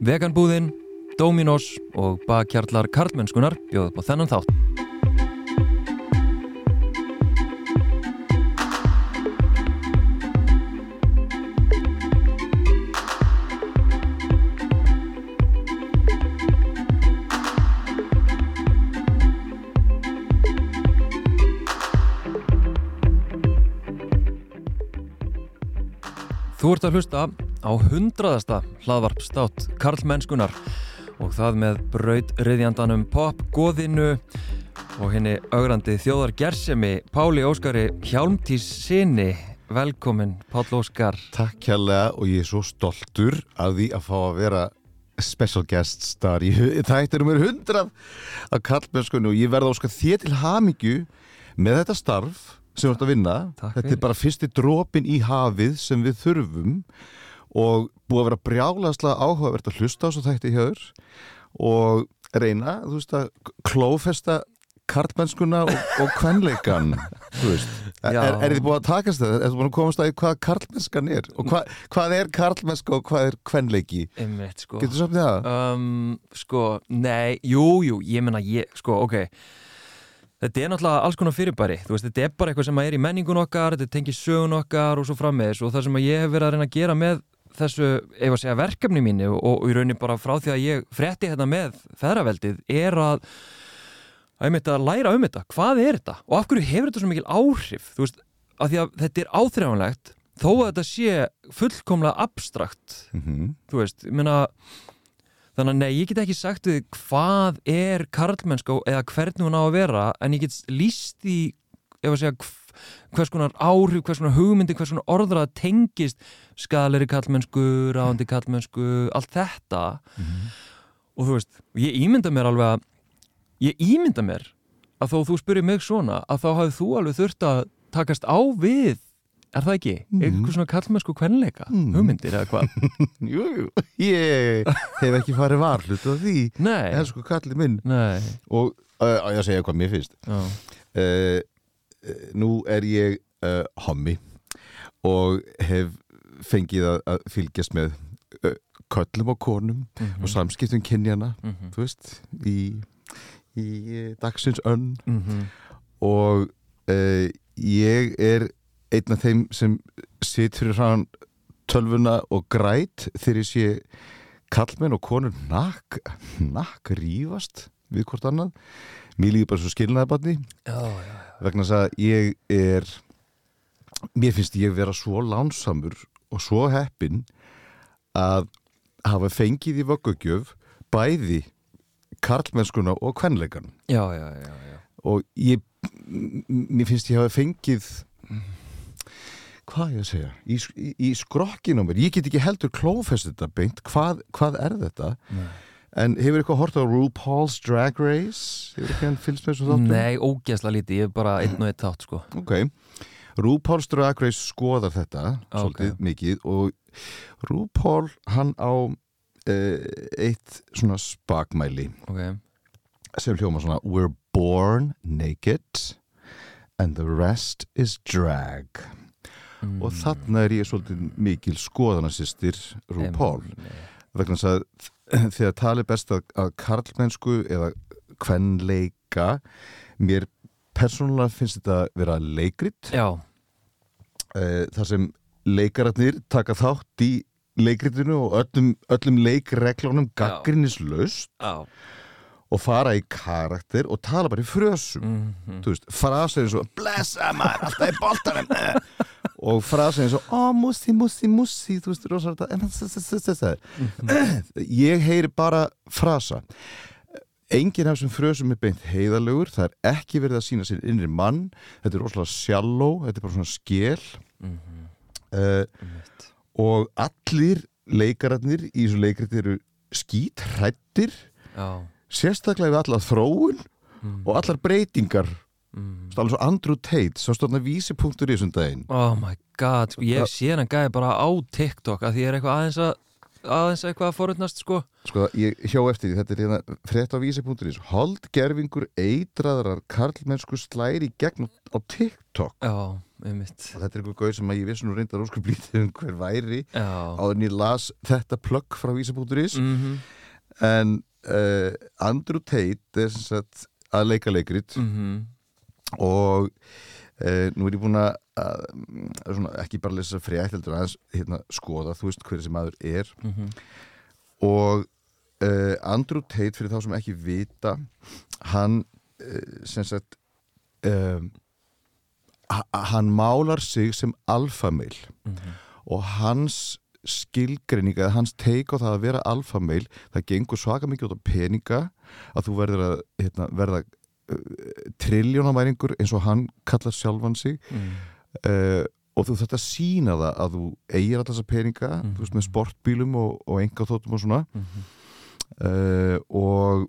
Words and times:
Veganbúðin, 0.00 0.70
Dominos 1.20 1.74
og 1.92 2.22
bakkjarlar 2.24 2.86
Karlmennskunar 2.88 3.52
bjóðu 3.68 3.92
på 3.92 4.00
þennan 4.00 4.30
þátt. 4.32 4.48
Þú 26.56 26.72
ert 26.72 26.88
að 26.88 26.96
hlusta 26.96 27.28
á 27.60 27.72
hundraðasta 27.76 28.60
hlaðvarpstátt 28.86 29.66
Karlmennskunar 29.80 30.52
og 31.20 31.34
það 31.36 31.58
með 31.60 31.80
braut 31.92 32.32
riðjandanum 32.40 33.04
pop, 33.12 33.42
goðinu 33.52 34.14
og 35.00 35.12
henni 35.12 35.36
augrandi 35.52 35.98
þjóðar 36.00 36.32
gersemi 36.38 36.92
Páli 37.12 37.44
Óskari 37.44 37.88
Hjálmtís 38.04 38.64
sinni 38.86 39.34
velkomin 39.70 40.34
Pál 40.50 40.64
Óskar. 40.74 41.18
Takk 41.36 41.60
kjærlega 41.62 42.14
og 42.16 42.30
ég 42.30 42.42
er 42.42 42.48
svo 42.48 42.62
stoltur 42.66 43.36
af 43.54 43.76
því 43.76 43.90
að 43.96 44.06
fá 44.08 44.16
að 44.20 44.40
vera 44.40 44.64
special 45.20 45.66
guest 45.68 46.06
star 46.08 46.44
í 46.44 46.50
þættir 46.88 47.26
um 47.26 47.34
100 47.34 47.84
af 47.84 48.64
kallmennskunni 48.64 49.30
og 49.30 49.36
ég 49.36 49.52
verða 49.52 49.74
óskar 49.74 49.92
þér 49.92 50.24
til 50.24 50.34
hamingju 50.40 50.96
með 51.60 51.82
þetta 51.82 51.98
starf 51.98 52.44
sem 52.72 52.88
þú 52.88 52.94
ert 52.94 53.04
að 53.04 53.12
vinna. 53.12 53.38
Takk 53.60 53.76
þetta 53.76 53.96
er 53.96 54.04
bara 54.08 54.16
fyrsti 54.16 54.48
dropin 54.48 55.04
í 55.04 55.20
hafið 55.26 55.76
sem 55.82 56.04
við 56.06 56.22
þurfum 56.22 56.78
og 57.54 57.90
búið 58.10 58.22
að 58.22 58.28
vera 58.30 58.40
brjálaðslega 58.48 59.18
áhugavert 59.18 59.70
að 59.70 59.80
hlusta 59.80 60.10
á 60.10 60.12
svo 60.14 60.24
þætti 60.26 60.54
hjá 60.54 60.62
þér 60.62 60.86
og 61.66 62.06
reyna, 62.36 62.80
þú 62.86 62.96
veist 62.98 63.14
að 63.16 63.30
klófesta 63.66 64.40
karlmennskuna 64.90 65.62
og, 65.68 65.72
og 66.02 66.10
kvenleikan 66.18 66.92
þú 67.38 67.52
veist, 67.52 67.70
er, 68.02 68.16
er, 68.16 68.36
er 68.42 68.54
þið 68.56 68.62
búið 68.66 68.76
að 68.78 68.86
takast 68.88 69.22
það? 69.22 69.34
Er 69.36 69.44
þið 69.44 69.56
búið 69.60 69.68
að 69.68 69.74
komast 69.76 70.02
að 70.02 70.12
hvað 70.22 70.36
karlmennskan 70.46 71.10
er 71.14 71.30
og 71.36 71.50
hva, 71.50 71.62
hvað 71.94 72.14
er 72.16 72.30
karlmennska 72.34 72.96
og 72.96 73.06
hvað 73.10 73.30
er 73.30 73.38
kvenleiki? 73.46 74.04
Einmitt, 74.18 74.66
sko. 74.66 74.80
Getur 74.82 74.96
þú 74.96 75.02
sagt 75.04 75.16
það? 75.16 75.50
Um, 75.54 76.14
sko, 76.42 76.64
nei, 76.90 77.38
jú, 77.46 77.66
jú, 77.86 78.00
ég 78.06 78.26
menna, 78.26 78.42
ég, 78.42 78.70
sko, 78.78 79.02
ok 79.06 79.20
Þetta 80.40 80.60
er 80.62 80.70
náttúrulega 80.72 81.00
alls 81.04 81.18
konar 81.20 81.34
fyrirbæri 81.36 81.74
þú 81.84 81.92
veist, 81.92 82.06
þetta 82.06 82.22
er 82.24 82.30
bara 82.40 82.52
eitthvað 82.52 82.70
sem 82.70 82.78
er 82.80 82.94
í 82.96 83.00
menningun 83.04 83.42
okkar 83.42 83.76
þetta 83.76 83.92
tengir 83.92 84.16
sögun 84.16 84.56
okkar 84.56 85.02
og 85.02 85.04
svo 85.04 85.16
frammeðis 85.18 85.60
og 85.60 85.74
það 85.74 85.84
sem 85.86 85.98
ég 86.00 86.24
hef 86.24 86.32
verið 86.32 86.46
að 86.46 86.54
reyna 86.54 86.64
að 86.64 86.78
gera 86.78 86.94
með 86.96 87.20
þessu, 87.58 87.88
ef 88.18 88.34
að 88.34 88.42
segja, 88.42 88.58
verkefni 88.58 89.02
mínu 89.04 89.30
og, 89.32 89.40
og 89.40 89.70
í 89.70 89.76
raunin 89.76 89.98
bara 90.00 90.18
frá 90.20 90.36
því 90.40 90.54
að 90.54 90.62
ég 90.64 90.86
frétti 90.94 91.30
þetta 91.32 91.48
með 91.50 91.80
feðraveldið 92.00 92.60
er 92.70 92.98
að 93.00 93.24
að 94.40 94.70
að 94.72 94.86
læra 94.86 95.12
um 95.12 95.26
þetta, 95.26 95.44
hvað 95.52 95.82
er 95.82 95.98
þetta? 95.98 96.14
Og 96.24 96.38
af 96.38 96.46
hverju 96.48 96.68
hefur 96.70 96.88
þetta 96.88 97.02
svo 97.02 97.10
mikil 97.10 97.26
áhrif? 97.28 97.90
Þú 97.92 98.06
veist, 98.06 98.22
af 98.60 98.70
því 98.70 98.78
að 98.80 98.94
þetta 99.02 99.22
er 99.22 99.32
áþreifanlegt 99.36 100.12
þó 100.40 100.50
að 100.52 100.62
þetta 100.70 100.84
sé 100.88 101.16
fullkomlega 101.56 102.24
abstrakt 102.26 103.02
Mm 103.12 103.56
þú 103.70 103.82
veist, 103.82 104.06
ég 104.06 104.14
meina 104.16 104.36
þannig 105.58 105.74
að 105.74 105.80
nei, 105.80 105.90
ég 106.00 106.08
get 106.08 106.22
ekki 106.22 106.36
sagt 106.36 106.66
við 106.66 106.84
hvað 106.96 107.60
er 107.68 108.06
karlmennska 108.14 108.80
eða 108.88 109.04
hvernig 109.12 109.44
hún 109.44 109.58
á 109.58 109.62
að 109.62 109.76
vera 109.76 110.04
en 110.20 110.34
ég 110.34 110.46
get 110.46 110.56
líst 110.72 111.26
í 111.28 111.52
ef 112.00 112.14
að 112.14 112.20
segja 112.22 112.36
hvers 113.16 113.30
konar 113.32 113.52
áhrif, 113.58 114.02
hvers 114.06 114.20
konar 114.22 114.36
hugmyndi 114.36 114.74
hvers 114.78 114.92
konar 114.94 115.06
orðrað 115.10 115.52
tengist 115.60 116.20
skaleri 116.60 117.06
karlmennsku, 117.10 117.64
ráðandi 117.96 118.26
karlmennsku 118.30 118.86
allt 119.16 119.30
þetta. 119.34 119.82
Og 121.18 121.26
þú 121.28 121.36
veist, 121.36 121.50
ég 121.80 121.98
ímynda 122.04 122.30
mér 122.32 122.48
alveg 122.50 122.74
að 122.78 122.86
ég 123.70 123.82
ímynda 123.84 124.22
mér 124.24 124.46
að 125.00 125.12
þó 125.14 125.18
þú 125.28 125.38
spyrir 125.40 125.64
mig 125.66 125.82
svona 125.84 126.22
að 126.28 126.42
þá 126.44 126.48
hafið 126.60 126.74
þú 126.78 126.88
alveg 127.00 127.16
þurft 127.18 127.46
að 127.48 127.62
takast 127.92 128.24
á 128.28 128.38
við 128.60 128.98
er 129.50 129.64
það 129.66 129.74
ekki? 129.80 129.92
Eitthvað 130.20 130.52
svona 130.54 130.68
karlmennsku 130.70 131.14
kvenleika 131.18 131.64
Mm. 131.72 131.88
hugmyndir 131.96 132.36
eða 132.38 132.46
hvað? 132.52 132.74
Jú, 133.34 133.46
jú, 133.56 133.64
ég 134.06 134.68
hef 135.00 135.16
ekki 135.18 135.34
farið 135.34 135.58
varhlut 135.64 136.04
á 136.06 136.14
því 136.22 136.36
en 136.60 137.08
sko 137.08 137.24
kallið 137.26 137.56
minn. 137.58 137.80
Nei. 137.82 138.20
Og 138.46 138.70
uh, 139.02 139.32
ég 139.34 139.42
segja 139.48 139.64
hvað 139.66 139.80
mér 139.80 139.90
finnst. 139.96 140.14
Uh, 140.30 141.40
nú 142.34 142.62
er 142.68 142.84
ég 142.86 143.18
uh, 143.44 143.64
hommi 143.86 144.16
og 145.04 145.40
hef 145.60 145.90
fengið 146.44 146.86
að, 146.88 147.00
að 147.14 147.24
fylgjast 147.32 147.74
með 147.76 147.92
uh, 148.44 148.54
köllum 148.90 149.28
og 149.34 149.38
konum 149.38 149.86
Mhm. 150.00 150.22
og 150.24 150.28
samskiptum 150.32 150.80
kynjana 150.82 151.34
mhm, 151.44 151.70
þú 151.74 151.82
veist 151.84 152.20
í, 152.46 152.56
í 153.60 153.66
eh, 153.94 154.14
dagsins 154.22 154.60
önn. 154.64 154.96
Mhm. 155.06 155.44
og 156.00 156.48
uh, 156.88 157.26
ég 157.60 158.14
er 158.18 158.48
einn 158.92 159.12
af 159.14 159.20
þeim 159.22 159.44
sem 159.52 159.78
situr 160.24 160.72
hrann 160.74 161.06
tölvuna 161.70 162.20
og 162.30 162.48
græt 162.50 163.08
þegar 163.14 163.42
ég 163.44 163.46
sé 163.46 163.66
kallmenn 164.50 164.96
og 164.96 165.00
konur 165.06 165.30
nakk 165.50 166.00
nakk 166.40 166.90
rífast 166.98 167.68
við 167.92 168.04
hvort 168.10 168.24
annað. 168.26 168.50
Mér 169.20 169.32
líður 169.36 169.46
bara 169.52 169.60
svo 169.62 169.70
skilnaðabarni 169.70 170.34
Já, 170.66 170.80
já, 170.80 171.16
vegna 171.44 171.64
þess 171.64 171.76
að 171.76 172.00
ég 172.00 172.34
er 172.52 172.88
mér 174.16 174.34
finnst 174.36 174.56
ég 174.58 174.74
vera 174.76 174.94
svo 174.96 175.22
lánsamur 175.24 175.96
og 176.30 176.42
svo 176.42 176.68
heppin 176.72 177.24
að 178.16 178.48
hafa 179.06 179.30
fengið 179.32 179.82
í 179.82 179.88
vöggugjöf 179.88 180.54
bæði 180.92 181.42
karlmennskuna 182.24 182.96
og 183.00 183.16
kvenleikan 183.20 183.70
já, 183.88 184.02
já, 184.12 184.28
já, 184.42 184.54
já. 184.72 184.78
og 185.04 185.24
ég 185.36 185.62
mér 186.08 186.88
finnst 186.88 187.10
ég 187.12 187.20
hafa 187.20 187.32
fengið 187.32 187.86
hvað 189.70 189.94
ég 189.94 190.02
að 190.02 190.08
segja 190.10 190.30
í, 190.44 190.58
í, 190.74 190.92
í 191.08 191.10
skrokkinu 191.16 191.84
á 191.84 191.88
mér, 191.88 192.02
ég 192.02 192.14
get 192.14 192.28
ekki 192.28 192.42
heldur 192.42 192.72
klófest 192.74 193.28
þetta 193.30 193.48
beint, 193.54 193.82
hvað, 193.86 194.24
hvað 194.36 194.58
er 194.60 194.76
þetta 194.84 195.12
Nei. 195.30 195.50
En 195.96 196.14
hefur 196.20 196.38
eitthvað 196.42 196.60
hort 196.60 196.76
á 196.78 196.84
RuPaul's 196.86 197.58
Drag 197.64 197.98
Race? 198.00 198.72
Hefur 198.76 198.92
ekki 198.94 199.06
hann 199.08 199.16
fylgst 199.20 199.46
með 199.46 199.54
þessu 199.54 199.68
þáttum? 199.70 199.88
Nei, 199.90 200.16
ógeðsla 200.18 200.72
lítið, 200.76 200.96
ég 201.00 201.08
er 201.08 201.14
bara 201.14 201.38
einn 201.42 201.56
og 201.58 201.66
einn 201.70 201.80
þátt 201.82 202.06
sko. 202.06 202.22
Ok, 202.38 202.52
RuPaul's 203.40 203.88
Drag 203.90 204.22
Race 204.22 204.38
skoðar 204.50 204.92
þetta 204.94 205.24
Ok. 205.50 205.56
svolítið 205.56 206.00
mikið 206.06 206.44
og 206.44 206.72
RuPaul 207.50 208.10
hann 208.34 208.54
á 208.58 208.70
uh, 208.70 209.78
eitt 210.18 210.60
svona 210.76 210.98
spakmæli 211.00 211.88
Ok, 212.10 212.36
sem 213.18 213.36
hljóma 213.38 213.62
svona 213.62 213.80
We're 213.82 214.12
born 214.34 214.92
naked 215.02 215.96
and 216.78 216.96
the 216.96 217.04
rest 217.04 217.66
is 217.74 217.98
drag. 218.04 218.66
Mm. 219.60 219.82
og 219.84 219.92
þarna 219.92 220.46
er 220.46 220.52
ég 220.56 220.64
svolítið 220.64 221.00
mikil 221.20 221.52
skoðanasistir 221.60 222.56
RuPaul. 222.88 223.42
vegna 224.16 224.34
þess 224.38 224.46
að 224.48 224.62
þegar 225.10 225.56
tali 225.58 225.86
best 225.88 226.12
að, 226.14 226.24
að 226.38 226.52
karlmennsku 226.60 227.40
eða 227.50 227.70
kvenleika 228.20 229.38
mér 230.00 230.26
persónulega 230.76 231.32
finnst 231.34 231.60
þetta 231.60 231.78
að 231.84 231.88
vera 232.00 232.18
leikrit. 232.20 232.92
Já, 232.94 233.08
uh, 234.36 234.62
þar 234.76 234.88
sem 234.92 235.08
leikararnir 235.48 236.20
taka 236.30 236.54
þátt 236.58 237.04
í 237.04 237.10
leikritinu 237.60 238.16
og 238.28 238.36
öllum, 238.42 238.68
öllum 238.92 239.18
leikreglunum 239.24 240.10
gaggrinnislaust 240.16 241.30
og 242.50 242.60
fara 242.62 242.94
í 242.98 243.02
karakter 243.10 243.88
og 243.90 244.00
tala 244.02 244.30
bara 244.32 244.44
í 244.44 244.48
frösum. 244.48 245.04
Mm 245.46 245.60
þú 245.64 245.74
veist, 245.74 245.88
frasa 245.92 246.40
eins 246.44 246.54
og 246.56 246.68
blessa 246.78 247.32
maður, 247.36 247.66
alltaf 247.68 247.90
í 247.90 247.98
boltanum. 248.00 248.52
eh." 248.56 248.74
og 249.40 249.62
frasa 249.64 250.04
eins 250.04 250.14
og 250.18 250.28
ó, 250.28 250.52
mussi, 250.56 250.92
mussi, 250.92 251.28
mussi 251.30 251.78
þú 251.80 251.94
veist, 251.94 252.06
rosalega 252.10 252.48
ég 254.90 255.02
heyri 255.04 255.30
bara 255.32 255.66
frasa. 255.90 256.42
Enginn 257.50 257.88
af 257.90 257.98
þessum 257.98 258.12
frösum 258.14 258.52
er 258.54 258.60
beint 258.62 258.84
heiðalegur 258.86 259.50
það 259.50 259.70
er 259.70 259.96
ekki 259.96 260.20
verið 260.22 260.38
að 260.38 260.46
sína 260.46 260.68
sér 260.68 260.84
innri 260.86 261.08
mann. 261.10 261.48
Þetta 261.82 261.96
er 261.96 262.04
rosalega 262.04 262.34
sjalló, 262.34 262.90
þetta 263.06 263.18
er 263.18 263.26
bara 263.26 263.36
svona 263.38 263.50
skél 263.54 264.04
-hmm. 264.44 264.86
uh, 265.40 265.64
og 266.60 266.90
allir 266.94 267.64
leikararnir 267.90 268.68
í 268.70 268.86
þessu 268.86 269.00
leikriti 269.02 269.40
eru 269.40 269.58
skítrættir 269.90 271.14
sérstaklega 272.10 272.70
við 272.70 272.80
allar 272.84 273.02
þróun 273.02 273.58
mm. 274.02 274.20
og 274.26 274.36
allar 274.38 274.58
breytingar 274.62 275.30
mm. 275.76 276.10
svo 276.16 276.40
Andrew 276.40 276.76
Tate, 276.76 277.20
svo 277.20 277.34
stofna 277.36 277.60
vísipunktur 277.62 278.30
í 278.30 278.36
þessum 278.36 278.54
daginn. 278.54 278.86
Oh 278.88 279.14
my 279.18 279.36
god, 279.60 279.94
sko, 279.94 280.06
ég 280.06 280.26
sé 280.30 280.52
hann 280.54 280.70
gæði 280.70 280.92
bara 280.96 281.14
á 281.16 281.28
TikTok 281.52 282.02
að 282.02 282.16
því 282.18 282.26
er 282.26 282.38
eitthvað 282.38 282.56
aðeins 282.58 282.80
að 282.80 282.92
aðeins 283.40 283.84
eitthvað 283.88 284.10
að 284.10 284.16
forutnast 284.18 284.60
sko. 284.60 284.80
Sko, 285.08 285.26
ég 285.40 285.56
hjó 285.72 285.84
eftir 285.88 286.10
því, 286.10 286.16
þetta 286.18 286.34
er 286.34 286.40
hérna 286.44 286.78
frétt 286.88 287.14
á 287.16 287.18
vísi.is, 287.22 287.78
holdgerfingur 287.88 288.88
eitraðrar 289.00 289.80
karlmennsku 289.88 290.58
slæri 290.60 291.08
gegn 291.20 291.48
á 291.48 291.76
TikTok. 291.80 292.52
Já, 292.60 293.00
einmitt. 293.24 293.56
Og 293.72 293.80
þetta 293.80 293.90
er 293.90 294.02
einhver 294.02 294.18
gauð 294.20 294.34
sem 294.36 294.52
að 294.52 294.60
ég 294.60 294.68
vissi 294.68 294.88
nú 294.88 294.96
reyndar 294.96 295.24
óskup 295.24 295.48
lítið 295.48 295.86
um 295.86 295.90
hver 295.96 296.18
væri 296.20 296.62
Já. 296.68 296.84
áður 297.16 297.36
en 297.38 297.46
ég 297.46 297.56
las 297.56 297.88
þetta 298.10 298.40
plugg 298.44 298.76
frá 298.80 298.92
vísa.is 298.96 299.56
Mhm, 299.60 299.98
en 300.60 300.94
uh, 301.24 301.72
Andrew 302.00 302.40
Tate 302.44 303.04
er 303.04 303.08
sem 303.08 303.24
sagt 303.24 303.66
að 303.92 304.12
leika 304.12 304.32
leikrit. 304.32 304.76
Mhm, 304.76 305.24
og 305.98 306.50
uh, 306.50 307.46
nú 307.56 307.66
er 307.68 307.76
ég 307.76 307.82
búin 307.82 307.98
að 307.98 308.14
að, 308.40 308.62
svona, 309.26 309.50
ekki 309.64 309.80
bara 309.82 309.98
lesa 309.98 310.20
frétt 310.22 310.54
heldur 310.54 310.76
aðeins 310.78 310.96
hérna, 311.12 311.40
skoða, 311.52 311.92
þú 311.98 312.08
veist 312.08 312.22
hver 312.24 312.38
þessi 312.40 312.52
maður 312.54 312.76
er. 312.80 313.10
Mhm. 313.26 313.50
Og 314.46 314.86
uh, 315.44 315.74
Andrew 315.84 316.22
Tate 316.24 316.56
fyrir 316.56 316.72
þá 316.72 316.80
sem 316.86 316.94
ekki 316.96 317.12
vita 317.26 317.74
hann 318.54 318.80
uh, 319.20 319.64
sem 319.68 319.84
sagt 319.84 320.16
ha- 322.50 322.68
hann 322.92 323.10
málar 323.12 323.60
sig 323.60 323.92
sem 323.94 324.14
alfameil 324.26 324.94
mhm, 325.28 325.50
og 325.86 326.02
hans 326.18 326.78
skilgreining 327.04 327.96
eða 327.96 328.12
hans 328.16 328.32
teik 328.36 328.72
á 328.72 328.80
það 328.80 328.94
að 328.94 329.02
vera 329.04 329.22
alfameil 329.28 329.86
það 330.12 330.26
gengur 330.32 330.60
svaka 330.60 330.88
mikið 330.90 331.10
út 331.10 331.16
á 331.16 331.26
peninga 331.28 331.80
að 332.36 332.48
þú 332.48 332.56
verður 332.58 332.82
að 332.86 332.96
hérna, 333.22 333.48
verða 333.56 333.82
triljónamæringur 334.98 335.94
eins 336.00 336.12
og 336.16 336.22
hann 336.26 336.46
kallar 336.66 336.92
sjálfan 336.94 337.34
sig 337.38 337.58
mhm, 337.70 337.90
uh, 338.46 338.84
og 339.18 339.26
þú 339.26 339.34
að 339.58 339.62
sína 339.64 340.14
það 340.16 340.38
að 340.44 340.54
þú 340.54 340.62
eigir 340.96 341.18
alltaf 341.20 341.34
þessa 341.34 341.48
peninga 341.50 341.88
Mhm. 342.00 342.14
þú 342.14 342.20
veist 342.24 342.34
með 342.38 342.46
sportbílum 342.48 343.16
og, 343.20 343.40
og 343.48 343.60
enga 343.62 343.84
þóttum 343.90 344.14
og 344.16 344.20
svona 344.22 344.44
mhm, 344.54 344.86
uh, 345.66 346.16
og 346.30 346.88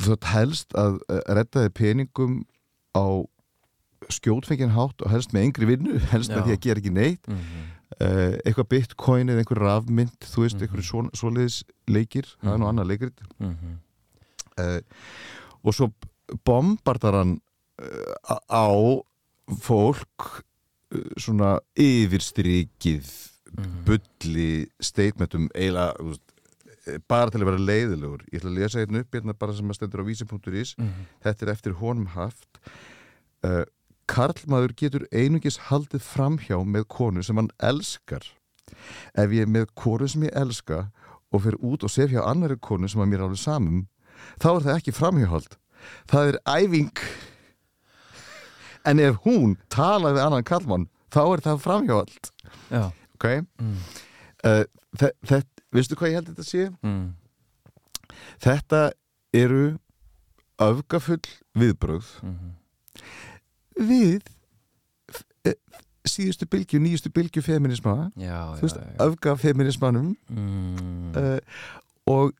þú 0.00 0.06
þarft 0.14 0.30
helst 0.34 0.72
að 0.78 1.00
redda 1.28 1.66
þið 1.66 1.74
peningum 1.80 2.38
á 2.96 3.04
skjótfengin 4.10 4.72
hátt 4.74 5.02
og 5.04 5.10
helst 5.12 5.34
með 5.34 5.44
yngri 5.50 5.66
vinnu 5.74 5.98
helst 6.14 6.30
Já. 6.30 6.36
með 6.38 6.46
því 6.48 6.54
að 6.56 6.62
gera 6.66 6.80
ekki 6.80 6.94
neitt 6.94 7.28
mhm, 7.28 7.66
uh, 8.00 8.34
eitthvað 8.46 8.70
bitcoin 8.76 9.28
eða 9.34 9.42
einhver 9.44 9.60
rafmynd 9.66 10.16
þú 10.24 10.46
veist, 10.46 10.56
Mhm. 10.56 10.62
einhverju 10.64 10.86
svo, 10.86 11.02
svoleiðis 11.18 11.58
leikir 11.88 12.26
það 12.40 12.54
er 12.54 12.58
nú 12.58 12.64
Mhm. 12.64 12.70
annað 12.72 12.90
leikrit 12.94 13.20
mhm 13.38 13.78
uh, 14.60 14.80
og 15.64 15.74
svo 15.76 15.90
bombardar 16.46 17.16
hann 17.20 17.36
uh, 17.82 18.38
á 18.50 18.68
fólk 19.60 20.26
uh, 20.26 21.12
svona 21.18 21.58
yfirstrikið 21.78 23.08
mhm. 23.56 23.80
bulli 23.88 24.52
statementum 24.82 25.48
eiginlega 25.54 25.96
þú 25.98 26.12
veist, 26.12 26.26
eh, 26.86 27.00
bara 27.08 27.32
til 27.32 27.42
að 27.42 27.50
vera 27.50 27.66
leiðilegur 27.72 28.24
ég 28.30 28.40
ætla 28.40 28.52
að 28.52 28.60
lesa 28.60 28.84
einn 28.84 29.02
upp 29.02 29.18
hérna 29.18 29.36
bara 29.36 29.56
sem 29.56 29.70
að 29.70 29.80
stendur 29.80 30.04
á 30.04 30.08
vísi.is 30.08 30.74
Mhm, 30.78 31.04
þetta 31.24 31.46
er 31.46 31.52
eftir 31.52 31.78
honum 31.82 32.10
haft. 32.16 32.62
Uh, 33.44 33.64
Karlmaður 34.10 34.74
getur 34.74 35.06
einungis 35.14 35.70
haldið 35.70 36.02
framhjá 36.02 36.58
með 36.66 36.88
konu 36.90 37.22
sem 37.22 37.36
hann 37.38 37.50
elskar. 37.62 38.24
Ef 39.14 39.30
ég 39.30 39.46
er 39.46 39.50
með 39.50 39.70
konu 39.78 40.08
sem 40.08 40.24
ég 40.26 40.34
elska 40.34 40.90
og 41.30 41.44
fer 41.46 41.56
út 41.62 41.86
og 41.86 41.92
sef 41.92 42.10
hjá 42.12 42.22
annari 42.26 42.58
konu 42.58 42.88
sem 42.90 43.02
að 43.02 43.12
mér 43.12 43.24
alveg 43.26 43.42
samum 43.42 43.84
þá 44.42 44.48
er 44.50 44.64
það 44.66 44.76
ekki 44.76 44.96
framhjáhald 44.96 45.56
það 46.10 46.32
er 46.34 46.38
æfing. 46.54 47.02
En 48.88 48.98
ef 49.04 49.18
hún 49.26 49.56
talar 49.68 50.14
við 50.16 50.24
annan 50.24 50.46
karlmann 50.48 50.88
þá 51.12 51.20
er 51.34 51.42
það 51.44 51.62
framhjáhald. 51.66 52.30
Já. 52.72 52.84
Ok? 53.18 53.26
Mm, 53.60 53.74
uh, 54.48 54.62
þetta, 54.96 55.42
veistu 55.76 55.98
hvað 56.00 56.08
ég 56.12 56.20
held 56.20 56.30
þetta 56.32 56.46
sé? 56.48 56.68
mm, 56.80 57.08
Þetta 58.40 58.78
eru 59.36 59.78
öfgafull 60.60 61.22
viðbrögð. 61.56 62.08
Mhm, 62.26 62.48
við 63.80 64.26
eh, 65.46 65.54
síðustu 66.08 66.48
bylgju, 66.50 66.80
nýjustu 66.82 67.12
bylgju 67.14 67.42
feminisma, 67.44 68.10
Já, 68.20 68.56
þú 68.58 68.66
veist, 68.66 68.80
öfgafeminismanum 69.04 70.10
mm, 70.28 71.12
uh, 71.16 71.38
og 72.10 72.32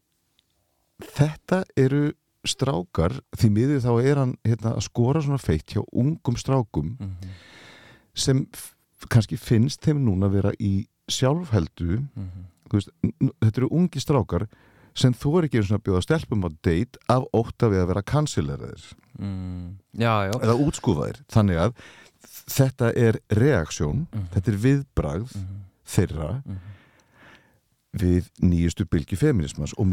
þetta 1.16 1.62
eru 1.80 2.10
strákar, 2.50 3.14
því 3.38 3.50
miður 3.54 3.80
þá 3.84 3.92
er 4.10 4.20
hann 4.22 4.34
hérna, 4.46 4.74
að 4.76 4.84
skora 4.88 5.22
svona 5.24 5.38
feitt 5.42 5.74
hjá 5.76 5.82
ungum 5.92 6.36
strákum 6.40 6.96
mhm, 6.98 7.34
sem 8.14 8.44
f- 8.52 8.74
kannski 9.08 9.38
finnst 9.40 9.80
þeim 9.86 10.02
núna 10.04 10.28
að 10.28 10.34
vera 10.40 10.52
í 10.60 10.72
sjálfheldu. 11.10 12.00
Mhm, 12.14 12.44
þú 12.70 12.78
veist, 12.78 12.90
þetta 13.42 13.58
eru 13.62 13.68
ungi 13.74 14.02
strákar 14.02 14.44
sem 14.94 15.14
þú 15.14 15.32
er 15.38 15.46
ekki 15.46 15.58
einu 15.60 15.66
svona 15.70 15.80
að 15.80 15.86
bjóða 15.88 16.02
stelpum 16.04 16.44
á 16.46 16.50
date 16.66 16.98
af 17.10 17.24
ótta 17.34 17.68
við 17.70 17.80
að 17.84 17.88
vera 17.92 18.02
kansileraðir 18.10 18.84
mm, 19.18 19.66
eða 20.42 20.56
útskúfaðir. 20.66 21.20
Þannig 21.30 21.60
að 21.64 21.74
þetta 22.50 22.90
er 22.98 23.18
reaksjón, 23.38 24.06
Mhm. 24.10 24.26
þetta 24.34 24.52
er 24.52 24.58
viðbragð 24.66 25.36
mhm, 25.38 25.60
þeirra 25.86 26.30
mhm. 26.44 26.58
Við 27.96 28.28
nýjustu 28.42 28.86
bylgi 28.86 29.18
feminismans 29.18 29.74
og 29.78 29.88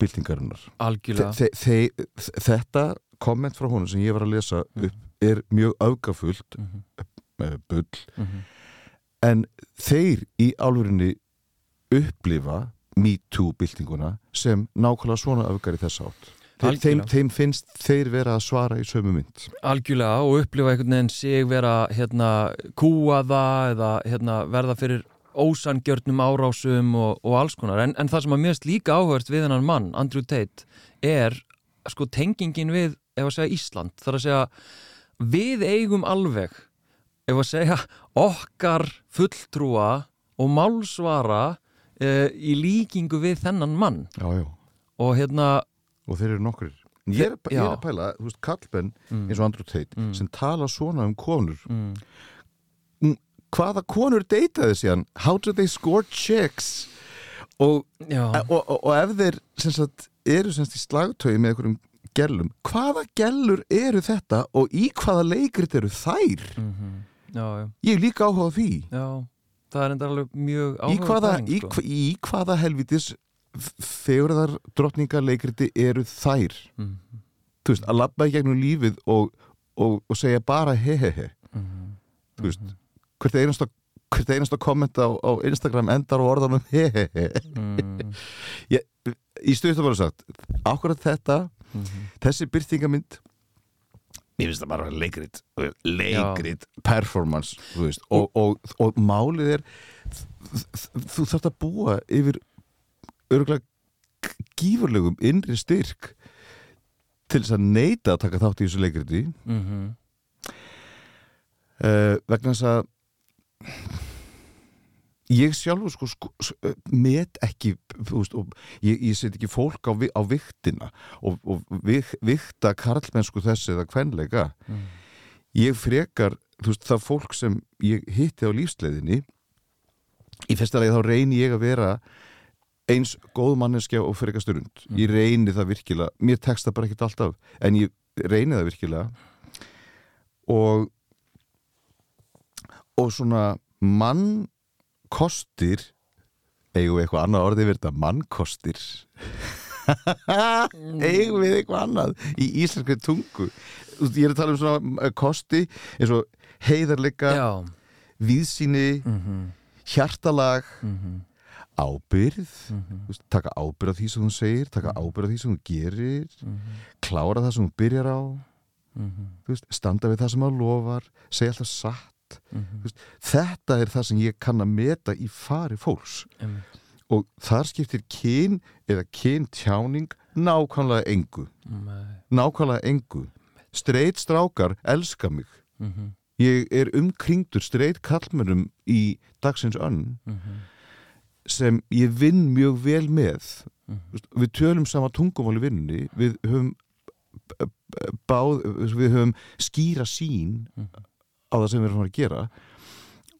byltingarinnar. 0.00 0.62
Þe 0.78 1.50
þe 1.52 1.76
þe 2.16 2.40
þetta 2.40 2.84
komment 3.20 3.58
frá 3.58 3.68
honum 3.68 3.88
sem 3.90 4.00
ég 4.00 4.16
var 4.16 4.24
að 4.24 4.34
lesa 4.36 4.62
upp 4.64 5.04
er 5.20 5.42
mjög 5.50 5.74
öfgafullt 5.82 6.58
mhm, 6.58 6.82
með 7.38 7.60
bull. 7.70 8.02
Mhm, 8.16 8.42
en 9.26 9.44
þeir 9.78 10.24
í 10.38 10.52
álfurinni 10.58 11.14
upplifa 11.94 12.68
MeToo 12.98 13.52
byltinguna 13.58 14.16
sem 14.34 14.66
nákvæmlega 14.74 15.22
svona 15.22 15.48
öfgar 15.50 15.78
í 15.78 15.82
þess 15.82 16.02
átt. 16.06 16.34
Þeim, 16.58 17.04
þeim 17.06 17.28
finnst 17.30 17.68
þeir 17.78 18.08
vera 18.10 18.34
að 18.34 18.42
svara 18.48 18.78
í 18.82 18.86
sömu 18.86 19.12
mynd. 19.14 19.44
Algjörlega 19.62 20.24
og 20.26 20.40
upplifa 20.40 20.72
einhvern 20.72 20.96
veginn 20.96 21.10
sig 21.14 21.46
vera 21.46 21.74
hérna 21.94 22.30
kúaða 22.78 23.44
eða 23.74 23.90
hérna 24.08 24.40
verða 24.50 24.74
fyrir 24.78 25.04
ósangjörnum 25.38 26.20
árásum 26.24 26.94
og, 26.98 27.20
og 27.24 27.36
alls 27.40 27.54
konar. 27.58 27.80
En, 27.84 27.94
en 27.98 28.10
það 28.10 28.24
sem 28.26 28.34
að 28.36 28.42
mjögst 28.44 28.66
líka 28.68 28.96
áhört 28.98 29.30
við 29.30 29.46
hennan 29.46 29.64
mann, 29.66 29.90
Andrew 29.98 30.24
Tate 30.26 30.66
er 31.04 31.36
sko 31.88 32.06
tengingin 32.12 32.72
við 32.74 32.96
ef 33.18 33.28
að 33.28 33.34
segja 33.38 33.54
Ísland, 33.56 33.94
þar 34.02 34.18
að 34.18 34.24
segja 34.26 34.42
við 35.32 35.62
eigum 35.66 36.04
alveg 36.06 36.52
ef 37.28 37.36
að 37.42 37.48
segja 37.48 37.78
okkar 38.18 38.84
fulltrúa 39.14 39.88
og 40.38 40.50
málsvara 40.54 41.42
uh, 41.56 42.28
í 42.34 42.54
líkingu 42.58 43.18
við 43.22 43.40
þennan 43.46 43.74
mann. 43.78 44.04
Já, 44.18 44.28
já. 44.42 44.44
og 45.02 45.16
hérna 45.18 45.48
og 46.08 46.16
þeir 46.20 46.36
eru 46.36 46.44
nokkur 46.46 46.70
ég 47.08 47.24
er, 47.24 47.34
ég 47.52 47.58
er 47.58 47.72
að 47.72 47.82
pæla, 47.82 48.06
þú 48.18 48.26
veist, 48.28 48.38
kallbenn 48.44 48.92
mm, 49.08 49.24
eins 49.28 49.38
og 49.40 49.44
Andrew 49.48 49.66
Tate 49.68 49.96
Mm. 49.98 50.12
sem 50.16 50.28
tala 50.32 50.68
svona 50.68 51.06
um 51.08 51.14
konur. 51.18 51.58
Mm, 51.68 53.16
hvaða 53.54 53.82
konur 53.88 54.24
deytaði 54.28 54.76
síðan 54.82 55.04
how 55.24 55.38
do 55.38 55.52
they 55.52 55.66
score 55.70 56.04
chicks? 56.10 56.88
Og, 57.58 57.82
já, 58.06 58.22
og, 58.46 58.60
og, 58.70 58.76
og 58.86 58.92
ef 58.94 59.14
þeir 59.18 59.38
sagt, 59.58 60.08
eru 60.28 60.52
sagt, 60.54 60.76
í 60.78 60.82
slagtögi 60.82 61.40
með 61.42 61.54
einhverjum 61.54 61.78
gellum 62.18 62.50
hvaða 62.66 63.02
gellur 63.18 63.64
eru 63.72 64.02
þetta 64.04 64.44
og 64.56 64.70
í 64.74 64.88
hvaða 64.94 65.24
leikrit 65.32 65.74
eru 65.78 65.90
þær? 65.90 66.44
Mhm, 66.58 66.92
já, 67.34 67.46
já. 67.62 67.66
Ég 67.88 67.96
er 67.96 68.04
líka 68.04 68.28
áhugað 68.28 68.54
því. 68.58 68.68
Já, 68.92 69.06
það 69.74 69.84
er 69.86 69.94
enda 69.96 70.10
alveg 70.12 70.30
mjög 70.48 70.76
í 70.76 70.78
áhugaverð 70.78 71.08
hvaða, 71.10 71.32
í, 71.46 71.58
sko. 71.64 71.82
í 71.82 72.04
hvaða 72.28 72.58
helvitis 72.62 73.08
fegurðar 73.82 74.54
drottninga 74.78 75.22
leikriti 75.24 75.70
eru 75.74 76.04
þær? 76.06 76.54
Mhm, 76.78 77.22
þú 77.64 77.74
veist, 77.74 77.88
að 77.90 78.00
labba 78.04 78.28
í 78.28 78.34
gegnum 78.36 78.60
lífið 78.62 79.02
og, 79.10 79.32
og, 79.76 79.98
og 80.06 80.16
segja 80.18 80.40
bara 80.40 80.76
he 80.78 80.96
he 80.96 81.10
he. 81.10 81.28
Mhm, 81.52 81.88
þú 82.38 82.46
veist, 82.46 82.62
hvert 83.18 83.38
einasta 83.38 83.68
hvert 84.08 84.32
einasta 84.32 84.58
komment 84.60 84.96
á, 84.96 85.08
á 85.12 85.30
Instagram 85.44 85.90
endar 85.92 86.22
á 86.22 86.26
orðanum 86.26 86.64
he 86.72 86.88
he 86.94 87.06
he. 87.14 87.28
Mhm, 87.54 88.12
í 89.44 89.54
að 89.54 89.82
vera 89.84 89.98
sagt, 89.98 90.24
ákvæmt 90.64 91.04
þetta 91.04 91.38
mhm. 91.72 92.06
þessi 92.24 92.48
byrtingamynd 92.52 93.20
mér 94.38 94.52
finnst 94.52 94.62
það 94.62 94.70
bara 94.70 94.90
leikrit 94.90 95.42
leikrit, 95.84 96.66
performance 96.86 97.58
þú 97.74 97.88
veist, 97.88 98.04
og, 98.14 98.30
og, 98.38 98.74
og 98.78 98.98
málið 99.00 99.58
er 99.58 99.64
þú 100.94 101.26
þarft 101.26 101.50
að 101.50 101.58
búa 101.60 101.98
yfir 102.06 102.38
örgulega 103.34 103.64
gífurlegum 104.58 105.18
innri 105.20 105.56
styrk 105.58 106.14
til 107.28 107.42
þess 107.42 107.56
að 107.56 107.66
neita 107.76 108.14
að 108.14 108.22
taka 108.24 108.40
þátt 108.40 108.62
í 108.62 108.66
þessu 108.66 108.80
leikriti. 108.80 109.22
Mhm, 109.44 109.82
uh, 111.84 112.14
vegna 112.30 112.54
þess 112.54 112.64
að 112.70 112.86
ég 115.28 115.52
sjálfur 115.52 115.90
sko, 115.92 116.06
sko 116.08 116.30
s- 116.40 116.54
eh, 116.64 116.72
met 116.90 117.38
ekki 117.44 117.74
veist, 117.98 118.32
ég, 118.82 119.00
ég 119.02 119.16
set 119.16 119.34
ekki 119.36 119.48
fólk 119.50 119.84
á, 119.84 119.92
á 120.16 120.22
viktina 120.24 120.90
og, 121.20 121.38
og 121.44 121.64
vik, 121.84 122.14
vikta 122.24 122.72
karlmennsku 122.74 123.42
þessi 123.44 123.74
eða 123.74 123.84
kvenleika. 123.90 124.46
Mhm, 124.66 124.86
ég 125.60 125.76
frekar 125.76 126.38
veist, 126.64 126.86
það 126.88 127.04
fólk 127.04 127.34
sem 127.36 127.60
ég 127.84 128.06
hitti 128.08 128.48
á 128.48 128.52
lífsleiðinni 128.56 129.20
í 130.48 130.56
fyrsta 130.56 130.80
lagi 130.80 130.94
þá 130.96 131.02
reyni 131.04 131.42
ég 131.42 131.52
að 131.52 131.60
vera 131.66 131.90
eins 132.88 133.16
góð 133.36 133.58
manneskja 133.60 134.00
og 134.00 134.16
frekar 134.16 134.40
styrund 134.40 134.86
ég 134.96 135.10
reyni 135.12 135.52
það 135.52 135.74
virkilega, 135.74 136.08
mér 136.24 136.38
tekst 136.40 136.64
það 136.64 136.74
bara 136.78 136.86
ekkert 136.88 137.02
alltaf 137.04 137.34
en 137.60 137.74
ég 137.76 137.90
reyni 138.24 138.56
það 138.56 138.64
virkilega. 138.70 139.10
Og 140.48 140.88
og 142.98 143.08
svona 143.14 143.44
mannkostir 143.80 145.86
eigum 146.76 146.98
við 146.98 147.06
eitthvað 147.06 147.24
annað 147.24 147.46
orðið 147.48 147.70
verið 147.70 147.80
þetta? 147.80 147.94
Mannkostir. 148.04 148.82
Eigum 151.08 151.40
við 151.42 151.54
eitthvað 151.58 151.84
annað 151.86 152.10
í 152.36 152.48
íslenskri 152.64 152.96
tungu? 153.00 153.48
Ég 154.02 154.26
er 154.26 154.32
að 154.34 154.40
tala 154.42 154.54
um 154.54 154.58
svona 154.60 155.06
eh, 155.06 155.12
kosti 155.16 155.60
eins 155.98 156.12
og 156.14 156.26
heiðarleika 156.68 157.30
Já, 157.34 157.48
víðsýni, 158.20 159.00
mhm, 159.00 159.38
hjartalag 159.88 160.66
mhm, 160.84 161.16
ábyrð 161.78 162.52
mhm, 162.74 163.00
Þú 163.06 163.14
veist, 163.14 163.24
taka 163.32 163.54
ábyrð 163.56 163.94
á 163.94 163.98
því 163.98 164.10
sem 164.12 164.26
hún 164.26 164.34
segir 164.34 164.66
taka 164.74 164.92
ábyrð 164.98 165.24
á 165.24 165.30
því 165.32 165.38
sem 165.40 165.50
hún 165.54 165.62
gerir. 165.66 166.28
Mhm, 166.42 166.84
klára 167.08 167.40
það 167.46 167.54
sem 167.56 167.64
hún 167.64 167.74
byrjar 167.80 168.10
á. 168.12 168.20
Mhm, 168.98 169.32
veist, 169.48 169.66
standa 169.72 170.06
við 170.12 170.20
það 170.22 170.32
sem 170.34 170.46
hún 170.46 170.60
lofar 170.60 171.04
segja 171.30 171.54
alltaf 171.54 171.70
satt 171.72 172.14
mhm, 172.50 172.92
þetta 173.24 173.78
er 173.82 173.92
það 173.92 174.06
sem 174.10 174.20
ég 174.22 174.38
kann 174.42 174.64
að 174.64 174.74
meta 174.80 175.14
í 175.14 175.28
fari 175.32 175.78
fólks. 175.80 176.24
Einmitt, 176.40 176.78
og 177.08 177.24
þar 177.40 177.68
skiptir 177.68 178.04
kyn 178.12 178.60
eða 178.88 179.06
kyntjáning 179.16 180.12
nákvæmlega 180.36 181.08
engu. 181.08 181.46
Nei, 181.64 182.04
nákvæmlega 182.30 182.84
engu. 182.88 183.26
Streit 183.72 184.20
strákar 184.20 184.76
elska 184.84 185.30
mig. 185.30 185.46
Mhm, 185.78 186.12
ég 186.38 186.66
er 186.70 186.90
umkringdur 186.94 187.62
streit 187.62 188.02
kallmennum 188.02 188.68
í 188.86 189.18
dagsins 189.42 189.76
önn 189.76 190.18
mhm, 190.26 190.60
sem 191.46 191.80
ég 191.90 192.12
vinn 192.20 192.52
mjög 192.54 192.84
vel 192.84 193.08
með. 193.08 193.64
Mhm, 193.88 194.20
við 194.36 194.52
tölum 194.52 194.86
sama 194.86 195.08
tungumál 195.08 195.56
í 195.56 195.64
vinnunni 195.64 196.08
við 196.16 196.36
höfum 196.44 196.74
báð, 198.28 198.62
við 198.92 199.14
höfum 199.14 199.34
skýra 199.58 200.04
sín. 200.04 200.68
Á 201.48 201.56
það 201.58 201.68
sem 201.72 201.82
við 201.82 201.88
erum 201.90 202.04
að 202.06 202.12
gera. 202.18 202.42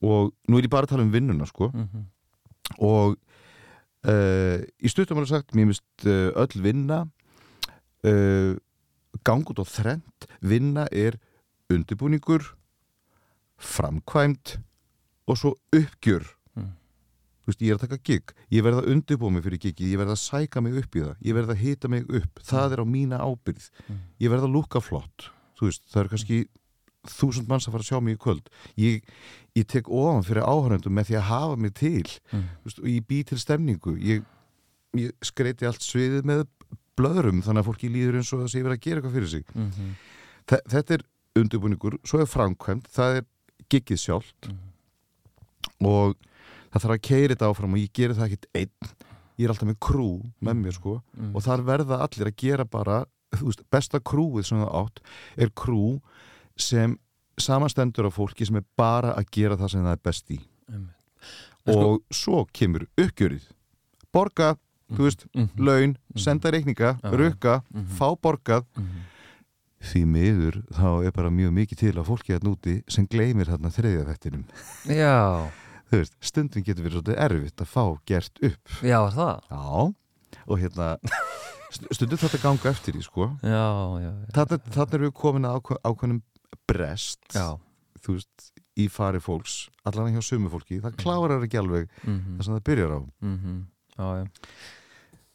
Og 0.02 0.32
nú 0.48 0.58
er 0.58 0.66
ég 0.68 0.70
bara 0.72 0.86
að 0.86 0.94
tala 0.94 1.04
um 1.06 1.12
vinnuna 1.12 1.46
sko. 1.48 1.70
Mhm, 1.74 2.04
og 2.84 3.16
uh, 4.06 4.58
í 4.84 4.88
stuttum 4.92 5.18
alveg 5.18 5.30
sagt 5.32 5.54
mér 5.56 5.70
mist 5.70 6.04
uh, 6.06 6.30
öll 6.36 6.60
vinna 6.62 6.98
uh, 8.04 8.52
gang 9.24 9.48
út 9.48 9.58
á 9.62 9.66
þrend 9.66 10.28
vinna 10.44 10.84
er 10.92 11.16
undirbúningur 11.72 12.44
framkvæmt 13.58 14.58
og 15.28 15.36
svo 15.36 15.54
uppgjör. 15.74 16.24
Mm. 16.56 16.68
Veist, 17.48 17.60
ég 17.64 17.72
er 17.72 17.78
að 17.78 17.86
taka 17.88 17.98
gig. 18.06 18.30
Ég 18.54 18.62
verð 18.64 18.82
að 18.82 18.92
undirbúa 18.94 19.32
mig 19.34 19.42
fyrir 19.44 19.60
gigið, 19.64 19.90
ég 19.94 20.00
verð 20.00 20.14
að 20.14 20.20
sæka 20.22 20.62
mig 20.64 20.78
upp 20.80 20.96
í 20.96 21.02
það. 21.04 21.16
Ég 21.26 21.36
verð 21.36 21.52
að 21.54 21.60
hita 21.64 21.90
mig 21.92 22.06
upp, 22.20 22.40
það 22.48 22.76
er 22.76 22.84
á 22.84 22.86
mína 22.88 23.18
ábyrð 23.24 23.66
Mm. 23.88 23.98
ég 24.20 24.30
verð 24.30 24.44
að 24.46 24.54
lúka 24.54 24.80
flott. 24.84 25.30
Veist, 25.60 25.82
það 25.90 26.00
eru 26.04 26.08
kannski 26.14 26.38
þúsund 27.07 27.49
manns 27.49 27.69
að 27.69 27.73
fara 27.76 27.85
að 27.85 27.88
sjá 27.93 28.00
mig 28.02 28.17
í 28.17 28.21
kvöld. 28.23 28.49
Ég, 28.76 29.05
ég 29.57 29.67
tek 29.71 29.88
ofan 29.88 30.25
fyrir 30.26 30.43
áhörendum 30.49 30.93
með 30.99 31.11
því 31.11 31.17
að 31.21 31.28
hafa 31.31 31.57
mig 31.57 31.75
til 31.78 32.02
Þú 32.33 32.40
veist, 32.67 32.78
og 32.83 32.88
ég 32.90 33.07
bý 33.09 33.23
til 33.25 33.38
stemningu. 33.38 33.95
Ég, 34.02 34.25
ég 34.99 35.12
skreiti 35.23 35.67
allt 35.69 35.85
sviðið 35.85 36.26
með 36.28 36.45
blöðrum 36.99 37.43
þannig 37.47 37.62
að 37.62 37.69
fólki 37.71 37.88
líður 37.95 38.19
eins 38.19 38.33
og 38.35 38.43
það 38.43 38.50
sé 38.52 38.62
verið 38.64 38.76
að 38.78 38.85
gera 38.87 39.00
eitthvað 39.00 39.19
fyrir 39.19 39.33
sig. 39.35 39.45
Mhm, 39.55 39.90
Þe, 40.49 40.59
þetta 40.73 40.95
er 40.97 41.02
undirbúningur, 41.38 41.99
svo 42.09 42.21
er 42.23 42.26
framkvæmt 42.26 42.87
það 42.90 43.19
er 43.21 43.26
giggið 43.71 44.00
sjálft. 44.00 44.49
Mhm, 44.49 44.64
og 45.87 46.17
það 46.73 46.83
þarf 46.83 46.95
að 46.97 47.05
keira 47.09 47.35
þetta 47.35 47.50
áfram 47.52 47.76
og 47.76 47.83
ég 47.83 47.93
geri 47.95 48.17
það 48.17 48.26
ekkit 48.33 48.49
einn. 48.55 48.90
Ég 49.38 49.45
er 49.47 49.52
alltaf 49.55 49.69
með 49.69 49.78
krú 49.87 50.09
með 50.43 50.57
mér 50.64 50.75
sko. 50.75 50.97
Mhm, 51.17 51.35
og 51.37 51.43
þar 51.47 51.62
verða 51.69 52.00
allir 52.02 52.26
að 52.33 52.37
gera 52.37 52.64
bara 52.64 53.05
þú 53.37 53.45
veist, 53.50 53.62
besta 53.71 54.00
krúið 54.00 54.47
sem 54.49 54.59
það 54.59 54.75
átt 54.83 55.00
er 55.37 55.50
krú 55.55 56.00
sem 56.58 56.96
samanstendur 57.38 58.06
af 58.10 58.16
fólki 58.18 58.46
sem 58.46 58.56
er 58.60 58.64
bara 58.76 59.12
að 59.14 59.28
gera 59.30 59.56
það 59.56 59.70
sem 59.74 59.84
það 59.86 59.92
er 59.96 60.02
best 60.08 60.30
í. 60.34 60.38
Sko- 61.68 61.76
og 61.84 62.02
svo 62.14 62.44
kemur 62.52 62.86
uppgjörið. 62.98 63.44
Borga, 64.12 64.56
þú 64.90 65.04
veist, 65.04 65.26
Mhm, 65.36 65.48
laun 65.58 65.96
senda 66.16 66.50
reikninga, 66.50 66.98
rukka 67.04 67.62
mhm, 67.74 67.86
fá 67.98 68.16
borgað. 68.16 68.64
Mhm, 68.76 69.04
því 69.80 70.02
miður 70.06 70.62
þá 70.74 71.06
er 71.06 71.12
bara 71.12 71.30
mjög 71.30 71.52
mikið 71.54 71.78
til 71.78 71.92
að 71.92 72.06
fólki 72.08 72.34
að 72.34 72.42
núti 72.48 72.82
sem 72.88 73.06
gleymir 73.06 73.46
þarna 73.46 73.70
þriðja 73.70 74.06
þettinum 74.08 74.44
Já, 74.90 75.50
veist, 75.92 76.14
stundin 76.20 76.64
getur 76.64 76.82
verið 76.82 76.98
svolítið 77.02 77.20
erfitt 77.22 77.62
að 77.62 77.66
fá 77.70 77.84
gert 78.04 78.38
upp. 78.42 78.68
Já, 78.82 78.98
er 79.06 79.12
það? 79.14 79.42
Já, 79.50 79.94
og 80.48 80.58
hérna 80.58 80.98
st- 81.70 81.92
stundum 81.94 82.18
þetta 82.18 82.42
ganga 82.42 82.70
eftir 82.72 82.94
í 82.98 83.02
sko. 83.04 83.28
Já, 83.42 84.00
já, 84.02 84.02
já, 84.02 84.32
þarna, 84.34 84.58
þarna 84.72 84.94
erum 84.98 85.10
við 85.10 85.14
komin 85.14 85.46
að 85.46 85.62
ákveðnum 85.84 86.22
brest 86.69 87.21
já. 87.35 87.59
þú 88.05 88.17
veist, 88.19 88.50
í 88.78 88.87
fari 88.93 89.19
fólks 89.21 89.69
allan 89.88 90.12
hjá 90.14 90.23
sumu 90.23 90.50
fólki, 90.52 90.78
það 90.85 90.97
klárar 91.02 91.43
ekki 91.47 91.59
alveg 91.61 91.88
mhm, 92.05 92.37
það 92.38 92.45
sem 92.47 92.55
það 92.59 92.64
byrjar 92.71 92.95
á. 92.95 93.00
Mhm, 93.25 93.59
Já, 93.99 94.07
já. 94.21 94.26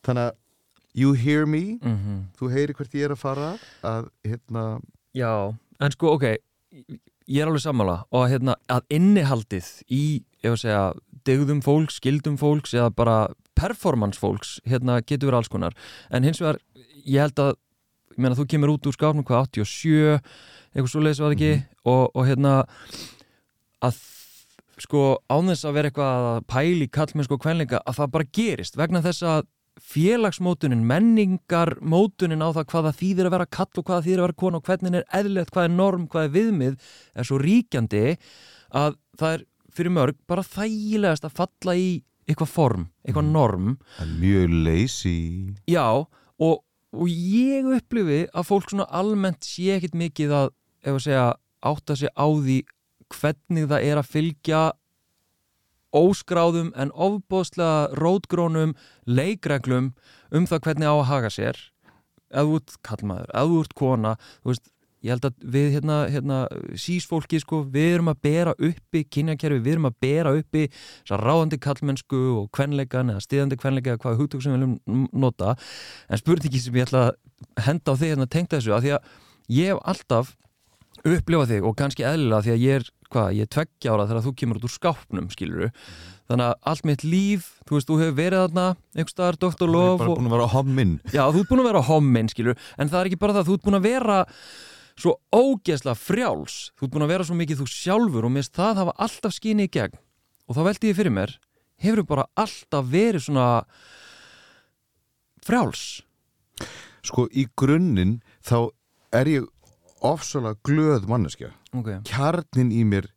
Þannig 0.03 0.24
að 0.29 0.36
you 0.96 1.13
hear 1.13 1.46
me? 1.46 1.79
Mhm. 1.82 2.20
þú 2.38 2.51
heyri 2.53 2.74
hvert 2.77 2.93
ég 2.96 3.03
er 3.10 3.15
að 3.15 3.22
fara 3.24 3.51
að 3.84 4.10
hérna, 4.24 4.82
Já, 5.13 5.32
en 5.79 5.91
sko, 5.91 6.13
ok 6.15 6.24
ég 7.27 7.39
er 7.41 7.48
alveg 7.48 7.62
sammála 7.63 8.03
og 8.12 8.27
hérna 8.29 8.55
að 8.72 8.82
innihaldið 8.89 9.67
í, 9.89 10.24
ég 10.43 10.51
að 10.55 10.62
segja 10.63 10.86
degðum 11.27 11.62
fólks, 11.63 12.00
skildum 12.01 12.36
fólks 12.38 12.74
eða 12.75 12.89
bara 12.96 13.17
performance 13.55 14.20
fólks, 14.20 14.58
hérna 14.67 14.98
getur 15.05 15.29
verið 15.29 15.38
alls 15.43 15.51
konar, 15.53 15.75
en 16.12 16.24
hins 16.27 16.41
vegar 16.41 16.60
ég 17.05 17.20
held 17.22 17.39
að, 17.39 17.53
ég 18.15 18.17
meina 18.25 18.36
þú 18.36 18.48
kemur 18.51 18.74
út 18.74 18.88
úr 18.89 18.96
skápnum 18.98 19.24
hvað 19.27 19.48
87, 19.53 20.20
eitthvað 20.73 20.91
svo 20.93 21.01
leiðis 21.05 21.19
var 21.23 21.35
ekki, 21.37 21.51
og, 21.85 22.03
og 22.15 22.27
hérna 22.27 22.53
að 23.83 23.97
sko 24.83 25.01
án 25.29 25.49
þess 25.51 25.65
að 25.69 25.75
vera 25.77 25.89
eitthvað 25.91 26.27
að 26.33 26.45
pæli 26.49 26.87
kallmennsko 26.89 27.37
kvenleika 27.41 27.81
að 27.85 27.99
það 27.99 28.11
bara 28.15 28.31
gerist. 28.33 28.77
Vegna 28.79 29.01
þess 29.05 29.23
að 29.29 29.43
félagsmótunin, 29.83 30.83
menningarmótunin 30.85 32.41
á 32.45 32.49
það 32.55 32.67
hvaða 32.73 32.91
þýðir 32.97 33.27
að 33.29 33.33
vera 33.35 33.47
kall 33.57 33.79
og 33.81 33.85
hvaða 33.87 34.03
þýðir 34.05 34.19
að 34.21 34.27
vera 34.27 34.39
kona 34.43 34.59
og 34.59 34.67
hvernig 34.67 34.97
er 34.99 35.07
eðlilegt, 35.19 35.51
hvað 35.53 35.67
er 35.67 35.73
norm, 35.77 36.07
hvað 36.11 36.27
er 36.27 36.33
viðmið 36.37 36.75
er 37.17 37.27
svo 37.29 37.39
ríkjandi 37.41 38.03
að 38.73 38.97
það 39.19 39.35
er 39.37 39.45
fyrir 39.73 39.95
mörg 39.95 40.19
bara 40.29 40.45
þægilegast 40.45 41.25
að 41.25 41.35
falla 41.41 41.75
í 41.77 41.87
eitthvað 42.29 42.51
form, 42.53 42.83
eitthvað 43.03 43.25
Mhm. 43.25 43.33
norm. 43.33 43.77
Er 43.99 44.05
mjög 44.21 44.53
lazy. 44.63 45.55
Já 45.67 45.85
og, 46.39 46.61
og 46.93 47.07
ég 47.09 47.65
upplifi 47.77 48.27
að 48.33 48.47
fólk 48.47 48.69
svona 48.69 48.85
almennt 48.89 49.41
sé 49.43 49.73
ekkit 49.77 49.93
mikið 49.97 50.29
að, 50.37 50.53
ef 50.83 50.97
að 50.97 51.03
segja 51.07 51.27
átta 51.63 51.97
sig 51.97 52.11
á 52.13 52.27
því 52.27 52.57
hvernig 53.13 53.69
það 53.71 53.89
er 53.89 54.01
að 54.01 54.09
fylgja 54.11 54.63
óskráðum 55.93 56.71
en 56.79 56.91
ofbóðslega 56.91 57.93
rótgrónum 57.99 58.73
leikreglum 59.05 59.93
um 60.33 60.49
það 60.49 60.67
hvernig 60.67 60.89
á 60.89 60.95
að 60.95 61.09
haga 61.11 61.33
sér. 61.33 61.59
Þú 62.33 62.57
ert 62.57 62.77
kallmaður, 62.81 63.33
þú 63.33 63.57
ert 63.61 63.75
kona 63.77 64.13
þú 64.41 64.49
veist, 64.49 64.69
ég 65.03 65.11
held 65.13 65.25
að 65.27 65.47
við 65.53 65.67
hérna, 65.75 65.97
hérna 66.09 66.37
sísfólki 66.79 67.41
sko, 67.43 67.59
við 67.69 67.97
erum 67.97 68.09
að 68.09 68.21
bera 68.25 68.53
uppi 68.55 69.03
kynjakerfi, 69.03 69.59
við 69.61 69.75
erum 69.75 69.89
að 69.89 69.97
bera 70.01 70.31
uppi 70.39 70.63
þessar 70.71 71.25
ráðandi 71.27 71.59
kallmennsku 71.61 72.21
og 72.39 72.47
kvenleikan 72.55 73.11
eða 73.13 73.25
stiðandi 73.25 73.59
kvenleika 73.59 73.93
eða 73.93 74.03
hvaða 74.05 74.21
hugtök 74.21 74.45
sem 74.45 74.55
við 74.55 74.63
viljum 74.63 75.09
nota. 75.11 75.57
En 76.07 76.21
spurningi 76.21 76.63
sem 76.63 76.79
ég 76.79 76.87
ætla 76.87 77.09
að 77.11 77.67
henda 77.67 77.93
á 77.93 77.99
þig 77.99 78.13
hérna 78.15 78.29
tengta 78.31 78.57
þessu 78.57 78.73
að 78.73 78.87
því 78.87 78.95
að 78.95 79.11
ég 79.59 79.73
hef 79.73 79.83
alltaf 79.93 80.33
upplifað 81.03 81.53
þig 81.53 81.67
og 81.67 81.77
kannski 81.79 82.05
eðlilega 82.07 82.45
því 82.45 82.53
að 82.53 82.63
ég 82.63 82.79
er 82.79 82.89
hvað, 83.13 83.29
ég 83.38 83.45
er 83.45 83.53
tveggja 83.53 83.93
ára 83.93 84.07
þegar 84.10 84.25
þú 84.25 84.33
kemur 84.39 84.60
út 84.60 84.67
úr 84.67 84.74
skápnum 84.74 85.29
skiluru, 85.29 85.69
þannig 86.31 86.50
að 86.50 86.69
allt 86.72 86.86
mitt 86.89 87.03
líf 87.05 87.50
þú 87.67 87.77
veist, 87.77 87.89
þú 87.89 87.98
hefur 88.01 88.17
verið 88.17 88.43
þarna 88.45 88.67
einhver 88.95 89.13
staðar 89.13 89.39
Dr. 89.39 89.57
Þú 89.60 89.69
Love 89.69 89.98
bara 90.01 90.15
búin 90.15 90.29
að 90.29 90.36
vera 90.38 90.48
á 90.50 90.55
hommin 90.55 90.93
já, 91.12 91.24
þú 91.27 91.43
ert 91.43 91.51
búin 91.51 91.63
að 91.63 91.69
vera 91.69 91.88
hommin 91.89 92.31
skiluru, 92.31 92.57
en 92.79 92.93
það 92.93 93.01
er 93.01 93.12
ekki 93.12 93.22
bara 93.22 93.36
það, 93.38 93.50
þú 93.50 93.57
ert 93.57 93.67
búin 93.67 93.79
að 93.79 93.89
vera 93.91 94.19
svo 95.00 95.15
ógeðslega 95.33 95.98
frjáls. 95.98 96.57
Þú 96.77 96.86
ert 96.86 96.93
búin 96.93 97.05
að 97.07 97.13
vera 97.13 97.27
svo 97.27 97.38
mikið 97.38 97.62
þú 97.63 97.69
sjálfur 97.72 98.27
og 98.27 98.33
mist 98.36 98.53
það 98.57 98.81
hafa 98.81 98.95
alltaf 99.05 99.36
skinni 99.36 99.67
í 99.67 99.74
gegn. 99.74 99.98
Og 100.48 100.57
þá 100.57 100.62
veldi 100.67 100.91
ég 100.91 101.00
fyrir 101.00 101.15
mér, 101.15 101.36
hefur 101.81 102.07
bara 102.07 102.27
alltaf 102.39 102.89
verið 102.91 103.25
svona 103.27 103.48
frjáls? 105.43 106.03
Sko 107.03 107.27
í 107.31 107.48
grunninn 107.60 108.19
þá 108.45 108.57
er 109.13 109.31
ég 109.31 109.50
ofsalega 110.05 110.60
glöð 110.67 111.07
manneskja 111.10 111.51
ok, 111.74 111.89
kjarnin 112.07 112.72
í 112.75 112.83
mér 112.88 113.10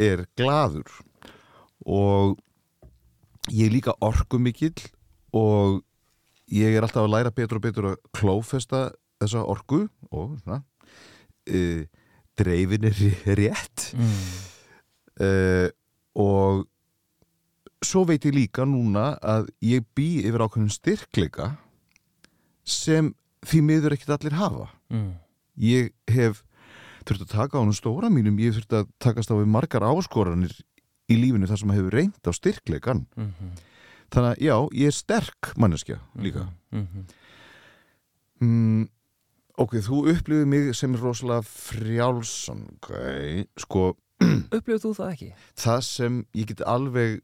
er 0.00 0.24
gladur 0.38 0.90
og 1.84 2.36
ég 3.52 3.68
er 3.68 3.74
líka 3.74 3.94
orkumikill 4.04 4.76
og 5.34 5.82
ég 6.52 6.76
er 6.76 6.84
alltaf 6.84 7.04
að 7.04 7.14
læra 7.14 7.34
betur 7.34 7.60
og 7.60 7.64
betur 7.64 7.90
að 7.92 7.98
klófesta 8.16 8.84
þessa 9.22 9.44
orku 9.48 9.84
og 10.10 10.36
svona 10.42 10.60
uh, 10.60 11.82
dreifin 12.38 12.88
er 12.90 13.02
rétt 13.40 13.90
mm. 13.96 14.22
uh, 15.24 15.68
og 16.14 16.64
svo 17.84 18.06
veit 18.08 18.24
ég 18.24 18.36
líka 18.36 18.64
núna 18.68 19.14
að 19.20 19.50
ég 19.64 19.84
bý 19.96 20.24
yfir 20.24 20.46
ákveðin 20.46 20.72
styrkleika 20.72 21.50
sem 22.64 23.12
því 23.44 23.60
miður 23.60 23.96
ekkert 23.96 24.16
allir 24.18 24.40
hafa 24.40 24.70
Mm. 24.94 25.14
Ég 25.58 25.92
hef 26.10 26.42
þurfti 27.04 27.26
að 27.26 27.34
taka 27.36 27.58
á 27.58 27.60
honum 27.60 27.76
stóra 27.76 28.08
mínum 28.10 28.38
ég 28.40 28.54
þurfti 28.56 28.80
að 28.82 28.88
takast 28.98 29.30
á 29.30 29.36
við 29.36 29.46
margar 29.52 29.82
áskoranir 29.84 30.54
í 31.10 31.16
lífinu 31.20 31.46
þar 31.46 31.60
sem 31.60 31.70
hefur 31.76 31.92
reynd 31.92 32.16
á 32.24 32.32
styrkleikan 32.32 33.06
Mhm. 33.16 33.50
þannig 34.10 34.30
að 34.30 34.40
já, 34.40 34.56
ég 34.72 34.86
er 34.86 34.92
sterk 34.92 35.52
manneskja 35.56 35.98
líka 36.16 36.48
Mhm. 36.72 37.04
mm, 38.40 38.88
ok, 39.58 39.76
þú 39.84 40.00
upplifið 40.14 40.46
mig 40.50 40.72
sem 40.76 40.94
er 40.96 41.00
rosalega 41.04 41.42
frjálsan 41.46 42.64
ok, 42.78 43.46
sko 43.58 43.94
Upplifir 44.24 44.80
þú 44.80 44.94
það 44.96 45.12
ekki? 45.12 45.30
það 45.58 45.80
sem 45.84 46.26
ég 46.34 46.46
get 46.46 46.62
alveg 46.70 47.20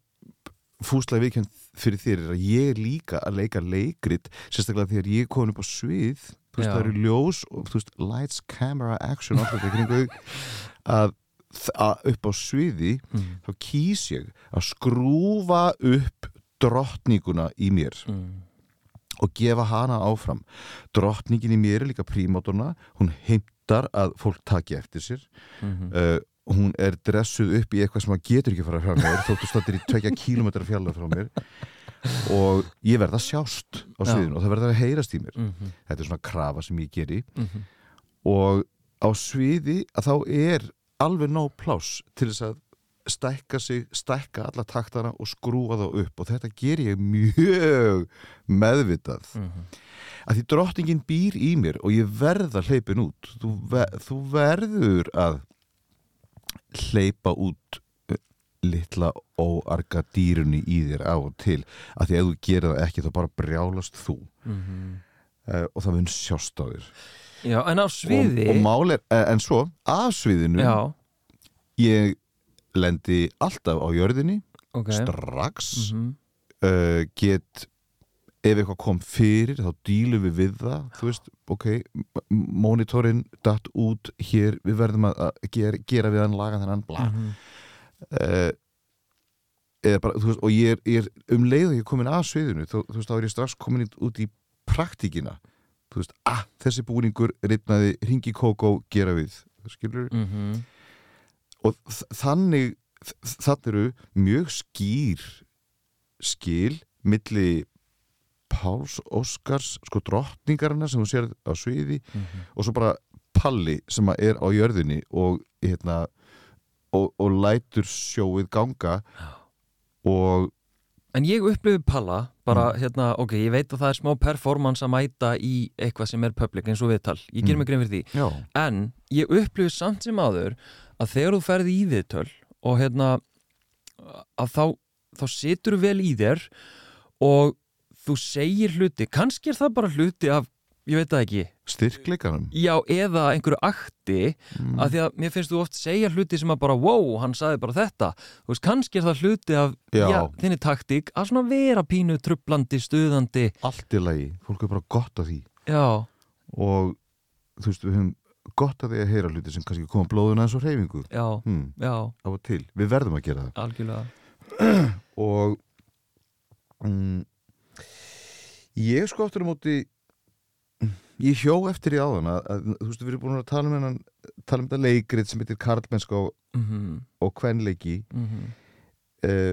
fúslega 0.85 1.23
viðkjönd 1.25 1.51
fyrir 1.81 2.01
þér 2.03 2.19
er 2.25 2.31
að 2.35 2.45
ég 2.45 2.71
er 2.75 2.81
líka 2.81 3.21
að 3.25 3.37
leika 3.41 3.61
leikrit 3.63 4.29
sérstaklega 4.51 4.91
þegar 4.91 5.11
ég 5.15 5.29
komin 5.29 5.53
upp 5.55 5.63
á 5.63 5.67
svið 5.67 6.25
þú 6.51 6.61
veist, 6.63 6.71
það 6.71 6.81
eru 6.85 6.93
ljós 7.05 7.41
og 7.51 7.69
þú 7.71 7.79
veist, 7.79 7.91
lights, 7.99 8.41
camera, 8.51 8.97
action 9.01 9.39
allt 9.39 9.53
þetta 9.55 9.71
kringu 9.75 10.01
að, 10.99 11.15
upp 12.15 12.27
á 12.27 12.33
sviði 12.35 12.93
Mm. 13.11 13.41
þá 13.47 13.51
kýs 13.59 14.05
ég 14.15 14.29
að 14.55 14.67
skrúfa 14.71 15.63
upp 15.79 16.31
drottninguna 16.61 17.51
í 17.59 17.71
mér. 17.75 17.97
Mm. 18.09 18.43
og 19.21 19.29
gefa 19.37 19.65
hana 19.69 19.99
áfram. 20.01 20.39
Drottningin 20.97 21.53
í 21.53 21.59
mér 21.61 21.83
er 21.83 21.91
líka 21.91 22.05
prímátuna 22.09 22.71
hún 23.01 23.11
heimtar 23.27 23.89
að 23.93 24.15
fólk 24.17 24.39
taki 24.49 24.77
eftir 24.79 25.01
sér. 25.05 25.27
Mhm. 25.61 25.91
uh, 25.93 26.19
hún 26.51 26.73
er 26.79 26.97
dressuð 27.05 27.53
upp 27.61 27.75
í 27.77 27.83
eitthvað 27.85 28.01
sem 28.03 28.11
maður 28.15 28.25
getur 28.31 28.53
ekki 28.55 28.63
að 28.65 28.71
fara 28.71 28.81
frá 28.81 28.95
mér 28.97 29.21
þóttu 29.29 29.47
stættir 29.51 29.77
í 29.77 29.83
tvekja 29.91 30.11
kílometra 30.17 30.65
fjallar 30.65 30.95
frá 30.97 31.07
mér 31.13 31.29
og 32.31 32.65
ég 32.87 32.99
verð 33.03 33.15
að 33.19 33.25
sjást 33.27 33.85
á 34.01 34.03
sviðinu 34.09 34.37
og 34.37 34.43
það 34.43 34.53
verður 34.55 34.71
að 34.73 34.81
heyrast 34.81 35.15
í 35.15 35.21
mér 35.21 35.37
Mhm. 35.37 35.73
þetta 35.89 36.01
er 36.01 36.07
svona 36.09 36.23
krafa 36.23 36.63
sem 36.63 36.77
ég 36.79 36.91
geri 36.91 37.23
Mhm. 37.37 37.65
og 38.25 38.65
á 39.03 39.09
sviði 39.15 39.85
að 39.95 40.05
þá 40.09 40.15
er 40.29 40.71
alveg 41.01 41.31
nóg 41.31 41.53
pláss 41.57 42.03
til 42.15 42.29
þess 42.29 42.43
að 42.43 42.57
stækka 43.11 43.59
sig, 43.61 43.87
stækka 43.93 44.45
alla 44.53 44.63
taktana 44.65 45.13
og 45.19 45.27
skrúa 45.27 45.77
þá 45.77 45.87
upp 46.05 46.21
og 46.21 46.27
þetta 46.29 46.51
ger 46.55 46.77
ég 46.79 46.97
mjög 47.01 48.07
meðvitað 48.49 49.25
Mhm. 49.35 49.65
að 50.29 50.37
því 50.37 50.47
drottningin 50.47 51.05
býr 51.07 51.35
í 51.37 51.57
mér 51.57 51.77
og 51.83 51.91
ég 51.91 52.07
verð 52.07 52.53
að 52.55 52.69
hleypin 52.69 53.01
út 53.09 53.39
þú, 53.41 53.69
ver, 53.71 53.89
þú 53.99 54.31
verður 54.31 55.05
að 55.15 55.41
hleypa 56.93 57.35
út 57.37 57.81
litla 58.67 59.11
óarga 59.41 60.03
dýrunni 60.15 60.61
í 60.69 60.83
þér 60.91 61.05
á 61.09 61.17
og 61.17 61.33
til. 61.41 61.63
Að 61.97 62.11
því 62.11 62.19
ef 62.19 62.27
þú 62.29 62.35
gerir 62.47 62.69
það 62.75 62.83
ekki 62.87 63.05
þá 63.07 63.11
bara 63.17 63.33
brjálast 63.41 63.97
þú. 63.97 64.19
Mhm. 64.45 65.01
uh, 65.51 65.67
og 65.75 65.83
það 65.83 65.97
mun 65.97 66.11
sjást 66.13 66.61
á 66.61 66.65
þér. 66.69 66.89
Já, 67.41 67.59
en 67.73 67.81
á 67.81 67.87
sviði 67.89 68.49
og, 68.51 68.57
og 68.57 68.63
mál 68.63 68.93
er, 68.93 69.01
eh, 69.11 69.25
en 69.33 69.41
svo 69.41 69.63
af 69.89 70.13
sviðinu 70.13 70.61
Já, 70.61 70.93
ég 71.81 72.17
lendi 72.77 73.31
alltaf 73.41 73.81
á 73.81 73.89
jörðinni 73.97 74.43
ok. 74.77 74.93
strax. 74.93 75.93
Mhm. 75.93 76.15
uh, 76.63 77.05
get 77.17 77.67
ef 78.45 78.57
eitthvað 78.57 78.79
kom 78.81 78.99
fyrir 79.05 79.59
þá 79.61 79.73
dílum 79.85 80.23
við 80.25 80.37
við 80.39 80.53
það. 80.63 80.85
Þú 80.97 81.09
veist, 81.11 81.27
ok, 81.53 81.67
mónitorinn 82.31 83.25
datt 83.45 83.69
út 83.77 84.13
hér, 84.31 84.57
við 84.65 84.79
verðum 84.81 85.09
að, 85.11 85.19
að 85.29 85.51
gera, 85.57 85.81
gera 85.93 86.13
við 86.15 86.23
hann, 86.25 86.37
laga 86.39 86.61
þennan 86.63 86.85
bla. 86.87 87.09
Mhm. 87.11 87.33
Uh, 88.21 88.51
bara, 90.01 90.15
þú 90.21 90.27
veist, 90.29 90.43
og 90.45 90.51
ég 90.53 90.75
er, 90.77 90.81
ég 90.85 91.05
er 91.07 91.37
um 91.37 91.45
leið 91.49 91.67
og 91.71 91.75
ég 91.79 91.85
er 91.85 91.89
komin 91.89 92.11
að 92.11 92.27
sviðinu 92.31 92.67
þú, 92.69 92.83
þú 92.91 92.99
veist, 92.99 93.09
þá 93.11 93.15
er 93.17 93.27
ég 93.29 93.33
strax 93.35 93.55
komin 93.61 93.87
út 94.05 94.21
í 94.21 94.27
praktíkina 94.69 95.39
þú 95.91 96.03
veist, 96.03 96.13
ah, 96.29 96.45
þessi 96.63 96.85
búningur 96.87 97.33
ripnaði, 97.43 97.97
ringi 98.07 98.33
kókó, 98.37 98.83
gera 98.93 99.15
við 99.17 99.41
skilur, 99.71 100.09
Mhm. 100.13 100.63
og 101.65 101.77
þ- 101.89 102.09
þannig 102.17 102.77
þannig 103.41 103.67
eru 103.69 103.93
mjög 104.17 104.49
skýr 104.61 105.21
skil 106.21 106.81
milli 107.05 107.65
Páls 108.51 108.99
Óskars 109.15 109.79
sko 109.87 110.01
drottningarna 110.05 110.89
sem 110.91 111.01
þú 111.01 111.07
sér 111.09 111.29
á 111.47 111.53
sviði 111.57 112.01
Mhm. 112.15 112.41
og 112.57 112.65
svo 112.65 112.73
bara 112.75 112.97
Palli 113.33 113.81
sem 113.89 114.05
að 114.07 114.17
er 114.19 114.35
á 114.37 114.47
jörðinni 114.53 115.03
og 115.13 115.41
hérna 115.63 116.07
og, 116.93 117.13
og 117.19 117.31
lætur 117.45 117.87
sjóið 117.87 118.49
ganga 118.51 119.03
og 120.05 120.51
En 121.13 121.25
ég 121.27 121.43
upplifi 121.43 121.81
Palla 121.83 122.29
bara, 122.47 122.69
Mm. 122.73 122.79
hérna, 122.81 123.07
ok, 123.19 123.33
ég 123.35 123.51
veit 123.51 123.69
að 123.75 123.81
það 123.81 123.89
er 123.89 123.97
smá 123.99 124.13
performance 124.21 124.85
að 124.85 124.91
mæta 124.93 125.31
í 125.43 125.71
eitthvað 125.77 126.07
sem 126.09 126.23
er 126.25 126.31
public 126.31 126.69
eins 126.71 126.83
og 126.83 126.91
viðtal, 126.93 127.19
ég 127.35 127.43
ger 127.45 127.55
Mm. 127.55 127.59
mig 127.59 127.67
grein 127.67 127.81
fyrir 127.83 127.91
því. 127.91 128.05
Já, 128.15 128.47
en 128.55 128.93
ég 129.11 129.27
upplifi 129.27 129.71
samt 129.75 130.05
sem 130.05 130.15
áður 130.15 130.55
að 131.01 131.09
þegar 131.11 131.33
þú 131.35 131.41
ferði 131.43 131.75
í 131.81 131.87
viðtöl 131.91 132.29
og 132.63 132.79
hérna 132.79 133.21
að 134.39 134.49
þá, 134.55 134.77
þá 135.19 135.27
situr 135.27 135.77
vel 135.77 135.99
í 136.01 136.15
þér 136.15 136.49
og 137.21 137.57
þú 138.07 138.17
segir 138.17 138.71
hluti, 138.79 139.07
kannski 139.11 139.51
er 139.51 139.59
það 139.59 139.75
bara 139.75 139.89
hluti 139.89 140.31
af, 140.31 140.47
ég 140.89 141.01
veit 141.01 141.11
það 141.11 141.25
ekki. 141.25 141.43
Styrkleikanum? 141.71 142.47
Já, 142.57 142.73
eða 142.91 143.27
einhverju 143.35 143.59
akti 143.67 144.21
mm. 144.33 144.79
að 144.81 144.95
því 144.95 145.03
að 145.05 145.19
mér 145.23 145.35
finnst 145.35 145.53
þú 145.53 145.61
oft 145.63 145.79
segja 145.79 146.11
hluti 146.13 146.41
sem 146.41 146.53
að 146.55 146.61
bara, 146.65 146.77
wow, 146.81 147.11
hann 147.23 147.37
saði 147.39 147.61
bara 147.63 147.77
þetta. 147.77 148.13
Þú 148.45 148.55
veist, 148.55 148.65
kannski 148.65 149.01
er 149.01 149.07
það 149.09 149.25
hluti 149.25 149.59
af 149.61 149.77
Já. 149.95 150.07
já, 150.07 150.21
þinni 150.41 150.61
taktík 150.63 151.13
að 151.15 151.31
svona 151.31 151.45
vera 151.51 151.85
pínu 151.87 152.17
trublandi, 152.23 152.81
stuðandi. 152.83 153.49
Allt 153.67 153.99
í 153.99 154.03
lagi, 154.03 154.31
fólk 154.47 154.65
er 154.67 154.73
bara 154.75 154.87
gott 154.97 155.23
af 155.23 155.29
því. 155.31 155.41
Já, 155.71 155.87
og 156.57 156.97
þú 157.61 157.71
veist, 157.71 157.87
við 157.87 157.97
höfum 157.99 158.15
gott 158.59 158.85
af 158.85 158.91
því 158.91 159.03
að 159.03 159.13
heyra 159.13 159.31
hluti 159.31 159.55
sem 159.55 159.65
kannski 159.67 159.89
koma 159.91 160.09
blóðuna 160.11 160.47
eins 160.47 160.55
og 160.57 160.65
reyfingu 160.65 161.03
já, 161.07 161.25
hmm, 161.45 161.73
já, 161.79 161.95
á 162.11 162.29
og 162.31 162.39
til, 162.47 162.63
við 162.77 162.91
verðum 162.91 163.19
að 163.19 163.27
gera 163.29 163.47
það. 163.47 163.61
Algjörlega. 163.65 164.07
Og 165.21 165.57
mm, 166.83 167.21
ég 168.81 169.11
sko 169.11 169.27
aftur 169.27 169.45
á 169.45 169.51
móti 169.51 169.83
ég 171.25 171.43
hjó 171.43 171.57
eftir 171.71 171.97
í 171.97 172.01
áðan 172.01 172.31
að, 172.33 172.41
að 172.53 172.69
þú 172.71 172.89
veist 172.91 173.03
við 173.03 173.11
erum 173.13 173.23
búin 173.25 173.39
að 173.39 173.49
tala 173.51 173.71
um 173.71 173.77
hennan 173.77 173.99
tala 174.49 174.63
um 174.63 174.69
þetta 174.69 174.85
leikrið 174.87 175.31
sem 175.31 175.43
heitir 175.43 175.59
Karlmennska 175.61 176.17
og, 176.17 176.31
mhm, 176.57 177.01
og 177.21 177.35
kvenleiki. 177.41 178.01
Mhm. 178.15 178.49
Uh, 179.21 179.53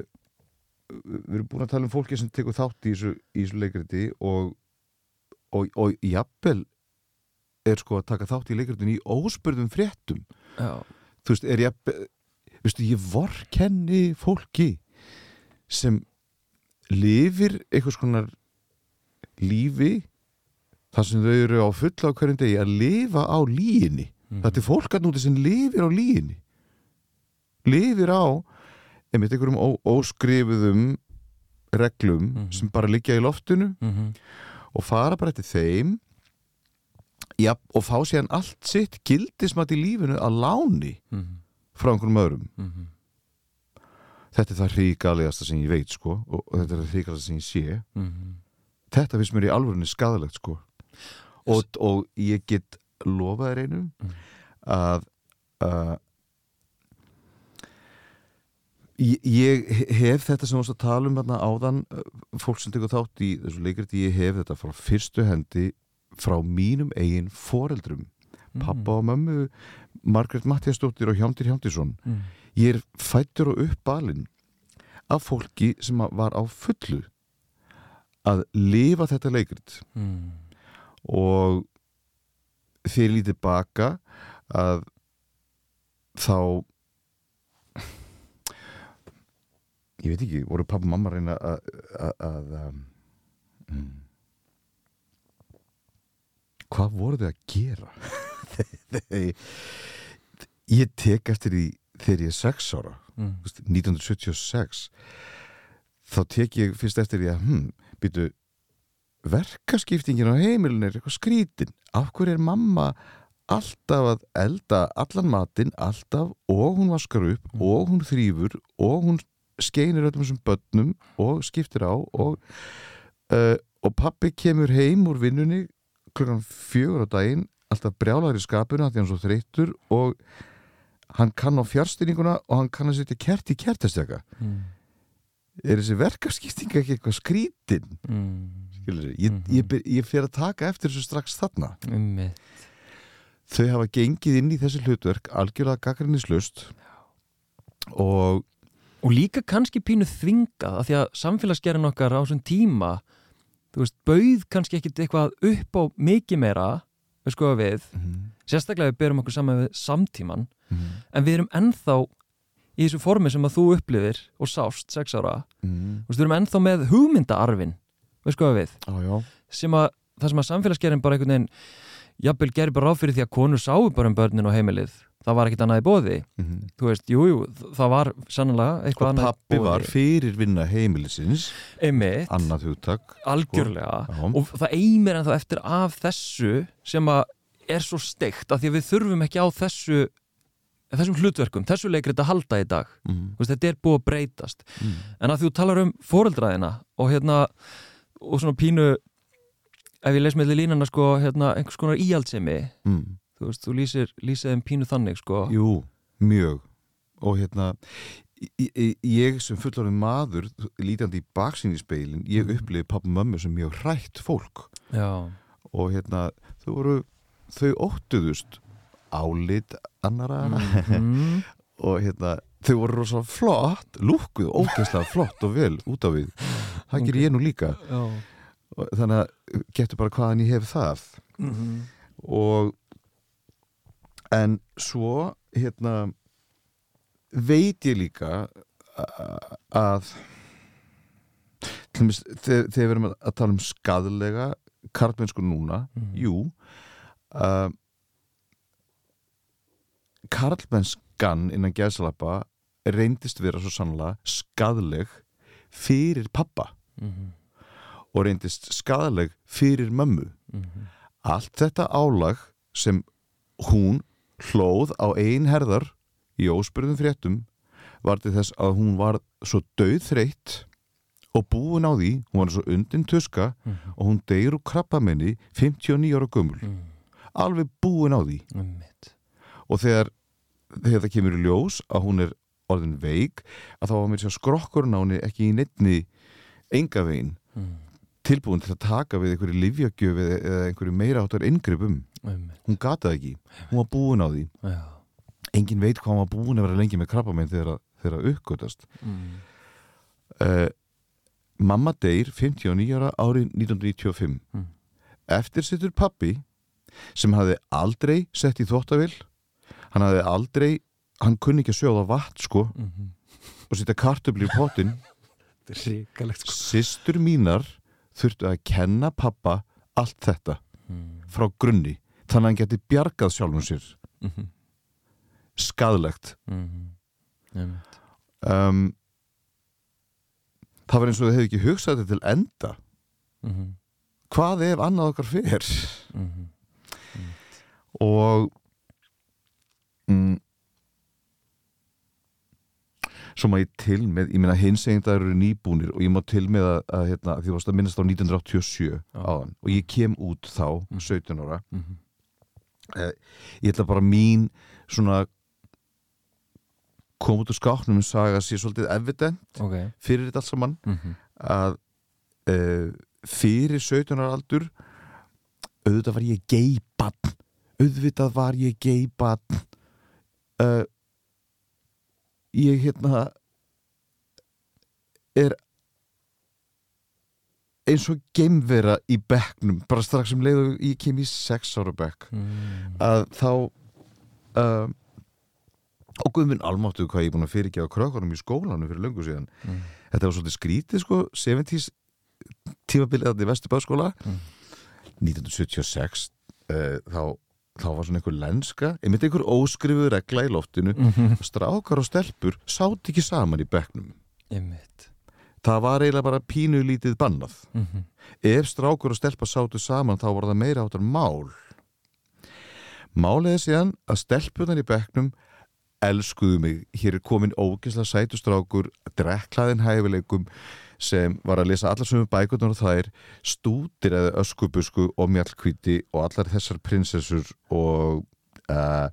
við 0.87 1.35
erum 1.35 1.49
búin 1.51 1.65
að 1.65 1.73
tala 1.73 1.87
um 1.87 1.91
fólki 1.91 2.17
sem 2.19 2.29
tekur 2.31 2.55
þátt 2.55 2.87
í 2.87 2.93
þessu, 2.93 3.13
í 3.35 3.43
þessu 3.43 3.61
leikriti 3.61 4.03
og, 4.23 4.53
og, 5.51 5.67
og 5.75 5.97
jafnvel 6.05 6.61
er 7.67 7.81
sko 7.81 7.99
að 7.99 8.07
taka 8.13 8.29
þátt 8.29 8.53
í 8.53 8.59
leikritin 8.59 8.93
í 8.93 8.99
óspurðum 9.03 9.67
fréttum. 9.71 10.21
Já, 10.55 10.79
þú 11.27 11.35
veist, 11.35 11.47
er 11.47 11.63
ég 11.65 11.73
veistu, 12.63 12.85
ég 12.87 13.01
vorkenni 13.11 14.03
fólki 14.17 14.77
sem 15.67 15.99
lifir 16.87 17.59
einhvers 17.67 17.99
konar 17.99 18.29
lífi 19.43 20.07
þar 20.97 21.05
sem 21.11 21.21
þau 21.21 21.35
eru 21.45 21.61
á 21.61 21.69
fulla 21.77 22.09
á 22.09 22.17
hverjum 22.17 22.39
degi 22.41 22.57
að 22.57 22.73
lifa 22.81 23.23
á 23.29 23.37
líginni 23.45 24.07
mhm. 24.09 24.41
þetta 24.43 24.57
er 24.63 24.65
fólk 24.65 24.97
að 24.97 25.05
núti 25.05 25.21
sem 25.21 25.37
lifir 25.37 25.85
á 25.85 25.89
líginni 25.93 26.39
lifir 27.69 28.09
á 28.09 28.25
einmitt 29.13 29.31
einhverjum 29.35 29.59
ó, 29.61 29.67
óskrifuðum 29.85 30.97
reglum 31.77 32.25
Mhm. 32.33 32.51
sem 32.51 32.69
bara 32.71 32.87
liggja 32.87 33.17
í 33.17 33.21
loftinu 33.23 33.75
mhm, 33.81 34.13
og 34.73 34.83
fara 34.83 35.17
bara 35.17 35.31
eftir 35.31 35.45
þeim. 35.45 35.97
Ja, 37.37 37.53
og 37.75 37.83
fá 37.83 37.97
síðan 38.07 38.29
allt 38.33 38.57
sitt 38.65 38.97
gildismat 39.05 39.69
í 39.71 39.77
lífinu 39.77 40.15
að 40.17 40.37
láni 40.41 40.93
mhm, 41.11 41.39
frá 41.75 41.91
einhverjum 41.91 42.19
öðrum. 42.23 42.45
Mhm, 42.57 42.87
þetta 44.33 44.53
er 44.53 44.59
það 44.61 44.73
hríkalegasta 44.77 45.45
sem 45.45 45.59
ég 45.61 45.69
veit 45.69 45.89
sko 45.91 46.23
og, 46.27 46.43
þetta 46.53 46.73
er 46.73 46.81
það 46.81 46.93
hríkalegasta 46.93 47.27
sem 47.27 47.37
ég 47.37 47.47
sé. 47.47 47.83
Mhm. 47.95 48.33
þetta 48.91 49.19
finnst 49.19 49.33
mér 49.35 49.47
í 49.49 49.53
alvörunni 49.53 49.85
skadalegt 49.87 50.39
sko 50.39 50.57
og, 51.47 51.63
og 51.79 52.05
ég 52.17 52.43
get 52.47 52.77
lofað 53.05 53.53
þér 53.53 53.63
einum 53.65 53.91
Mm. 54.01 54.11
að 54.67 55.03
uh, 55.63 55.95
ég, 58.97 59.67
hef 59.93 60.25
þetta 60.25 60.47
sem 60.47 60.57
þú 60.57 60.61
varst 60.63 60.73
að 60.73 60.81
tala 60.83 61.09
um 61.11 61.17
þarna 61.19 61.37
áðan 61.45 61.81
uh, 61.93 62.01
fólk 62.41 62.59
sem 62.63 62.73
tekur 62.73 62.89
þátt 62.91 63.21
í 63.23 63.31
þessu 63.43 63.63
leikriti 63.65 64.05
ég 64.07 64.15
hef 64.17 64.39
þetta 64.41 64.57
frá 64.57 64.71
fyrstu 64.73 65.25
hendi 65.27 65.67
frá 66.17 66.37
mínum 66.43 66.93
eigin 66.97 67.29
foreldrum 67.33 68.07
Mm. 68.55 68.61
pappa 68.63 68.93
og 68.97 69.03
mömmu 69.05 69.49
Margrét 70.07 70.45
Mattiasdóttir 70.47 71.09
og 71.11 71.17
Hjándir 71.19 71.45
Hjándirsson 71.49 71.91
Mhm. 72.05 72.21
ég 72.55 72.75
er 72.75 72.81
fættur 72.97 73.49
og 73.51 73.57
uppbalinn 73.59 74.25
af 75.11 75.21
fólki 75.29 75.75
sem 75.83 75.97
var 75.97 76.31
á 76.33 76.41
fullu 76.47 77.03
að 78.25 78.45
lifa 78.55 79.05
þetta 79.05 79.29
leikrit 79.35 79.81
Mhm. 79.93 80.31
Og 81.07 81.63
þegar 82.87 83.05
ég 83.07 83.15
lítið 83.15 83.39
baka 83.43 83.89
að 84.47 84.83
þá 86.17 86.37
ég 90.03 90.13
veit 90.13 90.23
ekki, 90.23 90.43
voru 90.47 90.65
pappa 90.67 90.85
og 90.85 90.91
mamma 90.93 91.11
að 91.11 91.17
reyna 91.17 91.37
að 91.37 91.59
að, 92.27 92.53
um, 93.73 93.89
hvað 96.73 96.95
voru 97.01 97.19
þau 97.21 97.29
að 97.29 97.41
gera 97.51 97.89
ég 100.77 100.95
tek 100.99 101.33
eftir 101.33 101.53
því 101.53 101.65
þegar 101.97 102.23
ég 102.25 102.31
er 102.31 102.37
sex 102.37 102.71
ára 102.77 102.95
mm. 103.15 103.33
þú 103.41 103.47
veist, 103.47 103.61
1976 103.65 104.83
þá 106.07 106.19
tek 106.37 106.59
ég 106.61 106.75
fyrst 106.79 107.01
eftir 107.01 107.21
því 107.21 107.31
að 107.33 107.45
hm, 107.47 107.63
býtu 108.03 108.29
verkaskiptingin 109.25 110.29
á 110.29 110.35
heimilin 110.37 110.83
er 110.83 110.97
eitthvað 110.97 111.17
skrítin 111.17 111.71
af 111.93 112.11
hverju 112.13 112.35
er 112.35 112.41
mamma 112.43 112.91
alltaf 113.47 114.09
að 114.13 114.23
elda 114.35 114.81
allan 114.99 115.29
matinn 115.31 115.71
alltaf 115.79 116.33
og 116.51 116.77
hún 116.77 116.91
vaskar 116.91 117.23
upp 117.33 117.43
Mm. 117.53 117.61
og 117.61 117.87
hún 117.89 118.01
þrýfur 118.03 118.57
og 118.77 119.03
hún 119.03 119.19
skeinir 119.59 120.03
öllum 120.11 120.21
þessum 120.23 120.41
börnum 120.45 120.93
og 121.17 121.43
skiptir 121.43 121.81
á 121.81 121.95
og, 121.95 122.37
uh, 123.31 123.55
og 123.83 123.95
pappi 123.95 124.31
kemur 124.31 124.67
heim 124.69 125.07
úr 125.07 125.17
vinnunni 125.17 125.67
klukkan 126.13 126.43
fjögur 126.43 127.05
á 127.05 127.07
daginn 127.09 127.47
alltaf 127.71 127.93
brjálæður 127.97 128.35
í 128.37 128.43
skapuna 128.43 128.89
því 128.91 128.99
hann 128.99 129.07
svo 129.07 129.17
þreyttur 129.17 129.73
og 129.89 130.15
hann 131.17 131.31
kann 131.31 131.57
á 131.57 131.63
fjárstynninguna 131.63 132.37
og 132.47 132.57
hann 132.57 132.69
kann 132.69 132.89
að 132.91 132.99
setja 133.01 133.15
kert 133.17 133.49
í 133.49 133.55
kertastjaka 133.55 134.21
Mm. 134.41 134.61
er 135.63 135.77
þessi 135.79 135.95
verkaskipting 135.97 136.69
ekki 136.75 136.97
eitthvað 136.97 137.15
skrítin 137.23 137.97
Mm. 138.07 138.66
Ég, 138.87 139.31
Mhm. 139.31 139.43
ég, 139.51 139.63
byr- 139.67 139.83
ég 139.85 140.05
fer 140.05 140.23
að 140.23 140.31
taka 140.31 140.67
eftir 140.69 140.89
þessu 140.89 141.03
strax 141.03 141.35
þarna. 141.37 141.75
Einmitt. 141.87 142.37
þau 143.49 143.67
hafa 143.71 143.87
gengið 143.87 144.37
inn 144.37 144.51
í 144.51 144.57
þessi 144.59 144.81
hlutverk 144.83 145.29
algjörlega 145.31 145.79
gaggrinnislust 145.79 146.65
og 147.95 148.43
og 149.03 149.11
líka 149.13 149.41
kannski 149.45 149.79
pínu 149.79 150.03
þvingað 150.09 150.79
af 150.81 150.87
því 150.89 150.95
að 150.97 151.07
samfélagsgerðin 151.15 151.85
okkar 151.87 152.11
á 152.11 152.19
þessum 152.25 152.41
tíma 152.43 152.89
þú 153.71 153.83
veist, 153.83 153.95
bauð 154.09 154.43
kannski 154.49 154.79
ekkit 154.81 154.99
eitthvað 154.99 155.31
upp 155.47 155.71
á 155.79 155.83
mikið 155.95 156.37
meira 156.41 156.67
við 157.23 157.35
skoða 157.37 157.57
við, 157.61 157.81
sérstaklega 158.49 158.91
við 158.91 158.97
berum 158.97 159.19
okkur 159.21 159.31
saman 159.37 159.61
við 159.67 159.71
samtíman, 159.77 160.47
en 161.13 161.23
við 161.23 161.33
erum 161.37 161.49
ennþá 161.53 161.97
í 162.77 162.83
þessu 162.87 162.99
formi 162.99 163.29
sem 163.31 163.43
að 163.47 163.55
þú 163.55 163.65
upplifir 163.77 164.19
og 164.39 164.47
sást 164.51 164.91
sex 164.91 165.13
ára. 165.15 165.45
Mm. 165.63 166.03
þú 166.03 166.09
veist, 166.09 166.19
við 166.19 166.25
erum 166.25 166.37
ennþá 166.41 166.61
með 166.67 166.85
hugmyndaarfin 166.91 167.75
við 168.27 168.37
skoða 168.37 168.57
við, 168.59 168.77
á, 168.87 169.17
sem 169.49 169.77
að 169.79 169.89
það 170.17 170.33
sem 170.33 170.41
að 170.41 170.49
samfélagsgerðin 170.51 171.03
bara 171.03 171.17
einhvern 171.17 171.35
veginn 171.35 171.49
jafnvel 172.27 172.49
gerir 172.55 172.73
bara 172.73 172.89
ráð 172.89 173.03
fyrir 173.03 173.17
því 173.17 173.25
að 173.27 173.35
konur 173.37 173.61
sáu 173.61 173.91
bara 173.93 174.09
um 174.09 174.15
börnin 174.17 174.49
og 174.49 174.55
heimilið, 174.55 174.93
það 175.27 175.37
var 175.37 175.49
ekkit 175.51 175.63
annað 175.65 175.81
í 175.81 175.85
bóði 175.85 176.15
mm. 176.41 176.59
þú 176.79 176.87
veist, 176.89 177.03
jú, 177.13 177.25
jú, 177.29 177.39
það 177.77 177.91
var 177.93 178.09
sannlega 178.33 178.89
eitthvað 178.89 179.05
og 179.05 179.11
annað 179.11 179.27
í 179.27 179.29
pappi 179.29 179.59
boði. 179.59 179.67
var 179.67 179.85
fyrir 179.91 180.37
vinna 180.39 180.65
heimilisins 180.71 181.47
einmitt, 181.77 182.31
annað 182.33 182.65
hugtak 182.71 183.17
algjörlega 183.29 183.99
Já. 184.09 184.23
og 184.31 184.53
það 184.55 184.77
eimir 184.79 185.19
en 185.19 185.27
þá 185.27 185.33
eftir 185.37 185.61
af 185.61 185.99
þessu 186.01 186.53
sem 186.87 187.11
að 187.13 187.21
er 187.77 187.83
svo 187.85 187.99
steikt 188.01 188.49
að 188.55 188.63
því 188.63 188.71
að 188.71 188.77
við 188.79 188.87
þurfum 188.89 189.25
ekki 189.27 189.43
á 189.43 189.47
þessu 189.53 189.99
þessum 190.95 191.17
hlutverkum, 191.19 191.65
þessu 191.67 191.91
leikrið 191.91 192.21
að 192.23 192.29
halda 192.31 192.61
í 192.63 192.65
dag 192.65 192.89
mm. 193.05 193.23
Þú 193.35 193.41
veist, 193.43 193.51
þetta 193.51 193.69
er 193.69 193.79
búið 193.83 193.99
að 193.99 194.05
breytast 194.07 194.65
Mm. 194.77 194.93
en 195.19 195.33
að 195.33 195.43
þú 195.43 195.49
talar 195.57 195.81
um 195.83 195.93
fóreldraðina 196.01 196.69
og 196.97 197.11
hérna 197.11 197.41
og 198.21 198.39
svona 198.41 198.53
pínu 198.57 198.95
ef 200.03 200.13
ég 200.15 200.21
les 200.21 200.35
með 200.35 200.53
línana 200.55 200.85
sko 200.87 201.17
hérna, 201.19 201.55
einhvers 201.57 201.77
konar 201.77 201.97
íhaldsemi 201.97 202.69
Mm. 202.85 203.17
þú 203.39 203.45
veist, 203.49 203.65
þú 203.67 203.73
lýsir, 203.73 204.07
lýsir 204.23 204.49
þeim 204.51 204.61
pínu 204.63 204.85
þannig 204.89 205.17
sko. 205.17 205.47
Jú, 205.51 205.83
mjög. 206.21 206.59
Og 207.21 207.37
hérna 207.37 207.73
ég 209.03 209.39
sem 209.41 209.57
fullorðin 209.57 209.97
maður 209.97 210.47
lítandi 210.81 211.21
í 211.21 211.25
baksinn 211.35 211.73
í 211.73 211.79
speilin 211.81 212.23
ég 212.27 212.45
Mhm. 212.45 212.57
upplifi 212.59 212.83
pappa 212.87 213.07
og 213.07 213.13
mömmu 213.15 213.39
sem 213.39 213.53
mjög 213.55 213.73
hrætt 213.81 214.19
fólk. 214.21 214.69
Já, 214.93 215.31
og 215.73 215.91
hérna 215.91 216.31
þau 216.65 216.73
voru 216.75 217.03
þau 217.51 217.73
óttuðust 217.75 218.59
álit 219.11 219.73
annara 220.03 220.47
mm, 220.99 221.43
og 221.79 222.01
hérna 222.01 222.39
þau 222.67 222.75
voru 222.81 222.97
rosa 222.99 223.21
flott, 223.23 223.99
lúkkuð 224.03 224.49
ógeðslega 224.51 225.07
flott 225.11 225.43
og 225.47 225.53
vel 225.55 225.75
út 225.87 226.03
á 226.03 226.09
við. 226.13 226.31
Það 226.91 227.05
ger 227.07 227.19
ég 227.21 227.31
nú 227.33 227.39
líka. 227.43 227.69
Já. 227.89 228.01
Og 228.77 228.89
þannig 228.99 229.21
að 229.23 229.63
getur 229.79 229.97
bara 230.01 230.13
hvaðan 230.17 230.43
ég 230.43 230.51
hef 230.57 230.71
það. 230.73 231.05
Mm 231.39 231.77
og 232.27 232.73
en 234.33 234.55
svo 234.81 235.35
hérna 235.55 236.11
veit 237.31 237.85
ég 237.85 237.95
líka 237.99 238.47
að 239.77 240.09
til 241.93 242.01
dæmis, 242.01 242.23
þegar, 242.41 242.65
þegar 242.73 242.87
við 242.89 242.95
erum 242.95 243.05
að 243.13 243.35
tala 243.37 243.53
um 243.53 243.61
skadlega 243.61 244.47
karlmennsku 244.97 245.45
núna, 245.45 245.87
Mhm. 245.95 246.09
jú 246.17 246.51
uh, 247.37 247.69
karlmennskan 250.33 251.47
innan 251.53 251.73
gæðsalappa 251.77 252.41
reyndist 252.93 253.39
vera 253.43 253.59
svo 253.59 253.69
sannlega 253.73 254.17
skadleg 254.23 255.07
fyrir 255.71 256.27
pappa 256.33 256.71
-hmm. 257.01 257.31
og 258.13 258.25
reyndist 258.25 258.71
skadaleg 258.73 259.31
fyrir 259.45 259.89
mömmu 259.91 260.31
Mhm. 260.53 260.87
allt 261.23 261.51
þetta 261.57 261.87
álag 261.91 262.37
sem 262.73 263.03
hún 263.69 263.99
hlóð 264.39 264.91
á 264.99 265.11
ein 265.17 265.45
herðar 265.47 265.91
í 266.39 266.47
óspurðum 266.47 266.95
fréttum 266.97 267.43
var 268.03 268.17
til 268.19 268.31
þess 268.31 268.51
að 268.57 268.75
hún 268.77 268.95
var 268.97 269.19
svo 269.43 269.61
döðþreytt 269.77 270.63
og 271.35 271.49
búin 271.49 271.83
á 271.85 271.91
því, 271.97 272.23
hún 272.33 272.39
var 272.39 272.49
svo 272.49 272.63
undin 272.67 273.03
tuska 273.03 273.55
Mhm. 273.65 273.93
og 273.97 274.05
hún 274.07 274.21
deyr 274.27 274.53
úr 274.53 274.63
krabbamenni 274.63 275.35
59 275.53 276.13
ára 276.15 276.27
gömul 276.27 276.61
Mm. 276.61 276.79
alveg 277.35 277.67
búin 277.81 278.13
á 278.13 278.23
því 278.23 278.41
og 279.69 279.79
þegar, 279.79 280.09
þegar 280.83 280.99
það 281.01 281.11
kemur 281.11 281.33
í 281.33 281.43
ljós 281.43 281.81
að 281.89 282.01
hún 282.03 282.19
er 282.21 282.33
orðin 282.71 282.97
veik 282.99 283.43
að 283.81 283.89
þá 283.91 283.95
var 283.95 284.07
mér 284.11 284.21
á 284.91 284.99
henni 284.99 285.19
ekki 285.23 285.45
í 285.47 285.53
neittni 285.55 285.97
enga 286.75 287.03
veginn 287.07 287.35
Mm. 287.57 287.77
tilbúin 288.27 288.59
til 288.61 288.75
að 288.75 288.83
taka 288.83 289.17
við 289.17 289.31
einhverju 289.33 289.55
livjagjöf 289.57 290.17
eða, 290.21 290.35
eða 290.45 290.65
einhverju 290.67 290.91
meira 290.93 291.23
áttar 291.23 291.41
Einmitt. 292.23 292.59
hún 292.67 292.77
gata 292.77 293.09
ekki, 293.15 293.31
hún 293.71 293.77
var 293.79 293.87
búin 293.89 294.21
á 294.21 294.27
því 294.29 294.43
Já. 294.61 294.81
engin 295.57 295.79
veit 295.81 295.97
hvað 295.97 296.11
hún 296.11 296.21
var 296.21 296.29
búin 296.35 296.59
að 296.59 296.67
vera 296.67 296.77
lengi 296.77 296.97
með 297.01 297.07
krabbamenn 297.09 297.49
þegar 297.49 297.79
það 298.19 298.27
uppgötast 298.35 298.85
Mm. 299.01 299.39
uh, 300.41 300.67
mamma 301.57 301.93
deyr 301.97 302.29
59 302.29 302.93
ára 302.93 303.09
árið 303.17 303.49
1995 303.57 304.39
Mm. 304.53 304.65
eftir 305.27 305.63
sittur 305.63 305.89
pappi 305.91 306.43
sem 307.15 307.33
hafði 307.33 307.57
aldrei 307.71 308.27
sett 308.33 308.59
í 308.59 308.65
þvóttavill 308.69 309.13
hann 309.95 310.03
hafði 310.05 310.21
aldrei 310.29 310.79
hann 311.21 311.37
kunni 311.41 311.61
ekki 311.63 311.73
að 311.73 311.79
sjóða 311.81 312.07
vatn 312.07 312.43
sko 312.43 312.63
Mhm. 312.75 313.11
og 313.71 313.77
setja 313.77 313.95
kartöfli 313.95 314.45
í 314.47 314.51
ríkalegt 315.67 316.39
sko 316.45 316.51
systur 316.53 317.17
mínar 317.19 317.65
þurftu 318.15 318.47
að 318.47 318.59
kenna 318.63 319.09
pappa 319.11 319.63
allt 319.97 320.19
þetta 320.21 320.59
mm. 320.89 321.23
frá 321.27 321.49
grunni 321.59 321.97
þannig 322.27 322.37
að 322.37 322.47
hann 322.47 322.55
geti 322.61 322.77
bjargað 322.89 323.33
sjálfum 323.35 323.61
sér 323.65 323.83
Mhm. 324.21 324.47
skadlegt 325.57 326.35
Mhm. 326.47 326.91
Einmitt. 327.55 327.99
um, 328.43 328.93
það 330.87 330.99
var 330.99 331.07
eins 331.07 331.21
og 331.21 331.27
þau 331.27 331.35
hefði 331.35 331.47
ekki 331.49 331.63
hugsað 331.65 331.95
þetta 331.97 332.07
til 332.07 332.19
enda 332.23 332.75
Mhm. 333.43 333.73
hvað 334.29 334.61
ef 334.71 334.79
annað 334.79 335.09
okkar 335.13 335.25
fer 335.25 335.63
Mhm. 336.13 336.49
og 338.01 338.51
mm, 340.09 340.37
svo 343.37 343.49
má 343.51 343.59
ég 343.61 343.69
til 343.77 344.01
með 344.09 344.31
ég 344.33 344.41
meina 344.41 344.55
hinsegindar 344.57 345.21
eru 345.21 345.35
nýbúnir 345.37 345.91
og 345.93 346.01
ég 346.01 346.09
má 346.09 346.21
til 346.25 346.47
með 346.49 346.65
að, 346.71 346.79
að 346.97 347.05
hérna, 347.11 347.35
því 347.45 347.53
að 347.53 347.75
minnast 347.77 347.99
á 348.01 348.03
1987 348.03 348.87
Já. 348.89 348.99
áðan 349.13 349.51
og 349.61 349.69
ég 349.69 349.85
kem 349.87 350.15
út 350.17 350.49
þá 350.49 350.67
Mm. 350.89 350.99
17 350.99 351.39
ára 351.45 351.59
Mhm. 351.71 351.97
eh, 352.95 353.11
ég 353.61 353.73
ætla 353.73 353.85
bara 353.87 354.01
mín 354.01 354.49
svona 354.87 355.25
kom 357.19 357.39
út 357.41 357.49
úr 357.49 357.57
skáknum 357.57 357.97
og 357.97 358.05
saga 358.05 358.39
sé 358.41 358.57
svolítið 358.57 358.89
evident 358.93 359.39
Ok 359.59 359.73
fyrir 359.99 360.27
þetta 360.29 360.41
allt 360.41 360.51
saman 360.51 360.77
Mhm. 360.85 361.15
að 361.41 361.77
uh, 362.49 362.91
fyrir 363.25 363.79
17 363.81 364.17
ára 364.19 364.33
aldur 364.37 364.69
auðvitað 365.87 366.13
var 366.13 366.21
ég 366.21 366.41
geibann 366.47 367.33
auðvitað 367.81 368.31
var 368.33 368.53
ég 368.53 368.77
geibann 368.79 369.39
uh, 370.61 370.83
ég 372.53 372.79
hérna 372.85 373.27
er 375.37 375.55
eins 377.87 378.07
og 378.11 378.19
geimvera 378.35 378.97
í 379.07 379.15
bekknum 379.21 379.81
bara 379.87 380.03
strax 380.03 380.33
um 380.35 380.41
leið 380.43 380.57
og 380.63 380.71
ég 380.83 380.97
kem 380.99 381.19
í 381.23 381.27
6 381.27 381.75
ára 381.79 381.93
bekk 381.95 382.27
Mm. 382.31 382.97
að 382.99 383.21
þá 383.37 383.51
uh, 384.57 384.87
og 386.25 386.33
guðminn 386.33 386.63
almáttu 386.65 387.05
hvað 387.07 387.23
ég 387.23 387.29
er 387.29 387.35
búin 387.37 387.45
að 387.47 387.53
fyrirgefa 387.53 387.91
krökkunum 387.93 388.33
í 388.33 388.39
skólanum 388.41 388.89
fyrir 388.89 389.03
löngu 389.05 389.23
síðan 389.23 389.47
Mm. 389.63 389.79
þetta 390.11 390.25
var 390.27 390.35
svolítið 390.35 390.57
skrítið 390.57 390.99
sko 391.05 391.21
70s 391.33 391.89
tímabilið 392.87 393.29
þarna 393.31 393.43
í 393.45 393.49
Vesturbæðskóla 393.53 394.09
Mm. 394.25 394.39
1976 395.21 396.29
uh, 396.69 396.99
þá 397.07 397.37
þá 397.81 397.89
var 397.95 398.07
svona 398.07 398.21
einhver 398.21 398.37
lenska 398.41 398.89
einmitt 399.01 399.23
einhver 399.27 399.45
óskrifuð 399.45 400.11
regla 400.13 400.45
í 400.47 400.51
loftinu. 400.53 400.93
Mhm. 400.97 401.37
strákar 401.41 402.01
og 402.01 402.05
stelpur 402.07 402.57
sátt 402.65 403.11
ekki 403.11 403.23
saman 403.23 403.59
í 403.63 403.67
bekknum. 403.69 404.13
Einmitt. 404.51 405.09
Það 405.63 405.81
var 405.81 405.99
eiginlega 406.01 406.23
bara 406.23 406.39
pínu 406.39 406.83
lítið 406.83 407.17
bannað. 407.17 407.55
Mhm. 407.73 408.05
ef 408.43 408.65
strákur 408.67 409.11
og 409.11 409.17
stelpa 409.17 409.45
sátu 409.45 409.79
saman 409.79 410.17
þá 410.17 410.33
var 410.33 410.43
það 410.43 410.57
meira 410.57 410.83
áttar 410.83 411.01
mál. 411.01 411.49
Málið 413.15 413.53
er 413.53 413.61
síðan 413.63 413.93
að 414.07 414.17
stelpunar 414.21 414.77
í 414.77 414.83
bekknum 414.83 415.31
elskuðu 416.05 416.59
mig. 416.59 416.85
Hér 416.93 417.15
er 417.15 417.19
komin 417.19 417.55
ógeðslega 417.57 418.05
sætustrákur 418.05 418.91
drekklaðin 419.17 419.81
hæfileikum 419.81 420.45
sem 420.97 421.39
var 421.45 421.59
að 421.61 421.67
lesa 421.71 421.89
allar 421.91 422.05
sömu 422.09 422.25
bækurnar 422.31 422.73
og 422.73 422.79
þær 422.79 423.09
stútir 423.45 424.15
eða 424.17 424.31
öskubusku 424.41 425.09
og 425.17 425.29
mjallkvíti 425.29 425.99
og 426.13 426.23
allar 426.25 426.49
þessar 426.49 426.79
prinsessur 426.83 427.45
og 427.69 428.25
uh, 428.69 429.09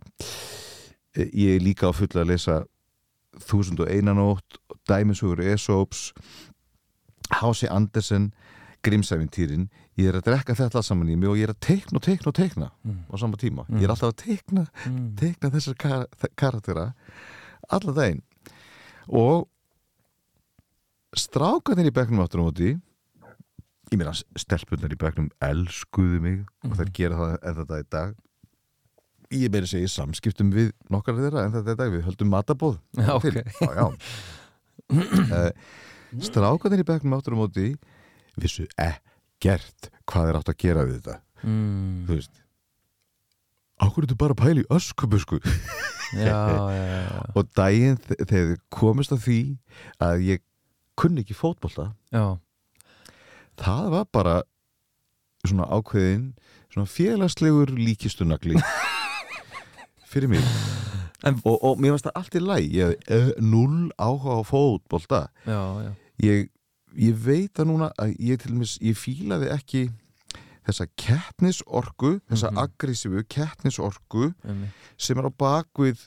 ég 1.17 1.57
er 1.57 1.63
líka 1.65 1.91
á 1.91 1.93
fulla 1.95 2.25
að 2.25 2.31
lesa 2.33 2.63
þúsund 3.45 3.81
og 3.85 3.91
einanótt 3.91 4.59
dæmisugur 4.89 5.41
Esops 5.43 6.13
Hási 7.41 7.67
Andersen 7.71 8.33
Grimsæfintýrin 8.85 9.69
ég 9.99 10.11
er 10.11 10.19
að 10.19 10.27
drekka 10.29 10.55
þetta 10.59 10.83
saman 10.85 11.09
í 11.09 11.17
mig 11.17 11.29
og 11.31 11.39
ég 11.39 11.47
er 11.49 11.55
að 11.55 11.63
teikna 11.65 11.99
og 12.01 12.05
teikna 12.05 12.31
og 12.33 12.37
teikna 12.37 12.71
Mm. 12.85 12.99
á 13.09 13.15
sama 13.19 13.37
tíma 13.41 13.65
ég 13.71 13.85
er 13.85 13.89
alltaf 13.95 14.13
að 14.13 14.21
teikna, 14.25 14.67
Mm. 14.87 15.17
teikna 15.17 15.51
þessar 15.51 15.77
kar 15.79 16.07
karaktera 16.37 16.93
alla 17.71 17.93
daginn 17.93 18.23
og 19.09 19.49
strákanir 21.21 21.89
í 21.91 21.95
bekknum 21.95 22.23
áttur 22.25 22.43
á 22.43 22.47
móti 22.47 22.71
ég 23.93 23.99
meina 24.01 24.13
stelpunar 24.41 24.93
í 24.95 24.99
bekknum 24.99 25.29
elskuðu 25.45 26.21
mig 26.25 26.39
og 26.67 26.77
þær 26.79 26.93
gera 26.97 27.19
það 27.21 27.35
en 27.51 27.59
þetta 27.61 27.81
í 27.83 27.89
dag 27.95 28.15
ég 29.35 29.51
meira 29.53 29.67
að 29.69 29.73
segja 29.75 29.91
samskiptum 29.95 30.51
við 30.55 30.71
nokkar 30.93 31.17
þeirra 31.19 31.45
en 31.49 31.55
þetta 31.57 31.75
í 31.77 31.81
dag 31.83 31.93
við 31.95 32.07
höldum 32.09 32.33
matabóð 32.35 32.79
Já, 33.01 33.13
til. 33.23 33.35
ok. 33.35 33.61
já, 33.61 33.71
já. 33.75 33.87
uh, 35.39 35.51
strákanir 36.25 36.83
í 36.85 36.89
bekknum 36.89 37.17
áttur 37.19 37.37
á 37.37 37.41
móti 37.43 37.69
vissu 38.41 38.67
ekkert 38.81 39.91
hvað 40.11 40.31
er 40.33 40.41
átt 40.41 40.51
að 40.55 40.61
gera 40.67 40.87
við 40.89 41.01
þetta 41.03 41.21
Mm. 41.45 42.07
þú 42.09 42.15
veist 42.17 42.39
ákveður 43.85 44.07
þú 44.15 44.17
bara 44.23 44.35
í 44.57 44.63
öskubusku 44.73 45.37
Já, 46.17 46.25
já, 46.25 46.63
já, 46.73 47.19
og 47.37 47.51
daginn 47.59 47.99
þe- 48.01 48.17
þegar 48.23 48.47
þið 48.49 48.63
komist 48.73 49.13
að 49.13 49.21
því 49.27 49.37
að 50.07 50.23
ég 50.25 50.41
kunni 50.97 51.25
ekki 51.25 51.35
fótbolta 51.35 51.91
já. 52.13 52.39
það 53.61 53.91
var 53.95 54.05
bara 54.13 54.35
svona 55.47 55.67
ákveðin 55.77 56.33
svona 56.73 56.87
félagslegur 56.91 57.71
líkistunagli 57.79 58.57
fyrir 60.11 60.29
mig 60.29 60.45
En- 61.25 61.39
og, 61.49 61.57
og 61.65 61.79
mér 61.81 61.95
varst 61.95 62.05
það 62.05 62.19
allt 62.21 62.35
í 62.37 62.41
læg 62.45 62.65
ég 62.77 62.91
hafði 63.09 63.17
uh, 63.17 63.29
null 63.41 63.91
áhuga 63.97 64.35
á 64.37 64.43
fótbolta 64.45 65.21
já, 65.49 65.61
já. 65.87 65.91
ég, 66.27 66.49
ég 67.01 67.15
veit 67.25 67.61
að 67.63 67.71
núna 67.71 67.89
að 67.99 68.13
ég 68.21 68.41
til 68.43 68.53
dæmis, 68.53 68.75
ég 68.85 68.99
fílaði 69.01 69.49
ekki 69.55 69.85
þessa 70.69 70.87
keppnisorku 71.01 72.19
þessa 72.29 72.51
Mhm. 72.53 72.59
aggressífu 72.65 73.25
keppnisorku 73.29 74.31
Einmitt. 74.45 74.71
sem 74.99 75.19
er 75.19 75.29
á 75.29 75.33
bakvið 75.33 76.07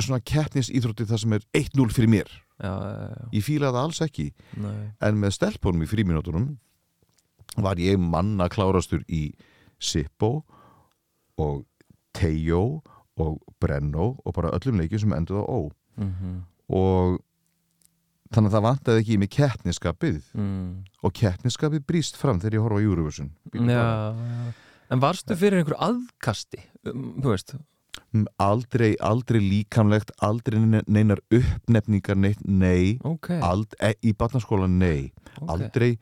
svona 0.00 0.20
keppnisíþrótti 0.20 1.06
það 1.08 1.20
sem 1.22 1.32
er 1.36 1.44
1-0 1.60 1.92
fyrir 1.92 2.08
mér 2.16 2.32
já, 2.62 2.72
já, 2.72 3.28
ég 3.32 3.42
fílaði 3.44 3.80
alls 3.82 4.00
ekki 4.04 4.28
Nei. 4.56 4.92
en 5.00 5.18
með 5.20 5.34
stelpunum 5.38 5.82
í 5.82 5.88
fríminútunum 5.90 6.56
var 7.56 7.76
ég 7.82 7.98
manna 7.98 8.48
klárastur 8.48 9.02
í 9.08 9.32
Sippo 9.78 10.44
og 11.38 11.64
Tejo 12.14 12.82
og 13.18 13.38
Brenno 13.60 14.16
og 14.24 14.34
bara 14.34 14.50
öllum 14.56 14.78
leikjum 14.80 15.00
sem 15.04 15.12
endur 15.12 15.42
á 15.42 15.44
ó 15.46 15.70
Mhm. 15.96 16.42
og 16.74 17.20
þannig 18.34 18.50
að 18.50 18.54
það 18.56 18.64
vantaði 18.66 19.00
ekki 19.02 19.14
í 19.14 19.18
mig 19.18 19.30
keppniskapið 19.30 20.22
Mm. 20.34 20.84
og 21.04 21.12
keppniskapið 21.12 21.84
brýst 21.86 22.16
fram 22.16 22.40
þegar 22.40 22.54
ég 22.58 22.62
horfa 22.64 22.80
á 22.80 22.86
Já, 23.54 23.60
bara. 23.60 24.14
já. 24.14 24.52
En 24.90 25.00
varstu 25.00 25.36
fyrir 25.36 25.58
einhver 25.62 25.78
aðkasti? 25.78 26.58
Um, 26.86 27.14
þú 27.22 27.30
veist? 27.30 27.54
Aldrei, 28.38 28.94
aldrei 29.00 29.40
líkamlegt 29.42 30.12
aldrei 30.22 30.60
ne- 30.60 30.84
neinar 30.86 31.18
uppnefningar 31.34 32.16
neitt, 32.16 32.38
nei, 32.46 32.98
Ok. 33.02 33.30
ald, 33.42 33.74
e, 33.80 33.94
í 34.06 34.12
barnaskóla 34.14 34.68
nei 34.70 35.12
ok. 35.40 35.48
aldrei, 35.50 35.98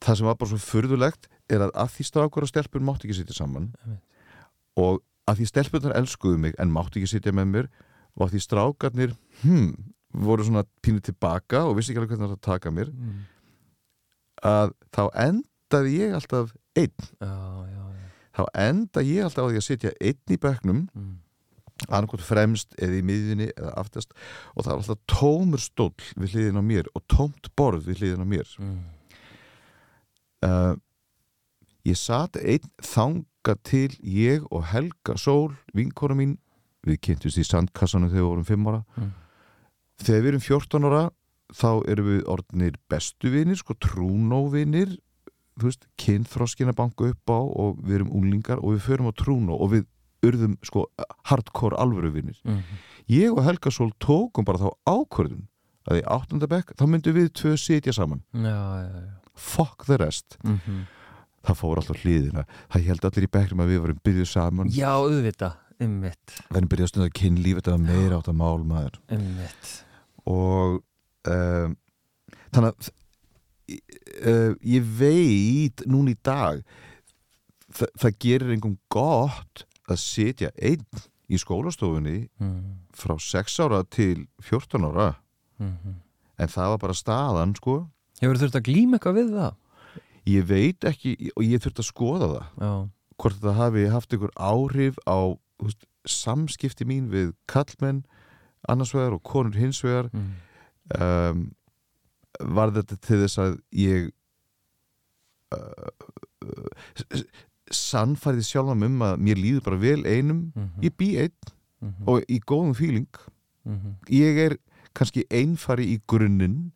það 0.00 0.16
sem 0.16 0.26
var 0.26 0.36
bara 0.36 0.50
svo 0.50 0.58
furðulegt 0.60 1.28
er 1.48 1.60
að 1.64 1.72
að 1.72 1.88
því 1.96 2.04
strákur 2.10 2.42
og 2.44 2.48
stelpur 2.52 2.80
mátti 2.84 3.08
ekki 3.08 3.16
sitja 3.22 3.34
saman 3.38 3.72
og 4.76 5.00
að 5.26 5.38
því 5.40 5.46
stelpunar 5.48 5.96
elskuðu 5.96 6.38
mig 6.38 6.54
en 6.58 6.70
mátti 6.72 7.00
ekki 7.00 7.08
sitja 7.16 7.32
með 7.32 7.48
mér 7.54 7.68
og 8.16 8.26
að 8.28 8.34
því 8.36 8.40
strákarnir 8.44 9.16
hmm, 9.42 9.72
voru 10.12 10.44
svona 10.44 10.64
pínu 10.82 11.00
tilbaka 11.00 11.64
og 11.64 11.76
vissi 11.78 11.92
ekki 11.92 12.02
alveg 12.02 12.12
hvernig 12.16 12.28
það 12.28 12.36
að 12.36 12.46
taka 12.52 12.70
mér 12.70 12.92
Mm. 12.92 13.24
að 14.44 14.72
þá 14.92 15.02
endaði 15.24 15.96
ég 15.98 16.14
alltaf 16.14 16.52
einn, 16.76 16.92
Já, 17.20 17.32
já, 17.66 17.84
já. 17.88 18.04
þá 18.36 18.44
enda 18.54 19.00
ég 19.02 19.24
alltaf 19.24 19.48
að 19.50 19.62
sitja 19.64 19.92
einn 20.00 20.20
í 20.28 20.36
bekknum 20.38 20.88
Mm. 20.94 21.16
Annarkot 21.86 22.22
fremst 22.24 22.74
eða 22.82 22.98
í 22.98 23.04
miðjunni 23.06 23.48
eða 23.54 23.72
aftast 23.78 24.12
og 24.56 24.64
það 24.64 24.72
var 24.72 24.80
alltaf 24.82 25.00
tómur 25.14 25.62
stóll 25.62 25.94
við 26.18 26.34
hliðin 26.34 26.58
á 26.58 26.64
mér 26.66 26.90
og 26.94 27.04
tómt 27.12 27.50
borð 27.56 27.86
við 27.86 28.02
hliðin 28.02 28.24
á 28.24 28.28
mér 28.28 28.54
Mm. 28.58 28.78
uh, 30.48 30.74
ég 31.86 31.96
sat 31.96 32.36
einn 32.42 32.66
þanga 32.84 33.54
til 33.64 33.94
ég 34.02 34.44
og 34.50 34.66
Helga 34.72 35.16
Sól, 35.16 35.54
vinkona 35.74 36.16
mín 36.18 36.36
við 36.86 37.00
kynntumst 37.06 37.40
í 37.40 37.46
sandkassanum 37.46 38.10
þegar 38.10 38.22
við 38.24 38.30
vorum 38.32 38.48
5 38.50 38.68
ára 38.72 38.82
Mm. 38.98 39.12
þegar 40.02 40.22
við 40.22 40.28
erum 40.32 40.46
14 40.48 40.84
ára 40.90 41.04
þá 41.48 41.70
erum 41.88 42.08
við 42.12 42.24
orðinir 42.28 42.74
bestu 42.90 43.30
vinir, 43.32 43.56
sko 43.56 43.74
trúnóvinir 43.80 44.98
þú 45.58 45.64
veist, 45.64 45.86
kynþroskina 45.98 46.74
banku 46.76 47.08
upp 47.10 47.30
á 47.32 47.40
og 47.40 47.78
við 47.82 47.94
erum 48.00 48.12
unglingar 48.14 48.60
og 48.62 48.76
við 48.76 48.84
förum 48.84 49.08
á 49.10 49.12
trúnó 49.16 49.56
og 49.58 49.72
við 49.72 49.86
urðum 50.26 50.56
sko 50.66 50.86
hardcore 51.30 51.76
alvöru 51.78 52.10
vinir 52.12 52.38
Mm. 52.44 52.62
ég 53.08 53.30
og 53.32 53.44
Helga 53.44 53.70
Sól 53.70 53.92
tókum 54.00 54.44
bara 54.44 54.58
þá 54.58 54.70
ákvörðun 54.86 55.46
að 55.90 56.00
í 56.00 56.04
áttundabekk 56.04 56.74
þá 56.76 56.84
myndum 56.86 57.14
við 57.16 57.28
tvö 57.32 57.56
sitja 57.56 57.92
saman 57.92 58.22
Já, 58.34 58.82
já, 58.82 58.88
já. 58.92 59.12
fuck 59.34 59.84
the 59.86 59.96
rest 59.96 60.36
Mm 60.44 60.58
-hmm. 60.66 60.82
það 61.46 61.54
fór 61.56 61.76
alltaf 61.78 62.02
hliðina 62.04 62.44
það 62.70 62.84
held 62.86 63.04
allir 63.04 63.24
í 63.24 63.30
bekknum 63.32 63.60
að 63.64 63.68
við 63.72 63.80
varum 63.80 64.00
byrjuð 64.04 64.26
saman 64.28 64.68
Já, 64.70 64.90
auðvita. 64.92 65.52
Einmitt. 65.80 66.42
við 66.50 66.54
varum 66.54 66.68
byrjuð 66.68 66.84
að 66.84 66.88
stunda 66.88 67.10
kynlíf 67.10 67.56
þetta 67.56 67.70
var 67.70 67.78
meira 67.78 68.16
átt 68.18 68.28
að 68.28 68.34
mál 68.34 68.64
maður 68.64 68.98
Einmitt. 69.08 69.84
og 70.26 70.82
um, 71.28 71.76
þannig 72.52 72.72
að 72.74 72.90
uh, 74.26 74.54
ég 74.64 74.82
veit 74.98 75.82
núna 75.86 76.10
í 76.10 76.16
dag 76.24 76.62
þa 77.72 77.86
það 78.00 78.14
gerir 78.24 78.52
einhverjum 78.54 78.78
gott 78.90 79.64
að 79.90 80.00
sitja 80.02 80.50
einn 80.62 80.84
í 81.30 81.36
skólastofunni 81.38 82.28
Mm. 82.40 82.78
frá 82.96 83.14
6 83.20 83.58
ára 83.60 83.82
til 83.90 84.26
14 84.40 84.84
ára 84.84 85.14
Mm 85.58 85.76
-hmm. 85.76 85.94
en 86.38 86.48
það 86.48 86.68
var 86.68 86.78
bara 86.78 86.92
staðan 86.94 87.54
sko 87.56 87.88
Hefur 88.20 88.36
þurft 88.36 88.56
að 88.56 88.62
glíma 88.68 88.98
eitthvað 88.98 89.14
við 89.18 89.30
það? 89.34 89.54
ég 90.26 90.44
veit 90.46 90.80
ekki 90.84 91.30
og 91.36 91.42
ég 91.44 91.60
þurft 91.62 91.78
að 91.78 91.90
skoða 91.92 92.28
það 92.28 92.46
Já. 92.60 92.88
hvort 93.18 93.34
þetta 93.34 93.52
hafi 93.54 93.86
haft 93.90 94.12
einhver 94.12 94.30
áhrif 94.36 94.96
á 95.06 95.38
veist, 95.62 95.84
samskipti 96.06 96.84
mín 96.84 97.08
við 97.10 97.32
kallmenn 97.48 98.04
annars 98.68 98.92
vegar 98.94 99.12
og 99.12 99.22
konur 99.22 99.54
hins 99.54 99.82
vegar 99.84 100.10
Mm. 100.12 100.34
um, 101.00 101.54
var 102.40 102.70
þetta 102.70 102.96
til 103.00 103.16
þess 103.26 103.38
að 103.38 103.60
ég 103.72 104.10
uh, 105.52 105.90
sannfærði 107.74 108.44
sjálfum 108.46 108.82
um 108.82 109.02
að 109.02 109.16
mér 109.18 109.36
líður 109.36 109.64
bara 109.64 109.76
vel 109.76 110.02
einum. 110.04 110.52
Mhm. 110.54 110.82
ég 110.82 110.96
bý 110.96 111.16
einn 111.16 111.54
Mm 111.80 111.94
-hmm. 111.94 112.08
og 112.08 112.22
í 112.28 112.40
góðum 112.40 112.74
fíling. 112.74 113.14
Mm 113.64 113.96
ég 114.08 114.38
er 114.38 114.56
kannski 114.92 115.24
einfari 115.30 115.84
í 115.94 116.00
grunninn. 116.06 116.72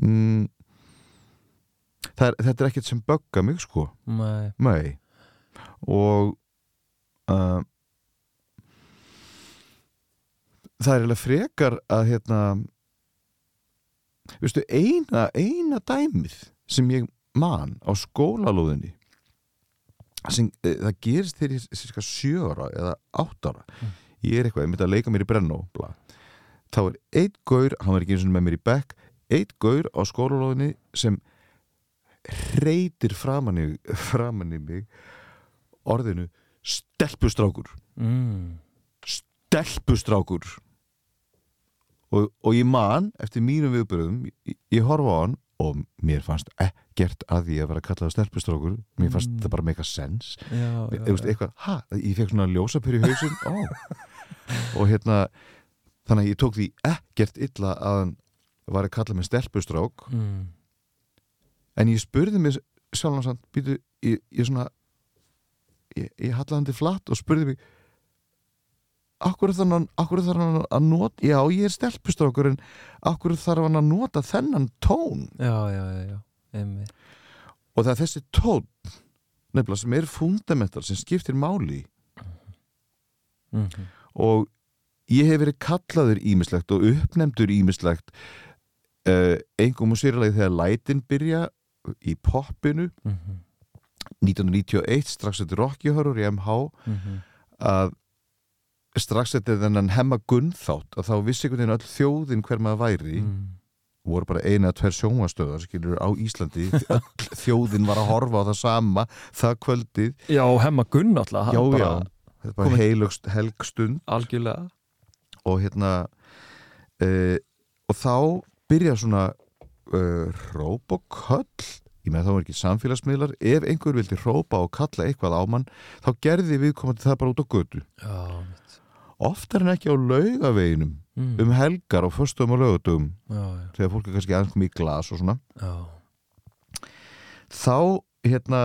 Mm, 0.00 0.48
er, 2.16 2.34
þetta 2.38 2.64
er 2.64 2.68
ekkert 2.68 2.84
sem 2.84 3.02
bögga 3.06 3.42
mig 3.42 3.60
sko. 3.60 3.88
Nei. 4.06 4.52
Nei. 4.58 4.98
Og 5.80 6.38
uh, 7.30 7.62
það 10.80 10.94
er 10.94 11.00
eiginlega 11.00 11.14
frekar 11.14 11.78
að 11.88 12.06
hérna 12.06 12.40
veistu, 14.40 14.62
eina, 14.68 15.28
eina 15.34 15.78
dæmið 15.78 16.52
sem 16.66 16.90
ég 16.90 17.08
man 17.34 17.78
á 17.84 17.92
skólalóðinni 17.94 18.92
sem 20.26 20.50
e, 20.66 20.74
það 20.74 20.94
gerist 21.04 21.38
þegar 21.38 21.54
ég 21.56 21.64
er 21.68 21.80
cirka 21.80 22.04
sjö 22.04 22.50
ára 22.52 22.68
eða 22.74 22.94
átt 23.24 23.50
ára 23.50 23.64
Mm. 23.78 23.92
ég 24.26 24.38
er 24.40 24.48
eitthvað, 24.48 24.64
ég 24.64 24.70
myndi 24.72 24.84
að 24.84 24.94
leika 24.96 25.10
mér 25.14 25.22
í 25.24 25.28
brennó 25.30 25.58
bla. 25.76 25.92
þá 26.74 26.80
er 26.88 26.96
einn 27.22 27.34
gaur, 27.46 27.76
hann 27.80 27.94
var 27.94 28.02
ekki 28.04 28.16
eins 28.16 28.24
og 28.26 28.32
með 28.34 28.46
mér 28.48 28.56
í 28.58 28.62
bekk 28.66 28.94
einn 29.30 29.52
gaur 29.62 29.88
á 29.94 30.00
skólalóðinni 30.08 30.72
sem 30.94 31.20
reytir 32.58 33.14
framan 33.14 33.60
í, 33.62 33.66
framan 34.10 34.52
í 34.52 34.58
mig 34.58 34.86
orðinu 35.88 36.26
stelpustrákur 36.66 37.70
mm. 37.96 38.58
stelpustrákur 39.06 40.44
og, 42.10 42.30
og 42.42 42.56
ég 42.56 42.66
man 42.68 43.12
eftir 43.22 43.44
mínum 43.44 43.72
viðbyrðum 43.76 44.24
ég, 44.28 44.58
ég 44.74 44.84
horfa 44.88 45.14
á 45.14 45.18
hann 45.22 45.38
og 45.58 45.80
mér 46.06 46.22
fannst 46.22 46.50
ekkert 46.62 47.24
að 47.26 47.48
því 47.48 47.56
að 47.62 47.70
vera 47.72 47.82
kallað 47.88 48.12
stelpustrákur 48.14 48.76
mér 49.00 49.10
fannst 49.10 49.30
Mm. 49.32 49.40
það 49.42 49.50
bara 49.54 49.66
make 49.66 49.80
a 49.82 49.84
sense 49.84 50.36
já, 50.50 50.70
ég, 50.92 51.00
já, 51.00 51.04
veist, 51.10 51.24
eitthvað, 51.24 51.52
ha, 51.66 51.76
ég 51.98 52.16
fekk 52.16 52.30
svona 52.30 52.46
ljósapyr 52.52 52.98
í 52.98 53.02
hausinn 53.02 53.36
ó. 53.42 53.54
og 54.78 54.88
hérna 54.88 55.18
þannig 56.06 56.22
að 56.24 56.30
ég 56.30 56.38
tók 56.38 56.54
því 56.54 56.68
ekkert 56.86 57.40
illa 57.48 57.74
að 57.74 57.98
hann 57.98 58.16
var 58.68 58.84
að 58.86 58.94
kalla 58.94 59.14
mig 59.18 59.26
stelpustrák 59.26 60.06
mm. 60.12 60.46
en 61.76 61.88
ég 61.88 62.00
spurði 62.00 62.38
mig 62.38 62.60
sjálf 62.94 63.18
hans 63.18 63.42
býtu, 63.52 63.78
ég, 64.02 64.22
ég 64.30 64.46
svona 64.46 64.68
ég, 65.96 66.08
ég 66.22 66.36
hallaði 66.38 66.54
hann 66.60 66.70
til 66.70 66.78
flatt 66.78 67.10
og 67.10 67.18
spurði 67.18 67.52
mig 67.52 67.58
akkur 69.20 69.50
þarf 69.52 69.72
hann, 69.74 69.88
akkur 69.98 70.20
þarf 70.22 70.38
hann 70.42 70.58
að 70.70 70.82
nota 70.86 71.26
já, 71.26 71.38
ég 71.50 71.64
er 71.64 71.74
stelpustrákur 71.74 72.46
en 72.52 72.58
akkur 73.02 73.34
þarf 73.36 73.66
hann 73.66 73.76
að 73.80 73.88
nota 73.90 74.22
þennan 74.22 74.68
tón 74.84 75.28
já, 75.38 75.56
já, 75.74 75.84
já, 75.92 76.18
já. 76.54 76.86
Og 77.76 77.84
það 77.84 77.92
er 77.94 78.00
þessi 78.02 78.22
tón 78.32 78.66
nefnilega 79.54 79.80
sem 79.82 79.92
er 79.98 80.06
fundamental 80.06 80.82
sem 80.86 80.96
skiptir 80.96 81.34
máli 81.38 81.84
Mm 83.52 83.68
og 84.18 84.48
ég 85.08 85.28
hef 85.30 85.38
verið 85.40 85.56
kallaður 85.62 86.18
ímislegt 86.26 86.72
og 86.74 86.82
uppnefndur 86.84 87.48
ímislegt 87.54 88.08
uh, 89.08 89.36
engum 89.62 89.92
og 89.94 90.00
sérlega 90.00 90.34
þegar 90.34 90.50
lætin 90.58 91.02
byrja 91.08 91.44
í 92.02 92.14
poppinu 92.14 92.88
-hmm. 93.06 93.38
1991 94.24 95.08
strax 95.08 95.40
eftir 95.40 95.56
Rocky 95.60 95.88
Horror 95.94 96.18
í 96.18 96.26
MH 96.30 96.48
Mhm. 96.86 97.22
að 97.60 97.92
strax 99.02 99.34
eftir 99.38 99.58
þennan 99.62 99.90
hemma 99.94 100.18
gunnþátt 100.30 100.98
að 100.98 101.08
þá 101.10 101.14
vissi 101.26 101.46
einhvern 101.48 101.62
veginn 101.64 101.76
öll 101.76 101.88
þjóðin 101.92 102.44
hver 102.48 102.62
maður 102.64 102.82
væri. 102.86 103.20
Mm. 103.22 103.46
voru 104.08 104.24
bara 104.24 104.40
eina 104.48 104.70
tver 104.72 104.94
sjónvastöðar 104.96 105.60
skilur 105.60 105.98
á 106.00 106.08
Íslandi. 106.16 106.70
Þjóðin 107.42 107.84
var 107.88 107.98
að 108.00 108.06
horfa 108.08 108.40
á 108.40 108.48
það 108.48 108.56
sama 108.56 109.02
það 109.36 109.58
kvöldið. 109.66 110.14
Já, 110.32 110.44
hemma 110.64 110.84
Gunn 110.88 111.18
alltaf 111.20 111.50
já, 111.52 111.60
bara, 111.60 111.80
já, 111.82 112.38
þetta 112.46 112.62
Komið- 112.62 112.80
heilugst 112.80 113.28
helgstund. 113.34 113.98
Algjörlega. 114.08 114.70
Og 115.44 115.60
hérna 115.60 115.90
uh, 117.04 117.36
og 117.88 117.98
þá 118.00 118.14
byrja 118.72 118.96
svona 119.02 119.26
uh, 119.92 120.32
hróp 120.54 120.96
og 120.96 121.04
köll. 121.12 121.68
Ég 122.08 122.14
með 122.14 122.30
þá 122.30 122.32
er 122.32 122.42
ekki 122.46 122.56
samfélagsmiðlar. 122.62 123.36
Ef 123.44 123.66
einhver 123.68 123.98
vildi 123.98 124.16
hrópa 124.22 124.62
og 124.64 124.72
kalla 124.72 125.04
eitthvað 125.10 125.36
á 125.36 125.42
mann 125.52 125.68
þá 126.00 126.10
gerði 126.24 126.62
viðkomandi 126.64 127.04
það 127.04 127.20
bara 127.20 127.34
út 127.36 127.44
á 127.44 127.46
götu. 127.52 127.84
Já, 128.00 128.16
mitt 128.48 128.77
oftar 129.18 129.64
en 129.64 129.72
ekki 129.74 129.90
á 129.90 129.96
laugaveginum 129.98 130.96
mm. 131.18 131.36
um 131.42 131.52
helgar 131.56 132.06
og 132.06 132.14
föstum 132.14 132.54
og 132.54 132.62
já, 132.62 133.44
þegar 133.74 133.92
fólk 133.92 134.08
er 134.08 134.16
kannski 134.16 134.34
aðeins 134.34 134.54
komið 134.54 134.70
í 134.70 134.74
glas 134.78 135.12
og 135.12 135.22
svona. 135.22 135.38
Já. 135.58 135.74
Þá 137.48 137.78
hérna 138.28 138.62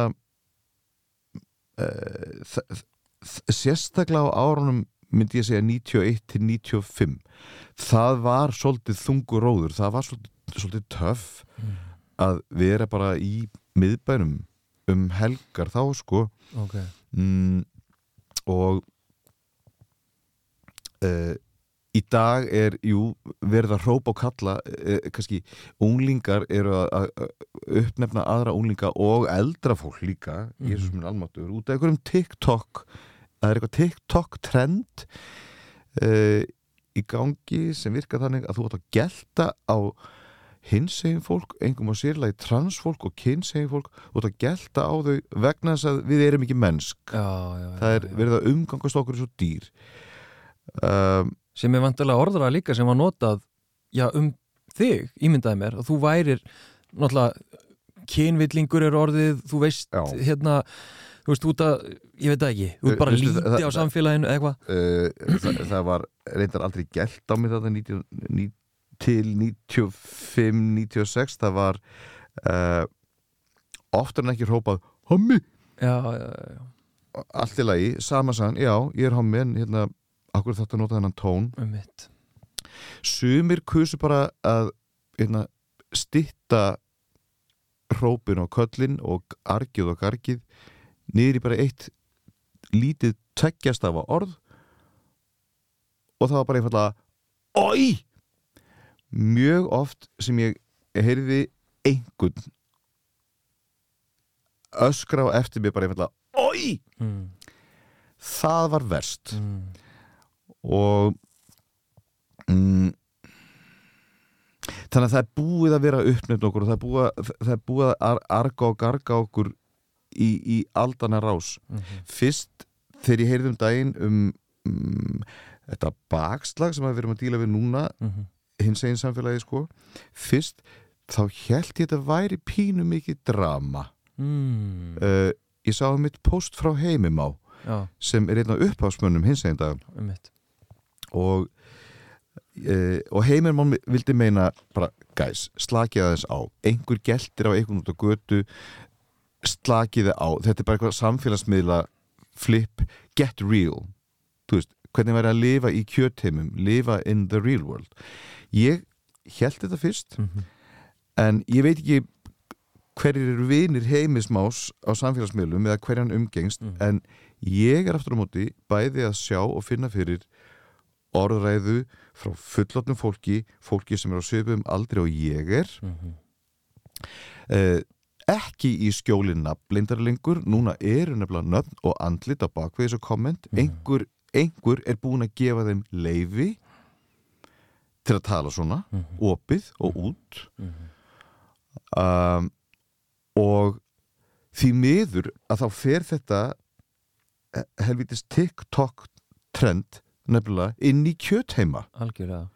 uh, 1.79 2.81
sérstaklega 3.23 4.29
á 4.29 4.35
árunum 4.35 4.83
myndi 5.13 5.39
ég 5.39 5.47
segja 5.47 5.61
91 5.61 6.21
til 6.27 6.41
95 6.41 7.19
það 7.79 8.23
var 8.25 8.53
svolítið 8.55 8.97
þungur 8.99 9.45
róður, 9.45 9.75
það 9.75 9.93
var 9.95 10.07
svolítið, 10.07 10.31
svolítið 10.57 10.87
töff 10.93 11.27
mm. 11.57 11.75
að 12.25 12.41
vera 12.49 12.87
bara 12.89 13.13
í 13.17 13.45
miðbænum 13.79 14.41
um 14.91 15.05
helgar 15.15 15.71
þá 15.71 15.81
sko. 15.95 16.25
Ok. 16.59 16.75
Mm, 17.15 17.63
og 18.49 18.83
uh, 21.03 21.33
í 21.93 22.01
dag 22.09 22.47
er 22.49 22.79
jú, 22.81 23.11
verið 23.45 23.75
að 23.75 23.83
hrópa 23.85 24.13
og 24.13 24.17
kalla 24.23 24.55
uh, 24.65 24.97
kannski 25.13 25.43
unglingar 25.83 26.47
eru 26.49 26.73
að, 26.79 27.11
að 27.21 27.77
uppnefna 27.83 28.23
aðra 28.25 28.55
unglinga 28.57 28.89
og 28.97 29.27
eldra 29.29 29.75
fólk 29.77 30.01
líka 30.01 30.39
Mhm. 30.57 30.71
Jésús 30.71 30.93
minn 30.95 31.05
almáttur, 31.05 31.51
út 31.53 31.69
af 31.69 31.75
einhverjum 31.77 32.01
TikTok 32.03 32.85
það 33.43 33.49
er 33.49 33.59
eitthvað 33.59 33.77
TikTok 33.77 34.41
trend 34.41 35.05
uh, 36.01 36.41
í 36.93 37.01
gangi 37.09 37.61
sem 37.77 37.93
virkar 37.93 38.21
þannig 38.21 38.45
að 38.49 38.57
þú 38.59 38.65
átt 38.67 38.77
að 38.77 38.83
gelta 38.93 39.47
á 39.69 39.77
hinsegin 40.63 41.19
fólk, 41.25 41.57
engum 41.59 41.89
á 41.91 41.95
sérlega 41.99 42.37
transfólk 42.39 43.03
og 43.09 43.15
kynsegin 43.19 43.67
fólk 43.71 43.89
þú 44.13 44.21
átt 44.21 44.27
að 44.29 44.37
gelta 44.45 44.85
á 44.87 44.93
þau 44.95 45.17
vegna 45.43 45.73
þess 45.75 45.89
að 45.89 45.97
við 46.07 46.21
erum 46.27 46.45
ekki 46.45 46.55
mennsk. 46.55 47.01
Já, 47.11 47.19
já, 47.19 47.65
já 47.67 47.79
það 47.81 47.95
er 47.97 48.07
verið 48.21 48.35
að 48.37 48.47
umgangast 48.53 48.99
okkur 49.01 49.19
svo 49.19 49.27
dýr 49.41 49.67
um, 50.83 51.33
Sem 51.53 51.75
er 51.77 51.83
vantilega 51.83 52.17
orðra 52.23 52.49
líka 52.53 52.73
sem 52.75 52.87
var 52.89 52.95
notað 52.97 53.41
Já, 53.93 54.07
um 54.17 54.31
þig, 54.73 55.09
ímyndaði 55.21 55.59
mér 55.59 55.75
að 55.77 55.85
þú 55.91 55.97
værir 56.01 56.39
náttúrulega 56.93 57.33
kynvillingur 58.09 58.83
er 58.87 58.95
orðið, 58.97 59.43
þú 59.47 59.59
veist 59.61 59.87
Já. 59.93 60.01
hérna, 60.27 60.55
þú 61.23 61.29
veist 61.31 61.45
út 61.51 61.61
að 61.63 61.75
ég 62.19 62.33
veit 62.33 62.43
ekki, 62.49 62.69
þú 62.81 62.89
ert 62.91 62.99
bara 63.03 63.13
Veistu, 63.13 63.27
líti 63.29 63.43
það- 63.53 63.63
á 63.63 63.77
samfélaginu 63.77 64.27
eða 64.27 64.33
eitthvað. 64.33 64.55
Uh, 64.67 65.37
það, 65.45 65.61
það 65.69 65.83
var 65.87 66.01
reyndar 66.33 66.65
aldrei 66.67 66.83
gælt 66.97 67.31
á 67.31 67.35
mig 67.37 67.53
þetta 67.53 67.69
90, 67.77 68.03
ní, 68.33 68.45
til 69.03 69.25
95-96 69.39 71.37
það 71.41 71.55
var 71.57 71.79
uh, 72.49 72.83
oftar 73.93 74.25
en 74.25 74.33
ekki 74.35 74.47
hrópað 74.49 74.81
hommi, 75.11 75.39
Já, 75.81 75.95
já, 76.05 76.11
já, 76.17 76.53
já, 76.53 77.23
allt 77.43 77.59
í 77.59 77.63
lagi, 77.65 77.87
sama 78.03 78.33
sann 78.35 78.55
já, 78.61 78.73
ég 78.97 79.09
er 79.09 79.15
hommi 79.17 79.39
en 79.41 79.55
hérna 79.57 79.87
akkur 80.33 80.57
þetta 80.57 80.79
nota 80.79 80.97
þennan 80.97 81.17
tón? 81.17 81.51
Um 81.57 81.75
sumir 83.05 83.61
kusu 83.65 83.99
bara 84.01 84.27
að 84.45 84.71
hérna, 85.19 85.45
stitta 85.93 86.77
hrópin 87.93 88.41
og 88.41 88.49
köllin 88.53 88.97
og 89.01 89.35
argið 89.45 89.91
og 89.93 89.99
gargið 90.01 90.41
niður 91.13 91.37
í 91.37 91.43
bara 91.43 91.59
eitt 91.61 91.89
lítið 92.73 93.13
tveggjastafa 93.37 94.05
orð 94.07 94.33
og 96.21 96.29
það 96.29 96.37
var 96.39 96.47
bara 96.49 96.61
einfallega 96.61 96.93
OI 97.59 97.89
mjög 99.13 99.69
oft 99.75 100.09
sem 100.23 100.39
ég 100.41 100.57
heyrði 100.97 101.45
einhvern 101.85 102.49
öskra 104.87 105.27
á 105.29 105.37
eftir 105.37 105.61
mér 105.61 105.75
bara 105.75 105.89
einfallega 105.89 106.13
OI 106.33 106.79
mm. 106.97 107.23
það 108.17 108.69
var 108.73 108.89
verst. 108.95 109.35
Mm. 109.37 109.67
Og 110.63 111.13
mm, 112.47 112.91
þannig 114.93 115.07
að 115.07 115.13
það 115.13 115.21
er 115.23 115.29
búið 115.39 115.75
að 115.77 115.83
vera 115.87 116.03
uppnefn 116.13 116.47
okkur 116.47 116.65
og 116.65 116.69
það 116.69 116.75
er 116.77 116.83
búið 116.83 117.07
að, 117.07 117.31
það 117.43 117.53
er 117.55 117.63
búið 117.69 117.87
að 117.89 117.95
ar- 118.09 118.21
arga 118.39 118.67
og 118.69 118.77
garga 118.83 119.17
okkur 119.23 119.49
í, 120.13 120.29
í 120.55 120.57
aldana 120.77 121.19
rás 121.23 121.57
Mhm. 121.69 122.03
fyrst 122.05 122.67
þegar 123.03 123.23
ég 123.25 123.31
heyrði 123.33 123.49
um 123.49 123.57
daginn 123.59 123.95
um, 123.99 124.33
um 124.69 125.23
þetta 125.67 125.91
bakslag 126.11 126.73
sem 126.75 126.83
við 126.85 126.97
erum 127.03 127.15
að 127.15 127.23
díla 127.23 127.41
við 127.41 127.51
núna 127.55 127.89
Mhm. 127.99 128.25
hins 128.63 128.83
eginn 128.83 129.01
samfélagi 129.01 129.41
sko 129.41 129.67
fyrst 130.13 130.61
þá 131.09 131.27
held 131.49 131.73
ég 131.73 131.87
þetta 131.87 131.99
væri 132.05 132.37
pínu 132.37 132.85
mikið 132.87 133.17
drama 133.25 133.89
Mm. 134.17 134.97
uh, 135.01 135.31
ég 135.65 135.73
sá 135.73 135.89
um 135.91 135.99
mitt 136.01 136.21
post 136.21 136.53
frá 136.55 136.75
heimimá 136.77 137.35
Já, 137.65 137.87
sem 137.99 138.29
er 138.29 138.37
einn 138.43 138.51
af 138.51 138.59
upphásmönnum 138.61 139.25
hins 139.25 139.43
eginn 139.43 139.57
dag 139.57 139.79
um 139.97 140.05
mitt 140.05 140.29
og 141.13 141.47
e, 142.57 143.01
og 143.11 143.23
heimir 143.25 143.53
vildi 143.87 144.13
meina 144.13 144.51
bara, 144.73 144.89
guys, 145.15 145.49
slakið 145.57 146.03
aðeins 146.07 146.25
á 146.29 146.39
einhver 146.65 146.99
geltir 147.03 147.49
á 147.49 147.53
einhvern 147.55 147.81
út 147.83 147.89
á 147.89 147.95
götu 147.95 148.43
slakið 149.43 150.09
þið 150.09 150.15
á 150.17 150.27
þetta 150.45 150.61
er 150.61 150.67
bara 150.67 150.77
eitthvað 150.77 150.97
samfélagsmiðla 150.99 151.79
flip, 152.35 152.81
get 153.19 153.41
real 153.43 153.85
veist, 154.53 154.69
hvernig 154.93 155.15
væri 155.17 155.29
að 155.31 155.39
lifa 155.41 155.69
í 155.73 155.83
kjötheimum 155.89 156.51
lifa 156.61 156.99
in 157.09 157.27
the 157.31 157.39
real 157.41 157.63
world 157.65 157.89
ég 158.53 158.83
held 159.39 159.57
þetta 159.63 159.79
fyrst 159.81 160.17
Mhm. 160.19 160.43
en 161.17 161.43
ég 161.47 161.63
veit 161.63 161.79
ekki 161.81 162.03
hverjir 162.95 163.33
eru 163.33 163.47
vinir 163.49 163.87
heimismás 163.89 164.69
á 164.85 164.93
samfélagsmiðlum 164.93 165.65
eða 165.65 165.79
hverjan 165.81 166.11
umgengst 166.13 166.61
Mhm. 166.61 166.77
en 166.79 167.01
ég 167.43 167.87
er 167.89 167.95
aftur 167.97 168.13
á 168.13 168.21
móti 168.21 168.51
bæði 168.69 169.09
að 169.09 169.17
sjá 169.17 169.41
og 169.41 169.63
finna 169.63 169.89
fyrir 169.89 170.21
orðræðu 171.13 171.85
frá 172.13 172.33
fullotnum 172.35 172.97
fólki 172.99 173.43
fólki 173.61 173.97
sem 173.97 174.11
er 174.13 174.21
á 174.21 174.23
söpum 174.25 174.63
aldrei 174.65 175.01
og 175.03 175.09
ég 175.09 175.49
er 175.61 175.69
Mhm. 175.81 176.13
eh, 177.49 177.81
ekki 178.27 178.71
í 178.87 178.89
skjóli 178.91 179.33
nafnlindar 179.35 179.99
lengur, 179.99 180.41
núna 180.45 180.75
eru 180.79 181.15
nefnilega 181.15 181.43
nöfn 181.43 181.73
og 181.83 181.95
andlit 181.99 182.39
á 182.43 182.47
bakvið 182.47 182.87
þessu 182.89 182.99
komment 182.99 183.47
Mhm. 183.51 183.59
einhver, 183.59 184.05
einhver 184.33 184.81
er 184.87 184.95
búin 184.95 185.23
að 185.23 185.33
gefa 185.35 185.65
þeim 185.67 185.83
leifi 185.91 186.57
til 188.05 188.15
að 188.15 188.23
tala 188.23 188.49
svona 188.49 188.85
Mhm. 188.91 189.19
opið 189.19 189.71
og 189.79 189.93
út 189.95 190.47
Mhm. 190.57 190.89
um, 191.97 192.51
og 193.35 193.79
því 194.53 194.73
miður 194.73 195.31
að 195.49 195.57
þá 195.57 195.71
fer 195.71 195.99
þetta 195.99 196.53
helvitis 197.81 198.23
TikTok 198.29 199.07
trend 199.53 200.01
nefnilega 200.29 200.73
inn 200.79 201.03
í 201.09 201.13
kjötheima. 201.19 201.85
Algjörlega. 201.99 202.47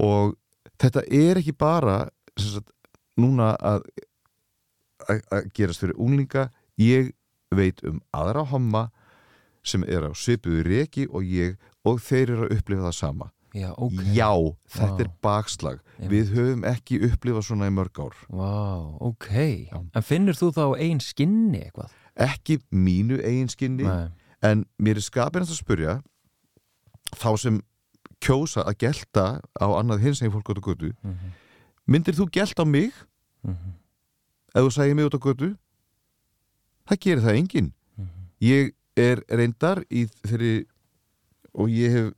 Og 0.00 0.36
þetta 0.80 1.02
er 1.10 1.40
ekki 1.40 1.54
bara 1.58 1.98
sagt, 2.38 2.70
núna 3.20 3.52
að 3.58 3.84
að 5.10 5.50
gerast 5.56 5.80
fyrir 5.82 5.96
unglinga. 5.98 6.48
Ég 6.80 7.12
veit 7.54 7.80
um 7.88 8.00
aðra 8.14 8.44
homma 8.50 8.88
sem 9.66 9.82
er 9.88 10.06
á 10.08 10.12
svipuðu 10.16 10.62
reki 10.64 11.06
og 11.10 11.24
ég 11.26 11.56
og 11.84 12.00
þeir 12.04 12.34
eru 12.34 12.46
að 12.48 12.56
upplifa 12.58 12.86
það 12.88 12.96
sama. 12.96 13.30
Já, 13.50 13.72
ok. 13.82 13.96
Já, 14.14 14.30
þetta 14.70 14.92
Vá. 14.94 15.00
er 15.02 15.08
bakslag. 15.26 15.80
Einmitt. 15.98 16.10
við 16.12 16.28
höfum 16.36 16.66
ekki 16.70 17.00
upplifað 17.08 17.46
svona 17.48 17.66
í 17.66 17.72
mörg 17.74 17.98
ár. 17.98 18.14
Vá, 18.30 18.52
ok. 19.10 19.30
Já. 19.66 19.80
En 19.98 20.06
finnur 20.06 20.38
þú 20.38 20.52
þá 20.54 20.64
ein 20.78 21.00
skinni 21.02 21.64
eitthvað? 21.64 21.96
ekki 22.20 22.58
mínu 22.70 23.16
eiginskinni 23.24 23.86
Nei. 23.86 24.08
en 24.44 24.66
mér 24.82 24.98
er 25.00 25.04
skapinast 25.06 25.54
að 25.54 25.60
spurja 25.62 25.94
þá 27.16 27.30
sem 27.38 27.60
kjósa 28.20 28.64
að 28.68 28.78
gelta 28.84 29.24
á 29.60 29.66
annað 29.80 30.02
hins 30.04 30.20
eginn 30.22 30.32
fólk 30.34 30.50
út 30.52 30.60
á 30.60 30.66
götu 30.68 30.90
mm 31.02 31.10
-hmm. 31.14 31.30
myndir 31.86 32.14
þú 32.14 32.30
gelta 32.30 32.62
á 32.62 32.66
mig 32.66 32.92
Mhm. 33.42 33.72
ef 34.54 34.62
þú 34.64 34.70
sæði 34.70 34.94
mig 34.94 35.04
út 35.06 35.14
á 35.16 35.24
götu 35.26 35.56
það 36.88 36.98
gerir 37.00 37.22
það 37.22 37.36
enginn 37.38 37.72
Mhm. 37.96 38.08
ég 38.40 38.72
er 38.96 39.22
reyndar 39.28 39.84
í 39.90 40.06
þeirri 40.26 40.66
og 41.54 41.68
ég 41.68 41.90
hef 41.90 42.12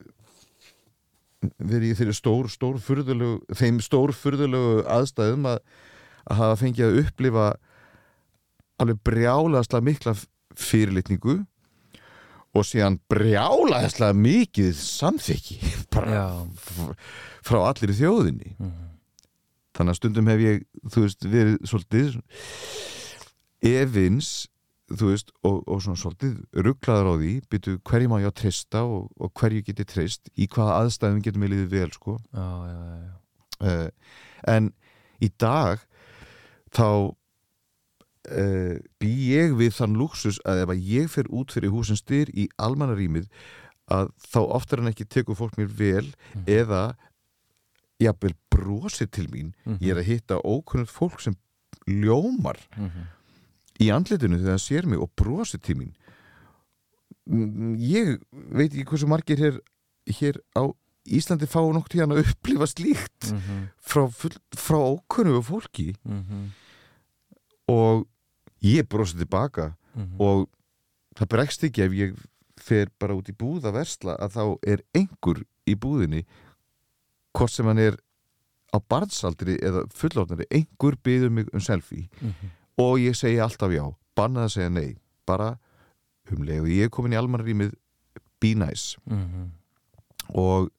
verið 1.58 1.90
í 1.90 1.94
þeirri 1.98 2.14
stór, 2.14 2.48
stór 2.48 2.78
furðulegu, 2.78 3.40
þeim 3.54 3.80
stór 3.82 4.12
furðulegu 4.14 4.84
aðstæðum 4.86 5.46
að, 5.46 5.58
að 6.30 6.36
hafa 6.36 6.56
fengið 6.62 6.84
að 6.86 6.98
upplifa 7.02 7.46
alveg 8.78 8.98
brjálaðslega 9.04 9.82
mikla 9.84 10.14
fyrirlitningu 10.54 11.46
og 12.54 12.66
síðan 12.68 12.98
brjálaðslega 13.08 14.16
mikið 14.18 14.72
samþykki 14.76 15.58
bara 15.94 16.16
Já 16.16 16.26
f- 16.52 16.96
frá 17.48 17.60
allir 17.70 17.94
í 17.94 17.98
þjóðinni 18.02 18.54
Mhm. 18.58 18.88
þannig 19.72 19.94
að 19.94 20.00
stundum 20.02 20.26
hef 20.28 20.40
ég 20.44 20.64
þú 20.92 21.04
veist, 21.06 21.24
verið 21.32 21.54
svolítið 21.64 22.18
efins 23.62 24.32
þú 24.92 25.08
veist, 25.08 25.30
og, 25.48 25.62
og 25.72 25.78
svona 25.80 25.96
svolítið 25.96 26.34
rugglaður 26.66 27.08
á 27.08 27.14
því, 27.16 27.30
byrju 27.48 27.78
hverju 27.88 28.10
má 28.12 28.18
ég 28.20 28.28
að 28.28 28.34
treysta 28.42 28.82
og, 28.84 29.06
og 29.16 29.30
hverju 29.40 29.62
get 29.64 29.80
ég 29.80 29.88
treyst 29.88 30.28
í 30.36 30.44
hvaða 30.52 30.74
aðstæðum 30.82 31.22
getum 31.24 31.46
við 31.46 31.52
liðið 31.54 31.70
vel 31.72 31.92
sko. 31.94 32.16
Já, 32.36 32.44
já, 32.68 32.76
já, 32.76 32.98
já. 33.06 33.14
uh, 33.70 33.88
en 34.52 34.68
í 35.24 35.30
dag 35.40 35.80
þá 36.76 36.84
uh, 38.32 38.78
bý 39.00 39.10
ég 39.32 39.52
við 39.58 39.72
þann 39.76 39.96
luxus 40.00 40.38
að 40.48 40.62
ef 40.64 40.68
að 40.74 40.82
ég 40.88 41.10
fer 41.10 41.24
út 41.30 41.52
fyrir 41.52 41.70
húsins 41.70 42.02
styr 42.02 42.30
í 42.34 42.48
almannarýmið 42.58 43.28
að 43.92 44.10
þá 44.32 44.38
oftar 44.56 44.78
en 44.80 44.88
ekki 44.92 45.04
tekur 45.08 45.36
fólk 45.36 45.56
mér 45.58 45.68
vel 45.68 46.06
Mhm. 46.34 46.44
eða 46.46 46.94
jafnvel 48.00 48.34
brosir 48.50 49.06
til 49.10 49.28
mín 49.28 49.52
Mhm. 49.66 49.78
ég 49.80 49.90
er 49.92 50.00
að 50.02 50.08
hitta 50.08 50.40
ókunnult 50.44 50.90
fólk 50.90 51.20
sem 51.20 51.36
ljómar 51.86 52.58
Mhm. 52.76 53.06
í 53.80 53.90
andlitinu 53.90 54.38
þegar 54.38 54.56
það 54.58 54.66
sér 54.68 54.86
mig 54.86 54.98
og 55.00 55.10
brosir 55.16 55.60
til 55.62 55.76
mín 55.76 55.92
Mm, 57.30 57.76
ég 57.78 58.18
veit 58.32 58.72
ekki 58.72 58.84
hversu 58.84 59.06
margir 59.06 59.38
hér, 59.38 59.60
hér 60.10 60.40
á 60.58 60.66
Íslandi 61.06 61.46
fá 61.46 61.60
nokk 61.72 61.88
tíðan 61.88 62.12
að 62.16 62.24
upplifa 62.26 62.66
slíkt 62.66 63.30
Mhm. 63.32 63.68
frá, 63.80 64.08
full, 64.10 64.32
frá 64.50 64.78
ókunnugu 64.78 65.42
fólki 65.42 65.94
Mhm. 66.04 66.50
og 67.68 68.06
ég 68.62 68.88
brosi 68.88 69.16
tilbaka 69.18 69.74
Mhm. 69.94 70.20
og 70.20 70.48
það 71.16 71.28
bregst 71.28 71.64
ekki 71.64 71.82
ef 71.84 71.92
ég 71.92 72.16
fer 72.56 72.86
bara 72.98 73.14
út 73.14 73.28
í 73.28 73.34
búð 73.36 73.62
að 73.68 73.74
versla 73.74 74.16
að 74.18 74.32
þá 74.32 74.58
er 74.66 74.82
einhver 74.94 75.42
í 75.66 75.74
búðinni 75.74 76.24
hvort 77.34 77.50
sem 77.50 77.66
hann 77.66 77.78
er 77.78 77.96
á 78.72 78.78
barnsaldri 78.88 79.58
eða 79.60 79.84
fullorðnari 79.92 80.46
einhver 80.50 80.96
byður 81.04 81.30
mig 81.30 81.48
um 81.52 81.60
selfie 81.60 82.08
Mhm. 82.20 82.50
og 82.78 82.98
ég 82.98 83.14
segi 83.16 83.38
alltaf 83.40 83.70
já 83.70 83.94
bannað 84.16 84.44
að 84.44 84.52
segja 84.56 84.70
nei, 84.72 84.96
bara 85.26 85.58
um 86.30 86.38
leið 86.46 86.60
og 86.62 86.68
ég 86.68 86.84
er 86.84 86.88
komin 86.90 87.12
í 87.12 87.20
almanrýmið 87.20 87.74
be 88.40 88.54
nice 88.54 88.96
Mhm. 89.06 89.50
og 90.34 90.70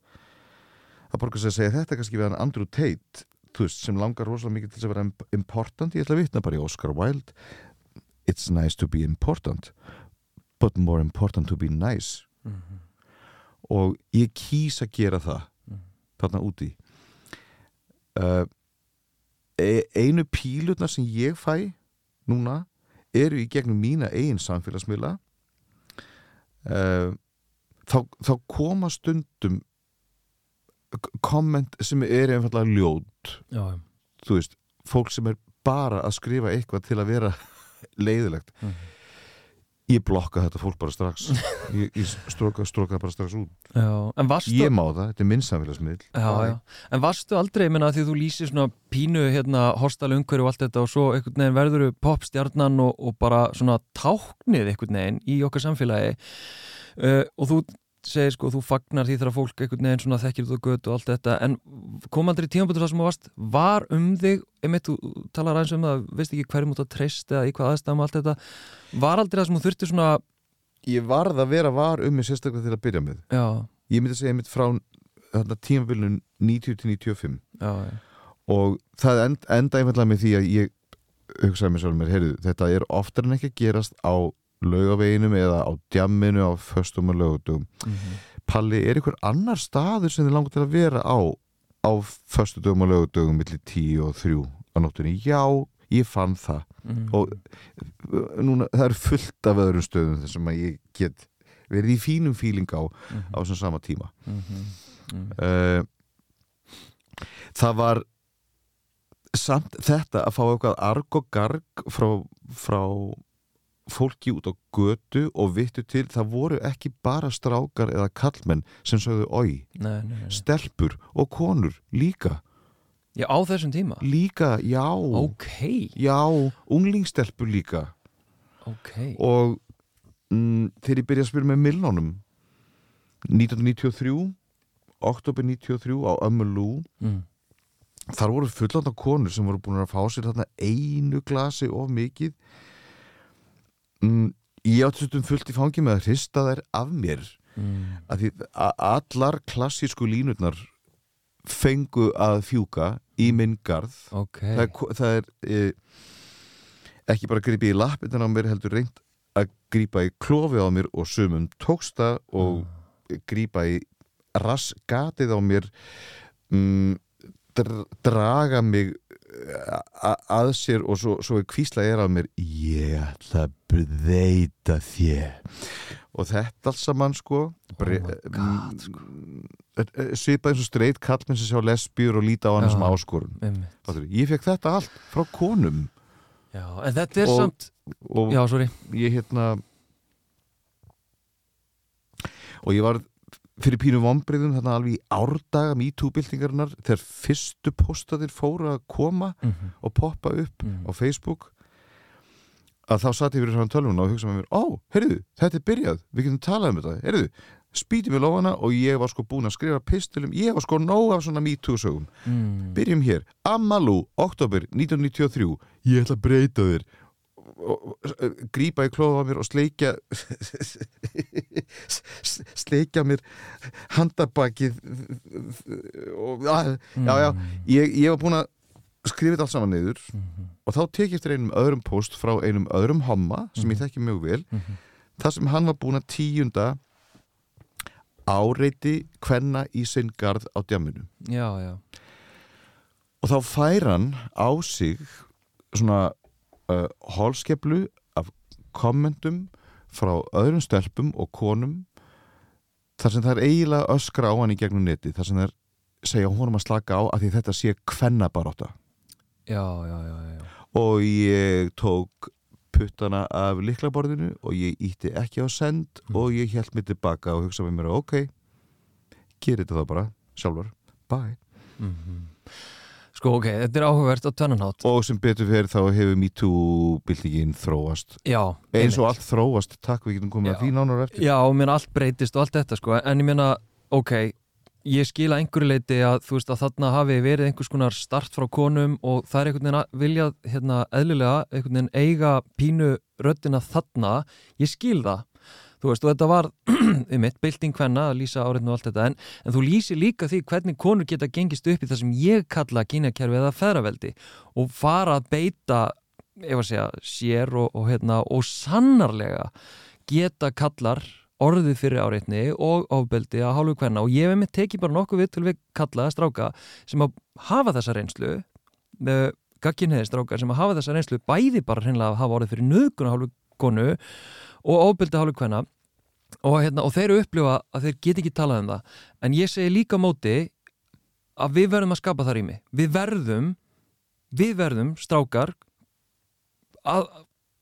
það 1.12 1.20
borgar 1.20 1.40
sig 1.40 1.52
að 1.52 1.58
segja 1.60 1.72
þetta 1.78 1.96
kannski 2.00 2.18
við 2.18 2.30
hann 2.30 2.42
Andrew 2.42 2.66
Tate 2.66 3.26
veist, 3.60 3.84
sem 3.86 3.96
langar 3.96 4.26
rosalega 4.26 4.56
mikið 4.58 4.72
til 4.74 4.82
að 4.88 4.94
vera 4.96 5.04
imp- 5.06 5.28
important, 5.34 5.94
ég 5.94 6.02
ætla 6.06 6.16
að 6.18 6.22
vitna 6.24 6.42
bara 6.42 6.56
í 6.58 6.64
Oscar 6.64 6.92
Wilde 6.98 7.34
it's 8.28 8.50
nice 8.50 8.76
to 8.76 8.88
be 8.88 9.04
important 9.04 9.72
but 10.60 10.78
more 10.78 11.02
important 11.02 11.48
to 11.48 11.56
be 11.56 11.68
nice 11.70 12.26
Mhm. 12.46 12.80
og 13.70 13.96
ég 14.14 14.34
kýs 14.34 14.82
að 14.82 14.92
gera 14.92 15.20
það 15.20 15.42
Mhm. 15.68 15.80
þarna 16.20 16.40
úti 16.42 16.76
uh, 18.20 18.46
einu 19.96 20.24
pílutna 20.26 20.88
sem 20.90 21.06
ég 21.06 21.34
fæ 21.38 21.74
núna 22.28 22.66
eru 23.14 23.38
í 23.38 23.48
gegnum 23.48 23.80
mína 23.82 24.10
eigin 24.12 24.38
samfélagsmiðla 24.40 25.18
uh, 26.66 27.14
þá, 27.88 27.98
þá 28.24 28.34
koma 28.48 28.90
stundum 28.90 29.62
komment 31.22 31.76
sem 31.82 32.04
er 32.04 32.28
einfallega 32.36 32.70
ljót 32.70 33.38
já. 33.52 33.80
þú 34.26 34.36
veist, 34.38 34.56
fólk 34.88 35.10
sem 35.12 35.28
er 35.28 35.38
bara 35.66 36.02
að 36.04 36.18
skrifa 36.20 36.52
eitthvað 36.54 36.84
til 36.88 36.98
að 37.02 37.08
vera 37.08 37.32
leiðilegt 38.00 38.52
Mhm. 38.62 38.74
ég 39.94 40.00
blokka 40.08 40.46
þetta 40.46 40.60
fólk 40.62 40.78
bara 40.80 40.94
strax 40.96 41.26
ég, 41.76 41.90
ég 42.00 42.08
stróka, 42.32 42.64
stróka 42.66 42.98
bara 43.04 43.12
strax 43.12 43.34
út 43.36 43.50
já. 43.76 44.14
Varstu 44.32 44.54
ég 44.56 44.72
má 44.72 44.86
það, 44.96 45.10
þetta 45.12 45.24
er 45.26 45.28
minn 45.28 45.44
samfélagsmiðl 45.44 46.06
Já, 46.16 46.30
já. 46.48 46.54
En 46.96 47.04
varstu 47.04 47.36
aldrei, 47.38 47.68
minna, 47.70 47.92
því 47.92 48.06
þú 48.08 48.16
lýsir 48.22 48.48
svona 48.50 48.70
pínu 48.94 49.26
hérna, 49.36 49.66
hostal 49.82 50.14
umhverju 50.16 50.48
og 50.48 50.54
allt 50.54 50.64
þetta 50.64 50.86
og 50.86 50.90
svo 50.94 51.06
einhvern 51.18 51.36
veginn 51.44 51.58
verður 51.60 51.92
popstjarnan 52.00 52.80
og, 52.80 52.96
og 52.98 53.18
bara 53.20 53.44
svona 53.54 53.78
táknið 54.00 54.72
einhvern 54.72 55.00
veginn 55.02 55.20
í 55.28 55.42
okkar 55.44 55.66
samfélagi 55.68 56.16
uh, 57.04 57.24
og 57.38 57.50
þú 57.52 57.60
segir 58.10 58.34
sko, 58.36 58.52
þú 58.54 58.62
fagnar 58.66 59.08
því 59.08 59.18
þegar 59.20 59.34
fólk 59.36 59.64
einhvern 59.64 59.88
veginn 59.88 60.04
svona 60.04 60.20
þekkir 60.22 60.50
á 60.50 60.58
götu 60.68 60.92
og 60.92 60.98
allt 60.98 61.10
þetta 61.12 61.38
en 61.46 61.56
kom 62.14 62.32
aldrei 62.32 62.48
tímabötur 62.52 62.84
það 62.84 62.92
sem 62.92 63.02
þú 63.02 63.08
varst 63.08 63.30
var 63.56 63.88
um 63.94 64.10
þig, 64.22 64.44
einmitt, 64.64 64.90
þú 64.90 65.26
talar 65.36 65.60
aðeins 65.60 65.76
um 65.78 65.88
það 65.88 66.06
veist 66.20 66.36
ekki 66.36 66.48
hverjum 66.54 66.76
út 66.76 66.84
að 66.84 66.92
treyst 66.96 67.34
eða 67.34 67.48
í 67.50 67.56
hvað 67.56 67.72
aðstæðum 67.74 68.04
allt 68.06 68.18
þetta, 68.20 68.36
var 69.06 69.24
aldrei 69.24 69.42
það 69.42 69.50
sem 69.50 69.60
þú 69.60 69.64
þurfti 69.68 69.92
svona, 69.92 70.10
ég 70.94 71.08
varð 71.14 71.44
að 71.44 71.54
vera 71.56 71.74
var 71.74 72.04
um 72.04 72.18
mig 72.20 72.28
sérstaklega 72.28 72.68
til 72.68 72.76
að 72.76 72.84
byrja 72.88 73.04
með. 73.08 73.20
Já, 73.32 73.46
ég 73.94 74.04
myndi 74.04 74.18
að 74.18 74.22
segja 74.22 74.38
mitt 74.38 74.52
frá 74.52 74.66
þarna, 75.34 75.60
tímabilinu 75.66 76.22
90 76.44 76.80
til 76.82 76.94
95 76.94 77.38
já, 77.62 77.74
já, 77.88 78.00
og 78.54 78.80
það 79.00 79.26
end, 79.26 79.46
enda 79.50 79.80
einfallega 79.80 80.12
með 80.12 80.24
því 80.24 80.34
að 80.38 80.50
ég 80.52 80.74
hugsaði 81.42 81.74
mér 81.74 81.82
sjálf 81.82 81.98
mér, 81.98 82.12
heyrðu, 82.14 82.34
þetta 82.44 82.70
er 82.76 82.86
oftar 82.94 83.28
en 83.28 83.36
ekki 83.38 83.50
að 83.50 83.60
gerast 83.64 83.96
á 84.06 84.14
laugaveginum 84.70 85.34
eða 85.38 85.60
á 85.68 85.72
djamminu 85.94 86.44
á 86.48 86.52
föstum 86.60 87.10
og 87.14 87.20
lögutum 87.22 87.66
mhm, 87.86 88.14
Palli, 88.46 88.82
er 88.84 88.98
einhver 89.00 89.16
annar 89.24 89.56
staður 89.58 90.12
sem 90.12 90.26
þið 90.28 90.34
langar 90.36 90.52
til 90.54 90.64
að 90.66 90.74
vera 90.76 91.02
á 91.04 91.18
á 91.84 91.92
föstu 92.32 92.62
dögum 92.64 92.84
og 92.86 92.92
lögudögum 92.92 93.38
millir 93.40 93.60
10 93.68 94.02
og 94.04 94.16
3 94.16 94.36
á 94.44 94.78
nóttunni? 94.84 95.14
Já, 95.20 95.44
ég 95.92 96.06
fann 96.08 96.36
það. 96.36 96.62
Mhm. 96.84 97.10
og 97.14 97.32
uh, 98.12 98.42
núna, 98.44 98.68
það 98.72 98.86
er 98.90 98.94
fullt 99.00 99.48
af 99.52 99.60
öðrum 99.64 99.84
stöðum 99.86 100.22
þar 100.24 100.32
sem 100.34 100.48
að 100.52 100.60
ég 100.60 100.78
get 100.98 101.28
verið 101.72 101.94
í 101.96 102.00
fínum 102.04 102.36
fíling 102.36 102.68
á 102.76 102.84
Mhm, 102.84 103.24
á 103.32 103.38
þessum 103.44 103.60
sama 103.60 103.80
tíma. 103.80 104.12
Uh, 105.40 105.84
það 107.54 107.76
var 107.80 108.04
samt 109.36 109.76
þetta 109.82 110.24
að 110.28 110.36
fá 110.36 110.44
eitthvað 110.46 110.76
arg 110.78 111.16
og 111.20 111.28
garg 111.34 111.84
frá, 111.90 112.10
frá 112.54 112.82
fólki 113.92 114.32
út 114.32 114.48
á 114.48 114.54
götu 114.76 115.28
og 115.34 115.56
vittu 115.58 115.84
til, 115.84 116.06
það 116.08 116.30
voru 116.32 116.60
ekki 116.64 116.94
bara 117.04 117.32
strákar 117.34 117.92
eða 117.92 118.10
kallmenn 118.16 118.64
sem 118.84 119.02
sögðu 119.02 119.28
oi, 119.32 119.66
stelpur 120.32 120.98
og 121.14 121.30
konur 121.30 121.82
líka, 121.92 122.42
Já, 123.14 123.28
á 123.30 123.38
þessum 123.46 123.74
tíma? 123.74 124.00
líka, 124.02 124.58
já. 124.64 124.90
Ok, 124.90 125.46
já, 125.94 126.18
unglingstelpur 126.66 127.46
líka. 127.46 127.94
Ok. 128.66 129.20
Og 129.20 129.60
mm, 130.32 130.72
þegar 130.82 131.02
ég 131.02 131.08
byrja 131.08 131.26
að 131.26 131.30
spyrja 131.30 131.50
með 131.52 131.62
Milnónum 131.68 132.10
1993 133.30 134.34
oktober 135.04 135.44
93 135.44 136.00
á 136.08 136.14
Ömmulú 136.26 136.84
mm. 137.04 137.22
þar 138.16 138.34
voru 138.34 138.50
fullanda 138.52 138.94
konur 138.96 139.34
sem 139.34 139.46
voru 139.48 139.62
búin 139.64 139.84
að 139.84 139.92
fá 139.94 140.02
sér 140.12 140.30
þarna 140.30 140.48
einu 140.58 141.22
glasi 141.28 141.70
of 141.70 141.92
mikið 141.92 142.34
mm, 144.04 144.28
ég 144.70 144.84
átti 144.88 145.08
stundum 145.08 145.26
fullt 145.28 145.50
í 145.50 145.56
fangi 145.56 145.84
með 145.84 145.98
að 145.98 146.10
hrista 146.10 146.46
þær 146.50 146.64
af 146.84 146.94
mér. 146.94 147.24
Mm. 147.54 148.00
að 148.10 148.22
því 148.22 148.30
að 148.66 148.72
allar 148.82 149.36
klassísku 149.46 150.08
línurnar 150.10 150.58
fengu 151.46 152.08
að 152.18 152.40
fjúka 152.48 152.88
í 153.22 153.30
minn 153.36 153.60
garð. 153.66 153.94
Ok. 154.16 154.42
Það 154.42 154.64
er, 154.64 154.72
það 154.98 155.18
er 155.18 155.28
e, 155.46 155.60
ekki 157.14 157.30
bara 157.30 157.44
gripið 157.46 157.74
í 157.74 157.78
lappindan 157.78 158.26
á 158.26 158.30
mér 158.32 158.50
heldur 158.50 158.74
reynd 158.74 159.04
að 159.38 159.52
grípa 159.74 160.06
í 160.08 160.12
klofið 160.24 160.66
á 160.66 160.70
mér 160.74 160.90
og 160.94 161.10
sumum 161.10 161.46
tóksta 161.62 162.16
og 162.34 162.64
grípa 163.30 163.68
í 163.70 163.80
rassgatið 164.34 165.34
á 165.36 165.40
mér. 165.44 165.70
Mm, 166.54 166.98
dr 167.54 167.84
draga 168.06 168.64
mig 168.66 168.96
að 170.30 170.52
sér 170.58 170.84
og 170.86 170.98
svo, 171.00 171.18
svo 171.26 171.42
kvísla 171.50 171.84
er 171.84 172.02
af 172.04 172.10
mér 172.12 172.28
ég 172.38 173.00
ætla 173.02 173.48
að 173.48 173.54
breyta 173.72 174.78
þér. 174.84 175.34
Og 176.14 176.28
þetta 176.30 176.70
alls 176.70 176.84
saman 176.86 177.14
sko, 177.18 177.54
bre- 177.80 178.02
Oh 178.06 178.70
sko. 178.78 179.00
mm, 179.02 179.48
svipað 180.14 180.52
eins 180.54 180.62
og 180.62 180.68
streit 180.70 181.00
kallmenn 181.02 181.38
sem 181.40 181.50
sjá 181.50 181.64
lesbjur 181.66 182.20
og 182.20 182.24
líta 182.28 182.52
á 182.54 182.60
hann 182.60 182.70
sem 182.70 182.86
áskorun. 182.86 183.34
ég 184.14 184.30
fekk 184.30 184.44
þetta 184.52 184.76
allt 184.78 184.92
frá 185.12 185.26
konum. 185.32 185.88
Já, 186.54 186.68
en 186.86 186.94
þetta 186.94 187.18
er 187.24 187.28
Og- 187.30 187.38
samt 187.40 187.72
og 188.10 188.32
Já, 188.32 188.48
sorry. 188.48 188.70
ég 188.94 189.12
hérna 189.18 189.58
og 192.64 192.74
ég 192.74 192.82
var 192.86 193.02
fyrir 193.62 193.78
pínu 193.78 194.00
vombriðum 194.02 194.56
þarna 194.56 194.76
alveg 194.80 194.96
í 194.96 195.02
árdaga 195.14 195.76
MeToo-byltingarinnar 195.78 196.74
þegar 196.82 197.02
fyrstu 197.06 197.72
postaðir 197.78 198.32
fóru 198.34 198.72
að 198.74 198.80
koma 198.88 199.34
mm 199.42 199.50
-hmm. 199.52 199.74
og 199.82 199.94
poppa 199.94 200.30
upp 200.30 200.64
Mm. 200.64 200.88
á 200.90 200.92
Facebook 200.94 201.52
að 202.90 203.04
þá 203.04 203.10
satt 203.14 203.36
ég 203.36 203.44
fyrir 203.44 203.58
hann 203.58 203.70
tölvuna 203.70 204.02
og 204.04 204.10
hugsa 204.12 204.28
með 204.28 204.42
mér, 204.42 204.48
ó, 204.52 204.64
heyrðu, 204.94 205.20
þetta 205.40 205.56
er 205.56 205.68
byrjað 205.70 206.00
við 206.14 206.24
getum 206.24 206.40
talað 206.40 206.70
um 206.70 206.82
þetta, 206.82 207.02
heyrðu 207.04 207.30
spýtum 207.74 208.14
við 208.14 208.22
lofana 208.22 208.52
og 208.56 208.74
ég 208.74 209.00
var 209.00 209.10
sko 209.10 209.24
búin 209.24 209.46
að 209.46 209.56
skrifa 209.56 209.80
pistilum, 209.80 210.34
ég 210.34 210.54
var 210.54 210.62
sko 210.62 210.78
nóg 210.78 211.14
af 211.16 211.24
svona 211.24 211.42
MeToo 211.42 211.78
sögum 211.78 212.08
mm. 212.26 212.74
byrjum 212.74 213.02
hér, 213.02 213.24
Amalú, 213.44 214.08
oktober 214.18 214.68
1993, 214.76 215.58
ég 215.86 216.04
ætla 216.04 216.16
að 216.16 216.22
breyta 216.22 216.62
þér 216.62 216.84
grípa 218.56 218.86
í 218.88 218.92
klóða 218.94 219.22
á 219.22 219.28
mér 219.28 219.40
og 219.42 219.48
sleikja 219.48 219.94
sleikja 222.56 223.04
mér 223.08 223.22
handabakið 223.98 224.78
og 226.18 226.46
já, 226.48 226.78
já, 226.96 227.30
ég, 227.68 227.96
ég 228.04 228.14
var 228.14 228.22
búin 228.22 228.38
að 228.40 228.50
skrifa 229.12 229.36
þetta 229.36 229.48
allt 229.48 229.56
saman 229.58 229.74
niður 229.76 230.00
Mhm. 230.14 230.48
og 230.66 230.74
þá 230.78 230.82
tek 230.96 231.10
ég 231.12 231.18
eftir 231.20 231.34
einum 231.36 231.52
öðrum 231.60 231.82
post 231.84 232.16
frá 232.16 232.38
einum 232.44 232.68
öðrum 232.72 233.02
homma 233.10 233.50
sem 233.56 233.70
ég 233.70 233.82
þekki 233.82 234.00
mjög 234.00 234.22
vel. 234.24 234.44
Mhm. 234.52 234.78
þar 235.20 235.32
sem 235.34 235.48
hann 235.52 235.66
var 235.68 235.74
búin 235.76 236.00
að 236.00 236.08
tíunda 236.08 236.78
áreiti 238.28 239.08
kvenna 239.20 239.66
í 239.76 239.84
sinn 239.86 240.10
garð 240.18 240.46
á 240.56 240.64
djaminu 240.64 241.04
Já, 241.28 241.50
já. 241.60 241.74
Og 243.24 243.30
þá 243.30 243.38
fær 243.44 243.84
hann 243.92 244.08
á 244.36 244.50
sig 244.64 244.98
svona 245.76 246.12
uh, 246.70 246.88
hólskeplu 247.18 247.88
af 248.20 248.30
kommentum 248.74 249.48
frá 249.94 250.14
öðrum 250.34 250.62
stelpum 250.64 251.12
og 251.16 251.32
konum 251.32 251.86
þar 253.02 253.12
sem 253.16 253.22
það 253.26 253.38
er 253.38 253.44
eiginlega 253.48 253.90
öskra 253.94 254.32
á 254.32 254.36
hann 254.40 254.54
í 254.54 254.58
gegnum 254.60 254.86
neti 254.88 255.12
þar 255.14 255.26
sem 255.28 255.38
það 255.38 255.48
er 255.50 255.54
segja 256.04 256.30
honum 256.34 256.56
að 256.60 256.66
slaka 256.68 256.98
á 257.00 257.04
að 257.14 257.22
því 257.26 257.30
þetta 257.38 257.54
sé 257.56 257.74
kvennabaróta 257.90 258.72
Já, 259.48 259.60
já, 259.88 259.98
já, 260.08 260.16
já, 260.24 260.34
já. 260.40 260.44
og 260.80 261.02
ég 261.04 261.72
tók 261.80 262.30
puttana 262.74 263.26
af 263.30 263.60
liklaborðinu 263.62 264.32
og 264.42 264.56
ég 264.58 264.78
ítti 264.82 265.12
ekki 265.14 265.44
á 265.44 265.48
send 265.52 266.02
Mm. 266.10 266.16
og 266.16 266.32
ég 266.34 266.50
held 266.56 266.74
mig 266.76 266.86
tilbaka 266.86 267.36
og 267.36 267.44
hugsa 267.46 267.64
með 267.64 267.76
mér 267.78 267.90
ok, 267.94 268.14
gerir 269.44 269.64
þetta 269.66 269.78
þá 269.84 269.86
bara 269.88 270.06
sjálfur, 270.36 270.72
bye 271.10 271.38
Mhm. 271.80 272.33
Sko, 273.24 273.38
ok, 273.40 273.46
þetta 273.62 273.80
er 273.80 273.84
áhugavert 273.88 274.26
á 274.28 274.32
tvennanhátt 274.36 274.84
og 274.84 274.98
sem 275.08 275.16
betur 275.24 275.48
fyrir 275.48 275.70
þá 275.72 275.78
hefur 275.96 276.18
MeToo-byltingin 276.20 277.54
þróast. 277.56 278.18
Já, 278.28 278.42
eins 278.76 278.98
og 279.00 279.08
allt 279.08 279.24
þróast, 279.24 279.78
takk 279.80 280.10
við 280.10 280.18
getum 280.18 280.34
komið 280.34 280.52
Já. 280.52 280.56
að 280.58 280.64
því 280.66 280.72
nánar 280.76 281.04
eftir. 281.06 281.24
Já, 281.24 281.36
og 281.40 281.56
mér 281.56 281.72
allt 281.72 281.88
breytist 281.96 282.36
og 282.36 282.44
allt 282.44 282.58
þetta 282.58 282.82
sko. 282.82 282.98
En 283.00 283.24
ég 283.24 283.30
meina, 283.30 283.46
ok 283.96 284.12
ég 284.84 285.08
skila 285.08 285.38
einhverju 285.40 285.70
leiti 285.70 286.02
að 286.04 286.18
þú 286.26 286.36
veist 286.36 286.52
að 286.52 286.62
þarna 286.66 286.92
hafi 286.98 287.16
verið 287.24 287.48
einhvers 287.48 287.72
konar 287.72 287.96
start 287.96 288.36
frá 288.36 288.44
konum 288.52 288.98
og 289.00 289.24
það 289.32 289.40
er 289.40 289.50
einhvern 289.50 289.64
veginn 289.64 289.80
að 289.80 290.02
vilja 290.04 290.26
hérna 290.52 290.80
eðlilega, 290.92 291.38
einhvern 291.54 291.78
veginn 291.80 291.94
eiga 291.96 292.34
pínu 292.60 292.90
röddina 293.24 293.64
þarna. 293.64 294.14
Ég 294.60 294.74
skil 294.74 295.00
það, 295.06 295.24
þú 295.84 295.92
veist 295.92 296.06
og 296.06 296.14
þetta 296.14 296.30
var 296.32 296.50
um 297.14 297.24
mitt, 297.24 297.40
bylting 297.44 297.76
hvenna 297.76 298.10
að 298.12 298.22
lýsa 298.22 298.46
áreitinu 298.48 298.72
og 298.72 298.78
allt 298.78 298.88
þetta, 298.90 299.08
en, 299.12 299.18
en 299.44 299.56
þú 299.56 299.64
lýsir 299.66 300.00
líka 300.00 300.30
því 300.32 300.44
hvernig 300.50 300.80
konur 300.80 301.10
geta 301.10 301.28
gengist 301.28 301.68
upp 301.68 301.84
í 301.84 301.90
það 301.90 302.00
sem 302.04 302.14
ég 302.24 302.48
kalla 302.52 302.86
kynjakerfi 302.88 303.42
eða 303.42 303.52
feðraveldi 303.58 304.14
og 304.60 304.72
fara 304.72 305.20
að 305.20 305.28
beita 305.34 305.82
ef 306.42 306.62
að 306.62 306.70
segja, 306.70 306.88
sér 307.06 307.52
og, 307.54 307.74
og, 307.76 307.90
hérna, 307.92 308.22
og 308.24 308.46
sannarlega 308.48 309.50
geta 310.10 310.50
kallar 310.56 311.04
orðið 311.44 311.78
fyrir 311.80 312.04
áreitni 312.04 312.44
og 312.54 312.88
ofbeldi 312.94 313.44
að 313.44 313.58
hálfu 313.58 313.78
hverna 313.82 314.04
og 314.06 314.14
ég 314.14 314.32
hef 314.32 314.40
með 314.40 314.54
tekið 314.56 314.84
bara 314.84 314.96
nokkuð 314.96 315.24
við 315.24 315.32
til 315.34 315.46
við 315.50 315.62
kalla 315.76 316.08
stráka 316.14 316.52
sem 316.90 317.04
að 317.04 317.16
hafa 317.50 317.76
þessa 317.76 317.96
reynslu 317.98 318.34
gagginniði 319.64 320.08
stráka 320.08 320.40
sem 320.40 320.52
að 320.54 320.62
hafa 320.62 320.78
þessa 320.80 320.96
reynslu 320.96 321.20
bæði 321.28 321.64
bara 321.66 321.84
hreinlega 321.84 322.14
að 322.14 322.22
hafa 322.22 322.38
orðið 322.40 322.54
fyrir 322.54 322.70
nöðguna 322.70 323.14
hálfu 323.14 323.32
konu 323.62 323.90
og 324.64 324.84
ofbeldi 324.88 325.20
hálfu 325.20 325.36
hverna 325.42 325.64
og, 326.42 326.56
hérna, 326.64 326.84
og 326.84 326.94
þeir 326.96 327.10
eru 327.10 327.20
upplifa 327.22 327.58
að 327.76 327.88
þeir 327.88 327.98
get 328.02 328.22
ekki 328.22 328.34
talað 328.34 328.64
um 328.64 328.72
það. 328.72 328.96
En 329.22 329.36
ég 329.38 329.52
segi 329.52 329.74
líka 329.74 330.00
móti 330.02 330.38
að 331.34 331.60
við 331.60 331.70
verðum 331.74 331.94
að 331.96 332.02
skapa 332.02 332.26
það 332.26 332.38
rými. 332.40 332.58
Við 332.72 332.96
verðum 332.96 333.52
við 334.34 334.56
verðum 334.58 334.96
strákar 334.98 335.54
að 336.84 337.06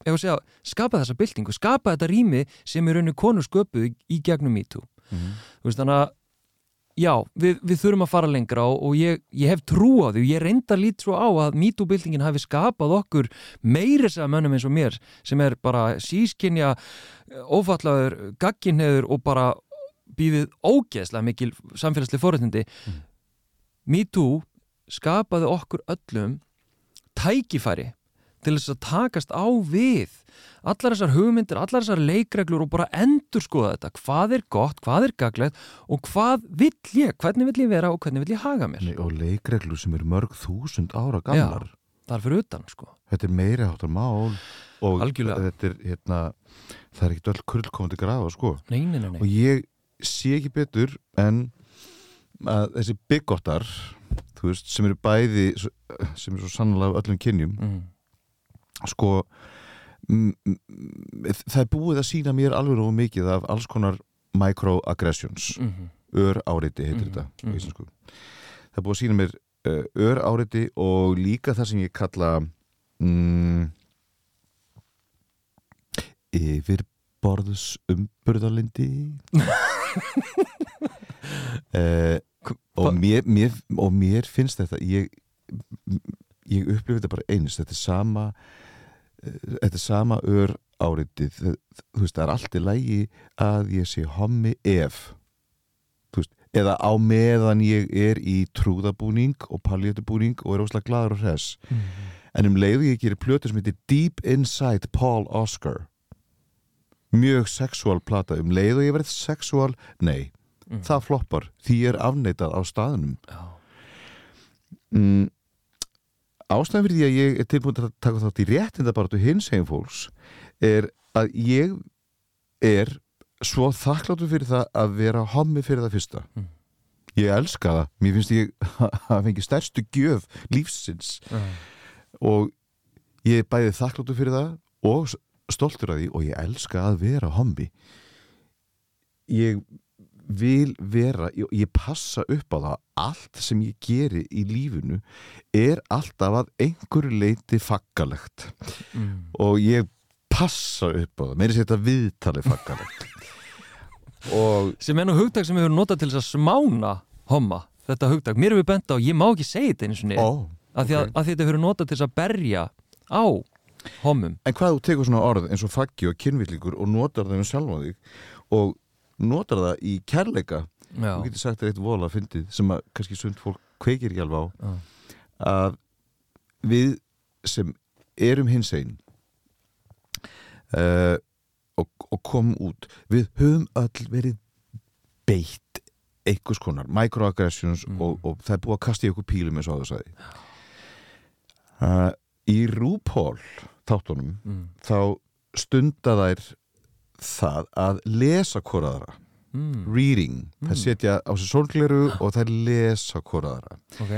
ef 0.01 0.15
að 0.15 0.21
segja, 0.23 0.37
skapa 0.65 1.01
þessa 1.01 1.17
byltingu, 1.19 1.53
skapa 1.53 1.93
þetta 1.93 2.09
rými 2.09 2.45
sem 2.65 2.87
er 2.87 2.97
rauninu 2.97 3.13
konur 3.17 3.45
sköpuð 3.45 3.91
í 3.91 4.21
gegnum 4.23 4.55
MeToo. 4.55 4.85
Þú 5.61 5.69
veist 5.69 5.81
þannig 5.81 5.99
að 5.99 6.13
já, 6.99 7.13
við, 7.39 7.59
við 7.63 7.79
þurfum 7.81 8.03
að 8.05 8.11
fara 8.11 8.27
lengra 8.31 8.63
og, 8.67 8.81
og 8.89 8.95
ég, 8.99 9.21
ég 9.31 9.51
hef 9.53 9.61
trú 9.67 9.91
á 10.03 10.11
því 10.11 10.23
og 10.23 10.29
ég 10.31 10.41
reyndar 10.43 10.79
lít 10.81 11.01
svo 11.05 11.15
á 11.15 11.27
að 11.47 11.57
MeToo-byltingin 11.61 12.23
hafi 12.25 12.41
skapað 12.43 12.95
okkur 12.99 13.29
meiri 13.63 14.09
segja 14.11 14.27
mönnum 14.31 14.53
eins 14.57 14.65
og 14.67 14.73
mér 14.75 14.97
sem 15.23 15.41
er 15.41 15.55
bara 15.61 15.97
sískinja 16.03 16.73
ófallaður, 17.47 18.33
gagginheður 18.41 19.07
og 19.11 19.23
bara 19.23 19.49
býðið 20.17 20.49
ógeðslega 20.67 21.23
mikil 21.23 21.51
samfélagslega 21.79 22.21
forréttindi 22.25 22.65
Mhm. 22.67 22.99
MeToo 23.91 24.41
skapaði 24.91 25.47
okkur 25.47 25.81
öllum 25.89 26.39
tækifæri 27.17 27.91
til 28.43 28.55
þess 28.57 28.73
að 28.73 28.79
takast 28.87 29.31
á 29.35 29.45
við 29.71 30.17
allar 30.61 30.93
þessar 30.93 31.11
hugmyndir, 31.15 31.57
allar 31.57 31.81
þessar 31.83 32.01
leikreglur 32.01 32.63
og 32.65 32.69
bara 32.73 32.85
endur 32.93 33.41
skoða 33.43 33.73
þetta. 33.75 33.89
Hvað 34.01 34.33
er 34.37 34.43
gott, 34.53 34.81
hvað 34.85 35.07
er 35.07 35.13
gaglegt 35.17 35.57
og 35.89 36.01
hvað 36.11 36.43
vill 36.61 36.75
ég, 36.97 37.15
hvernig 37.21 37.47
vill 37.49 37.63
ég 37.65 37.71
vera 37.71 37.89
og 37.93 37.99
hvernig 38.03 38.23
vill 38.25 38.35
ég 38.35 38.43
haga 38.45 38.67
mér? 38.69 38.83
Nei, 38.85 38.95
og 39.01 39.13
leikreglur 39.17 39.79
sem 39.81 39.93
eru 39.97 40.05
mörg 40.13 40.35
þúsund 40.37 40.93
ára 40.97 41.21
gamlar. 41.25 41.69
það 42.07 42.17
er 42.17 42.23
fyrir 42.25 42.43
utan 42.43 42.63
sko. 42.69 42.89
Þetta 43.11 43.27
er 43.27 43.33
meiri 43.41 43.65
áttar 43.67 43.89
mál 43.91 44.33
og 44.81 45.01
Algjörlega. 45.05 45.49
þetta 45.49 45.67
er 45.69 45.75
hérna 45.89 46.19
það 46.91 47.05
er 47.07 47.15
ekkert 47.15 47.31
öll 47.33 47.43
kurl 47.53 47.69
komandi 47.71 47.97
grafa 48.01 48.29
sko. 48.33 48.53
Nei, 48.69 48.81
nei, 48.85 48.99
nei, 48.99 49.17
og 49.19 49.27
ég 49.27 49.65
sé 50.01 50.35
ekki 50.39 50.49
betur 50.53 50.95
en 51.21 51.51
að 52.41 52.71
þessi 52.79 52.95
byggottar 53.11 53.65
þú 54.39 54.49
veist, 54.49 54.69
sem 54.73 54.85
eru 54.89 54.95
bæði 54.97 55.47
sem 56.17 56.33
eru 56.35 56.47
svo 56.47 56.53
sannlega 56.55 57.01
öllum 57.01 57.19
kynjum 57.21 57.51
Mm. 57.61 57.81
Sko 58.89 59.25
mm, 60.09 60.33
mm, 60.45 60.57
það 61.47 61.61
er 61.63 61.69
búið 61.75 61.97
að 62.01 62.07
sína 62.09 62.33
mér 62.33 62.55
alveg 62.57 62.77
róið 62.79 62.95
mikið 63.01 63.29
af 63.37 63.43
alls 63.49 63.67
konar 63.67 63.99
microaggressions 64.33 65.57
Mm 65.59 65.89
ör 66.11 66.41
áreiti 66.43 66.83
heitir 66.83 67.07
Mhm, 67.07 67.13
þetta 67.13 67.23
á 67.23 67.47
mhm. 67.47 67.55
íslensku. 67.55 67.85
það 68.71 68.77
er 68.77 68.83
búið 68.83 68.91
að 68.91 68.99
sína 68.99 69.13
mér 69.15 69.31
uh, 69.67 69.83
ör 69.95 70.17
áreiti 70.27 70.63
og 70.75 71.15
líka 71.17 71.53
það 71.55 71.65
sem 71.69 71.79
ég 71.79 71.91
kalla 71.95 72.31
mm, 72.99 73.69
yfirborðs 76.35 77.77
umburðalindi 77.91 78.89
uh, 81.75 82.19
og, 82.81 82.93
mér, 82.97 83.23
mér, 83.25 83.55
og 83.77 83.91
mér 83.93 84.27
finnst 84.27 84.59
þetta 84.61 84.79
ég, 84.83 85.07
ég 86.49 86.67
upplifi 86.67 86.99
þetta 86.99 87.11
bara 87.15 87.27
eins 87.31 87.55
þetta 87.59 87.75
er 87.75 87.79
sama 87.79 88.25
þetta 89.21 89.73
er 89.77 89.83
sama 89.83 90.19
ör 90.23 90.55
áreitið 90.81 91.35
þú 91.41 92.01
veist, 92.01 92.15
það 92.15 92.23
er 92.23 92.31
allt 92.35 92.55
í 92.57 92.61
lægi 92.65 93.01
að 93.37 93.69
ég 93.77 93.87
sé 93.89 94.03
hommi 94.17 94.55
ef 94.65 95.13
þú 96.11 96.23
veist, 96.23 96.31
eða 96.57 96.73
á 96.81 96.91
meðan 96.97 97.61
ég 97.63 97.85
er 97.93 98.17
í 98.19 98.45
trúðabúning 98.57 99.35
og 99.49 99.61
paljetubúning 99.63 100.41
og 100.45 100.55
er 100.57 100.63
óslega 100.65 100.87
gladur 100.89 101.15
og 101.17 101.21
hress 101.23 101.57
Mm. 101.69 101.79
en 102.33 102.45
um 102.47 102.55
leiðu 102.55 102.87
ég 102.89 102.99
gerir 102.99 103.15
plötu 103.19 103.47
sem 103.49 103.57
heitir 103.59 103.75
Deep 103.87 104.21
Inside 104.23 104.87
Paul 104.91 105.27
Oscar 105.29 105.87
mjög 107.13 107.47
sexual 107.51 107.99
plata 107.99 108.35
um 108.39 108.49
leiðu 108.51 108.85
ég 108.87 108.93
verið 108.95 109.09
sexual 109.11 109.73
nei, 110.01 110.31
Mm. 110.71 110.81
það 110.87 111.01
floppar 111.03 111.49
því 111.63 111.75
ég 111.81 111.89
er 111.93 111.97
afneitað 111.99 112.53
á 112.55 112.61
staðunum 112.63 113.17
Já. 113.27 113.41
mm, 114.95 115.29
ástæðan 116.51 116.87
fyrir 116.87 116.97
því 116.97 117.05
að 117.07 117.17
ég 117.17 117.39
er 117.41 117.47
tilbúin 117.49 117.79
að 117.81 117.93
taka 118.03 118.23
þátt 118.23 118.41
í 118.41 118.47
réttindabaratu 118.49 119.21
hins 119.21 119.49
heim 119.53 119.67
fólks 119.69 120.07
er 120.61 120.89
að 121.17 121.31
ég 121.35 121.75
er 122.61 122.91
svo 123.41 123.71
þakkláttur 123.73 124.29
fyrir 124.29 124.49
það 124.49 124.65
að 124.83 124.97
vera 124.99 125.23
hommi 125.33 125.63
fyrir 125.65 125.85
það 125.85 125.95
fyrsta. 125.97 126.23
Mm. 126.37 126.49
ég 127.19 127.33
elska 127.35 127.71
það, 127.75 127.87
mér 127.99 128.13
finnst 128.17 128.33
ég 128.35 128.51
að 129.13 129.25
fengi 129.27 129.43
stærstu 129.45 129.83
gjöf 129.91 130.27
lífsins. 130.53 131.17
Og 132.21 132.51
ég 133.27 133.41
er 133.41 133.49
bæðið 133.49 133.77
þakkláttur 133.79 134.17
fyrir 134.17 134.35
það 134.37 134.51
og 134.91 135.15
stoltur 135.51 135.93
af 135.93 135.99
því 135.99 136.09
og 136.11 136.25
ég 136.25 136.39
elska 136.39 136.85
að 136.87 137.01
vera 137.03 137.31
hommi. 137.35 137.67
Ég 139.31 139.59
vil 140.37 140.73
vera, 140.79 141.29
ég, 141.37 141.49
ég 141.55 141.69
passa 141.73 142.23
upp 142.27 142.55
á 142.55 142.57
það 142.57 142.77
allt 143.01 143.41
sem 143.43 143.61
ég 143.65 143.77
geri 143.83 144.25
í 144.29 144.45
lífinu 144.47 145.01
er 145.55 145.81
alltaf 145.91 146.41
að 146.41 146.51
einhverju 146.67 147.21
leiti 147.23 147.59
faggalegt. 147.61 148.51
Mm. 148.93 149.31
og 149.39 149.59
ég 149.61 149.89
passa 150.31 150.91
upp 150.95 151.21
á 151.21 151.23
það 151.29 151.37
meiri 151.39 151.55
sér 151.55 151.65
þetta 151.65 151.81
viðtali 151.87 152.45
faggalegt. 152.45 153.07
Og 154.37 154.75
sem 154.77 154.99
er 155.01 155.07
nú 155.09 155.15
hugtak 155.17 155.47
sem 155.47 155.57
við 155.57 155.65
höfum 155.65 155.79
notað 155.79 156.03
til 156.03 156.11
að 156.11 156.25
smána 156.27 156.91
homma, 157.31 157.63
þetta 157.89 158.09
hugtak, 158.11 158.37
mér 158.37 158.53
hefur 158.53 158.67
bent 158.69 158.93
á 158.93 159.01
ég 159.01 159.17
má 159.17 159.25
ekki 159.31 159.47
segja 159.47 159.71
þetta 159.71 159.87
einu 159.87 159.97
sinni. 159.97 160.17
Ó, 160.21 160.45
af 160.77 160.85
því 160.85 160.97
að, 160.99 161.15
þetta 161.31 161.47
hefur 161.47 161.57
notað 161.63 161.89
til 161.89 161.97
að 162.05 162.13
berja 162.19 162.67
á 163.09 163.23
hommum. 164.03 164.37
En 164.45 164.55
hvað 164.57 164.75
þú 164.75 164.83
tekur 164.85 165.09
svona 165.09 165.23
orð 165.25 165.47
eins 165.49 165.65
og 165.65 165.73
faggi 165.73 166.11
og 166.11 166.19
kynvillingur 166.21 166.77
og 166.77 166.91
notar 166.91 167.25
það 167.25 167.41
um 167.41 167.49
sjálfa 167.49 167.79
þig 167.81 167.95
og 168.57 168.75
notar 169.23 169.61
það 169.65 169.83
í 169.85 169.97
kærleika 170.09 170.63
Já, 170.91 171.13
þú 171.15 171.23
getur 171.27 171.39
sagt 171.39 171.63
eitt 171.63 171.79
vola 171.79 172.09
fyndið 172.11 172.49
sem 172.51 172.71
að 172.73 172.81
kannski 172.97 173.15
sund 173.19 173.39
fólk 173.39 173.59
kveikir 173.81 174.11
ekki 174.11 174.23
alveg 174.25 174.43
á 174.43 174.45
Já. 174.51 174.73
að 175.51 175.77
við 176.67 176.91
sem 177.47 177.71
erum 178.21 178.49
hins 178.51 178.73
einn 178.77 178.97
uh, 180.77 181.17
og, 181.79 181.87
og 182.11 182.19
komum 182.27 182.55
út 182.61 182.87
við 183.11 183.29
höfum 183.39 183.67
öll 183.79 184.07
verið 184.11 184.37
beitt 185.29 185.81
einhvers 186.27 186.59
konar 186.61 186.89
microaggressions 186.91 187.87
Mm. 187.87 188.01
og, 188.01 188.19
og 188.23 188.41
það 188.45 188.53
er 188.57 188.61
búið 188.65 188.75
að 188.77 188.83
kasta 188.85 189.07
í 189.07 189.11
okkur 189.13 189.25
pílum 189.31 189.57
eins 189.57 189.67
og 189.71 189.79
að 189.79 189.81
það 189.81 189.91
sagði 189.95 190.11
uh, 191.81 192.11
í 192.51 192.57
RuPaul 192.69 193.39
þáttunum 193.89 194.35
mm. 194.43 194.65
þá 194.85 194.97
stunda 195.57 196.13
þær 196.19 196.43
það 197.21 197.65
að 197.77 197.99
lesa 198.05 198.61
hvoraðara 198.61 199.17
Mm. 199.51 199.83
reading, 199.91 200.35
Mm. 200.63 200.75
setja 200.79 201.17
á 201.27 201.31
sig 201.35 201.49
sólgleru 201.51 202.15
og 202.23 202.31
þær 202.31 202.47
lesa 202.65 203.19
hvoraðara 203.19 203.75
ok 203.99 204.13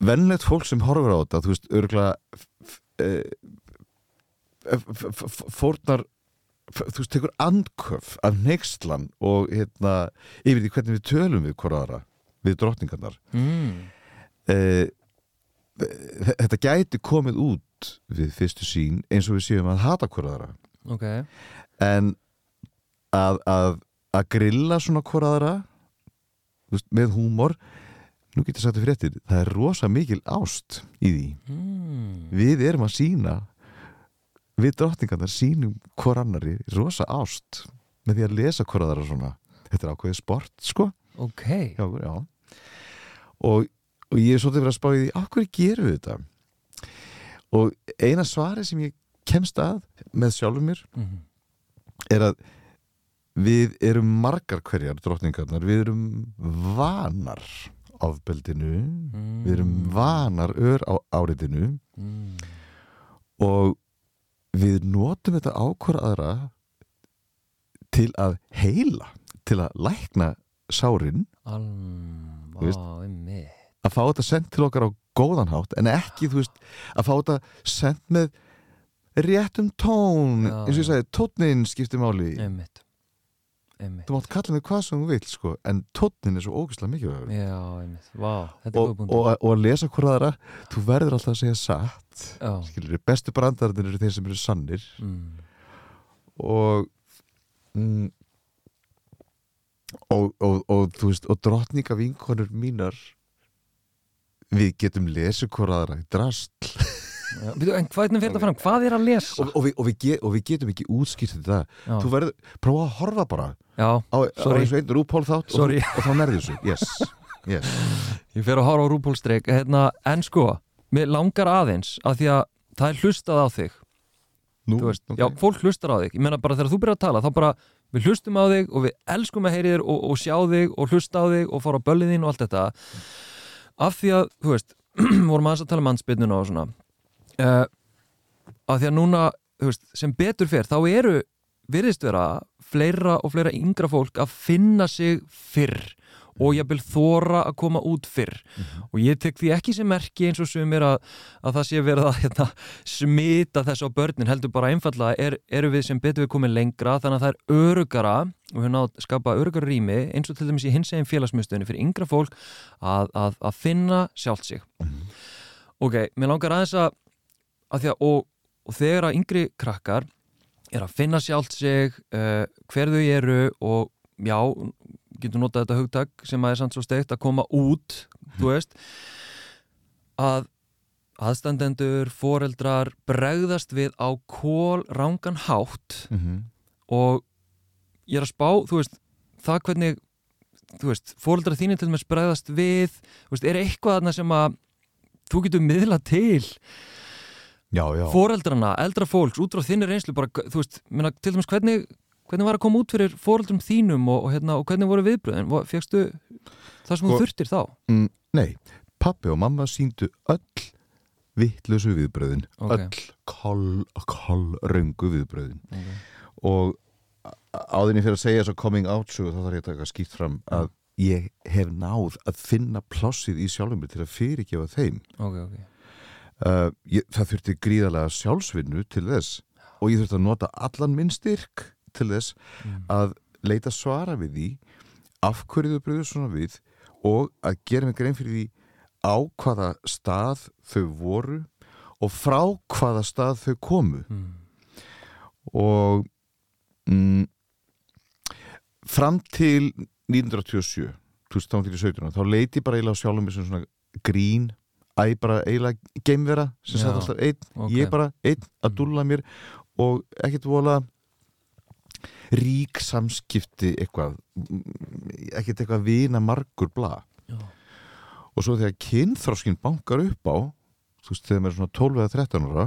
vennlegt 0.00 0.46
fólk 0.48 0.64
sem 0.64 0.80
horfur 0.80 1.12
á 1.12 1.20
þetta 1.20 1.42
þú 1.44 1.50
veist, 1.52 1.68
örgulega 1.68 2.14
fórnar 4.66 6.04
f- 6.72 6.82
þú 6.90 6.98
veist, 7.02 7.12
tekur 7.14 7.32
andköf 7.38 8.16
af 8.26 8.34
neykslan 8.42 9.10
og 9.20 9.48
hérna 9.52 10.08
yfir 10.44 10.62
því 10.64 10.70
hvernig 10.74 10.96
við 10.98 11.04
tölum 11.12 11.46
við 11.46 11.54
hvoraðara 11.60 12.00
við 12.46 12.56
drottningarnar 12.62 13.18
mm. 13.32 13.72
eh, 14.48 14.88
þetta 16.40 16.58
gæti 16.64 16.98
komið 17.04 17.36
út 17.44 17.92
við 18.08 18.32
fyrstu 18.34 18.64
sín 18.66 19.02
eins 19.12 19.28
og 19.30 19.36
við 19.38 19.46
séum 19.50 19.68
að 19.70 19.84
hata 19.84 20.08
hvoraðara 20.08 20.54
ok, 20.94 21.06
en 21.86 22.12
að, 23.16 23.40
að, 23.48 23.80
að 24.16 24.28
grilla 24.36 24.78
svona 24.82 25.04
hvoraðara 25.06 25.56
veist, 26.72 26.86
með 26.94 27.16
húmor 27.16 27.56
nú 28.36 28.44
getur 28.44 28.66
sagt 28.66 28.76
það 28.76 28.86
fréttir 28.86 29.18
það 29.24 29.42
er 29.42 29.52
rosa 29.56 29.88
mikil 29.88 30.20
ást 30.28 30.82
í 31.00 31.10
því. 31.12 31.28
Mm. 31.48 32.16
við 32.36 32.64
erum 32.68 32.84
að 32.86 32.96
sína 32.98 33.36
við 34.60 34.76
drottningarnar 34.80 35.32
sínum 35.32 35.76
hvor 36.00 36.20
annari 36.20 36.56
rosa 36.74 37.06
ást 37.08 37.64
með 38.06 38.20
því 38.20 38.26
að 38.26 38.36
lesa 38.38 38.66
hvoraðara 38.68 39.04
svona. 39.08 39.32
Þetta 39.66 39.86
er 39.86 39.92
ákveðið 39.92 40.18
sport 40.20 40.52
sko. 40.62 40.90
Ok. 41.20 41.44
Já, 41.76 41.84
já. 42.00 42.12
Og, 43.44 43.66
og 44.12 44.20
ég 44.20 44.36
er 44.36 44.42
svolítið 44.42 44.62
verið 44.62 44.70
að 44.70 44.78
spá 44.78 44.88
í 44.92 45.00
því 45.00 45.24
hverju 45.34 45.50
gerum 45.58 45.88
við 45.88 45.96
þetta? 45.96 46.16
Og 47.56 47.72
eina 48.02 48.24
svari 48.26 48.64
sem 48.66 48.84
ég 48.84 48.94
kemst 49.26 49.58
að 49.62 49.80
með 50.16 50.36
sjálfum 50.38 50.70
mér 50.70 50.82
mm. 50.96 51.16
er 52.14 52.28
að 52.30 52.44
við 53.36 53.74
erum 53.84 54.08
margar 54.22 54.62
hverjar 54.64 54.98
drottningarnar, 55.02 55.64
við 55.66 55.86
erum 55.86 56.04
vanar 56.76 57.42
ofbeldinu, 58.04 58.78
við 59.44 59.56
erum 59.58 59.74
vanar 59.92 60.52
ör 60.56 60.84
á 60.88 60.94
áriðinu 61.16 61.76
mm. 61.96 62.36
og 63.44 63.76
við 64.56 64.84
notum 64.88 65.36
þetta 65.36 65.52
ákvörðaðra 65.52 66.32
til 67.96 68.10
að 68.20 68.38
heila, 68.56 69.10
til 69.48 69.60
að 69.64 69.76
lækna 69.88 70.32
sárin, 70.72 71.26
að 73.86 73.92
fá 73.92 74.02
þetta 74.08 74.24
sendt 74.24 74.50
til 74.52 74.66
okkar 74.66 74.88
á 74.88 74.90
góðan 75.16 75.52
hátt 75.52 75.76
en 75.80 75.88
ekki, 75.88 76.28
þú 76.32 76.42
veist, 76.42 76.56
að 76.96 77.08
fá 77.08 77.14
þetta 77.14 77.36
sendt 77.68 78.02
með 78.12 78.32
réttum 79.16 79.70
tón, 79.80 80.44
Já, 80.44 80.56
eins 80.66 80.74
og 80.76 80.82
ég 80.82 80.88
sagði 80.90 81.06
tónnin 81.16 81.62
skiptir 81.68 82.02
máli, 82.02 82.34
einmitt. 82.42 82.82
Einmitt. 83.76 84.06
Þú 84.08 84.16
mátt 84.16 84.28
kalla 84.32 84.54
mig 84.54 84.64
hvað 84.64 84.82
sem 84.86 85.00
þú 85.02 85.08
vill 85.10 85.28
sko, 85.28 85.54
en 85.68 85.82
tónnin 85.96 86.40
er 86.40 86.44
svo 86.44 86.62
ógæslega 86.62 86.90
mikilvægur. 86.92 87.32
Já, 87.32 87.62
einmitt, 87.82 88.10
vá, 88.12 88.34
þetta 88.64 88.72
er 88.72 88.82
og, 88.82 88.90
góð 88.90 88.98
búnd 89.00 89.16
og, 89.16 89.30
og 89.36 89.54
að 89.54 89.64
lesa 89.64 89.88
hvort 89.88 90.12
aðra 90.12 90.30
þú 90.72 90.84
verður 90.90 91.16
alltaf 91.16 91.34
að 91.34 91.40
segja 91.42 91.58
satt 91.60 92.26
já, 92.40 92.52
skilur, 92.68 93.02
bestu 93.08 93.34
brandararnir 93.36 93.90
eru 93.90 94.02
þeir 94.04 94.14
sem 94.16 94.30
eru 94.30 94.38
sannir. 94.40 94.86
Mm. 95.00 95.42
og 96.44 96.88
mm, 97.76 98.06
og, 100.12 100.32
og, 100.42 100.90
þú 100.96 101.10
veist 101.10 101.28
og 101.30 101.40
drottninga 101.44 101.96
vinkonur 101.98 102.50
mínar 102.52 102.96
við 104.54 104.76
getum 104.82 105.08
lesið 105.10 105.50
hvort 105.54 105.74
aðra 105.74 106.00
í 106.00 106.06
drast 106.12 106.70
já. 107.36 107.52
En 107.76 107.88
hvernig 107.92 108.22
fyrir 108.22 108.34
það 108.34 108.44
fram, 108.44 108.58
hvað 108.62 108.86
er 108.88 108.96
að 108.96 109.06
lesa? 109.06 109.36
Og, 109.44 109.52
og, 109.52 109.64
við, 109.66 109.76
og, 109.76 109.86
við 109.88 109.96
get, 110.04 110.22
og 110.22 110.34
við 110.34 110.44
getum 110.50 110.72
ekki 110.72 110.88
útskýrt 110.88 111.36
þetta. 111.36 111.60
Já, 111.86 111.94
þú 112.02 112.12
verður, 112.16 112.34
prófa 112.64 112.84
að 112.86 112.92
horfa 113.00 113.26
bara 113.30 113.46
já, 113.76 113.88
á, 114.00 114.16
á 114.16 114.18
Sorry. 114.42 114.66
einn 114.80 114.92
rúpól 114.96 115.24
þátt 115.28 115.56
og, 115.56 115.74
þá 115.76 116.12
nærði 116.16 116.40
þessu. 116.40 116.58
Yes, 116.66 116.84
yes. 117.50 117.72
ég 118.38 118.46
fer 118.46 118.60
að 118.60 118.68
horfa 118.70 118.88
á 118.88 118.92
rúpólstreik. 118.92 119.50
Hérna, 119.52 119.88
en 120.08 120.24
sko, 120.26 120.48
mér 120.94 121.10
langar 121.12 121.50
aðeins 121.50 121.96
af 122.06 122.20
því 122.20 122.30
að 122.36 122.44
það 122.76 122.92
er 122.92 123.02
hlustað 123.02 123.42
á 123.42 123.46
þig. 123.56 123.82
Nú, 124.66 124.80
veist, 124.82 125.04
ok. 125.06 125.20
já, 125.20 125.26
fólk 125.38 125.60
hlustar 125.62 125.94
á 125.94 125.96
þig. 126.02 126.16
Ég 126.16 126.22
meina 126.26 126.40
bara 126.42 126.56
þegar 126.58 126.72
þú 126.72 126.80
byrjar 126.82 126.98
að 126.98 127.04
tala 127.04 127.22
þá 127.22 127.28
bara 127.36 127.52
við 127.94 128.08
hlustum 128.10 128.38
á 128.40 128.44
þig 128.50 128.72
og 128.72 128.82
við 128.88 128.96
elskum 129.14 129.46
að 129.46 129.54
heyri 129.54 129.74
þér 129.76 129.84
og, 129.84 130.00
og 130.10 130.18
sjá 130.18 130.34
þig 130.50 130.72
og 130.74 130.90
hlusta 130.90 131.22
á 131.22 131.26
þig 131.30 131.52
og 131.54 131.62
fara 131.62 131.78
á 131.78 131.86
böllin 131.86 132.10
þín 132.10 132.26
og 132.26 132.32
allt 132.32 132.42
þetta. 132.42 132.64
Af 133.86 134.00
því 134.00 134.12
að, 134.16 134.26
þú 134.42 134.56
veist 134.56 134.74
vorum 135.30 135.46
aðeins 135.46 135.62
að 135.62 135.70
tala 135.70 135.84
um 135.84 135.92
ansbytnuna 135.92 136.40
og 136.40 136.50
svona 136.50 136.66
uh, 137.42 137.64
af 138.66 138.80
því 138.80 138.90
að 138.90 138.96
núna 138.96 139.22
veist, 139.62 139.84
sem 139.96 140.12
betur 140.16 140.50
fer, 140.50 140.68
þá 140.68 140.78
eru 140.90 141.20
virðist 141.72 142.04
vera 142.06 142.26
fleira 142.62 143.16
og 143.22 143.32
fleira 143.34 143.54
yngra 143.54 143.90
fólk 143.90 144.20
að 144.22 144.32
finna 144.32 144.86
sig 144.90 145.22
fyrr 145.30 145.80
og 146.36 146.56
ég 146.56 146.66
vil 146.68 146.80
þóra 146.84 147.42
að 147.48 147.54
koma 147.62 147.80
út 147.86 148.06
fyrr. 148.08 148.34
Og 148.92 149.00
ég 149.00 149.18
tek 149.20 149.38
því 149.40 149.52
ekki 149.56 149.74
sem 149.76 149.88
merki 149.88 150.28
eins 150.28 150.40
og 150.42 150.50
sumir 150.50 150.84
að, 150.84 150.98
að 151.40 151.56
það 151.58 151.68
sé 151.68 151.82
verið 151.86 152.08
að 152.10 152.18
hérna, 152.22 152.46
smita 152.96 153.62
þessu 153.66 153.88
á 153.88 153.96
börnin 153.96 154.30
heldur 154.30 154.52
bara 154.52 154.72
einfallega 154.74 155.16
er, 155.16 155.38
eru 155.48 155.72
við 155.72 155.86
sem 155.88 156.02
betur 156.02 156.26
við 156.26 156.32
komið 156.36 156.54
lengra 156.58 156.98
þannig 157.00 157.22
að 157.22 157.24
það 157.24 157.32
er 157.32 157.62
örugara 157.70 158.16
og 158.52 158.60
við 158.60 158.74
nátt 158.74 159.02
skapa 159.06 159.36
örugara 159.40 159.70
rými 159.70 159.98
eins 160.12 160.30
og 160.32 160.38
til 160.38 160.50
dæmis 160.50 160.68
í 160.68 160.74
hins 160.74 160.92
eginn 160.92 161.08
félagsmyndstöðinu 161.08 161.70
fyrir 161.70 161.86
yngra 161.86 162.08
fólk 162.10 162.36
að, 162.80 163.10
að, 163.16 163.40
að 163.40 163.58
finna 163.62 164.04
sjálft 164.12 164.50
sig. 164.50 164.62
Ok, 165.80 166.02
mér 166.16 166.34
langar 166.34 166.56
aðeins 166.56 166.76
að, 166.84 166.94
að 167.74 167.88
að 167.90 167.96
og, 168.00 168.26
og 168.66 168.74
þegar 168.76 169.08
að 169.10 169.16
yngri 169.20 169.44
krakkar 169.58 170.06
er 170.74 170.82
að 170.82 170.94
finna 170.98 171.20
sjálft 171.22 171.54
sig 171.54 171.92
uh, 172.14 172.44
hver 172.72 172.90
þau 172.90 173.02
eru 173.02 173.38
og 173.60 173.90
já, 174.18 174.38
getur 175.20 175.40
notað 175.40 175.64
þetta 175.66 175.78
hugtak 175.80 176.26
sem 176.26 176.42
að 176.44 176.50
er 176.54 176.60
samt 176.62 176.76
svo 176.76 176.82
steikt 176.84 177.12
að 177.14 177.22
koma 177.22 177.44
út 177.54 178.06
þú 178.38 178.50
veist 178.52 178.74
að 180.20 180.46
aðstandendur, 181.16 182.10
foreldrar 182.12 182.90
bregðast 183.08 183.72
við 183.72 183.94
á 183.96 184.12
kól 184.28 184.82
rángan 184.92 185.38
hátt 185.46 186.08
Mhm. 186.10 186.42
og 186.92 187.22
ég 188.06 188.18
er 188.20 188.26
að 188.26 188.34
spá, 188.34 188.50
þú 188.68 188.76
veist 188.82 188.98
það 189.42 189.62
hvernig, 189.64 189.96
þú 190.78 190.86
veist 190.92 191.14
foreldrar 191.18 191.56
þínir 191.56 191.78
til 191.78 191.88
dæmis 191.88 192.04
bregðast 192.04 192.48
við 192.52 192.90
þú 193.28 193.32
veist, 193.32 193.44
er 193.48 193.56
eitthvað 193.62 193.96
þarna 194.00 194.12
sem 194.14 194.28
að 194.28 194.56
þú 195.30 195.42
getur 195.46 195.60
miðla 195.64 195.98
til. 196.04 196.44
Foreldrana, 198.12 198.74
eldra 198.78 199.06
fólks, 199.08 199.40
út 199.42 199.54
frá 199.56 199.62
þinni 199.66 199.88
reynslu 199.90 200.14
bara, 200.14 200.28
þú 200.28 200.60
veist, 200.62 200.80
minna, 200.90 201.10
til 201.20 201.32
dæmis 201.34 201.48
hvernig 201.50 201.86
hvernig 202.26 202.46
var 202.48 202.56
að 202.58 202.62
koma 202.64 202.80
út 202.82 202.90
fyrir 202.90 203.12
foreldrum 203.22 203.60
þínum 203.62 204.08
og, 204.10 204.24
og, 204.26 204.32
hérna, 204.34 204.56
og 204.58 204.64
hvernig 204.66 204.88
voru 204.90 205.04
viðbröðin, 205.06 205.50
fegstu 205.70 206.06
það 206.86 206.96
sem 206.96 207.06
þú 207.06 207.12
Sko- 207.12 207.20
þurftir 207.22 207.50
þá? 207.50 207.60
Mm, 207.92 208.08
nei, 208.34 208.48
pappi 209.02 209.30
og 209.30 209.38
mamma 209.38 209.66
síndu 209.70 210.08
öll 210.32 210.40
vittlösu 211.36 211.92
viðbröðin 211.94 212.46
Ok. 212.58 212.72
öll 212.72 212.88
koll, 213.28 213.84
koll 214.08 214.56
röngu 214.62 215.10
viðbröðin 215.12 215.60
Ok. 215.70 215.92
og 216.42 216.74
áðinni 217.52 218.02
fyrir 218.02 218.16
að 218.16 218.24
segja 218.24 218.42
að 218.46 218.56
coming 218.56 218.86
out 218.90 219.10
svo 219.12 219.30
þá 219.30 219.40
þarf 219.44 219.54
ég 219.58 219.62
að 219.64 219.70
taka 219.70 219.88
skýrt 219.90 220.16
fram 220.16 220.40
að 220.50 220.68
ég 220.98 221.28
hef 221.44 221.68
náð 221.68 222.16
að 222.26 222.36
finna 222.40 222.80
plássið 222.80 223.38
í 223.44 223.48
sjálfum 223.52 223.82
mér 223.82 223.90
til 223.92 224.00
að 224.00 224.12
fyrirgefa 224.14 224.66
þeim. 224.72 225.00
Ok, 225.18 225.34
ok 225.44 225.56
uh, 226.44 226.70
ég, 226.84 227.06
það 227.14 227.30
þurfti 227.32 227.56
gríðarlega 227.66 228.12
sjálfsvinnu 228.16 228.84
til 228.92 229.06
þess 229.08 229.40
og 229.80 229.92
ég 229.92 230.02
þurfti 230.02 230.18
að 230.18 230.26
nota 230.26 230.50
allan 230.52 230.96
minn 230.96 231.12
styrk 231.12 231.70
til 231.96 232.10
þess 232.12 232.34
Mm. 232.64 232.82
að 232.92 233.14
leita 233.46 233.70
svara 233.70 234.16
við 234.18 234.32
því 234.36 234.48
af 235.22 235.44
hverju 235.46 235.76
þau 235.76 235.84
bröður 235.84 236.08
svona 236.08 236.32
við 236.32 236.58
og 237.06 237.30
að 237.46 237.58
gera 237.68 237.86
mig 237.86 237.96
grein 237.96 238.16
fyrir 238.16 238.32
því 238.34 238.46
á 239.06 239.16
hvaða 239.38 239.68
stað 239.86 240.48
þau 240.66 240.84
voru 240.98 241.38
og 242.02 242.12
frá 242.12 242.40
hvaða 242.72 243.04
stað 243.06 243.40
þau 243.44 243.54
komu 243.60 244.02
mm. 244.08 244.26
og 245.54 246.06
mm, 246.90 247.26
fram 248.86 249.20
til 249.32 249.72
1927 250.10 250.90
2017 251.32 252.12
þá 252.14 252.22
leiti 252.26 252.60
ég 252.60 252.66
bara 252.66 252.78
eiginlega 252.78 252.98
á 252.98 253.02
sjálfum 253.02 253.30
sem 253.34 253.46
svona 253.48 253.64
grín 254.06 254.50
æ 254.96 255.14
bara 255.20 255.42
eiginlega 255.44 255.78
geimvera 256.04 256.46
sem 256.64 256.80
satt 256.80 256.94
alltaf 256.96 257.18
einn, 257.20 257.36
ok. 257.54 257.70
ég 257.70 257.90
bara 257.90 258.12
einn 258.24 258.40
að 258.62 258.70
Mm. 258.70 258.76
dúlla 258.76 259.04
mér 259.04 259.22
og 259.78 260.04
ekkert 260.24 260.44
vola 260.48 260.80
rík 262.36 262.80
samskipti 262.82 263.74
eitthvað 263.78 264.16
ekkert 265.38 265.60
eitthvað 265.62 265.84
vina 265.86 266.20
margur 266.20 266.68
bla 266.74 267.04
Já. 267.30 267.38
og 268.36 268.42
svo 268.44 268.56
þegar 268.58 268.74
kynþróskin 268.82 269.58
bankar 269.62 270.02
upp 270.02 270.26
á 270.26 270.36
þú 271.06 271.12
veist 271.12 271.28
þegar 271.28 271.40
maður 271.44 271.52
er 271.52 271.58
svona 271.60 271.76
12 271.78 272.00
eða 272.02 272.14
13 272.16 272.48
ára 272.50 272.66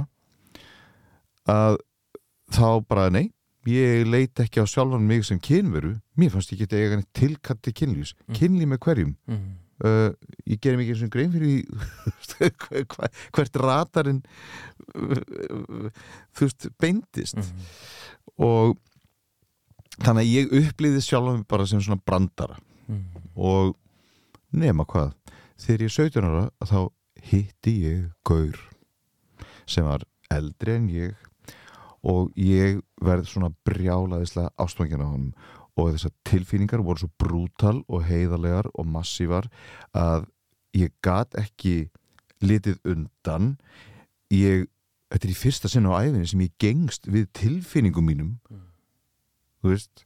að 1.50 1.76
þá 2.50 2.68
bara 2.88 3.10
nei 3.10 3.26
ég 3.68 4.06
leit 4.08 4.34
ekki 4.40 4.62
á 4.62 4.66
sjálfan 4.66 5.04
mig 5.06 5.24
sem 5.28 5.38
kynveru 5.38 5.98
mér 6.16 6.30
fannst 6.32 6.52
ég 6.54 6.62
geta 6.64 6.76
neitt 6.96 7.12
tilkatti 7.12 7.72
kynlýs 7.76 8.14
Mm. 8.28 8.34
kynlýs 8.38 8.70
með 8.72 8.78
hverjum 8.86 9.16
Mm. 9.28 9.56
Uh, 9.84 10.10
ég 10.46 10.60
gerir 10.60 10.78
mikið 10.80 11.04
og 11.06 11.12
grein 11.14 11.32
fyrir 11.32 11.64
hvert 13.36 13.56
ratarinn 13.60 14.22
uh, 14.94 15.90
þú 16.36 16.46
veist 16.48 16.68
beindist 16.80 17.38
Mm. 17.40 17.66
og 18.40 18.76
þannig 20.00 20.22
að 20.24 20.30
ég 20.32 20.52
upplýði 20.60 21.00
sjálfan 21.04 21.40
mig 21.40 21.48
bara 21.50 21.66
sem 21.68 21.80
svona 21.84 22.00
brandara 22.06 22.56
Mm. 22.90 23.04
og 23.36 23.76
nema 24.52 24.82
hvað 24.84 25.12
þegar 25.60 25.84
ég 25.84 25.90
er 25.90 25.94
17 25.94 26.24
ára 26.26 26.44
þá 26.66 26.78
hitti 27.30 27.74
ég 27.84 28.06
gaur 28.26 28.56
sem 29.70 29.84
var 29.86 30.02
eldri 30.30 30.74
en 30.74 30.88
ég 30.90 31.14
og 32.02 32.32
ég 32.34 32.80
verð 33.04 33.28
svona 33.28 33.52
brjálaðislega 33.68 34.50
ástfangin 34.58 35.04
á 35.04 35.06
honum 35.06 35.34
og 35.76 35.92
þessar 35.94 36.12
tilfinningar 36.28 36.82
voru 36.84 37.04
svo 37.04 37.10
brútal 37.20 37.80
og 37.88 38.04
heiðarlegar 38.08 38.68
og 38.74 38.86
massívar 38.90 39.48
að 39.96 40.26
ég 40.76 40.92
gat 41.04 41.34
ekki 41.38 41.90
litið 42.42 42.78
undan 42.88 43.56
ég, 44.32 44.66
þetta 45.10 45.26
er 45.26 45.32
í 45.34 45.38
fyrsta 45.38 45.68
sinna 45.70 45.92
á 45.92 46.00
æfinni 46.06 46.28
sem 46.30 46.44
ég 46.46 46.54
gengst 46.62 47.08
við 47.10 47.28
tilfinningum 47.36 48.06
mínum 48.06 48.36
Mm. 48.50 48.66
þú 49.60 49.72
veist 49.74 50.04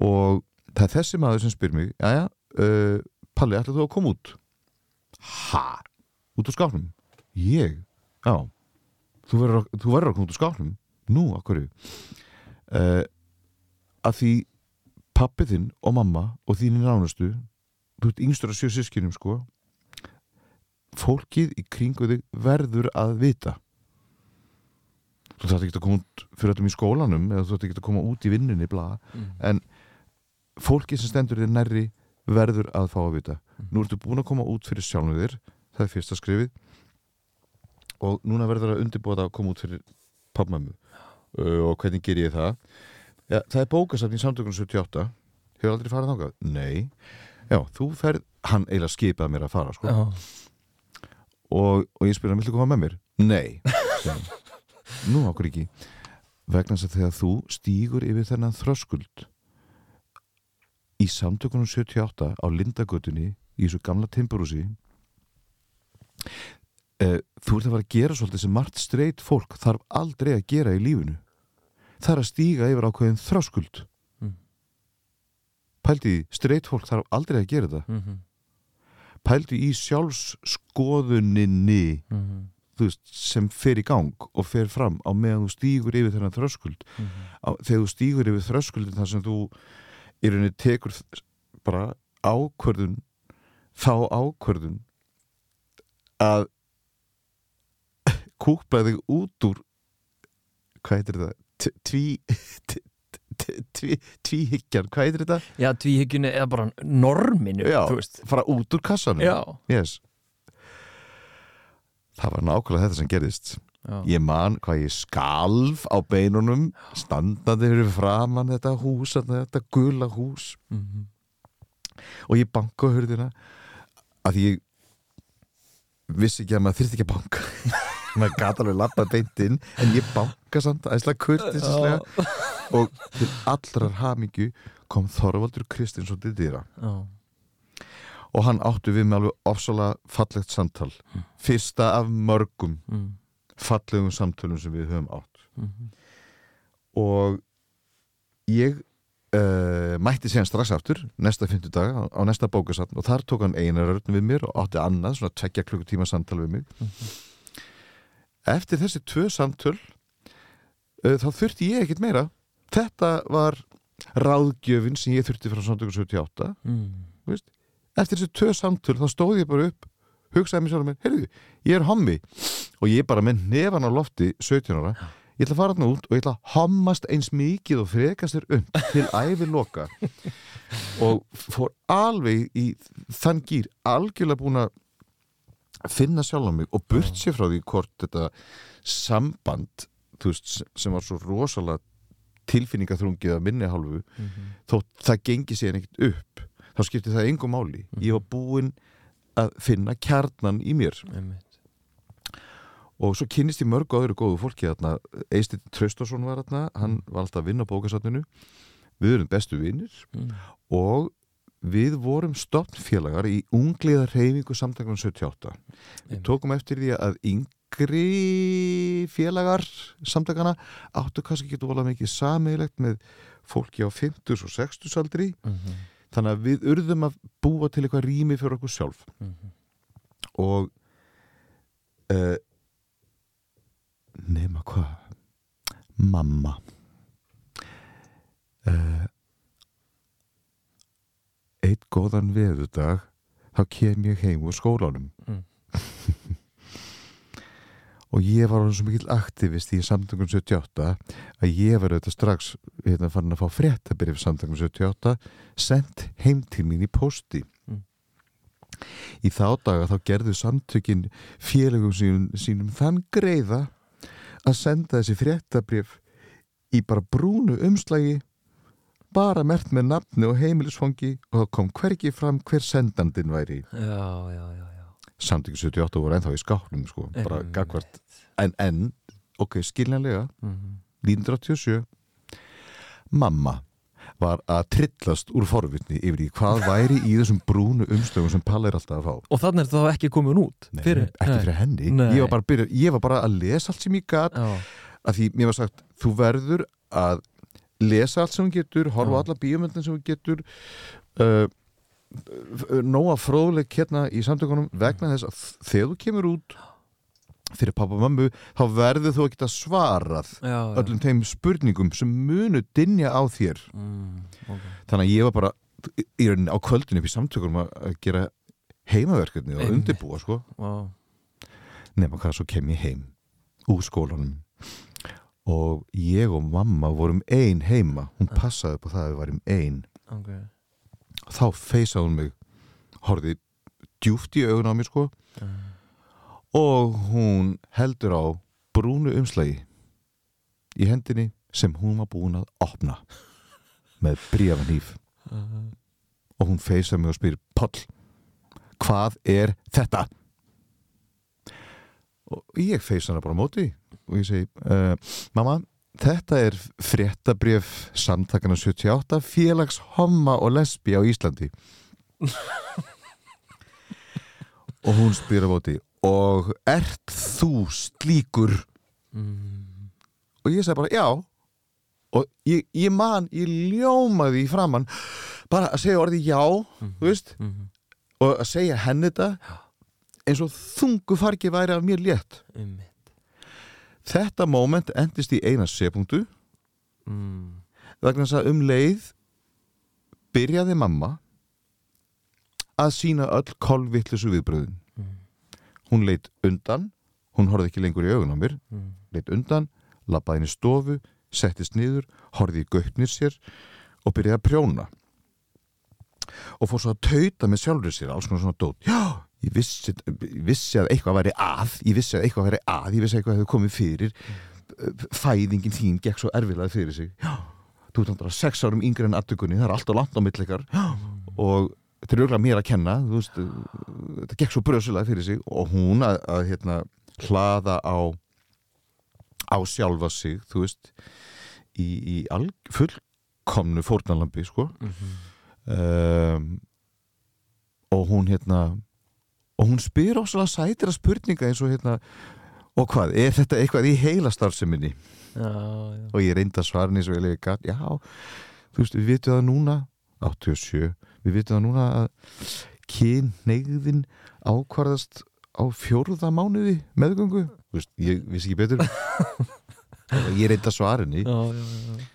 og 0.00 0.42
það 0.74 0.84
er 0.86 0.92
þessi 0.94 1.18
maður 1.20 1.42
sem 1.42 1.52
spyr 1.52 1.72
mig 1.74 1.90
jæja, 1.98 2.28
uh, 2.62 3.00
Palli, 3.34 3.56
ætlaðu 3.58 3.80
þú 3.80 3.86
að 3.86 3.92
koma 3.94 4.12
út? 4.14 4.34
Ha? 5.50 5.64
Út 6.38 6.48
úr 6.48 6.54
skápnum? 6.56 6.86
Ég? 7.34 7.80
Já 8.24 8.36
Þú 9.30 9.38
verður 9.40 9.58
að, 9.60 10.14
koma 10.14 10.24
út 10.26 10.32
úr 10.32 10.38
skápnum? 10.38 10.70
Nú, 11.10 11.24
akkur 11.36 11.60
uh, 12.70 13.02
að 14.06 14.16
því 14.20 14.32
pappi 15.20 15.46
þinn 15.50 15.70
og 15.84 15.96
mamma 15.98 16.24
og 16.48 16.58
þínir 16.60 16.86
nánustu 16.86 17.34
þú 18.00 18.12
ert 18.12 18.22
yngstur 18.24 18.52
að 18.52 18.60
sjö 18.60 18.70
sískinum 18.78 19.12
sko 19.12 19.42
fólkið 20.98 21.52
í 21.60 21.64
kringu 21.70 22.08
þig 22.10 22.22
verður 22.34 22.88
að 22.98 23.12
vita. 23.20 23.54
Þú 25.40 25.50
þarf 25.52 25.62
ekki 25.66 25.78
að 25.78 25.84
koma 25.84 26.00
út 26.00 26.24
fyrir 26.36 26.54
öllum 26.54 26.68
í 26.68 26.74
skólanum 26.74 27.28
eða 27.30 27.44
þú 27.44 27.52
þarf 27.52 27.68
ekki 27.68 27.78
að 27.78 27.86
koma 27.86 28.02
út 28.10 28.26
í 28.26 28.32
vinnunni 28.32 28.68
bla. 28.70 28.88
Mm. 29.14 29.28
en 29.50 29.62
fólkið 30.60 31.00
sem 31.00 31.12
stendur 31.12 31.40
þér 31.40 31.54
nærri 31.54 31.84
verður 32.26 32.68
að 32.76 32.90
fá 32.92 33.00
að 33.04 33.14
vita. 33.16 33.38
Nú 33.70 33.84
ertu 33.84 34.00
búin 34.00 34.20
að 34.20 34.28
koma 34.28 34.44
út 34.44 34.66
fyrir 34.68 34.84
sjálfum 34.84 35.16
þér 35.16 35.38
það 35.76 35.86
er 35.86 35.92
fyrsta 35.94 36.18
skrifið 36.18 36.50
og 38.04 38.20
núna 38.28 38.48
verður 38.50 38.74
að 38.74 38.84
undirbúa 38.84 39.16
það 39.18 39.28
að 39.28 39.34
koma 39.36 39.54
út 39.54 39.62
fyrir 39.62 39.82
pappmömmu 40.36 40.72
uh, 40.72 41.60
og 41.70 41.76
hvernig 41.80 42.04
ger 42.04 42.20
ég 42.20 42.34
það 42.34 42.56
ja, 43.30 43.40
það 43.46 43.62
er 43.62 43.70
bókasafn 43.74 44.16
í 44.16 44.22
samtökunum 44.22 44.56
78 44.56 45.06
hefur 45.60 45.74
aldrei 45.74 45.92
farið 45.92 46.12
þangað? 46.12 46.34
Nei 46.50 46.90
já, 47.50 47.58
þú 47.76 47.90
ferð, 47.98 48.26
hann 48.50 48.66
eiginlega 48.68 48.94
skipaði 48.94 49.34
mér 49.34 49.46
að 49.46 49.54
fara 49.54 49.74
sko. 49.76 49.90
Já. 49.90 51.08
og, 51.50 51.86
og 51.86 52.08
ég 52.08 52.16
spyrir 52.16 52.34
hann, 52.34 52.42
viltu 52.42 52.54
koma 52.54 52.68
með 52.74 52.84
mér? 52.84 52.98
Nei 53.20 53.60
hann. 54.06 54.22
nú 55.12 55.26
okkur 55.30 55.50
ekki 55.50 55.66
vegna 56.50 56.76
þess 56.76 56.88
að 56.88 56.96
þegar 56.98 57.16
þú 57.18 57.32
stígur 57.52 58.06
yfir 58.06 58.28
þennan 58.32 58.56
þröskuld 58.56 59.26
í 61.00 61.06
samtökunum 61.08 61.68
78 61.68 62.34
á 62.36 62.46
Lindagötunni 62.50 63.28
í 63.30 63.64
þessu 63.64 63.80
gamla 63.84 64.08
timburúsi 64.12 64.64
uh, 67.04 67.18
þú 67.40 67.58
ert 67.58 67.66
að 67.66 67.74
fara 67.74 67.84
að 67.84 67.92
gera 67.94 68.16
svolítið 68.18 68.44
sem 68.44 68.54
margt 68.56 68.80
streit 68.80 69.24
fólk 69.24 69.56
þarf 69.60 69.84
aldrei 70.00 70.34
að 70.36 70.46
gera 70.50 70.74
í 70.76 70.82
lífinu 70.82 71.16
það 72.00 72.12
er 72.14 72.20
að 72.22 72.30
stíga 72.30 72.70
yfir 72.72 72.86
ákveðin 72.90 73.20
þröskuld 73.20 73.76
Mm. 74.20 74.34
pældi 75.84 76.10
í, 76.20 76.24
streit 76.30 76.66
fólk 76.68 76.86
þarf 76.88 77.04
aldrei 77.12 77.40
að 77.42 77.46
gera 77.48 77.66
þetta 77.68 77.84
Mhm. 77.88 78.18
pældi 79.24 79.56
í 79.68 79.70
sjálfsskoðuninni 79.76 82.02
Mhm. 82.10 82.46
þú 82.76 82.84
veist, 82.86 83.00
sem 83.04 83.48
fer 83.48 83.74
í 83.76 83.82
gang 83.84 84.14
og 84.34 84.46
fer 84.46 84.66
fram 84.66 85.00
á 85.04 85.12
meðan 85.12 85.44
þú 85.46 85.50
stígur 85.56 85.94
yfir 85.94 86.10
þennan 86.12 86.32
þröskuld 86.32 86.82
Mhm. 86.98 87.08
á, 87.44 87.50
þegar 87.62 87.80
þú 87.84 87.88
stígur 87.94 88.26
yfir 88.28 88.40
þröskuldin 88.50 88.94
þar 88.96 89.06
sem 89.08 89.22
þú 89.22 89.50
í 90.22 90.28
rauninni 90.30 90.50
tekur 90.56 91.02
bara 91.64 91.94
ákvörðun 92.24 92.96
þá 93.76 94.08
ákvörðun 94.10 94.80
að 96.20 96.46
kúpa 98.40 98.82
þig 98.84 98.98
út 99.08 99.40
úr 99.44 99.56
hvað 100.82 100.96
heitir 101.02 101.14
þetta 101.20 101.34
Tvíhyggjan, 103.40 104.88
hvað 104.92 105.06
heitir 105.06 105.24
þetta 105.24 105.38
Já, 105.60 105.70
tvíhyggjunni 105.80 106.30
eða 106.32 106.48
bara 106.52 106.66
norminu 106.84 107.66
Já. 107.66 107.82
fara 108.28 108.44
út 108.50 108.76
úr 108.76 108.82
kassanum 108.84 109.24
Já, 109.24 109.38
yes. 109.72 109.96
það 112.20 112.34
var 112.36 112.44
nákvæmlega 112.50 112.84
þetta 112.86 112.98
sem 113.00 113.10
gerðist 113.10 113.52
já. 113.56 113.96
ég 114.12 114.20
man 114.24 114.58
hvað 114.60 114.82
ég 114.84 114.92
skalf 114.94 115.86
á 115.88 115.96
beinunum 116.04 116.66
standandi 116.98 117.70
fyrir 117.72 117.90
framann 117.96 118.52
þetta 118.52 118.74
hús 118.82 119.16
þetta 119.16 119.62
gula 119.72 120.10
hús 120.12 120.54
Mhm. 120.70 121.06
og 122.28 122.36
ég 122.36 122.50
banka 122.52 122.86
á 122.86 122.92
hurðina 122.92 123.30
að 124.28 124.34
ég 124.44 124.60
vissi 126.16 126.42
ekki 126.44 126.56
að 126.58 126.62
maður 126.64 126.78
þyrfti 126.80 126.98
ekki 126.98 127.06
að 127.06 127.14
banka. 127.14 127.40
Maður 128.18 128.32
gata 128.40 128.62
alveg 128.64 128.74
lappa 128.80 129.04
beint 129.06 129.40
inn 129.44 129.60
en 129.78 129.92
ég 129.94 130.06
banka 130.14 130.60
samt 130.64 130.86
aðeinslega 130.90 131.20
kurtisislega 131.22 132.00
og 132.74 132.90
til 133.14 133.28
allrar 133.46 133.92
hamingju 134.00 134.48
kom 134.90 135.06
Þorvaldur 135.06 135.62
Kristinsson 135.70 136.18
til 136.18 136.32
dýra 136.34 136.64
Já. 136.82 136.90
og 138.34 138.44
hann 138.48 138.58
áttu 138.66 138.90
við 138.96 139.06
með 139.06 139.20
alveg 139.20 139.36
ofsalega 139.52 139.94
fallegt 140.10 140.50
samtal. 140.50 140.90
Fyrsta 141.38 141.92
af 142.00 142.10
mörgum 142.10 142.80
Mm. 142.90 143.12
fallegum 143.56 144.10
samtölum 144.10 144.58
sem 144.58 144.72
við 144.72 144.88
höfum 144.90 145.06
átt. 145.14 145.46
Mhm. 145.56 145.90
og 146.96 147.38
ég 148.48 148.80
uh, 149.36 149.96
mætti 150.02 150.30
síðan 150.32 150.48
strax 150.48 150.72
aftur 150.74 151.00
næsta 151.22 151.48
fymtudag 151.50 151.92
á, 151.94 152.02
á 152.10 152.20
næsta 152.28 152.48
bókasatn 152.50 152.98
og 152.98 153.06
þar 153.06 153.24
tók 153.28 153.44
hann 153.46 153.56
einar 153.58 153.92
örn 153.94 154.14
við 154.16 154.24
mér 154.26 154.46
og 154.48 154.56
átti 154.64 154.80
annað 154.82 155.18
svona 155.20 155.34
tvekja 155.38 155.66
klukkutíma 155.68 156.06
samtal 156.08 156.40
við 156.42 156.54
mig. 156.58 156.64
Eftir 158.50 158.80
þessi 158.80 159.02
tvö 159.04 159.28
samtöl 159.32 159.76
uh, 159.76 161.16
þá 161.20 161.28
þurfti 161.28 161.70
ég 161.74 161.84
ekkert 161.86 162.02
meira. 162.02 162.26
Þetta 162.74 163.12
var 163.30 163.58
ráðgjöfin 164.16 164.96
sem 164.96 165.12
ég 165.18 165.26
þurfti 165.28 165.50
frá 165.52 165.60
samtöku 165.66 165.92
78 165.92 166.54
Mm. 166.64 167.06
eftir 168.00 168.16
þessi 168.16 168.32
tvö 168.32 168.52
samtöl 168.56 168.96
þá 168.96 169.08
stóð 169.12 169.40
ég 169.42 169.48
bara 169.50 169.66
upp 169.68 169.86
hugsaði 170.34 170.62
mér 170.64 170.70
sjálf 170.72 170.86
mér, 170.86 170.96
heyrðu, 171.04 171.26
ég 171.66 171.74
er 171.76 171.84
hommi. 171.88 172.14
Og 172.80 172.88
ég 172.88 173.04
bara 173.06 173.20
með 173.20 173.42
nefan 173.50 173.84
á 173.84 173.90
lofti 173.92 174.30
17 174.40 174.78
ára, 174.78 174.92
ég 175.40 175.46
ætla 175.46 175.54
að 175.56 175.60
fara 175.62 175.74
þarna 175.74 175.88
út 175.94 176.04
og 176.10 176.12
ég 176.16 176.20
ætla 176.22 176.34
að 176.36 176.52
hommast 176.54 177.06
eins 177.08 177.30
mikið 177.32 177.80
og 177.82 177.88
frekast 177.94 178.36
þér 178.36 178.46
um 178.58 178.64
til 178.92 179.06
æfi 179.16 179.48
loka 179.48 179.86
og 181.06 181.22
fór 181.34 181.72
alveg 181.90 182.50
í 182.54 182.66
þann 183.10 183.40
gýr, 183.48 183.66
algjörlega 183.88 184.38
búin 184.42 184.60
að 184.60 184.70
finna 185.88 186.20
sjálf 186.26 186.50
á 186.50 186.52
mig 186.52 186.68
og 186.76 186.84
burt 186.92 187.16
sér 187.16 187.32
frá 187.38 187.48
því 187.48 187.62
hvort 187.64 187.90
þetta 188.04 188.26
samband 188.84 189.86
veist, 190.20 190.60
sem- 190.76 190.92
var 190.92 191.00
svo 191.00 191.16
rosalega 191.24 191.80
tilfinningaþrungið 192.50 193.36
af 193.36 193.42
minni 193.46 193.64
hálfu 193.70 194.02
Mhm. 194.18 194.46
þótt 194.68 195.04
það 195.06 195.22
gengi 195.24 195.56
sér 195.56 195.78
ekkert 195.80 196.02
upp 196.10 196.40
þá 196.76 196.84
skipti 196.84 197.10
það 197.14 197.28
engum 197.30 197.50
máli. 197.54 197.86
Ég 198.00 198.12
var 198.12 198.24
búinn 198.30 198.72
að 199.36 199.50
finna 199.60 199.94
kjarnan 199.94 200.60
í 200.60 200.74
mér. 200.74 200.96
Einmitt. 201.14 201.49
Og 203.00 203.14
svo 203.16 203.26
kynnist 203.32 203.62
ég 203.64 203.68
mörgu 203.72 203.96
öðru 204.00 204.14
góðu 204.18 204.36
fólki 204.42 204.68
þarna, 204.68 204.98
Eistin 205.32 205.60
Traustason 205.72 206.24
var 206.28 206.42
þarna 206.42 206.66
hann 206.76 206.98
var 207.08 207.22
alltaf 207.24 207.40
að 207.42 207.48
vinna 207.50 207.64
á 207.64 207.70
bókasatninu 207.72 208.22
við 209.00 209.14
erum 209.16 209.30
bestu 209.32 209.56
vinnir 209.60 209.90
Mm. 210.12 210.34
og 210.70 211.10
við 211.64 211.96
vorum 212.00 212.32
stopnfélagar 212.34 213.26
í 213.28 213.42
ungliða 213.52 214.06
reyfingu 214.14 214.54
samtakunum 214.56 214.96
78 215.00 215.52
við 216.10 216.22
tókum 216.24 216.52
eftir 216.56 216.76
því 216.80 216.94
að 216.96 217.16
yngri 217.24 219.06
félagar 219.12 219.64
samtakana 220.04 220.54
áttu 220.96 221.22
kannski 221.22 221.48
ekki 221.52 221.60
volað 221.66 221.90
mikið 221.92 222.08
samiðilegt 222.12 222.80
með 222.80 222.96
fólki 223.44 223.84
á 223.84 223.88
50 223.92 224.44
og 224.44 224.50
60 224.56 224.96
aldri 225.00 225.34
Mhm. 225.44 225.74
þannig 226.12 226.32
að 226.36 226.42
við 226.48 226.64
urðum 226.72 227.04
að 227.08 227.14
búa 227.42 227.68
til 227.70 227.84
eitthvað 227.84 228.04
rými 228.08 228.36
fyrir 228.36 228.56
okkur 228.58 228.68
sjálf. 228.68 229.04
Mhm. 229.20 229.52
og 230.38 230.70
uh, 232.10 232.36
nema 234.28 234.62
hvað 234.66 234.96
mamma 236.00 236.56
uh, 238.68 239.06
eitt 241.64 241.84
góðan 241.92 242.32
veðudag 242.36 243.02
þá 243.56 243.62
kem 243.72 244.04
ég 244.10 244.22
heim 244.26 244.46
úr 244.48 244.56
skólanum 244.56 245.10
Mm. 245.28 245.44
og 248.10 248.24
ég 248.26 248.48
var 248.50 248.58
alveg 248.64 248.74
svo 248.74 248.86
mikill 248.88 249.10
aktivist 249.14 249.70
í 249.76 249.78
samtökum 249.86 250.26
78 250.26 250.86
að 251.44 251.52
ég 251.54 251.78
var 251.78 251.92
auðvitað 251.94 252.14
strax 252.16 252.48
hérna, 252.82 253.10
farin 253.12 253.36
að 253.36 253.42
fá 253.44 253.48
fréttabrif 253.54 254.18
samtökum 254.18 254.58
78 254.58 255.12
sendt 255.54 256.08
heim 256.24 256.40
til 256.50 256.64
mín 256.66 256.82
í 256.86 256.90
pósti 256.90 257.44
Mm. 257.70 257.84
í 259.22 259.30
þá 259.30 259.60
daga 259.62 259.86
þá 259.92 259.96
gerðu 260.08 260.32
samtökin 260.34 261.04
félögum 261.38 261.92
sínum, 261.94 262.30
sínum 262.34 262.70
þann 262.74 263.04
greiða 263.12 263.68
að 264.48 264.56
senda 264.56 265.00
þessi 265.00 265.16
fréttabrif 265.18 265.98
í 266.74 266.80
bara 266.86 267.02
brúnu 267.02 267.58
umslagi 267.66 268.18
bara 269.14 269.42
mert 269.44 269.72
með 269.74 269.88
nafni 269.90 270.28
og 270.28 270.38
heimilisfangi 270.38 271.16
og 271.32 271.40
það 271.40 271.48
kom 271.56 271.70
hvergi 271.80 272.12
fram 272.14 272.38
hver 272.46 272.62
sendandin 272.62 273.32
væri. 273.34 273.62
Já, 273.72 274.04
já, 274.30 274.44
já, 274.54 274.66
já. 274.76 274.86
samtökin 275.18 275.58
78 275.58 276.00
voru 276.00 276.14
ennþá 276.16 276.34
í 276.34 276.40
skáknum 276.40 276.86
sko, 276.86 277.08
bara 277.16 277.42
gagvart 277.42 277.98
en, 278.38 278.54
en, 278.58 278.92
ok, 279.38 279.60
skiljanlega. 279.66 280.28
Mhm. 280.42 280.78
1987 281.02 281.84
mamma 283.10 283.60
var 284.20 284.42
að 284.50 284.66
trillast 284.76 285.32
úr 285.36 285.46
forvitni 285.48 286.00
yfir 286.00 286.26
í 286.26 286.28
hvað 286.36 286.64
væri 286.66 286.98
í 287.08 287.16
þessum 287.18 287.40
brúnu 287.48 287.86
umstöðum 287.88 288.34
sem 288.34 288.44
Palla 288.44 288.70
er 288.70 288.78
alltaf 288.78 288.98
að 289.00 289.08
fá. 289.08 289.30
Og 289.30 289.42
þannig 289.42 289.64
er 289.64 289.70
það 289.72 289.88
ekki 289.94 290.12
komin 290.12 290.42
út? 290.42 290.68
Nei, 290.72 290.82
fyrir, 290.84 291.08
ekki 291.16 291.38
fyrir 291.44 291.58
henni. 291.60 291.94
Ég 292.18 292.30
var, 292.32 292.44
byrja, 292.46 292.68
ég 292.82 292.96
var 292.96 293.04
bara 293.04 293.22
að 293.24 293.38
lesa 293.42 293.72
allt 293.72 293.86
sem 293.86 293.96
ég 293.96 294.06
Já, 294.10 294.48
að 295.00 295.16
því 295.16 295.30
mér 295.38 295.50
var 295.50 295.56
sagt, 295.56 295.84
þú 296.02 296.12
verður 296.18 296.66
að 296.90 297.22
lesa 297.80 298.24
allt 298.24 298.36
sem 298.36 298.48
þú 298.50 298.58
getur 298.58 298.90
horfa 298.92 299.16
á 299.16 299.16
Já. 299.16 299.22
alla 299.24 299.38
bíómyndin 299.40 299.86
sem 299.86 299.96
þú 299.96 300.02
getur 300.10 300.42
uh, 301.24 301.46
nóga 302.82 303.14
fróðleik 303.20 303.72
hérna 303.78 304.08
í 304.10 304.22
samtökunum 304.26 304.68
vegna 304.74 305.12
þess 305.14 305.28
að 305.28 305.42
þegar 305.70 305.92
þú 305.92 305.98
kemur 306.04 306.28
út 306.34 306.56
fyrir 307.56 307.72
pappa 307.74 307.96
og 307.96 308.02
mömmu 308.04 308.28
þá 308.58 308.62
verður 308.76 309.14
þú 309.16 309.24
að 309.26 309.30
geta 309.34 309.48
svarað 309.50 310.28
já, 310.40 310.50
já. 310.50 310.76
öllum 310.82 311.00
þeim 311.02 311.22
spurningum 311.26 311.90
sem 311.96 312.08
munu 312.26 312.62
dinja 312.76 313.10
á 313.10 313.22
þér 313.26 313.58
Mm, 313.74 314.22
ok. 314.48 314.60
þannig 314.90 315.06
að 315.06 315.14
ég 315.14 315.24
var 315.28 315.32
bara 315.38 315.52
í 316.20 316.28
rauninni 316.28 316.52
á 316.52 316.58
kvöldinu 316.60 317.00
upp 317.00 317.08
í 317.08 317.14
samtökunum 317.14 317.60
að 317.64 317.96
gera 318.04 318.26
heimaverkefni 318.92 319.56
og 319.56 319.70
undirbúa 319.72 320.18
sko 320.20 320.40
Vá. 320.58 320.88
nema 321.96 322.18
hvað 322.20 322.36
svo 322.38 322.44
kem 322.46 322.68
ég 322.70 322.80
heim 322.84 323.02
úr 323.70 323.82
skólanum 323.82 324.36
og 325.50 325.86
ég 325.96 326.30
og 326.30 326.44
mamma 326.44 326.90
vorum 326.94 327.22
ein 327.32 327.62
heima 327.66 328.08
hún 328.20 328.28
passaði 328.36 328.76
upp 328.78 328.86
á 328.86 328.92
það 328.92 329.04
að 329.04 329.10
við 329.10 329.20
varum 329.22 329.40
ein 329.46 329.78
Ok. 330.10 330.28
þá 331.30 331.44
feysaði 331.54 332.04
hún 332.06 332.16
mig 332.18 332.32
horfði 333.08 333.36
djúft 334.04 334.36
í 334.36 334.44
augun 334.46 334.68
á 334.70 334.74
mér 334.76 334.86
sko 334.90 335.10
Mm. 335.40 335.69
Og 336.56 336.96
hún 337.10 337.58
heldur 337.78 338.14
á 338.14 338.24
brúnu 338.74 339.12
umslagi 339.18 339.60
í 340.78 340.88
hendinni 340.90 341.30
sem 341.52 341.74
hún 341.78 341.98
var 341.98 342.10
búin 342.10 342.38
að 342.38 342.48
opna 342.64 343.00
með 344.00 344.18
bríafanýf 344.32 344.96
Uh, 345.30 345.68
og 346.40 346.48
hún 346.48 346.56
feysaði 346.58 347.02
mig 347.04 347.12
og 347.12 347.14
spyr 347.14 347.34
Páll, 347.54 347.84
hvað 348.82 349.14
er 349.28 349.52
þetta? 349.70 350.08
og 352.30 352.58
ég 352.62 352.82
feysa 352.82 353.12
hana 353.12 353.22
bara 353.22 353.36
móti 353.38 353.68
og 354.08 354.16
ég 354.18 354.26
segi 354.26 354.46
uh, 354.64 354.94
mamma, 355.34 355.58
þetta 355.98 356.38
er 356.48 356.56
fréttabrjöf 356.82 357.90
samtakana 357.98 358.56
78 358.58 359.20
félags 359.26 359.80
homma 359.96 360.34
og 360.38 360.54
lesbi 360.56 360.94
á 360.98 361.02
Íslandi 361.02 361.50
og 364.86 364.92
hún 364.94 365.14
spyr 365.14 365.46
á 365.46 365.48
móti 365.50 365.76
og 366.06 366.52
ert 366.68 367.12
þú 367.12 367.66
slíkur? 367.74 368.54
Mm, 369.12 369.90
og 370.44 370.54
ég 370.54 370.64
segi 370.64 370.78
bara 370.78 370.92
já. 370.92 371.06
Og 372.10 372.26
ég, 372.48 372.64
ég 372.74 372.90
man, 372.90 373.28
ég 373.30 373.46
ljómaði 373.70 374.44
í 374.44 374.50
framann 374.50 374.88
bara 375.50 375.70
að 375.70 375.84
segja 375.84 376.00
orðið 376.02 376.26
já 376.26 376.40
þú 376.80 377.06
veist, 377.06 377.36
mm, 377.38 377.68
og 378.24 378.32
að 378.32 378.48
segja 378.50 378.78
henni 378.86 379.10
þetta 379.12 379.28
eins 380.26 380.42
og 380.42 380.50
þungu 380.54 381.16
fargi 381.18 381.52
væri 381.54 381.76
af 381.76 381.86
mér 381.86 382.02
létt. 382.02 382.42
Þetta 384.10 384.46
moment 384.50 384.90
endist 384.98 385.32
í 385.36 385.42
eina 385.44 385.68
sepundu 385.70 386.24
Mm, 387.08 387.62
vegna 388.04 388.26
þess 388.26 388.38
að 388.38 388.50
um 388.52 388.60
leið 388.68 389.08
byrjaði 390.36 390.76
mamma 390.78 391.14
að 392.80 392.92
sína 392.96 393.26
öll 393.34 393.56
kolvittlisu 393.60 394.30
viðbröðin 394.32 394.76
mm, 394.76 394.79
hún 395.90 396.06
leitt 396.08 396.30
undan 396.46 396.90
hún 397.38 397.50
horfði 397.52 397.70
ekki 397.70 397.84
lengur 397.84 398.06
í 398.06 398.12
augun 398.14 398.34
á 398.34 398.38
mér 398.38 398.56
mm, 398.70 398.90
leitt 399.14 399.30
undan, 399.32 399.68
labbaði 400.10 400.42
inn 400.42 400.48
í 400.48 400.52
stofu 400.52 400.98
settist 401.30 401.76
niður, 401.78 402.06
horfði 402.38 402.64
í 402.64 402.68
gaupnir 402.70 403.10
sér 403.10 403.36
og 404.06 404.14
byrjaði 404.16 404.38
að 404.38 404.46
prjóna. 404.46 404.86
Og 406.62 406.70
fór 406.70 406.82
svo 406.82 406.94
að 406.94 407.02
tauta 407.06 407.50
með 407.50 407.62
sjálfur 407.64 407.94
sér, 407.94 408.12
alls 408.14 408.28
konar 408.30 408.42
svona 408.44 408.58
dót. 408.58 408.78
Já, 408.86 409.22
ég 409.46 409.54
vissi, 409.54 409.94
ég 409.94 410.42
vissi 410.46 410.80
að 410.80 410.90
eitthvað 410.94 411.20
væri 411.20 411.34
að 411.36 411.76
ég 411.86 411.96
vissi 411.98 412.18
að 412.18 412.26
eitthvað 412.26 412.48
væri 412.50 412.60
að, 412.64 412.90
ég 412.96 413.04
vissi 413.04 413.16
að 413.16 413.20
eitthvað 413.20 413.38
hefði 413.38 413.50
komið 413.54 413.74
fyrir. 413.76 414.14
Fæðingin 415.20 415.76
þín 415.76 415.98
gekk 416.02 416.22
svo 416.22 416.32
erfilega 416.36 416.72
fyrir 416.72 416.96
sig. 416.96 417.10
Já, 417.22 417.34
þú 417.90 418.04
ert 418.04 418.12
náttúrulega 418.14 418.38
sex 418.38 418.64
árum 418.66 418.84
yngri 418.86 419.08
en 419.08 419.18
aðtökunni, 419.18 419.58
það 419.58 419.68
er 419.68 419.76
alltaf 419.76 419.98
langt 419.98 420.18
á 420.18 420.20
millikar 420.22 420.66
og 421.36 421.72
þetta 422.00 422.16
er 422.16 422.22
auðvitað 422.22 422.42
mér 422.46 422.60
að 422.60 422.68
kenna 422.70 422.96
veist, 423.10 423.36
þetta 423.36 424.38
gekk 424.40 424.54
svo 424.54 424.64
bröðsulega 424.66 425.08
fyrir 425.10 425.26
sig 425.26 425.42
og 425.46 425.72
hún 425.74 426.04
að, 426.06 426.20
að 426.32 426.42
hérna, 426.50 426.80
hlaða 427.26 427.78
á 427.84 427.98
á 429.50 429.58
sjálfa 429.66 430.10
sig 430.12 430.40
þú 430.50 430.64
veist 430.64 430.92
í, 431.78 431.86
í 431.86 432.16
fullkomnu 432.70 433.82
fórnalambi 433.82 434.44
sko. 434.46 434.70
Mhm. 434.80 435.14
um, 435.76 436.60
og 437.90 438.06
hún 438.06 438.28
hérna 438.30 438.78
og 439.58 439.66
hún 439.66 439.80
spyr 439.82 440.16
ósala 440.16 440.46
sætira 440.46 440.92
spurninga 440.94 441.48
eins 441.48 441.60
og 441.60 441.72
hérna 441.72 441.98
og 442.78 442.86
hvað, 442.88 443.12
er 443.18 443.34
þetta 443.34 443.58
eitthvað 443.58 443.88
í 443.90 443.96
heila 443.98 444.30
starfseminni? 444.30 444.94
Og 446.14 446.20
ég 446.22 446.36
reynda 446.38 446.62
svarin 446.62 446.96
eins 446.96 447.10
og 447.10 447.18
ég 447.18 447.24
lega 447.24 447.56
já, 447.66 447.76
þú 447.76 448.82
veist, 448.82 448.94
við 448.94 449.10
vitum 449.10 449.34
það 449.34 449.44
núna 449.48 449.76
87, 450.20 450.94
við 451.24 451.36
vitum 451.40 451.56
það 451.58 451.64
núna 451.66 451.86
að 452.00 452.54
kynneigðin 452.90 454.04
ákvarðast 454.48 455.22
á 455.54 455.64
fjórða 455.74 456.30
mánuði 456.34 456.78
meðgöngu, 456.98 457.44
þú 457.70 457.78
veist, 457.78 457.90
ég 458.00 458.22
vissi 458.30 458.50
ekki 458.52 458.60
betur. 458.62 458.84
Ég 460.34 460.48
reynda 460.50 460.72
svarinni 460.74 461.20
Já, 461.22 461.36
já, 461.54 461.60
já. 461.62 462.06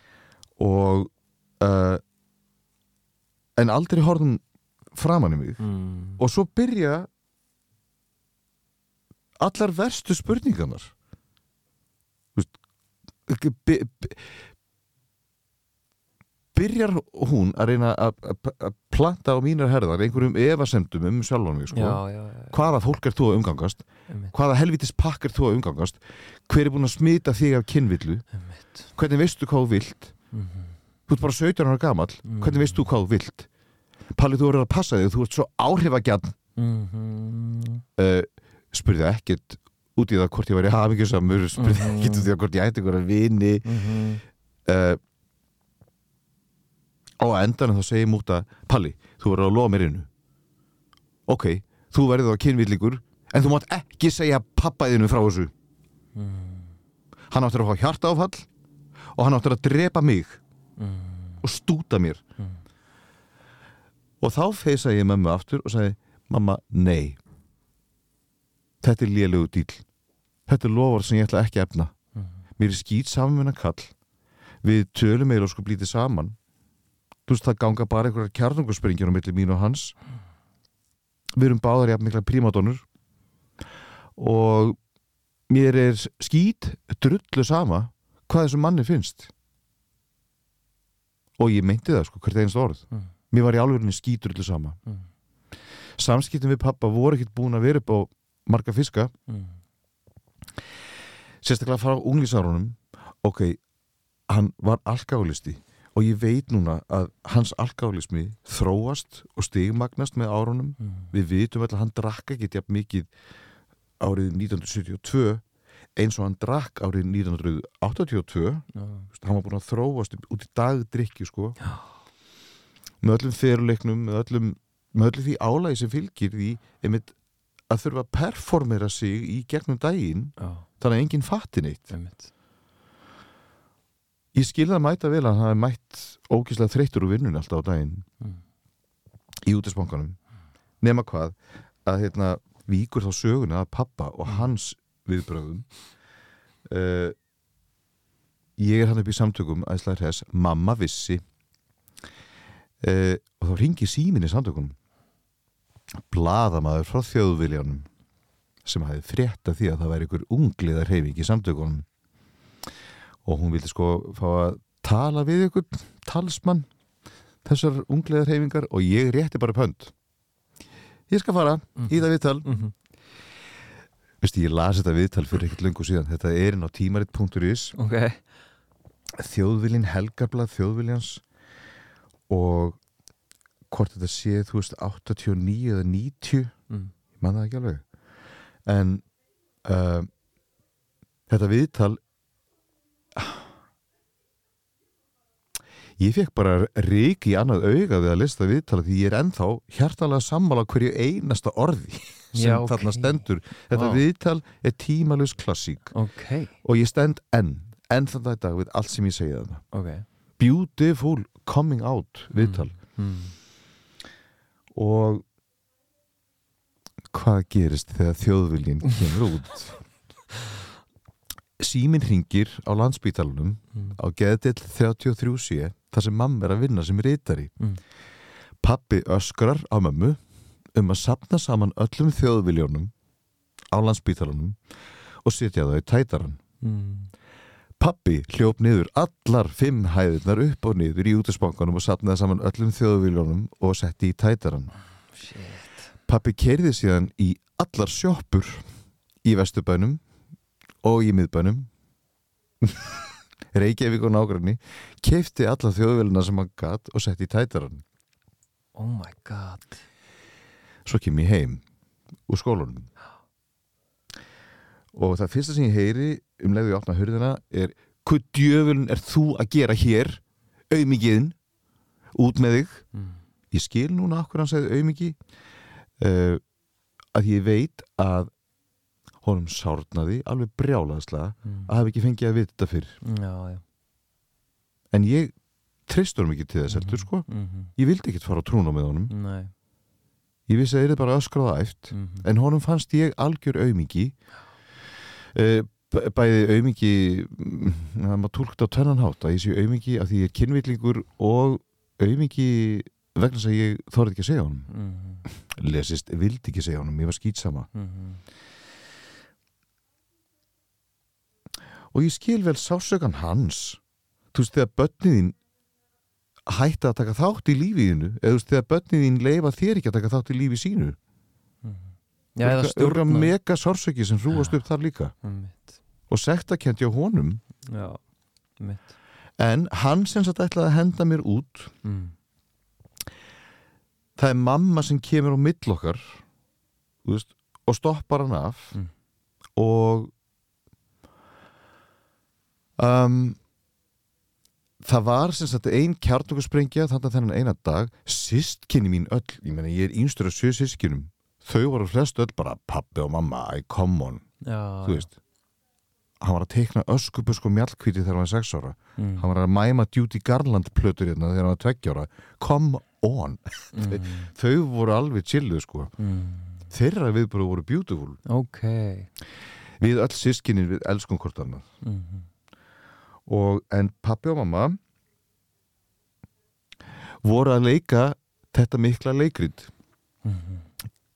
og 0.66 1.06
uh, 1.64 1.96
en 3.62 3.70
aldrei 3.72 4.02
horfðum 4.04 4.34
framan 5.00 5.32
í 5.32 5.40
mig. 5.40 5.54
Mm, 5.64 6.18
og 6.20 6.28
svo 6.34 6.44
byrja 6.60 6.98
allar 9.48 9.72
verstu 9.78 10.16
spurningarnar. 10.16 10.84
Þú 12.36 12.44
veist, 12.44 12.60
by- 13.64 13.80
by- 14.04 14.16
byrjar 16.56 16.92
hún 17.30 17.52
að 17.60 17.68
reyna 17.68 17.90
að- 18.00 18.74
planta 18.96 19.36
á 19.36 19.40
mínar 19.44 19.68
herðar 19.74 20.00
einhverjum 20.06 20.38
efasemdum 20.40 21.06
um 21.10 21.22
sjálfan 21.22 21.58
mig 21.58 21.68
sko. 21.68 21.80
já, 21.80 21.96
já, 22.14 22.22
já, 22.32 22.50
hvaða 22.56 22.80
fólk 22.84 23.06
er 23.06 23.12
þú 23.12 23.26
að 23.32 23.38
umgangast? 23.42 23.84
Einmitt, 24.10 24.32
hvaða 24.32 24.56
helvitis 24.56 24.92
pakk 24.96 25.26
er 25.26 25.34
þú 25.36 25.50
að 25.50 25.56
umgangast? 25.60 25.96
Hver 26.50 26.66
er 26.66 26.70
búin 26.72 26.88
að 26.88 26.96
smita 26.96 27.34
þig 27.36 27.58
af 27.58 27.66
kynvillu? 27.66 28.22
Einmitt. 28.32 28.86
Hvernig 28.96 29.20
veistu 29.20 29.46
hvað 29.46 29.66
þú 29.66 29.70
vilt? 29.76 30.14
Mhm, 30.32 30.64
þú 31.08 31.12
ert 31.18 31.22
bara 31.22 31.34
17 31.34 31.68
ára 31.68 31.78
gamall. 31.80 32.14
Mm. 32.24 32.40
hvernig 32.42 32.64
veistu 32.64 32.86
hvað 32.86 33.04
þú 33.06 33.10
vilt? 33.10 33.48
Palli, 34.16 34.38
þú 34.38 34.48
verður 34.52 34.66
að 34.66 34.70
passa 34.70 34.96
þig, 34.98 35.12
þú 35.12 35.22
ert 35.26 35.34
svo 35.34 35.46
áhrifagjarn. 35.60 36.34
Mhm, 36.56 37.82
uh, 38.00 38.22
spurði 38.76 39.06
ekkert 39.12 39.58
út 39.98 40.12
í 40.12 40.18
það 40.20 40.30
hvort 40.30 40.50
ég 40.52 40.58
væri 40.60 40.72
hafingjusamur 40.72 41.46
spurði 41.52 41.80
Mhm. 41.80 42.00
ekkert 42.00 42.16
út 42.16 42.24
í 42.24 42.30
það 42.30 42.38
hvort 42.40 42.56
ég 42.56 42.64
ætti 42.68 42.82
einhverja 42.82 43.06
vini. 43.08 43.60
Mhm, 43.64 44.16
uh, 44.70 44.96
og 47.24 47.32
á 47.36 47.44
endanum 47.44 47.80
þá 47.80 47.88
segir 47.88 48.10
múta 48.12 48.44
Palli, 48.68 48.96
þú 49.22 49.34
verður 49.34 49.50
að 49.50 49.58
lofa 49.58 49.72
mér 49.74 49.86
innu. 49.88 50.04
Ok, 51.32 51.46
þú 51.96 52.08
verður 52.12 52.34
þá 52.34 52.44
kynvillingur 52.46 53.00
en 53.34 53.44
þú 53.46 53.54
mátt 53.54 53.70
ekki 53.74 54.12
segja 54.14 54.42
pappaðinu 54.60 55.10
frá 55.12 55.22
þessu. 55.24 55.48
Mhm, 56.16 56.60
hann 57.36 57.48
áttur 57.48 57.66
að 57.66 57.72
fá 57.72 57.82
hjartaáfall 57.84 58.46
og 59.16 59.24
hann 59.26 59.38
áttur 59.38 59.56
að 59.56 59.66
drepa 59.70 60.02
mig 60.02 60.26
mhm, 60.78 61.42
og 61.44 61.50
stúta 61.50 62.00
mér. 62.00 62.22
Mhm. 62.38 62.54
og 64.22 64.32
þá 64.32 64.46
feysaði 64.54 65.04
ég 65.04 65.06
mömmu 65.06 65.30
aftur 65.30 65.62
og 65.66 65.72
sagði 65.72 65.96
mamma, 66.30 66.58
nei. 66.70 67.16
Þetta 68.82 69.06
er 69.06 69.12
lélegu 69.12 69.48
dýl 69.48 69.86
þetta 70.50 70.68
er 70.68 70.74
lofar 70.74 71.06
sem 71.06 71.20
ég 71.20 71.28
ætla 71.28 71.44
ekki 71.46 71.62
að 71.62 71.68
efna. 71.70 71.88
Mér 72.56 72.72
er 72.72 72.78
skýt 72.80 73.10
saman 73.12 73.36
með 73.36 73.44
hennar 73.44 73.60
kall 73.60 73.86
við 74.66 74.86
tölum 74.98 75.34
eða 75.36 75.50
sko 75.52 75.64
blítið 75.66 75.90
saman 75.92 76.32
þú 77.26 77.36
veist 77.36 77.48
það 77.48 77.60
ganga 77.64 77.86
bara 77.90 78.10
einhverjar 78.10 78.34
kjarnungarspringjur 78.38 79.10
á 79.10 79.16
milli 79.16 79.34
mín 79.34 79.54
og 79.54 79.62
hans. 79.62 79.94
Við 81.36 81.50
erum 81.50 81.62
báðar 81.64 81.96
jafn 81.96 82.06
mikla 82.08 82.22
prímadonnur. 82.22 82.78
Og 84.16 84.76
mér 85.52 85.76
er 85.76 85.98
skýt 86.24 86.76
drullu 87.02 87.44
sama 87.44 87.90
hvað 88.30 88.48
þessum 88.48 88.64
manni 88.64 88.86
finnst. 88.88 89.28
Og 91.42 91.52
ég 91.52 91.66
meinti 91.66 91.92
það 91.92 92.08
sko 92.08 92.22
hvert 92.22 92.42
einst 92.46 92.56
orð. 92.56 92.86
Mhm. 92.92 93.12
mér 93.36 93.44
var 93.44 93.54
í 93.54 93.60
alvegurinn 93.60 93.92
skýt 93.92 94.22
drullu 94.24 94.44
sama. 94.44 94.78
Mhm, 94.86 95.02
samskiptin 95.98 96.50
við 96.50 96.60
pappa 96.60 96.88
voru 96.88 97.18
ekkert 97.18 97.36
búin 97.36 97.58
að 97.58 97.62
vera 97.62 97.78
upp 97.80 97.90
á 97.92 97.98
marga 98.48 98.72
fiska. 98.72 99.10
Mhm, 99.28 99.46
sérstaklega 101.42 101.78
frá 101.78 102.00
unglísárunum 102.00 102.76
ok, 103.24 103.58
hann 104.30 104.54
var 104.62 104.80
alkálisti 104.86 105.58
og 105.96 106.04
ég 106.04 106.20
veit 106.20 106.52
núna 106.52 106.82
að 106.92 107.08
hans 107.32 107.54
alkálismi 107.62 108.28
þróast 108.58 109.24
og 109.36 109.48
stigmagnast 109.48 110.18
með 110.20 110.34
árunum. 110.36 110.76
Mhm, 110.76 111.10
við 111.16 111.26
vitum 111.32 111.64
alltaf 111.64 111.80
að 111.80 111.84
hann 111.84 111.96
drakk 111.96 112.36
ekki 112.36 112.52
jafn 112.52 112.76
mikið 112.76 113.06
árið 114.04 114.36
1972 114.36 115.40
eins 115.96 116.20
og 116.20 116.26
hann 116.26 116.38
drakk 116.40 116.84
árið 116.84 117.08
1982 117.08 118.52
já, 118.52 118.84
hann 119.24 119.36
var 119.38 119.44
búin 119.46 119.60
að 119.60 119.70
þróast 119.70 120.18
út 120.28 120.44
í 120.44 120.52
dagdrykju 120.60 121.26
sko. 121.26 121.54
Með 123.02 123.16
öllum 123.16 123.36
fyrirleiknum 123.36 124.06
með 124.10 124.20
öllum, 124.24 124.56
með 124.92 125.12
öllum 125.12 125.28
því 125.30 125.38
álægi 125.40 125.80
sem 125.80 125.94
fylgir 125.94 126.36
því 126.36 126.52
einmitt 126.84 127.16
að 127.72 127.82
þurfa 127.86 128.04
að 128.04 128.14
performera 128.20 128.90
sig 128.90 129.24
í 129.32 129.44
gegnum 129.48 129.80
daginn 129.80 130.32
já, 130.36 130.52
þannig 130.84 130.98
að 130.98 131.04
enginn 131.06 131.26
fatti 131.26 131.64
neitt. 131.64 131.86
Einmitt 131.94 132.35
Ég 134.36 134.44
skil 134.44 134.68
það 134.68 134.84
mæta 134.84 135.12
vel 135.12 135.24
að 135.24 135.38
hann 135.38 135.48
hafi 135.48 135.60
mætt 135.62 136.00
ógíslega 136.34 136.74
þreyttur 136.74 137.06
úr 137.06 137.14
vinnun 137.16 137.38
alltaf 137.40 137.64
á 137.64 137.68
daginn. 137.72 138.04
Mhm. 138.20 138.42
í 139.46 139.54
útisbankanum 139.54 140.16
nema 140.82 141.04
hvað 141.06 141.36
að 141.86 142.02
hérna 142.02 142.30
víkur 142.66 143.04
þá 143.06 143.12
söguna 143.14 143.60
að 143.62 143.72
pappa 143.78 144.10
og 144.16 144.26
hans 144.40 144.74
viðbröðum 145.06 145.60
uh, 146.74 147.12
ég 148.58 148.82
er 148.82 148.90
hann 148.90 149.02
upp 149.02 149.12
í 149.12 149.16
samtökum 149.16 149.66
æslar 149.70 150.02
hess, 150.02 150.24
mamma 150.32 150.76
vissi. 150.80 151.20
Uh, 152.86 153.18
og 153.42 153.52
þá 153.52 153.54
ringi 153.60 153.88
símin 153.90 154.26
í 154.26 154.32
samtökunum. 154.32 154.74
Blaðamaður 156.14 156.88
frá 156.90 157.04
þjóðviljanum 157.06 157.84
sem 158.66 158.86
hafi 158.88 159.04
frétta 159.06 159.54
því 159.54 159.72
að 159.72 159.82
það 159.84 159.92
væri 159.94 160.08
ykkur 160.08 160.26
ungliðar 160.34 160.90
reyfing 160.90 161.20
í 161.22 161.28
samtökunum 161.28 161.84
og 163.26 163.42
hún 163.42 163.54
vildi 163.54 163.72
sko 163.72 164.14
fá 164.18 164.28
að 164.48 164.58
tala 164.86 165.26
við 165.28 165.48
ykkur 165.50 165.66
talsmann 166.06 166.66
þessar 167.46 167.84
ungliðar 167.90 168.30
reyfingar 168.30 168.68
og 168.72 168.86
ég 168.86 169.12
rétti 169.16 169.42
bara 169.42 169.56
pönd 169.58 169.90
ég 171.14 171.22
skal 171.22 171.36
fara 171.36 171.60
í 171.90 172.00
það 172.02 172.14
viðtal. 172.16 172.40
Mhm, 172.44 172.74
Veistu, 174.24 174.42
ég 174.42 174.54
las 174.56 174.80
þetta 174.80 174.96
viðtal 174.96 175.26
fyrir 175.30 175.46
ekkert 175.46 175.62
löngu 175.62 175.86
síðan. 175.86 176.08
Þetta 176.10 176.32
er 176.34 176.56
inn 176.56 176.66
á 176.66 176.70
tímarit.is 176.74 177.66
ok. 177.78 177.94
Þjóðviljin 179.22 179.86
helgarblað 179.92 180.50
þjóðviljans 180.56 181.10
og 182.34 182.74
hvort 183.70 183.94
þetta 183.94 184.10
sé 184.10 184.42
þú 184.48 184.58
veist 184.58 184.74
89 184.82 185.76
eða 185.76 185.86
90 185.86 186.48
mhm, 186.72 186.88
ég 186.90 187.22
man 187.22 187.38
það 187.38 187.46
ekki 187.46 187.60
alveg. 187.62 187.80
En 188.66 188.96
uh, 189.70 190.02
þetta 191.30 191.52
viðtal 191.52 191.94
ég 196.04 196.12
fekk 196.18 196.34
bara 196.36 196.56
rík 196.84 197.24
í 197.32 197.36
annað 197.40 197.64
auga 197.70 198.00
við 198.04 198.10
að 198.12 198.20
lista 198.20 198.48
viðtala 198.50 198.84
því 198.84 198.98
ég 199.00 199.12
er 199.12 199.18
ennþá 199.22 199.46
hjartalega 199.78 200.26
sammála 200.26 200.66
hverju 200.68 200.92
einasta 201.00 201.54
orði 201.56 201.94
sem 202.36 202.50
Já, 202.50 202.58
ok. 202.60 202.68
þarna 202.74 202.92
stendur. 202.98 203.40
Þetta 203.70 203.88
Vá. 203.88 203.94
viðtal 203.96 204.40
er 204.68 204.74
tímalus 204.84 205.32
klassík. 205.40 205.94
Ok. 205.96 206.26
Og 206.68 206.82
ég 206.82 206.90
stend 206.92 207.22
enn 207.36 207.54
enn 207.94 208.10
þann 208.12 208.26
dag 208.26 208.42
dag 208.44 208.58
við 208.60 208.74
allt 208.76 208.92
sem 208.92 209.08
ég 209.08 209.16
segja 209.16 209.40
þarna. 209.44 209.62
Ok. 209.78 209.90
Beautiful 210.42 211.22
coming 211.48 211.80
out 211.86 212.26
viðtal. 212.36 212.68
mhm, 212.98 213.22
og 214.76 215.22
hvað 217.16 217.46
gerist 217.56 217.94
þegar 217.96 218.18
þjóðviljin 218.20 218.82
kemur 218.84 219.38
út 219.38 219.52
símin 221.64 222.04
ringir 222.04 222.50
á 222.68 222.72
landsbítalunum 222.76 223.56
mhm, 223.74 223.96
á 224.02 224.06
geðdill 224.12 224.60
33 224.60 225.38
sé 225.40 225.72
þar 225.94 226.08
sem 226.08 226.16
mamma 226.16 226.46
er 226.46 226.56
að 226.56 226.66
vinna 226.68 226.84
sem 226.84 227.00
rítari 227.00 227.50
Mm. 227.60 227.76
pappi 228.62 229.02
öskrar 229.08 229.62
á 229.72 229.78
mömmu 229.80 230.16
um 230.76 230.92
að 230.92 231.00
sapna 231.00 231.40
saman 231.40 231.72
öllum 231.78 232.12
þjóðviljónum 232.12 232.90
á 233.72 233.78
landsbítalunum 233.80 234.56
og 235.26 235.32
setja 235.32 235.64
þau 235.64 235.78
í 235.78 235.86
tætaran 235.86 236.36
mhm, 236.62 237.16
Pappi 237.80 238.22
hljóp 238.34 238.62
niður 238.64 238.88
allar 238.98 239.50
fimm 239.52 239.84
hæðirnar 239.94 240.40
upp 240.46 240.66
og 240.70 240.78
niður 240.80 241.10
í 241.10 241.16
útisbankanum 241.20 241.76
og 241.76 241.84
sapnaði 241.84 242.22
saman 242.22 242.40
öllum 242.48 242.72
þjóðviljónum 242.74 243.42
og 243.60 243.76
setti 243.76 244.10
í 244.10 244.16
tætaran. 244.16 244.70
shit. 245.14 245.84
Pappi 246.08 246.34
kerði 246.34 246.72
síðan 246.74 247.10
í 247.20 247.36
allar 247.62 247.92
sjoppur 247.92 248.48
í 249.28 249.36
vesturbænum 249.36 250.00
og 250.86 251.04
í 251.06 251.12
miðbænum. 251.16 251.64
Reykjavík 253.56 254.04
og 254.04 254.12
nágranni 254.12 254.58
keifti 255.06 255.48
allar 255.48 255.74
þjóðvilina 255.76 256.24
sem 256.26 256.40
hann 256.42 256.52
gatt 256.60 256.92
og 256.94 257.04
setti 257.04 257.28
í 257.28 257.32
tætaran. 257.32 257.84
oh 258.74 258.88
my 258.88 259.12
god. 259.24 259.80
Svo 260.86 261.00
kem 261.00 261.20
ég 261.24 261.32
heim 261.32 261.60
úr 262.30 262.40
skólanum. 262.40 262.84
Og 264.96 265.18
það 265.20 265.32
fyrsta 265.32 265.56
sem 265.56 265.68
ég 265.68 265.76
heyri 265.76 266.10
um 266.44 266.54
leiðu 266.56 266.74
ég 266.74 266.78
opna 266.78 266.96
hurðina 266.96 267.32
er 267.52 267.74
hvað 268.06 268.28
djöfulin 268.38 268.90
er 268.92 269.02
þú 269.02 269.26
að 269.42 269.50
gera 269.56 269.76
hér 269.76 270.12
auðmikiðin 270.74 271.32
út 272.22 272.40
með 272.40 272.60
þig. 272.60 272.76
Mhm, 272.94 273.12
ég 273.56 273.64
skil 273.64 273.90
núna 273.96 274.22
okkur 274.24 274.44
hann 274.44 274.52
segði 274.52 274.78
auðmiki 274.78 275.10
uh, 276.06 276.38
að 277.16 277.32
ég 277.32 277.46
veit 277.46 277.86
að 278.02 278.30
honum 279.26 279.48
sárnaði 279.50 280.22
alveg 280.30 280.52
brjálaðslega 280.60 281.32
mhm, 281.34 281.66
að 281.68 281.80
hafa 281.80 281.92
ekki 281.92 282.04
fengið 282.04 282.30
að 282.30 282.38
vita 282.40 282.54
þetta 282.54 282.70
fyrr. 282.72 282.88
Já, 283.22 283.34
já. 283.54 283.60
En 284.96 285.10
ég 285.10 285.34
honum 285.92 286.34
ekki 286.36 286.48
til 286.50 286.64
þess 286.64 286.80
heldur 286.80 287.02
sko. 287.02 287.22
mhm, 287.28 287.68
ég 287.82 287.90
vildi 287.90 288.12
ekkert 288.12 288.28
fara 288.28 288.42
á 288.42 288.48
trúna 288.48 288.74
með 288.76 288.90
honum. 288.90 289.08
Nei. 289.26 289.46
Ég 290.52 290.60
vissi 290.62 290.78
að 290.78 290.84
það 290.86 290.92
er 290.94 291.00
bara 291.02 291.20
öskraða 291.20 291.60
æft 291.62 291.94
mhm, 291.94 292.26
en 292.26 292.42
honum 292.42 292.62
fannst 292.62 292.94
ég 292.94 293.16
algjör 293.18 293.62
auðmiki 293.66 294.12
uh, 295.42 295.62
bæði 295.96 296.42
auðmiki 296.54 296.92
það 297.96 298.18
maður 298.20 298.34
tólkt 298.36 298.66
á 298.66 298.68
tennanhátt 298.68 299.26
að 299.26 299.38
ég 299.38 299.44
sé 299.46 299.56
auðmiki 299.56 300.00
af 300.02 300.10
því 300.10 300.22
ég 300.22 300.30
er 300.30 300.36
kynvillingur 300.36 301.02
og 301.18 301.58
auðmiki 302.04 302.50
vegna 303.16 303.40
þess 303.40 303.50
að 303.50 303.58
ég 303.58 303.78
þorði 303.96 304.12
ekki 304.14 304.26
að 304.26 304.30
segja 304.30 304.44
honum. 304.44 304.64
Mhm, 304.76 305.70
lesist, 305.72 306.12
vildi 306.12 306.52
ekki 306.52 306.62
segja 306.66 306.82
honum, 306.82 307.00
ég 307.00 307.10
var 307.10 307.16
skýtsama 307.16 307.64
mhm, 307.72 308.10
og 311.96 312.04
ég 312.04 312.14
skil 312.14 312.44
vel 312.44 312.58
sásökan 312.60 313.18
hans. 313.22 313.80
Þú 314.36 314.44
veist 314.44 314.58
þegar 314.58 314.72
börniðin 314.82 315.32
hætta 316.60 316.92
að 316.92 317.00
taka 317.00 317.16
þátt 317.18 317.50
í 317.50 317.56
lífiðinu 317.58 318.10
eða 318.20 318.28
þú 318.28 318.36
veist, 318.36 318.52
þegar 318.52 318.68
börnin 318.74 319.06
þín 319.06 319.22
leifa 319.26 319.54
þér 319.56 319.80
ekki 319.80 319.92
að 319.92 319.98
taka 320.00 320.14
þátt 320.14 320.34
í 320.34 320.40
lífi 320.42 320.62
sínu. 320.62 320.92
Já, 322.36 322.50
eða 322.52 322.68
stjórna. 322.68 323.06
mega 323.08 323.56
sársöki 323.56 324.04
sem 324.06 324.20
hrúast 324.20 324.54
upp 324.54 324.68
þar 324.68 324.84
líka. 324.84 325.14
Einmitt. 325.24 325.80
og 326.12 326.20
sektakent 326.20 326.84
hjá 326.84 326.92
honum. 326.92 327.40
Já, 327.72 327.96
mitt 328.60 328.96
en 329.38 329.68
hann 329.72 330.06
sem 330.08 330.24
sagt 330.24 330.40
ætlaði 330.44 330.70
að 330.70 330.78
henda 330.78 331.08
mér 331.08 331.24
út. 331.28 331.68
Mm. 331.84 332.12
það 334.16 334.30
er 334.32 334.38
mamma 334.40 334.84
sem 334.84 335.00
kemur 335.04 335.36
á 335.36 335.40
mill 335.40 335.72
okkar 335.74 336.00
þú 337.04 337.18
veist, 337.18 337.34
og 337.68 337.76
stoppar 337.76 338.24
hann 338.24 338.38
af. 338.38 338.72
Mm. 338.76 338.88
og 339.60 340.10
um, 342.82 343.36
það 344.86 345.04
var 345.10 345.34
sem 345.36 345.50
sagt 345.50 345.68
ein 345.72 345.96
kjarnokursprengja 345.96 346.88
þannig 346.92 347.10
að 347.10 347.18
þennan 347.18 347.38
eina 347.40 347.56
dag. 347.66 347.92
Sistkinni 348.06 348.92
mín 348.92 349.10
öll, 349.16 349.26
ég 349.44 349.54
meina 349.54 349.72
ég 349.72 349.90
er 349.90 350.00
yngstur 350.00 350.30
af 350.30 350.38
sjö 350.38 350.54
sistkinum 350.56 351.08
þau 351.46 351.68
voru 351.76 351.86
flest 351.90 352.20
öll 352.22 352.32
bara 352.38 352.58
pappi 352.70 353.04
og 353.04 353.12
mamma, 353.14 353.46
I 353.54 353.62
come 353.70 354.02
on. 354.04 354.20
Já, 354.46 354.86
þú 354.88 354.98
veist 354.98 355.20
hann 356.26 356.38
var 356.38 356.46
að 356.46 356.54
teikna 356.56 356.82
öskubusk 356.90 357.46
og 357.46 357.54
mjallkvíti 357.54 358.02
þegar 358.02 358.16
hann 358.16 358.24
var 358.24 358.32
sex 358.32 358.54
ára. 358.56 358.72
Mm. 358.96 359.16
hann 359.20 359.30
var 359.30 359.42
að 359.44 359.52
mæma 359.52 359.86
Duty 359.92 360.22
Garland 360.26 360.70
plötur 360.74 361.10
hérna 361.12 361.32
þegar 361.34 361.44
hann 361.44 361.54
var 361.54 361.64
tveggjára 361.66 362.06
come 362.40 362.80
on. 363.06 363.38
Mm. 363.76 364.02
þau 364.40 364.64
voru 364.72 364.94
alveg 364.96 365.26
chilluð 365.28 365.62
sko. 365.62 365.84
Mm. 366.00 366.24
þeirra 366.74 367.12
viðbröðu 367.14 367.50
voru 367.52 367.64
beautiful. 367.68 368.14
Ok. 368.32 368.62
Við 369.84 370.00
öll 370.02 370.16
sískinni 370.16 370.64
við 370.72 370.82
elskum 370.90 371.20
hvort 371.22 371.38
annað. 371.44 371.62
Mm. 371.86 372.24
Og 373.28 373.62
en 373.74 373.90
pappi 374.06 374.30
og 374.30 374.38
mamma 374.44 374.68
voru 377.26 377.56
að 377.56 377.66
leika 377.70 378.04
þetta 378.56 378.78
mikla 378.82 379.14
leikrit 379.18 379.70
Mm. 380.26 380.62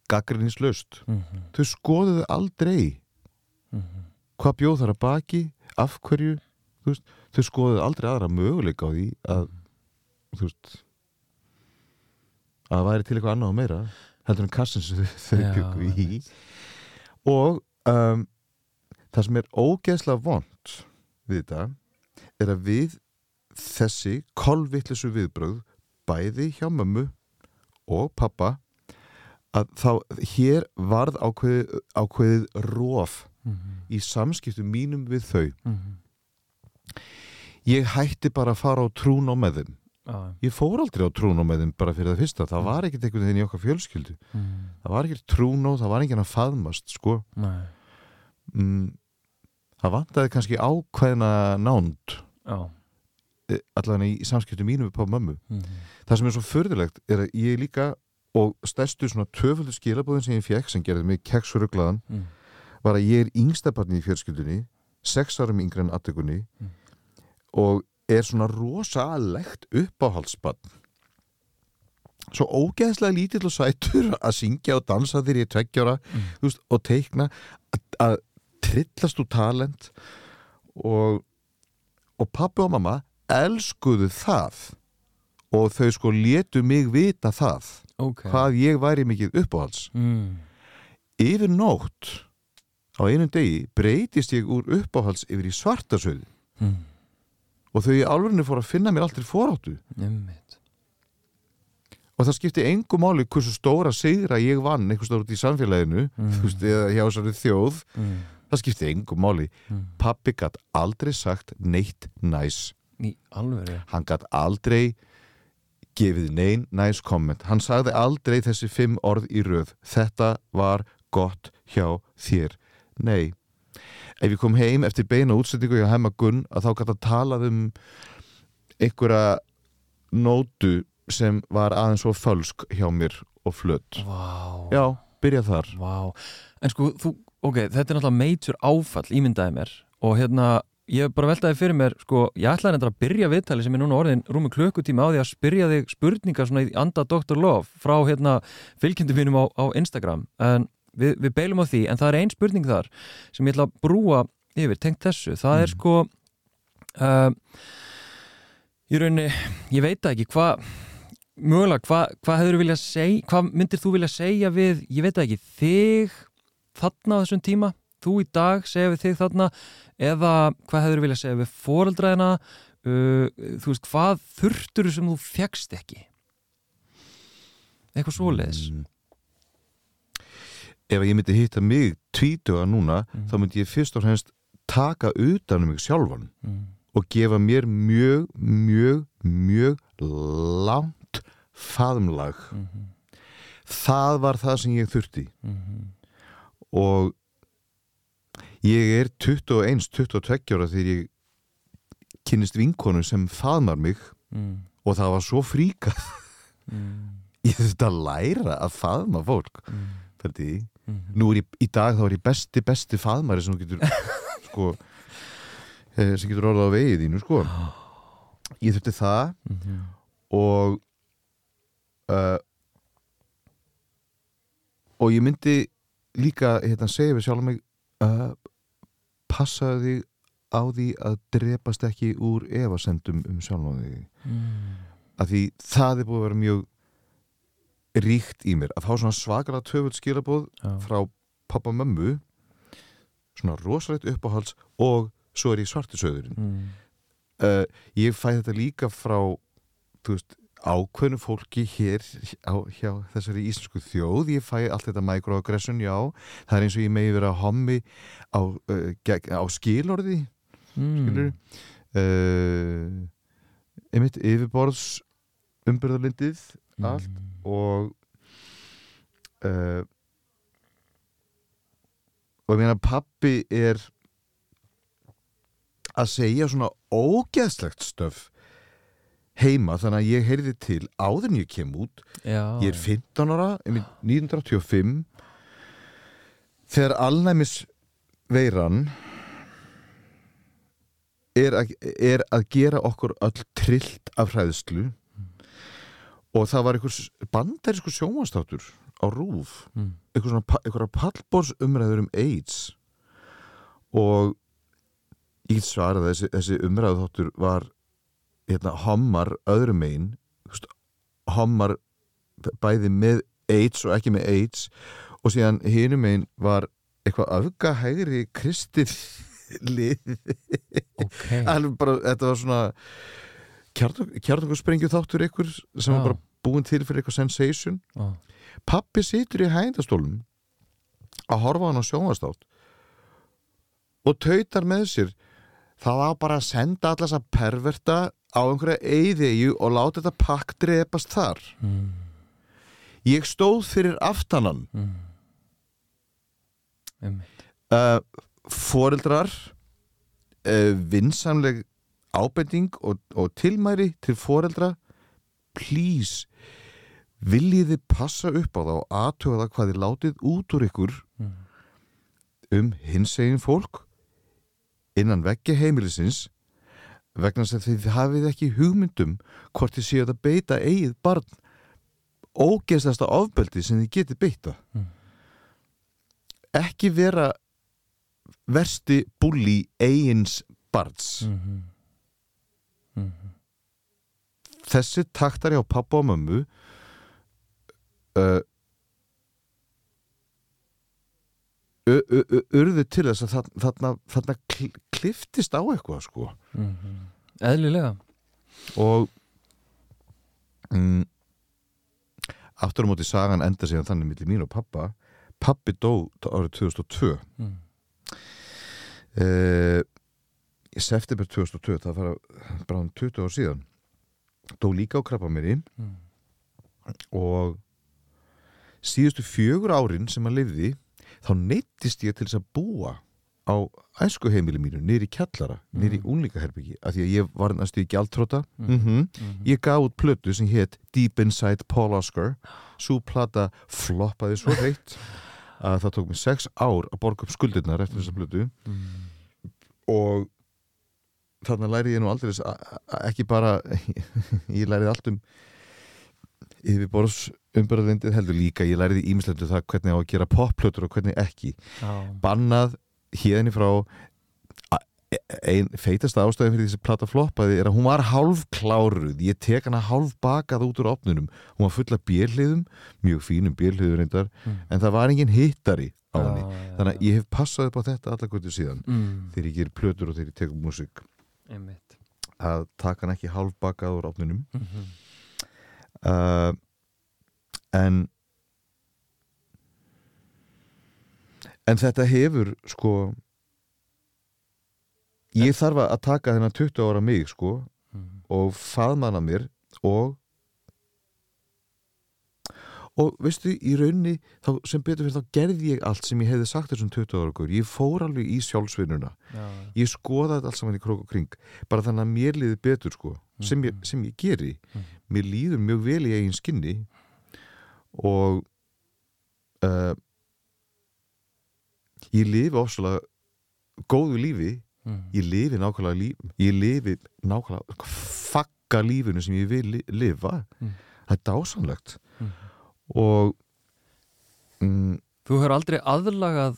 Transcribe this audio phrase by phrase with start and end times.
[0.10, 1.24] gaggrinnislaust Mm.
[1.54, 3.00] þau skoðuðu aldrei
[3.74, 3.82] Mm.
[4.38, 6.38] hvað bjóð þar að baki af hverju
[6.86, 7.02] veist,
[7.34, 9.50] þau skoðuðu aldrei aðra möguleika á því að
[10.40, 10.84] veist
[12.70, 13.80] að það væri til eitthvað annað og meira
[14.28, 16.24] heldur en kassin sem þau Já, byggu í
[17.26, 18.28] og um,
[19.12, 20.76] það sem er ógeðslega vond
[21.28, 21.70] við þetta
[22.40, 22.98] er að við
[23.60, 25.60] þessi kolvittlisu viðbröð
[26.10, 27.08] bæði hjá mömmu
[27.90, 28.58] og pappa
[29.58, 29.92] að þá
[30.36, 33.88] hér varð ákveðið, ákveðið rof Mm.
[33.90, 35.54] í samskiptum mínum við þau.
[35.64, 35.96] Mm.
[37.66, 39.72] ég hætti bara að fara á trún á með þeim.
[40.10, 42.46] Já, ég fór aldrei á trún á með þeim bara fyrir það fyrsta.
[42.52, 44.16] Það var ekkert einhvern veginn í okkar fjölskyldu.
[44.36, 44.70] Mm.
[44.84, 47.16] það var ekkert trún á, það var enginn að faðmast sko.
[48.54, 48.86] Mm,
[49.82, 51.32] það vantaði kannski ákveðna
[51.64, 52.18] nánd
[52.50, 55.62] allavega í samskiptum mínum við og mömmu mm.
[56.10, 57.94] það sem er svo förðulegt er að ég líka
[58.38, 62.26] og stærstu svona töföldu skilabóðin sem ég fekk sem gerði mig keksuruglaðan Mm.
[62.84, 64.66] var að ég er yngsta barni í fjölskyldunni
[65.04, 66.70] sex árum yngre en aðtökunni Mm.
[67.54, 70.78] og er svona rosalegt uppáhaldsbarn
[72.34, 76.52] svo ógeðslega lítill og sætur að syngja og dansa þegar ég er tveggjára Mm.
[76.70, 77.30] og teikna
[78.00, 78.18] að
[78.62, 79.90] trillast úr talent
[80.76, 81.24] og
[82.20, 82.98] og pappi og mamma
[83.32, 84.60] elskuðu það
[85.56, 90.28] og þau sko létu mig vita það Ok hvað ég væri mikið uppáhalds mm.
[91.20, 92.12] yfir nótt
[93.00, 96.28] á einum degi breytist ég úr uppáhalds yfir í svartasöðu
[96.60, 96.76] Mm.
[97.72, 100.58] og þau í álverðinu fór að finna mér allt til foráttu Einmitt
[102.20, 106.10] og það skipti engu máli hversu stóra sigra ég vann einhvers stór út í samfélaginu
[106.20, 106.34] Mm.
[106.44, 108.18] veist, eða hjá þessari þjóð mm.
[108.50, 109.48] Það skipti engu máli.
[109.70, 109.86] Mm.
[110.02, 112.74] pappi gatt aldrei sagt neitt næs.
[113.00, 114.96] Í hann gatt aldrei
[116.00, 117.46] gefið neinn næs komment.
[117.48, 119.74] Hann sagði aldrei þessi fimm orð í röð.
[119.84, 122.56] Þetta var gott hjá þér.
[123.00, 123.34] Nei.
[124.20, 127.46] Ef ég kom heim eftir beina útsetningu hjá hemma Gunn að þá gæti að talað
[127.48, 127.60] um
[128.80, 129.40] einhverja
[130.12, 130.74] nótu
[131.12, 133.16] sem var aðeins svo fölsk hjá mér
[133.48, 134.70] og flutt Vá.
[134.74, 134.84] Já,
[135.24, 135.72] byrja þar.
[135.80, 135.96] Vá,
[136.62, 137.14] en sko, þú,
[137.46, 139.72] ok, þetta er náttúrulega major áfall, ímyndaði mér
[140.06, 140.48] og hérna,
[140.90, 143.98] ég bara veltaði fyrir mér sko, ég ætlaði reyndar að byrja viðtali sem er núna
[144.00, 147.38] orðin rúmi klukkutíma á því að spyrja þig spurningar svona í anda Dr.
[147.38, 148.40] Love frá hérna
[148.82, 150.68] fylgjandi mínum á, á Instagram en
[150.98, 152.90] við, við beilum á því, en það er ein spurning þar
[153.36, 154.24] sem ég ætla að brúa
[154.60, 155.76] yfir, tengt þessu, það er Mm.
[155.78, 155.96] sko
[157.00, 157.32] uh,
[158.90, 159.28] í rauninni,
[159.76, 160.64] ég veit ekki hvað
[161.40, 162.40] mögulega, hvað hva
[163.30, 166.18] hvað myndir þú vilja segja við, ég veit ekki, þig
[166.80, 167.74] þarna á þessum tíma,
[168.04, 169.50] þú í dag segja við þig þarna,
[170.00, 170.34] eða
[170.70, 173.26] hvað hefur vilja segja við fóreldraðina uh,
[173.60, 176.06] þú veist, hvað þurftur sem þú fjagst ekki
[177.96, 178.86] eitthvað svoleiðis Mm.
[180.90, 183.28] ef ég myndi hitta mig tvítuga núna Mm.
[183.30, 184.32] þá myndi ég fyrst og fremst
[184.68, 186.64] taka utan um mig sjálfan mm.
[186.96, 191.22] og gefa mér mjög, mjög, mjög langt
[191.54, 192.86] faðumlag Mm -hmm.
[193.66, 195.92] það var það sem ég þurfti Mm
[196.72, 197.14] og
[198.66, 201.08] ég er 21, 22 ára þegar ég
[202.28, 203.98] kynnist vinkonu sem faðmar mig
[204.32, 204.58] -hmm.
[204.86, 206.02] og það var svo fríkað
[206.72, 207.08] mm.
[207.48, 209.88] ég þurfti að læra að faðma fólk Mm.
[210.20, 210.66] Ferdi.
[210.86, 211.16] -hmm.
[211.16, 213.80] nú er ég, í dag þá er ég besti, besti faðmari sem getur
[214.50, 214.76] sko
[215.96, 217.46] eh, sem getur orðað á vegið þínu sko
[218.62, 219.82] ég þurfti það Mm -hmm.
[220.30, 220.82] og
[222.10, 222.38] uh,
[225.00, 225.68] og ég myndi
[226.20, 227.60] líka hérna segja við sjálf mig
[228.06, 228.32] uh,
[229.32, 230.06] passaðu þig
[230.50, 234.74] á því að drepast ekki úr efasendum um sjálf á þig mm.
[235.22, 236.66] að því það er búið að vera mjög
[238.06, 240.74] ríkt í mér að fá svona svakalega töfult skilabóð Já.
[240.86, 240.98] frá
[241.50, 242.18] pappa og mömmu
[243.38, 246.66] svona rosalegt uppáhalds og svo er ég svartisöðurinn mm.
[247.46, 247.64] uh,
[247.98, 249.18] ég fæ þetta líka frá
[250.06, 252.04] þú veist, ákveðnu fólki hér
[252.44, 255.96] á, hjá þessari íslensku þjóð ég fæ allt þetta microaggression, já
[256.50, 257.78] það er eins og ég megi vera að hommi
[258.36, 258.90] á, uh,
[259.40, 260.26] á skilorði
[260.76, 261.34] skilur Mm.
[261.98, 263.08] uh,
[263.92, 265.02] einmitt yfirborðs
[265.68, 266.40] umbyrðalindið
[266.84, 267.32] allt Mm.
[267.44, 267.96] og
[269.46, 269.84] uh,
[272.48, 273.78] og ég meina pappi er
[276.00, 278.29] að segja svona ógeðslegt stöf
[279.40, 282.02] heima þannig að ég heyrði til áður en ég kem út.
[282.24, 285.06] Já, ég er 15 ára, einmitt 1985
[286.70, 287.54] þegar alnæmis
[288.30, 288.84] veiran
[291.40, 291.56] er
[292.00, 294.90] er að gera okkur öll trillt af hræðslu
[296.36, 297.00] og það var einhvers
[297.34, 298.62] bandarísku sjómanstáttur
[299.00, 299.94] á rúf Mm.
[300.14, 302.76] einhver svona pa- einhverjar pallbors umræður um AIDS
[303.94, 304.36] og
[305.50, 307.64] ég get svarað að þessi, þessi umræðu þáttur var
[308.50, 310.68] hérna, hommar öðrum veist,
[311.30, 311.78] hommar
[312.64, 314.68] bæði með AIDS og ekki með AIDS
[315.24, 316.70] og síðan hinum megin var
[317.08, 318.94] eitthvað öfgahægri kristið
[319.66, 320.16] lið
[321.02, 322.62] ok alveg bara, þetta var svona
[323.78, 325.98] kjartangur sprengju þáttur ykkur sem Já.
[325.98, 328.14] var bara búin til fyrir eitthvað sensation Já.
[328.70, 330.22] pappi situr í hægindastólum
[331.30, 332.46] að horfa hann á sjónvastátt
[334.08, 335.12] og tautar með sér
[335.80, 337.98] það á bara að senda allas að perverta
[338.36, 341.90] á einhverja eyðegju og láta þetta pakk drepast þar Mm.
[343.08, 344.68] ég stóð fyrir aftanan
[347.02, 347.22] Mm.
[347.72, 348.00] Uh,
[348.52, 349.30] foreldrar
[350.46, 351.62] uh, vinsamleg
[352.14, 354.74] ábending og, og tilmæri til foreldra
[355.56, 356.26] please
[357.24, 361.32] viljið þið passa upp á það og aðtöða hvað þið látið út úr ykkur Mm.
[362.56, 363.82] um hinsegin fólk
[365.04, 366.28] innan veggi heimilisins
[367.20, 369.18] vegna þess að þið hafið ekki hugmyndum
[369.58, 371.26] hvort þið séu að beita eigið barn
[372.40, 374.86] ógeðslasta ofbeldi sem þið getið beita Mm.
[376.54, 377.32] ekki vera
[378.50, 380.42] versti búli eigins
[380.74, 381.64] barns Mhm.
[382.96, 383.34] Mhm.
[384.70, 386.46] þessi taktar hjá pappa og mömmu
[388.16, 388.40] uh,
[391.90, 396.98] urðu til þess að þarna, þarna, þarna kl- kliftist á eitthvað sko Mhm.
[397.40, 397.96] Eðlilega
[398.78, 399.08] og
[400.74, 401.06] mm,
[402.66, 404.90] aftur á móti sagan enda síðan þannig millir mín og pappa
[405.40, 407.54] pappi dó árið 2002 mm.
[409.24, 409.80] uh,
[410.76, 412.12] í september 2002 það var
[412.68, 413.64] bara um 20 ár síðan
[414.60, 415.96] dó líka á krabba mér Mm.
[417.14, 417.58] og
[418.82, 420.74] síðustu fjögur árin sem hann lifði
[421.26, 422.98] þá neittist ég til þess að búa
[423.50, 423.56] á
[424.06, 426.02] æsku heimili mínu í kjallara, Mm.
[426.06, 428.68] unlíkaherbyggi af því að ég var næstu í gjaldtróta Mm.
[428.68, 429.44] mm Mhm.
[429.46, 432.36] ég gaf út plötu sem hétt Deep Inside Paul Oscar
[432.78, 434.98] svo plata floppaði svo heitt
[435.62, 438.78] að það tók mig sex ár að borga upp skuldirnar eftir þessa plötu Mm.
[439.88, 440.30] og
[441.46, 442.32] þarna læri ég nú aldrei
[443.10, 443.62] ekki bara
[444.50, 445.20] ég lærið allt um
[446.64, 451.18] yfirborðs umbyrðalindið heldur líka ég læriði ímislendu það hvernig á að gera popplötur og hvernig
[451.18, 451.92] ekki Já.
[452.22, 452.76] bannað
[453.24, 453.68] hérni frá
[454.72, 454.84] a-
[455.50, 459.66] ein feitasta ástæðin fyrir þessi plata floppaði er að hún var hálf kláruð ég tek
[459.66, 461.26] hana hálf bakað út úr opnunum
[461.58, 462.66] hún var full af bérliðum
[463.04, 464.60] mjög fínum bérliður reyndar Mm.
[464.70, 467.78] en það var engin hittari á henni Já, já, þannig að ég hef passað upp
[467.82, 469.32] á þetta alla kvöldu síðan mm.
[469.34, 471.04] þegar ég ger plötur og þegar ég tek upp músík
[471.50, 471.98] Einmitt
[472.40, 474.86] að taka hann ekki hálf bakað úr opnunum Mhm.
[476.06, 476.54] Uh,
[477.74, 478.08] en
[481.70, 482.94] en þetta hefur sko
[485.38, 487.60] ég þarf að taka þennan 20 ára mig sko
[487.90, 488.20] Mhm.
[488.30, 489.48] og faðmanna mér
[489.84, 490.16] og
[493.00, 496.46] og veistu í raunni þá, sem betur fyrir þá gerði ég allt sem ég hefði
[496.52, 499.46] sagt þessum 20 ára guður, ég fór alveg í sjálfsvinnuna Já.
[499.80, 501.34] ég skoðaði allt saman í krók og kring
[501.70, 504.84] bara þannig að mér liði betur sko sem ég, sem ég geri Mhm.
[505.10, 506.74] Mér líður mjög vel í eigin skinni
[508.04, 508.44] og
[509.66, 509.94] uh,
[512.16, 513.00] ég lifi ofsalega
[513.90, 514.52] góðu lífi
[514.86, 515.12] Mhm.
[515.14, 517.84] ég lifi nákvæmlega líf ég lifi nákvæmlega
[518.32, 520.72] fakka lífinu sem ég vil li lifa Mhm.
[521.08, 522.32] það er dásanlegt Mhm.
[522.96, 523.36] og
[524.62, 526.58] mm, Þú hefur aldrei aðlagað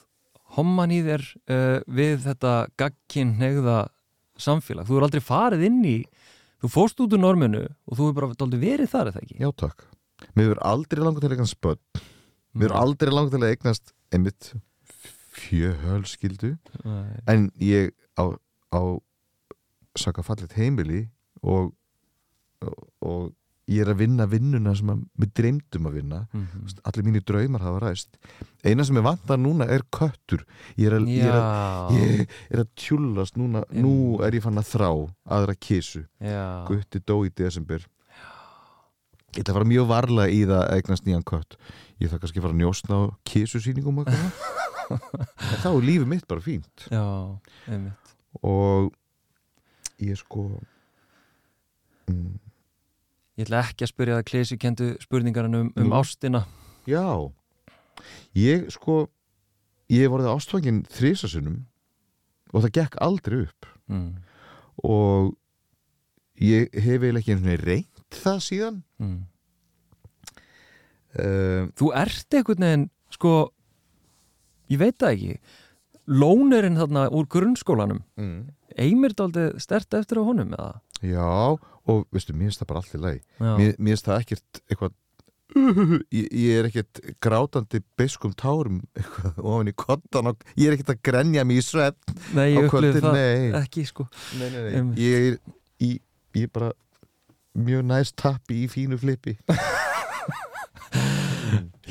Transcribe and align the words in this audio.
homman 0.56 0.92
í 0.92 1.02
þér 1.04 1.24
uh, 1.50 1.80
við 1.92 2.20
þetta 2.24 2.68
gagkin 2.78 3.38
negða 3.38 3.90
samfélag. 4.38 4.86
Þú 4.88 4.94
hefur 4.96 5.04
aldrei 5.04 5.20
farið 5.22 5.66
inn 5.66 5.84
í 5.86 6.06
Þú 6.62 6.70
fóst 6.70 7.00
út 7.02 7.16
úr 7.16 7.22
norminu 7.22 7.64
og 7.66 7.98
þú 7.98 8.08
hefur 8.08 8.18
bara 8.20 8.36
dálítið 8.38 8.62
verið 8.62 8.92
þar, 8.92 9.10
eða 9.12 9.22
ekki? 9.24 9.38
Já, 9.42 9.50
takk. 9.58 9.86
Mér 10.38 10.52
verður 10.52 10.66
aldrei 10.70 11.02
langar 11.02 11.24
til 11.24 11.32
eignast 11.34 11.58
börn. 11.66 11.82
Mér 12.54 12.68
verður 12.68 12.78
aldrei 12.78 13.12
langar 13.12 13.34
til 13.34 13.42
að 13.42 13.54
eignast 13.56 13.94
einmitt 14.14 14.50
fjöhölskildu. 15.42 16.52
En 17.26 17.50
ég 17.58 17.96
á, 18.14 18.38
á 18.70 18.82
saka 19.98 20.22
fallit 20.24 20.54
heimili 20.54 21.08
og, 21.42 21.74
og, 22.62 22.78
og 23.02 23.24
ég 23.72 23.82
er 23.86 23.92
að 23.94 24.02
vinna 24.02 24.26
vinnuna 24.30 24.74
sem 24.76 24.92
við 25.22 25.32
dreymdum 25.40 25.88
að 25.90 25.96
vinna. 26.00 26.20
Mhm. 26.34 26.74
Allir 26.90 27.08
mínir 27.08 27.24
draumar 27.28 27.64
hafa 27.66 27.80
ræst. 27.86 28.20
Eina 28.64 28.84
sem 28.86 29.00
ég 29.00 29.06
vantar 29.06 29.40
núna 29.40 29.68
er 29.72 29.86
köttur. 29.92 30.44
Ég 30.78 30.92
er 30.92 30.98
að, 31.00 31.08
ég 31.08 31.24
er 31.24 31.38
að, 31.40 31.96
ég 31.98 32.36
er 32.52 32.64
að 32.66 32.70
tjúllast 32.76 33.40
núna. 33.40 33.64
Nú 33.72 34.20
er 34.26 34.36
ég 34.38 34.44
fann 34.44 34.60
að 34.62 34.70
þrá 34.74 34.90
aðra 35.26 35.56
kísu. 35.56 36.04
Gutti 36.68 37.00
dó 37.00 37.22
í 37.26 37.32
desember 37.34 37.88
Ég 39.32 39.46
ætla 39.46 39.54
að 39.54 39.58
fara 39.62 39.68
mjög 39.70 39.86
varlega 39.88 40.32
í 40.36 40.40
það 40.44 40.58
að 40.60 40.74
eignast 40.76 41.06
nýjan 41.08 41.24
kött 41.24 41.54
Ég 42.02 42.10
ætla 42.10 42.18
kannski 42.20 42.42
að 42.42 42.44
fara 42.44 42.52
að 42.52 42.60
njósna 42.60 42.98
á 43.00 43.02
kísusýningum 43.32 44.02
þá 45.64 45.68
er 45.72 45.86
lífið 45.88 46.10
mitt 46.12 46.26
bara 46.28 46.44
fínt 46.44 46.88
Já, 46.92 47.04
einmitt. 47.72 48.12
og 48.44 48.90
ég 50.04 50.20
sko 50.20 50.44
mm, 52.12 52.34
Ég 53.42 53.48
ætla 53.48 53.62
ekki 53.66 53.86
að 53.88 53.90
spyrja 53.96 54.18
það 54.20 54.28
klesikendu 54.30 54.88
spurningarinn 55.02 55.58
um, 55.58 55.70
um 55.82 55.94
ástina. 55.98 56.44
Já 56.86 57.04
Ég 58.38 58.68
sko 58.74 59.08
ég 59.92 60.06
hef 60.06 60.12
vorið 60.14 60.30
ástfangin 60.32 60.84
þrísasunum 60.94 61.58
og 62.54 62.64
það 62.68 62.76
gekk 62.80 63.00
aldrei 63.04 63.42
upp 63.48 63.68
Mm. 63.92 64.22
og 64.88 65.34
ég 66.40 66.70
hef 66.72 67.02
eiginlega 67.04 67.20
ekki 67.20 67.34
einu 67.34 67.42
sinni 67.42 67.58
reynt 67.60 68.16
það 68.24 68.38
síðan 68.46 68.78
Mm. 69.02 69.18
uh, 71.20 71.66
Þú 71.76 71.90
ert 71.98 72.38
einhvern 72.38 72.64
veginn, 72.66 72.86
sko, 73.12 73.34
ég 74.72 74.80
veit 74.80 74.98
það 75.02 75.16
ekki, 75.18 75.36
lónerinn 76.08 76.80
þarna 76.80 77.08
úr 77.12 77.28
grunnskólanum, 77.32 78.00
mm. 78.18 78.40
Eimir 78.80 79.14
daldið 79.18 79.60
stert 79.64 79.94
eftir 80.00 80.22
á 80.22 80.24
honum 80.28 80.54
eða? 80.56 80.74
Já, 81.02 81.28
og 81.90 82.04
veistu, 82.14 82.34
mér 82.38 82.52
finnst 82.52 82.62
það 82.62 82.70
bara 82.72 82.82
allt 82.84 82.96
í 82.98 83.02
lagi 83.02 83.22
mér, 83.42 83.72
mér 83.78 83.96
finnst 83.96 84.06
það 84.10 84.20
ekkert 84.26 84.62
eitthvað 84.70 84.98
ég, 86.16 86.28
ég 86.32 86.60
er 86.62 86.68
ekkert 86.70 87.02
grátandi 87.26 87.82
beiskum 88.00 88.32
tárum 88.40 88.78
eitthvað 89.00 89.42
ofan 89.44 89.72
í 89.72 89.76
kottan 89.76 90.30
og 90.32 90.46
ég 90.56 90.70
er 90.70 90.78
ekkert 90.78 90.94
að 90.94 91.02
grenja 91.10 91.44
mig 91.48 91.60
í 91.60 91.66
svepp 91.66 92.14
Nei, 92.38 92.52
ég 92.54 92.70
upplifði 92.70 93.02
það 93.04 93.18
nei. 93.18 93.50
ekki, 93.60 93.84
sko. 93.90 94.06
nei, 94.40 94.48
nei, 94.54 94.62
Einmitt. 94.78 95.02
ég 95.02 95.28
er 95.34 95.40
í, 95.84 95.92
ég 96.38 96.48
er 96.48 96.54
bara 96.56 96.72
mjög 97.58 97.84
næst 97.90 98.16
tappi 98.22 98.62
í 98.64 98.70
fínu 98.72 98.96
flippi 99.02 99.36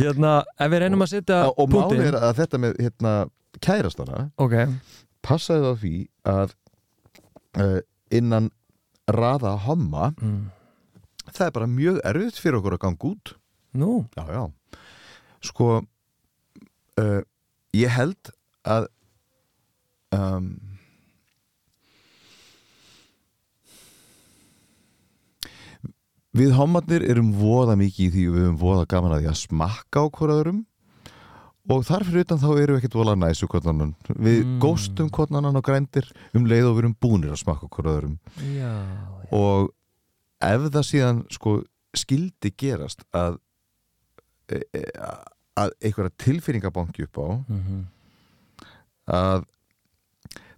Hérna, 0.01 0.39
ef 0.57 0.70
við 0.73 0.81
reynum 0.85 1.02
að 1.05 1.11
setja 1.12 1.40
og 1.51 1.66
máli 1.69 1.74
punktinn- 1.74 2.07
er 2.09 2.16
að 2.16 2.39
þetta 2.39 2.61
með 2.62 2.78
hérna, 2.81 3.12
kærastana 3.61 4.20
Ok, 4.40 4.55
passaði 5.27 5.65
það 5.66 5.77
því 5.82 5.93
að 6.32 6.55
uh, 7.59 7.81
innan 8.10 8.51
raða 9.10 9.56
homma 9.66 10.12
mm. 10.20 10.40
það 11.31 11.47
er 11.47 11.55
bara 11.59 11.70
mjög 11.70 12.01
erfitt 12.12 12.40
fyrir 12.43 12.60
okkur 12.60 12.77
að 12.78 12.85
ganga 12.86 13.10
út 13.10 13.35
nú, 13.81 13.93
Já, 14.18 14.24
já. 14.35 14.43
Sko, 15.40 15.68
uh, 17.01 17.20
ég 17.72 17.94
held 17.94 18.32
að 18.66 18.89
um, 20.14 20.51
við 26.36 26.55
homarnir 26.59 27.05
erum 27.06 27.32
voða 27.39 27.77
mikið 27.78 28.05
í 28.06 28.10
því 28.14 28.27
við 28.35 28.48
erum 28.48 28.59
voða 28.60 28.89
gaman 28.90 29.14
að 29.16 29.24
því 29.24 29.31
að 29.32 29.40
smakka 29.44 30.05
á 30.05 30.06
hvoraðurum 30.18 30.60
og 31.69 31.85
þar 31.85 32.05
fyrir 32.09 32.24
utan 32.24 32.39
þá 32.41 32.49
erum 32.57 32.77
við 32.77 32.81
ekkert 32.81 32.95
vola 32.99 33.15
næsu 33.20 33.47
hvornanan. 33.51 33.95
Við 34.09 34.41
Mm. 34.45 34.59
góstum 34.62 35.11
hvornanan 35.11 35.57
á 35.59 35.62
grændir 35.62 36.09
um 36.35 36.47
leið 36.47 36.70
og 36.70 36.74
við 36.77 36.82
erum 36.85 36.97
búnir 37.01 37.31
að 37.35 37.43
smakka 37.45 37.66
á 37.69 37.73
hvoraðurum 37.74 38.19
já, 38.41 38.73
já. 38.73 39.28
og 39.32 39.70
ef 40.41 40.61
það 40.73 40.89
síðan 40.89 41.23
sko 41.31 41.62
skildi 41.95 42.51
gerast 42.57 43.05
að 43.12 43.39
e, 44.51 44.62
e, 44.74 44.82
að 45.61 45.73
einhverja 45.82 46.11
tilfinningabanki 46.19 47.05
upp 47.05 47.19
á 47.19 47.28
Mm 47.49 47.87
að 49.11 49.45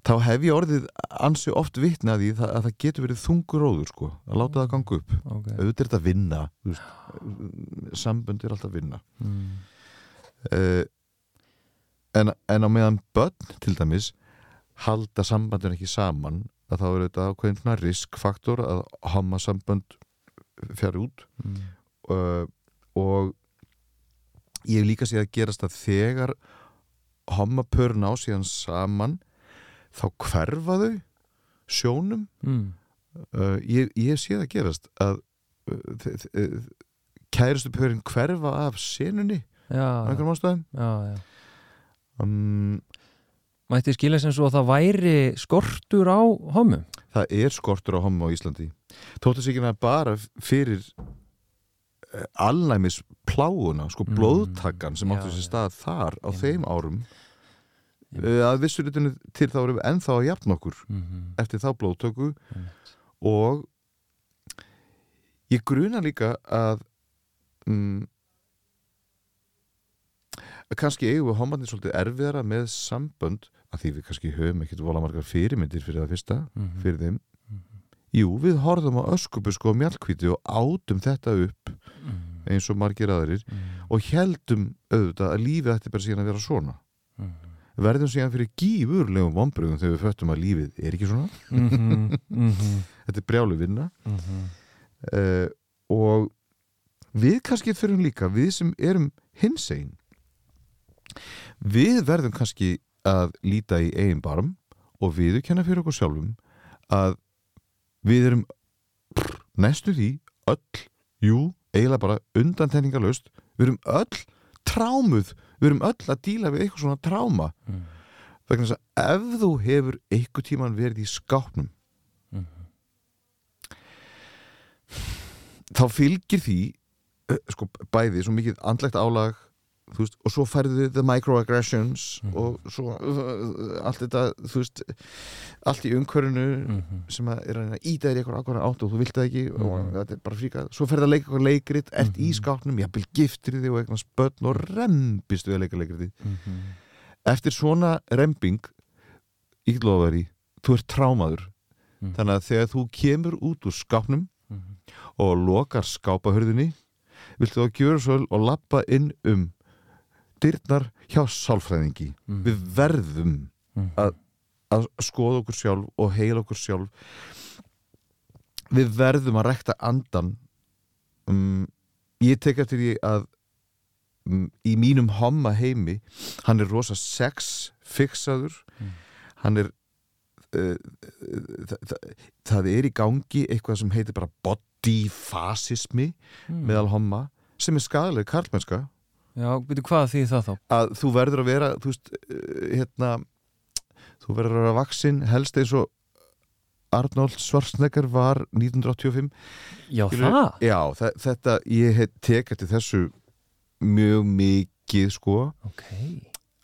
þá 0.05 0.13
hef 0.27 0.43
ég 0.45 0.53
orðið 0.53 0.87
ansi 1.25 1.53
oft 1.57 1.79
vitni 1.81 2.11
að 2.13 2.25
að 2.43 2.65
það 2.67 2.75
getur 2.85 3.05
verið 3.07 3.21
þungur 3.23 3.63
róður 3.63 3.89
sko, 3.89 4.09
að 4.29 4.37
láta 4.43 4.59
það 4.61 4.71
ganga 4.73 4.97
upp 4.99 5.13
ok. 5.25 5.47
auðvitað 5.57 5.81
er 5.81 5.89
þetta 5.89 6.01
að 6.01 6.09
vinna 6.09 6.41
sambönd 7.97 8.45
er 8.45 8.55
alltaf 8.55 8.71
að 8.71 8.77
vinna 8.81 9.01
Mm. 9.23 9.63
Uh, 10.51 10.83
en, 12.19 12.33
en 12.49 12.67
á 12.67 12.69
meðan 12.73 12.99
börn 13.15 13.55
til 13.63 13.77
dæmis 13.79 14.11
halda 14.87 15.25
sambandin 15.25 15.77
ekki 15.77 15.89
saman 15.91 16.43
að 16.73 16.81
þá 16.83 16.87
er 16.89 17.03
þetta 17.07 17.29
ákveðin 17.33 17.79
riskfaktor 17.83 18.63
að 18.65 18.83
hamma 19.15 19.39
sambönd 19.43 19.99
fjari 20.79 21.05
út 21.07 21.27
Mm. 21.43 21.57
uh, 22.11 22.45
og 22.95 23.33
ég 24.69 24.85
líka 24.87 25.07
séð 25.09 25.25
að 25.25 25.33
gerast 25.35 25.65
að 25.67 25.75
þegar 25.75 26.33
hommapör 27.35 27.95
ná 27.99 28.13
síðan 28.21 28.45
saman 28.47 29.19
þá 29.93 30.07
hverfa 30.23 30.77
þau 30.83 30.93
sjónum 31.67 32.29
Mm. 32.43 32.73
uh, 33.35 33.59
ég, 33.61 33.91
ég 33.97 34.21
séð 34.21 34.45
að 34.45 34.51
gerast 34.55 34.89
að 35.01 35.21
kærustu 37.33 37.71
pörin 37.75 38.03
hverfa 38.07 38.53
af 38.67 38.79
senunni 38.81 39.43
einhverjum 39.81 40.33
ástæðum. 40.35 40.65
Já, 40.77 40.91
já. 41.13 41.17
um, 42.23 42.81
Mætti 43.73 43.95
skilja 43.97 44.19
sem 44.21 44.33
svo 44.37 44.51
að 44.51 44.59
það 44.59 44.67
væri 44.69 45.15
skortur 45.41 46.11
á 46.13 46.21
homum 46.53 46.83
það 47.15 47.31
er 47.33 47.55
skortur 47.55 47.97
á 47.97 48.05
homma 48.05 48.29
á 48.29 48.35
Íslandi. 48.35 48.67
Ekki 49.23 49.63
að 49.65 49.79
bara 49.81 50.13
fyrir 50.45 50.83
uh, 50.99 52.27
alnæmis 52.37 53.01
pláuna, 53.29 53.89
sko 53.93 54.05
Mm, 54.05 54.17
blóðtakan 54.19 54.97
sem 54.97 55.09
já, 55.09 55.17
áttu 55.17 55.33
sér 55.33 55.47
stað 55.49 55.77
þar 55.79 56.19
á 56.21 56.29
Einmitt. 56.29 56.41
þeim 56.43 56.65
árum. 56.69 57.01
Einmitt. 58.13 58.29
uh, 58.29 58.45
að 58.53 58.61
vissu 58.67 58.83
ritinu 58.85 59.15
til 59.33 59.49
þá 59.49 59.59
erum 59.63 59.79
við 59.81 59.87
ennþá 59.89 60.13
að 60.19 60.27
jafna 60.29 60.55
okkur 60.59 60.77
mm 60.89 61.35
eftir 61.39 61.59
þá 61.65 61.69
blóðtöku. 61.81 62.35
Einmitt. 62.53 62.97
og 63.23 63.65
ég 65.53 65.65
gruna 65.65 66.01
líka 66.01 66.37
að 66.45 66.81
mm, 67.67 68.07
kannski 70.79 71.09
eigum 71.11 71.29
við 71.33 71.39
homarnir 71.41 71.69
svolítið 71.71 71.95
erfiðara 71.99 72.43
með 72.47 72.65
sambönd 72.73 73.49
að 73.73 73.81
því 73.83 73.91
við 73.97 74.05
kannski 74.09 74.33
höfum 74.37 74.63
ekkert 74.65 74.81
vola 74.85 75.01
margar 75.01 75.23
fyrirmyndir 75.27 75.83
fyrir 75.85 76.03
það 76.05 76.13
fyrsta, 76.15 76.37
Mhm. 76.57 76.81
fyrir 76.83 76.99
þeim 76.99 77.21
Jú, 78.13 78.29
við 78.39 78.59
horfðum 78.61 78.99
á 79.01 79.09
öskubusku 79.15 79.71
og 79.71 79.77
mjallkvíti 79.81 80.29
og 80.29 80.41
átum 80.45 81.01
þetta 81.01 81.33
upp 81.47 81.71
Mm. 82.03 82.43
eins 82.51 82.69
og 82.69 82.77
margir 82.77 83.09
aðrir 83.09 83.43
og 83.91 84.01
heldum 84.03 84.75
auðvitað 84.91 85.31
að 85.33 85.45
lífið 85.47 85.73
ætti 85.79 85.91
bara 85.91 86.03
síðan 86.03 86.21
að 86.21 86.29
vera 86.33 86.39
svona 86.43 86.75
Mm. 87.19 87.33
verðum 87.79 88.11
síðan 88.13 88.33
fyrir 88.35 88.51
gífurlegum 88.59 89.33
vombriðum 89.33 89.79
þegar 89.81 89.97
við 89.97 90.05
föttum 90.05 90.33
að 90.35 90.43
lífið 90.45 90.73
er 90.85 90.93
ekki 90.93 91.09
svona 91.09 91.31
Mhm, 91.51 92.19
mhm, 92.29 92.83
þetta 93.07 93.17
er 93.17 93.27
brjálu 93.27 93.57
vinna 93.57 93.91
mhm. 94.05 94.45
uh, 95.13 95.49
og 95.89 96.31
við 97.15 97.41
kannski 97.43 97.73
þurfum 97.73 98.03
líka 98.05 98.29
við 98.29 98.53
sem 98.53 98.75
erum 98.79 99.11
hinsegin 99.41 99.97
við 101.65 102.03
verðum 102.09 102.33
kannski 102.37 102.79
að 103.09 103.33
líta 103.43 103.81
í 103.83 103.91
eigin 103.95 104.21
barm 104.23 104.57
og 105.03 105.15
viðurkenna 105.17 105.65
fyrir 105.67 105.83
okkur 105.83 105.97
sjálfum 105.97 106.35
að 106.93 107.17
við 108.07 108.27
erum 108.31 108.45
næstu 109.59 109.93
því 109.97 110.11
öll, 110.51 110.83
jú, 111.23 111.41
eiginlega 111.75 111.99
bara 112.03 112.19
undantenningalöst, 112.39 113.29
við 113.59 113.67
erum 113.69 113.79
öll 113.87 114.23
trámuð, 114.69 115.33
við 115.61 115.69
erum 115.73 115.83
öll 115.87 116.07
að 116.13 116.23
díla 116.27 116.51
við 116.55 116.65
eitthvað 116.67 116.85
svona 116.87 117.03
tráma 117.03 117.53
Mm. 117.69 117.83
vegna 118.49 118.67
þess 118.67 118.77
að 118.77 119.15
ef 119.15 119.41
þú 119.43 119.51
hefur 119.63 119.99
eitthvað 120.11 120.47
tíman 120.49 120.77
verið 120.77 120.99
í 121.03 121.07
skápnum 121.09 121.69
Mhm. 122.33 122.47
þá 125.73 125.85
fylgir 125.93 126.41
því 126.45 126.59
eh, 127.33 127.39
sko 127.55 127.69
bæði 127.95 128.25
svo 128.27 128.35
mikið 128.37 128.59
andlegt 128.69 128.99
álag 128.99 129.39
veist, 129.99 130.17
og 130.25 130.33
svo 130.33 130.45
færðu 130.49 130.77
þið 130.87 130.93
the 130.95 131.03
microaggressions 131.03 132.21
Mhm. 132.23 132.37
og 132.37 132.61
svo 132.73 132.95
uh, 132.97 133.87
allt 133.87 133.99
þetta, 134.01 134.23
veist 134.55 134.83
allt 135.67 135.85
í 135.85 135.93
umhverfinu 135.95 136.47
Mhm. 136.69 137.03
sem 137.09 137.27
að 137.27 137.49
er 137.49 137.55
að 137.57 137.79
íta 137.85 138.09
þér 138.09 138.23
eitthvað 138.23 138.39
ákvæmna 138.43 138.63
átt 138.69 138.83
og 138.83 138.91
þú 138.93 138.99
vilt 138.99 139.13
það 139.15 139.27
ekki 139.29 139.45
og 139.53 139.85
Mhm. 139.85 139.93
þetta 139.93 140.11
er 140.13 140.21
bara 140.25 140.37
fríkað 140.37 140.69
svo 140.73 140.87
ferðu 140.87 141.05
að 141.05 141.13
leika 141.13 141.27
eitthvað 141.31 141.47
leikrit, 141.51 141.89
ert 141.93 142.17
í 142.17 142.29
Mhm. 142.31 142.39
skápnum 142.41 142.79
jafnvel 142.79 143.07
giftir 143.15 143.53
þig 143.61 143.71
og 143.73 143.79
eitthvað 143.87 144.05
spötn 144.05 144.47
og 144.47 144.57
rembist 144.77 145.47
við 145.47 145.55
að 145.55 145.61
leika 145.61 145.77
leikrit 145.77 146.13
Mhm. 146.25 146.61
eftir 147.27 147.51
svona 147.53 148.01
rembing 148.11 148.61
ég 149.67 149.75
get 149.75 149.85
lofa 149.85 150.11
þér 150.11 150.19
í, 150.23 150.29
þú 150.63 150.75
ert 150.75 150.87
trámaður 150.89 151.49
þannig 152.03 152.35
að 152.35 152.47
þegar 152.49 152.67
þú 152.73 152.91
kemur 152.91 153.35
út 153.41 153.61
úr 153.63 153.73
skápnum 153.73 154.29
Mhm. 154.51 154.77
og 155.19 155.37
lokar 155.39 155.83
skápahörðinni 155.85 156.73
viltu 157.39 157.61
þá 157.63 157.71
gjöra 157.71 158.01
svo 158.01 158.27
og 158.31 158.41
lappa 158.41 158.83
inn 158.89 159.13
um 159.25 159.53
dyrnar 160.43 160.91
hjá 161.09 161.23
sálfræðingi 161.29 162.11
Mhm. 162.27 162.43
við 162.45 162.59
verðum 162.77 163.35
Mhm. 163.77 163.91
að- 163.97 164.17
að 164.73 164.87
skoða 165.01 165.43
okkur 165.43 165.55
sjálf 165.55 165.89
og 165.99 166.13
heila 166.17 166.41
okkur 166.43 166.57
sjálf 166.57 166.89
við 168.73 168.89
verðum 168.97 169.37
að 169.41 169.47
rekta 169.51 169.75
andan 169.81 170.37
um, 171.29 171.67
ég 172.23 172.41
tek 172.41 172.59
eftir 172.59 172.79
því 172.79 172.97
að 173.03 173.27
um, 174.27 174.51
í 174.65 174.77
mínum 174.77 175.09
homma 175.19 175.53
heimi 175.59 176.01
hann 176.47 176.61
er 176.61 176.67
rosa 176.71 176.95
sex 176.95 177.71
fixaður 177.85 178.53
Mm. 178.81 178.91
hann 179.45 179.57
er 179.59 179.67
uh, 180.55 180.77
það, 181.69 181.79
það, 181.87 181.99
það 182.45 182.67
er 182.73 182.85
í 182.89 182.93
gangi 182.93 183.47
eitthvað 183.49 183.79
sem 183.79 183.91
heitir 183.91 184.13
bara 184.17 184.29
bodyfasismi 184.45 186.13
Mm. 186.49 186.65
meðal 186.67 186.89
homma 186.93 187.31
sem 187.59 187.77
er 187.77 187.81
skadaleg 187.85 188.27
karlmennska 188.27 188.89
Já, 189.39 189.51
veitu 189.69 189.83
hvað 189.89 190.11
því 190.13 190.23
það 190.29 190.47
þá? 190.49 190.55
að 190.77 190.93
þú 191.01 191.13
verður 191.17 191.43
að 191.43 191.49
vera 191.53 191.69
þú 191.81 191.93
veist, 191.93 192.13
uh, 192.13 192.65
hérna 192.77 193.11
þú 194.23 194.37
verður 194.39 194.57
að 194.59 194.63
vera 194.67 194.77
vaksin 194.77 195.23
helst 195.31 195.57
eins 195.59 195.73
og 195.79 195.89
Arnold 196.93 197.39
Schwarzenegger 197.41 198.05
var 198.13 198.43
1985 198.53 199.31
Já, 199.89 200.05
Skilur- 200.11 200.35
það? 200.35 200.51
Já, 200.61 200.79
þe- 201.01 201.15
þetta, 201.25 201.55
ég 201.73 202.03
tekið 202.21 202.61
til 202.61 202.69
þessu 202.69 203.01
mjög 203.81 204.29
mikið 204.29 205.09
sko, 205.17 205.39
Ok. 205.65 205.83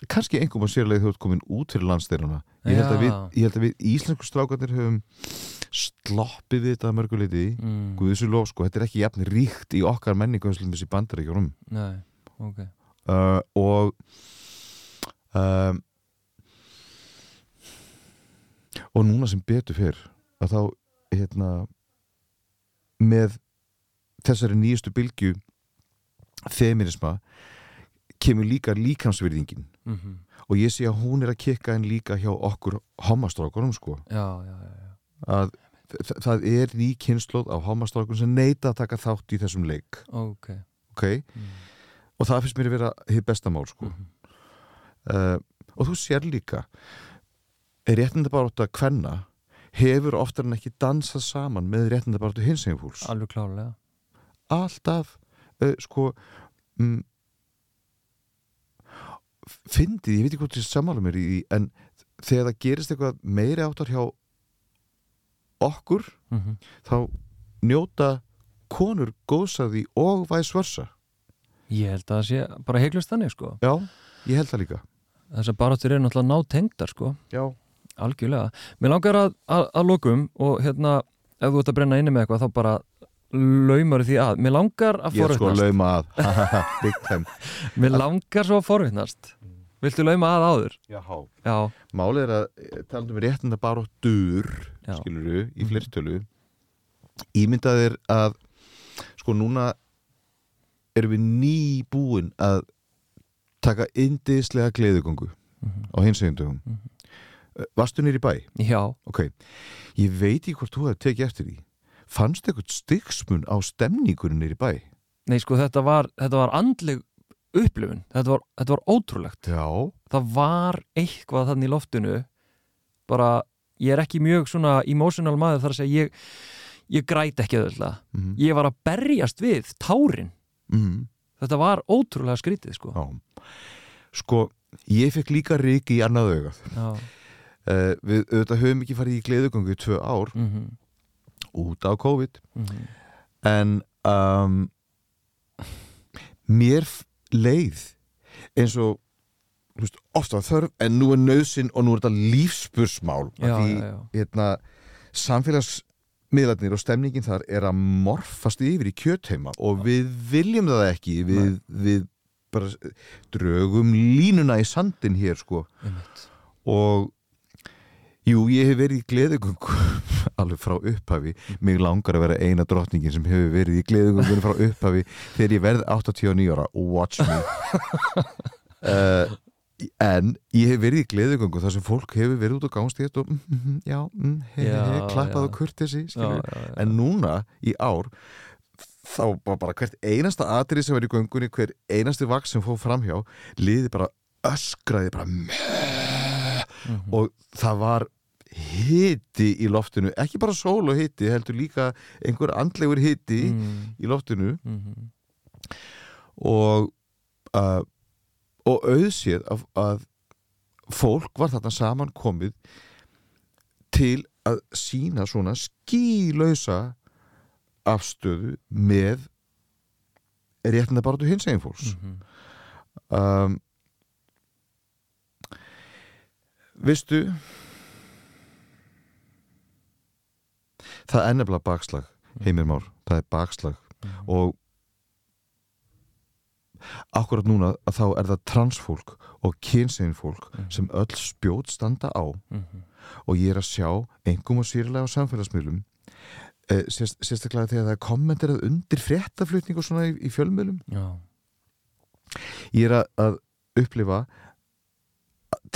Kannski 0.06 0.38
einhverjum 0.38 0.62
að 0.68 0.74
sérlega 0.76 1.02
þú 1.02 1.08
ert 1.10 1.18
komin 1.18 1.40
út 1.50 1.72
fyrir 1.74 1.88
landsteinuna 1.88 2.42
ég 2.68 2.76
held, 2.76 2.92
að 2.92 3.00
við, 3.02 3.14
ég 3.34 3.42
held 3.48 3.56
að 3.58 3.64
við 3.64 3.88
íslensku 3.96 4.26
strákarnir 4.28 4.70
höfum 4.76 5.00
sloppið 5.74 6.62
við 6.64 6.76
þetta 6.76 6.92
mörguleiti 6.96 7.46
mm. 7.58 7.96
Guðsum 7.98 8.30
lof 8.32 8.48
sko, 8.52 8.64
þetta 8.68 8.78
er 8.80 8.84
ekki 8.86 9.02
jafn 9.02 9.26
ríkt 9.28 9.74
í 9.74 9.82
okkar 9.88 10.14
menningu 10.18 10.48
eins 10.50 10.60
og 10.62 10.70
þessi 10.70 10.88
bandaríkjórum 10.92 11.48
Nei, 11.74 11.98
ok. 12.38 12.62
Uh, 13.08 13.40
og 13.56 13.94
um, 15.34 15.82
og 18.94 19.04
núna 19.06 19.28
sem 19.30 19.40
betur 19.40 19.78
fyrr 19.78 20.00
að 20.42 20.54
þá 20.54 20.60
hérna 21.16 21.50
með 23.00 23.38
þessari 24.26 24.58
nýjustu 24.58 24.92
bylgju 24.94 25.34
feminisma 26.52 27.18
kemur 28.18 28.46
líka 28.46 28.74
líkamsvirðingin. 28.74 29.66
Mm 29.86 30.18
og 30.48 30.56
ég 30.56 30.72
sé 30.72 30.88
að 30.88 31.00
hún 31.02 31.24
er 31.24 31.32
að 31.32 31.40
kikka 31.44 31.76
en 31.76 31.86
líka 31.88 32.16
hjá 32.20 32.30
okkur 32.32 32.78
homastrákurum 33.08 33.72
sko. 33.76 33.98
Já, 34.08 34.40
já, 34.46 34.54
já, 34.54 34.70
já. 34.80 34.92
að 35.28 35.56
það 36.24 36.46
er 36.48 36.74
ný 36.76 36.88
kynnslóð 37.00 37.50
af 37.52 37.64
homastrákurum 37.68 38.20
sem 38.20 38.32
neita 38.36 38.72
að 38.72 38.80
taka 38.82 39.00
þátt 39.00 39.36
í 39.36 39.40
þessum 39.44 39.68
leik. 39.68 40.00
Ok. 40.08 40.50
Ok, 40.96 41.04
mm. 41.20 41.50
Og 42.18 42.28
það 42.28 42.44
finnst 42.44 42.58
mér 42.58 42.70
að 42.70 42.76
vera 42.76 42.92
hitt 43.14 43.26
besta 43.26 43.50
mál 43.50 43.66
sko. 43.70 43.90
Mhm. 43.90 44.06
uh, 45.14 45.38
og 45.78 45.86
þú 45.86 45.94
sér 45.94 46.24
líka 46.26 46.64
réttindabaróta 47.86 48.66
kvenna 48.68 49.28
hefur 49.78 50.16
oftar 50.18 50.44
en 50.44 50.56
ekki 50.56 50.74
dansað 50.80 51.22
saman 51.22 51.68
með 51.70 51.92
réttindabaróta 51.92 52.42
hins 52.42 52.66
eginn 52.66 52.80
fólks. 52.82 53.06
Alveg 53.08 53.30
klálega 53.32 53.74
alltaf 54.48 55.16
uh, 55.62 55.74
sko 55.82 56.12
um, 56.80 57.00
fyndið, 59.68 60.14
ég 60.18 60.24
veit 60.24 60.32
ekki 60.32 60.42
hvort 60.42 60.56
þið 60.56 60.68
sammála 60.68 61.04
mér 61.04 61.18
í 61.20 61.42
en 61.54 61.70
þegar 62.24 62.50
það 62.50 62.60
gerist 62.64 62.92
eitthvað 62.92 63.20
meiri 63.22 63.64
áttar 63.64 63.92
hjá 63.92 64.02
okkur 65.64 66.04
mm 66.32 66.58
þá 66.88 67.08
njóta 67.58 68.08
konur 68.70 69.10
góðsaði 69.26 69.84
og 69.98 70.28
væs 70.30 70.52
versa 70.54 70.84
Ég 71.70 71.90
held 71.92 72.04
að 72.08 72.14
það 72.16 72.26
sé 72.28 72.42
bara 72.68 72.80
heiklust 72.82 73.10
þannig 73.12 73.32
sko. 73.34 73.52
Já, 73.62 73.72
ég 74.30 74.36
held 74.40 74.48
það 74.52 74.62
líka. 74.64 74.78
Þessar 75.36 75.56
baráttur 75.60 75.92
eru 75.92 76.04
náttúrulega 76.06 76.30
nátengdar 76.32 76.88
sko. 76.94 77.14
Já, 77.34 77.42
Algjörlega. 77.98 78.52
Mér 78.80 78.92
langar 78.94 79.16
að, 79.18 79.32
að, 79.50 79.64
að 79.74 79.88
lokum 79.90 80.20
og 80.38 80.60
hérna 80.62 80.92
ef 81.42 81.50
þú 81.50 81.58
ert 81.64 81.70
að 81.72 81.76
brenna 81.80 81.98
inni 81.98 82.12
með 82.14 82.24
eitthvað 82.24 82.44
þá 82.44 82.52
bara 82.54 82.74
laumar 83.68 84.04
því 84.06 84.16
að. 84.22 84.38
Mér 84.46 84.54
langar 84.54 85.00
að 85.04 85.18
ég 85.18 85.24
er 85.26 85.34
sko 85.36 85.48
að 85.50 85.58
forvittnast 85.58 85.64
lauma 85.66 85.88
að. 85.98 86.04
Big 86.84 87.00
time. 87.08 87.38
Mér 87.82 87.96
langar 87.98 88.48
svo 88.48 88.60
að 88.62 88.68
forvittnast 88.70 89.34
Viltu 89.78 90.02
lauma 90.02 90.30
að 90.34 90.44
áður? 90.48 90.72
já, 90.90 90.98
Já, 91.46 91.56
Málið 91.94 92.22
er 92.24 92.30
að 92.34 92.46
eh, 92.58 92.80
talandi 92.90 93.12
um 93.14 93.20
réttinda 93.22 93.58
Já. 94.88 94.94
skiluru, 94.98 95.42
í 95.54 95.62
Mhm. 95.62 95.68
fleirtölu 95.70 96.16
ímyndað 97.38 97.82
er 97.84 97.94
að 98.10 98.34
sko 99.20 99.34
núna 99.38 99.68
erum 100.98 101.14
við 101.14 101.24
nýbúin 101.42 102.32
að 102.38 102.62
taka 103.64 103.86
indislega 103.94 104.70
gleðugöngu 104.78 105.30
Mhm. 105.62 105.88
á 105.94 105.98
hinsegundugum 106.06 106.60
mm 106.66 106.72
Mhm. 106.78 106.94
Vastu 107.76 108.02
nýr 108.02 108.14
í 108.14 108.20
bæ? 108.22 108.44
já, 108.62 108.94
Ok, 109.06 109.30
ég 109.96 110.10
veit 110.20 110.42
ekki 110.46 110.54
hvort 110.54 110.70
þú 110.70 110.84
hefði 110.86 110.98
tekið 111.02 111.26
eftir 111.26 111.46
því. 111.46 111.56
Fannst 112.06 112.46
eitthvað 112.46 112.70
stygsmun 112.70 113.42
á 113.50 113.58
stemningunum 113.60 114.38
nýr 114.38 114.54
í 114.54 114.56
bæ? 114.56 114.80
nei 115.26 115.38
sko 115.38 115.56
þetta 115.56 115.82
var, 115.82 116.06
þetta 116.16 116.30
var 116.38 116.50
andleg 116.54 117.02
upplifun. 117.52 118.04
Þetta 118.14 118.28
var, 118.30 118.40
þetta 118.56 118.68
var 118.76 118.82
ótrúlegt. 118.86 119.42
Já, 119.50 119.92
það 120.10 120.32
var 120.32 120.78
eitthvað 120.96 121.46
þannig 121.48 121.64
í 121.66 121.72
loftinu. 121.74 122.24
Bara, 123.08 123.42
ég 123.80 123.92
er 123.92 123.98
ekki 124.04 124.20
mjög 124.20 124.46
svona 124.48 124.82
emotional 124.86 125.36
maður 125.36 125.60
þar 125.64 125.70
að 125.74 125.80
segja 125.80 126.04
ég, 126.04 126.10
ég 126.90 127.06
græt 127.06 127.36
ekki 127.42 127.58
öðvöldlega 127.58 127.98
mm 128.14 128.36
ég 128.38 128.54
var 128.54 128.64
að 128.70 128.74
berjast 128.84 129.40
við 129.42 129.74
tárin 129.82 130.30
-hmm. 130.68 131.06
þetta 131.40 131.56
var 131.56 131.82
ótrúlega 131.88 132.36
skrítið 132.36 132.74
sko 132.74 132.92
Já. 132.94 133.04
Sko, 134.12 134.50
ég 134.88 135.12
fekk 135.12 135.30
líka 135.30 135.56
rík 135.56 135.90
í 135.90 136.02
annað 136.02 136.32
augað 136.34 136.58
já, 136.74 136.88
uh, 137.68 137.94
Við 138.02 138.24
auðvitað 138.32 138.62
höfum 138.62 138.82
ekki 138.82 138.98
farið 138.98 139.18
í 139.18 139.24
gleðugöngu 139.26 139.72
í 139.72 139.80
tvö 139.84 140.00
ár 140.00 140.32
mm 140.34 140.68
út 141.52 141.84
á 141.84 141.96
COVID 141.96 142.40
-hmm. 142.54 142.86
en 143.42 143.82
um, 144.04 144.70
mér 146.46 146.84
leið 147.30 147.94
eins 148.56 148.76
og 148.76 149.00
veist, 149.78 149.96
oft 150.12 150.32
var 150.32 150.42
þörf 150.42 150.70
en 150.80 150.98
nú 150.98 151.12
er 151.12 151.20
nöðsinn 151.20 151.70
og 151.74 151.84
nú 151.84 151.94
er 151.94 152.00
þetta 152.00 152.14
lífspursmál 152.34 153.30
já, 153.38 153.56
því 153.56 153.72
já, 153.74 153.84
já. 153.84 153.98
hérna, 154.12 154.56
samfélagsmiðlarnir 156.28 156.72
og 156.72 156.80
stemningin 156.80 157.24
þar 157.24 157.42
er 157.48 157.64
að 157.64 157.74
morfast 158.04 158.60
yfir 158.60 158.88
í 158.88 158.92
kjötheima 158.92 159.52
og 159.58 159.84
við 159.84 160.08
viljum 160.30 160.68
það 160.68 160.90
ekki. 160.92 161.24
Við, 161.24 161.60
við 161.68 162.06
bara 162.52 162.68
drögum 163.32 163.92
línuna 163.92 164.58
í 164.58 164.64
sandin 164.64 165.16
hér 165.16 165.36
sko. 165.36 165.66
Einmitt. 165.82 166.28
og 166.66 167.10
jú, 168.28 168.48
ég 168.52 168.68
hef 168.68 168.78
verið 168.78 169.00
í 169.00 169.06
gleðugöngu 169.08 169.78
alveg 170.40 170.58
frá 170.60 170.76
upphafi. 170.76 171.34
Mig 171.60 171.80
langar 171.80 172.16
að 172.16 172.26
vera 172.26 172.38
eina 172.40 172.64
drottningin 172.64 173.12
sem 173.12 173.24
hefur 173.24 173.52
verið 173.52 173.80
í 173.80 173.86
gleðugöngunni 173.88 174.44
frá 174.44 174.54
upphafi 174.54 175.04
þegar 175.36 175.52
ég 175.56 175.62
verð 175.64 175.84
89 175.88 176.52
ára. 176.52 176.68
Watch 176.74 177.20
me. 177.24 178.24
Uh, 178.84 179.36
en 180.02 180.32
ég 180.56 180.72
hef 180.72 180.80
verið 180.82 181.04
í 181.04 181.08
gleðugöngu 181.12 181.60
þar 181.62 181.74
sem 181.76 181.84
fólk 181.86 182.14
hefur 182.18 182.38
verið 182.40 182.56
út 182.58 182.66
á 182.66 182.74
gangstíðast 182.78 183.20
og 183.22 183.28
mm, 183.30 183.40
mm, 183.54 183.76
já, 183.86 184.00
mm, 184.10 184.36
he, 184.56 184.62
he, 184.64 184.68
he, 184.74 184.98
Já, 184.98 185.06
klappað 185.12 185.42
já. 185.42 185.46
og 185.46 185.52
kurtesi 185.54 186.02
en 186.82 186.96
núna 186.98 187.34
í 187.62 187.74
ár 187.78 188.08
þá 189.08 189.22
var 189.46 189.56
bara 189.62 189.74
hvert 189.78 189.94
einasta 190.04 190.44
atrið 190.58 190.84
sem 190.88 190.94
var 190.98 191.06
í 191.06 191.10
göngunni, 191.12 191.48
hver 191.54 191.70
einasti 191.88 192.26
vaks 192.28 192.52
sem 192.56 192.62
fóð 192.64 192.80
framhjá, 192.82 193.20
liði 193.62 193.88
bara 193.94 194.10
öskraði 194.46 195.10
bara 195.14 195.26
Mhm. 196.88 197.10
og 197.12 197.30
það 197.58 197.78
var 197.80 198.04
hiti 198.54 199.48
í 199.62 199.68
loftinu, 199.70 200.10
ekki 200.16 200.38
bara 200.40 200.54
sól 200.56 200.88
og 200.90 200.96
hiti, 200.96 201.26
heldur 201.30 201.54
líka 201.58 201.90
einhver 202.24 202.50
andlegur 202.56 202.98
hiti 203.02 203.50
Mm, 203.52 203.94
í 204.00 204.06
loftinu 204.08 204.56
mhm. 204.64 205.10
og 206.48 206.90
uh, 207.54 207.82
og 208.68 208.84
auðséð 208.84 209.44
að, 209.54 209.64
að 209.80 210.04
fólk 210.92 211.30
var 211.40 211.50
þarna 211.52 211.72
saman 211.72 212.12
komið 212.16 212.52
til 213.94 214.22
að 214.48 214.60
sína 214.76 215.24
svona 215.28 215.54
skílausa 215.58 216.78
afstöðu 217.88 218.56
með 218.68 219.26
réttinda 220.68 221.02
bara 221.04 221.16
til 221.20 221.30
hins 221.30 221.46
eginn 221.48 221.62
fólks 221.64 221.94
Mhm. 221.96 222.18
um, 223.16 223.58
Vistu 226.78 227.24
það 231.08 231.24
er 231.26 231.36
nefnilega 231.38 231.64
bakslag 231.66 232.04
heimir 232.44 232.66
már, 232.68 232.84
það 233.08 233.16
er 233.22 233.26
bakslag 233.32 233.76
Mhm. 234.04 234.28
og 234.28 234.56
akkurat 237.12 237.44
núna 237.46 237.74
að 237.86 237.96
þá 237.98 238.04
er 238.18 238.24
það 238.32 238.42
transfólk 238.52 239.16
og 239.44 239.54
kynsegin 239.60 240.14
fólk 240.14 240.50
Mhm. 240.54 240.70
sem 240.70 240.88
öll 240.88 241.14
spjót 241.16 241.70
standa 241.70 242.08
á. 242.14 242.24
Mhm. 242.50 242.82
og 243.26 243.36
ég 243.36 243.50
er 243.50 243.56
að 243.56 243.64
sjá 243.64 244.06
engum 244.26 244.58
og 244.58 244.64
sýrlega 244.68 245.06
á 245.06 245.08
samfélagsmiðlum 245.08 245.84
eh, 246.68 246.82
sérst, 246.92 247.16
sérstaklega 247.24 247.68
þegar 247.70 247.84
það 247.86 247.92
er 247.94 248.04
kommenterað 248.04 248.62
undir 248.66 248.98
fréttaflutning 249.00 249.78
og 249.78 249.84
svona 249.84 250.08
í, 250.10 250.18
í 250.20 250.28
fjölmiðlum. 250.28 250.80
Já, 250.92 251.16
ég 252.74 252.84
er 252.90 252.98
að, 253.00 253.06
að 253.16 253.38
upplifa 253.80 254.26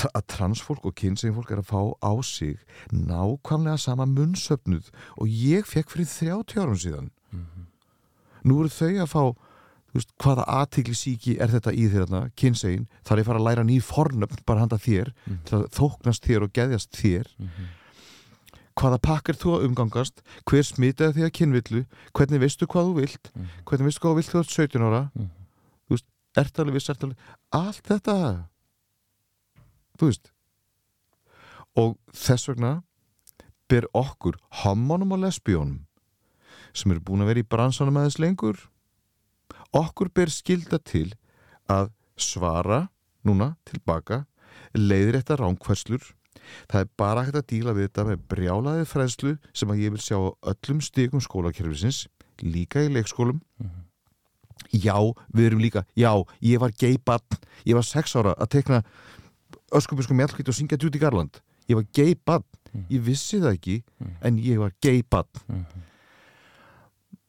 að, 0.02 0.22
transfólk 0.28 0.84
og 0.88 0.94
kynsegin 0.98 1.34
fólk 1.36 1.50
er 1.54 1.62
að 1.62 1.70
fá 1.70 1.80
á 2.04 2.12
sig 2.24 2.58
nákvæmlega 2.92 3.78
sama 3.80 4.04
munnsöfnuð 4.08 4.90
og 5.16 5.28
ég 5.32 5.64
fekk 5.68 5.88
fyrir 5.94 6.08
30 6.12 6.60
árum 6.60 6.76
síðan. 6.80 7.10
Mhm, 7.32 7.66
nú 8.44 8.60
eru 8.60 8.68
þau 8.68 8.92
að 9.06 9.08
fá 9.14 9.24
veist, 10.00 10.12
hvaða 10.22 10.44
aðtikli 10.48 10.94
síki 10.96 11.36
er 11.40 11.48
þetta 11.52 11.72
í 11.76 11.84
þér 11.92 12.06
þarna, 12.06 12.30
kynsegin, 12.36 12.86
þar 13.04 13.18
ég 13.18 13.24
fara 13.28 13.38
að 13.42 13.46
læra 13.48 13.64
ný 13.68 13.76
fornöfn 13.84 14.44
bara 14.46 14.60
handa 14.60 14.76
þér, 14.78 15.12
Mhm. 15.26 15.38
til 15.44 15.58
að 15.58 15.68
þóknast 15.76 16.22
þér 16.26 16.42
og 16.42 16.52
geðjast 16.52 16.90
þér? 16.92 17.26
Mhm, 17.38 17.66
hvaða 18.76 18.98
pakkar 19.02 19.34
þú 19.36 19.50
að 19.58 19.64
umgangast? 19.68 20.22
Hver 20.46 20.62
smitaði 20.64 21.12
þig 21.14 21.26
að 21.28 21.36
kynvillu? 21.38 21.86
Hvernig 22.14 22.40
veistu 22.40 22.66
hvað 22.66 22.88
þú 22.88 22.94
vilt? 23.00 23.30
Mhm, 23.36 23.46
hvernig 23.66 23.86
veistu 23.88 24.00
hvað 24.00 24.12
þú 24.12 24.16
vilt 24.16 24.32
þú 24.32 24.38
ert 24.40 24.50
17 24.50 24.82
ára? 24.82 25.10
Mhm. 25.14 25.30
ert 26.34 26.54
alveg 26.58 26.72
viss, 26.72 26.88
ert 26.88 27.02
alveg 27.04 27.16
allt 27.52 27.82
þetta. 27.84 28.46
Þú 29.98 30.06
veist. 30.08 30.30
Og 31.76 31.98
þess 32.10 32.48
vegna 32.48 32.82
ber 33.68 33.82
okkur 33.94 34.38
hommonum 34.62 35.12
og 35.12 35.20
lesbjónum 35.20 35.80
sem 36.72 36.90
eru 36.94 37.00
búin 37.04 37.20
að 37.20 37.26
vera 37.32 37.42
í 37.42 37.48
bransanum 37.48 37.98
aðeins 38.00 38.18
lengur 38.18 38.56
okkur 39.72 40.08
ber 40.14 40.28
skilda 40.32 40.78
til 40.78 41.12
að 41.70 41.90
svara 42.16 42.88
núna 43.24 43.54
tilbaka 43.64 44.24
leiðir 44.76 45.20
þetta 45.20 45.36
ránkvæslur 45.40 46.02
það 46.68 46.80
er 46.80 46.88
bara 46.98 47.22
hægt 47.24 47.38
að 47.38 47.46
díla 47.52 47.72
við 47.76 47.88
þetta 47.88 48.04
með 48.08 48.24
brjálaðið 48.32 48.88
fræðslu 48.90 49.32
sem 49.54 49.70
að 49.72 49.82
ég 49.84 49.94
vil 49.94 50.02
sjá 50.02 50.18
öllum 50.52 50.80
stigum 50.82 51.22
skólakerfisins 51.22 52.06
líka 52.42 52.82
í 52.84 52.90
leikskólum 52.92 53.40
Mhm. 53.62 53.80
já, 54.72 54.96
við 55.32 55.46
erum 55.46 55.60
líka 55.62 55.84
já, 55.96 56.12
ég 56.42 56.58
var 56.60 56.70
gay 56.78 56.96
barn, 56.98 57.38
ég 57.64 57.74
var 57.74 57.82
sex 57.84 58.14
ára 58.16 58.34
að 58.36 58.48
tekna 58.48 58.82
öskubusku 59.72 60.14
mjallkvít 60.14 60.48
og 60.48 60.54
syngja 60.54 60.78
Judy 60.82 60.98
Garland 60.98 61.40
ég 61.68 61.76
var 61.76 61.84
gay 61.94 62.14
barn, 62.14 62.44
Mhm. 62.74 62.86
ég 62.90 63.00
vissi 63.04 63.38
það 63.40 63.52
ekki 63.56 63.82
Mhm. 64.00 64.16
en 64.22 64.36
ég 64.38 64.58
var 64.58 64.72
gay 64.82 65.02
barn 65.02 65.28
mhm. 65.48 65.64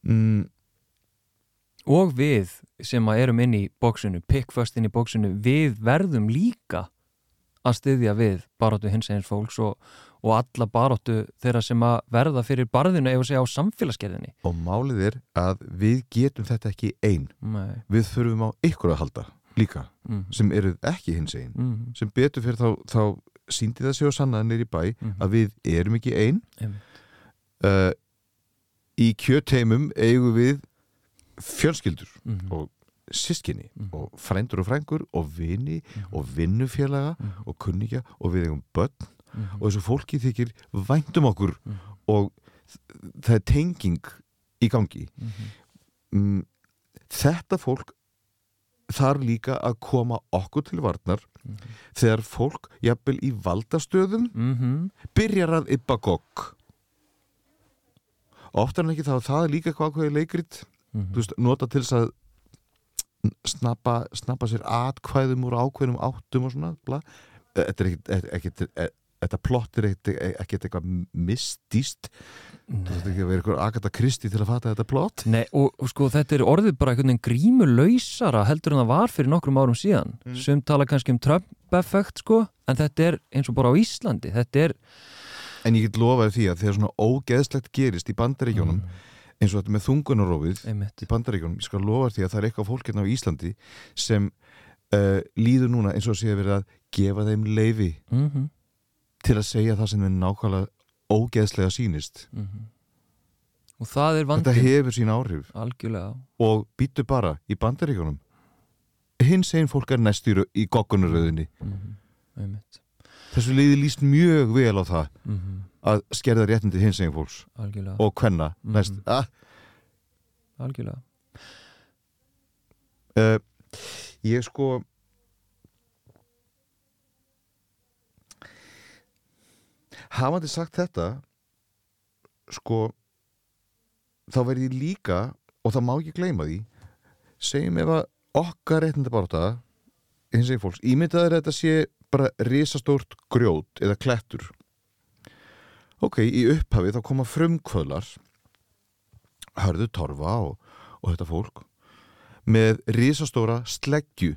mm, 0.03 0.49
og 1.89 2.15
við 2.17 2.59
sem 2.83 3.07
að 3.11 3.21
erum 3.25 3.43
inn 3.43 3.55
í 3.57 3.63
bóksinu, 3.81 4.21
pickfast 4.27 4.77
inn 4.77 4.87
í 4.87 4.93
bóksinu 4.93 5.33
við 5.43 5.77
verðum 5.83 6.29
líka 6.31 6.87
að 7.63 7.77
styðja 7.79 8.15
við 8.17 8.41
baróttu 8.59 8.91
hins 8.91 9.09
eins 9.11 9.27
fólks 9.27 9.59
og, 9.63 9.77
og 10.23 10.35
alla 10.37 10.67
baróttu 10.67 11.21
þeirra 11.43 11.61
sem 11.63 11.85
að 11.85 11.99
verða 12.11 12.43
fyrir 12.47 12.67
barðinu 12.71 13.11
ef 13.11 13.23
að 13.23 13.29
segja 13.29 13.43
á 13.43 13.53
samfélagsgerðinni. 13.53 14.33
Og 14.47 14.57
málið 14.65 15.05
er 15.09 15.19
að 15.39 15.63
við 15.83 16.03
getum 16.11 16.47
þetta 16.47 16.73
ekki 16.73 16.91
ein. 17.05 17.29
Nei, 17.39 17.83
við 17.91 18.09
þurfum 18.11 18.45
á 18.47 18.49
ykkur 18.67 18.95
að 18.95 19.01
halda 19.03 19.25
líka, 19.59 19.87
mhm, 20.09 20.25
sem 20.33 20.51
eruð 20.55 20.77
ekki 20.89 21.15
hins 21.17 21.35
einn 21.37 21.51
mhm, 21.53 21.93
sem 21.97 22.09
betur 22.09 22.43
fyrir 22.43 22.57
þá, 22.57 22.69
þá 22.89 23.53
síndi 23.53 23.83
það 23.85 23.97
sig 23.97 24.09
og 24.09 24.15
sannaði 24.17 24.49
nýri 24.49 24.67
bæ 24.67 24.81
mhm, 24.91 25.17
að 25.21 25.35
við 25.37 25.75
erum 25.77 25.99
ekki 25.99 26.15
ein. 26.17 26.39
Einmitt. 26.59 27.01
uh, 27.67 27.91
í 28.99 29.13
kjöteimum 29.19 29.91
eigum 29.97 30.35
við 30.35 30.61
fjölskyldur 31.41 32.09
Mhm, 32.25 32.51
og 32.51 32.69
sískinni 33.11 33.69
Mhm. 33.75 33.89
og 33.93 34.11
frændur 34.17 34.59
og 34.59 34.65
frængur 34.65 35.01
og 35.13 35.37
vini 35.37 35.81
mhm, 35.81 36.05
og 36.13 36.25
vinnufélaga 36.37 37.15
mhm, 37.19 37.31
og 37.45 37.57
kunningja 37.59 38.01
og 38.19 38.31
við 38.33 38.43
eigum 38.47 38.63
börn 38.77 38.93
mhm, 39.33 39.61
og 39.61 39.71
þessu 39.71 39.81
fólki 39.81 40.19
þykir 40.19 40.51
væntum 40.73 41.25
okkur 41.25 41.55
mhm, 41.65 41.75
og 42.07 42.31
það 43.21 43.35
er 43.35 43.39
tenging 43.39 43.99
í 44.61 44.69
gangi. 44.69 45.07
Mm, 46.11 46.45
þetta 47.09 47.57
fólk 47.59 47.91
þarf 48.93 49.21
líka 49.21 49.57
að 49.61 49.75
koma 49.79 50.19
okkur 50.31 50.61
til 50.63 50.79
varnar 50.81 51.19
mhm, 51.43 51.57
þegar 51.95 52.21
fólk, 52.21 52.69
jafnvel 52.81 53.19
í 53.21 53.31
valdastöðum 53.31 54.29
mhm, 54.33 54.89
byrjar 55.13 55.49
að 55.61 55.69
yppa 55.75 55.97
gogg. 55.97 56.53
Oftar 58.53 58.85
en 58.85 58.91
ekki 58.93 59.03
þá 59.07 59.15
er 59.17 59.23
það 59.25 59.47
líka 59.49 59.71
eitthvað 59.71 59.91
ákveði 59.91 60.13
leikrit 60.13 60.59
mhm. 60.93 61.11
þú 61.11 61.21
veist, 61.21 61.37
nota 61.37 61.67
til 61.67 61.83
þess 61.83 61.97
að 61.99 62.09
snappa, 63.47 64.01
snappa 64.11 64.49
sér 64.51 64.65
atkvæðum 64.67 65.45
úr 65.47 65.55
ákveðnum 65.55 66.01
áttum 66.03 66.49
og 66.49 66.51
svona 66.55 66.73
bla. 66.83 66.99
þetta 67.55 67.83
er 67.85 67.89
ekkit, 67.91 68.09
ekkit, 68.09 68.65
ekkit 68.65 68.91
þetta 69.23 69.39
plott 69.43 69.79
er 69.79 69.89
ekkit 69.91 70.67
eitthvað 70.67 70.87
mystíst 71.13 72.09
þú 72.63 72.81
veist 72.89 73.07
ekki 73.09 73.23
að 73.23 73.29
vera 73.29 73.41
eitthvað 73.41 73.61
Agatha 73.65 73.91
Christie 73.93 74.31
til 74.31 74.41
að 74.41 74.49
fatta 74.49 74.73
þetta 74.73 74.85
plott 74.89 75.25
Nei, 75.29 75.43
og, 75.51 75.73
og 75.77 75.91
sko 75.91 76.09
þetta 76.13 76.37
er 76.37 76.45
orðið 76.47 76.77
bara 76.79 76.93
einhvern 76.93 77.13
veginn 77.13 77.23
grímulausara 77.27 78.45
heldur 78.49 78.75
en 78.75 78.83
það 78.83 78.91
var 78.93 79.13
fyrir 79.13 79.33
nokkrum 79.33 79.59
árum 79.61 79.77
síðan 79.77 80.15
Mm. 80.23 80.37
sem 80.39 80.61
tala 80.61 80.85
kannski 80.87 81.11
um 81.11 81.19
Trump-effekt 81.19 82.21
sko 82.23 82.43
en 82.69 82.77
þetta 82.79 83.07
er 83.07 83.19
eins 83.35 83.49
og 83.51 83.57
bara 83.57 83.71
á 83.71 83.79
Íslandi 83.79 84.31
þetta 84.33 84.67
er 84.67 84.75
en 85.67 85.75
ég 85.75 85.87
get 85.87 85.99
lofaði 85.99 86.35
því 86.37 86.45
að 86.51 86.61
þegar 86.61 86.77
svona 86.77 86.93
ógeðslegt 86.99 87.71
gerist 87.75 88.11
í 88.11 88.15
bandaríkjónum 88.19 88.79
eins 89.43 89.53
og 89.53 89.61
þetta 89.61 89.75
með 89.75 89.85
þungunarófið 89.87 90.63
Mm, 90.71 91.03
í 91.03 91.09
bandaríkjónum, 91.11 91.59
ég 91.59 91.67
skal 91.67 91.83
lofa 91.83 92.11
því 92.15 92.25
að 92.25 92.33
það 92.33 92.39
er 92.41 92.47
eitthvað 92.49 92.69
fólk 92.71 92.89
hérna 92.89 93.05
á 93.05 93.11
Íslandi 93.13 93.53
sem 93.95 94.27
uh, 94.95 95.19
líður 95.39 95.73
núna 95.73 95.93
eins 95.93 96.09
og 96.09 96.19
sé 96.19 96.31
að 96.33 96.41
vera 96.41 96.59
að 96.61 96.77
gefa 96.93 97.27
þeim 97.29 97.47
leifi 97.53 97.91
mm 98.11 98.49
til 99.23 99.37
að 99.39 99.45
segja 99.47 99.77
það 99.79 99.87
sem 99.87 100.01
þeim 100.03 100.15
nákvæmlega 100.19 100.67
ógeðslega 101.13 101.71
sýnist. 101.71 102.25
Og 103.79 103.87
það 103.87 104.17
er 104.17 104.25
þetta 104.25 104.51
vandinn. 104.51 104.65
hefur 104.65 104.95
sín 104.97 105.11
áhrif. 105.13 105.53
Algjörlega. 105.55 106.09
Og 106.43 106.65
býtu 106.75 107.05
bara 107.07 107.37
í 107.47 107.55
bandaríkjónum 107.55 108.17
hins 109.23 109.53
einn 109.55 109.71
fólk 109.71 109.95
er 109.95 110.03
næst 110.03 110.27
í, 110.27 110.35
goggunaröðinni 110.67 111.47
mm 111.61 111.93
einmitt 112.43 112.82
þessu 113.33 113.53
liði 113.57 113.77
líst 113.81 114.01
mjög 114.05 114.53
vel 114.55 114.75
á 114.79 114.83
það 114.85 115.07
mm 115.25 115.61
að 115.83 115.99
skerða 116.15 116.45
réttindi 116.47 116.79
hins 116.79 116.99
einn 117.03 117.11
fólks 117.11 117.41
algjörlega, 117.59 117.97
og 117.99 118.13
hvenna 118.15 118.45
Mhm. 118.63 118.71
næst 118.75 118.93
ah, 119.05 119.25
algjörlega. 120.63 121.01
uh, 123.19 123.39
ég 124.23 124.45
sko 124.47 124.79
hafandi 130.17 130.49
sagt 130.51 130.77
þetta 130.77 131.07
sko 132.53 132.91
þá 134.33 134.39
verði 134.47 134.67
ég 134.69 134.77
líka 134.77 135.19
og 135.63 135.73
það 135.75 135.85
má 135.87 135.93
ekki 135.99 136.15
gleyma 136.19 136.47
því 136.47 136.59
segjum 137.43 137.79
ef 137.83 137.91
að 137.97 138.03
okkar 138.43 138.83
réttindi 138.85 139.11
bara 139.13 139.45
hins 140.33 140.49
eginn 140.49 140.61
fólks, 140.63 140.79
ímyndaður 140.81 141.35
að 141.35 141.41
þetta 141.41 141.53
sé 141.53 141.73
bara 142.13 142.29
risastórt 142.47 143.15
grjót 143.33 143.81
eða 143.83 143.97
klettur 143.99 144.45
ok, 146.03 146.19
í 146.23 146.45
upphafi 146.53 146.93
þá 146.95 147.01
koma 147.09 147.25
frumkvöðlar 147.27 148.07
hörðu 149.63 149.87
torfa 149.93 150.37
og, 150.47 150.55
og 151.01 151.11
þetta 151.13 151.27
fólk 151.29 151.63
með 152.45 152.81
risastóra 152.97 153.61
sleggju 153.69 154.35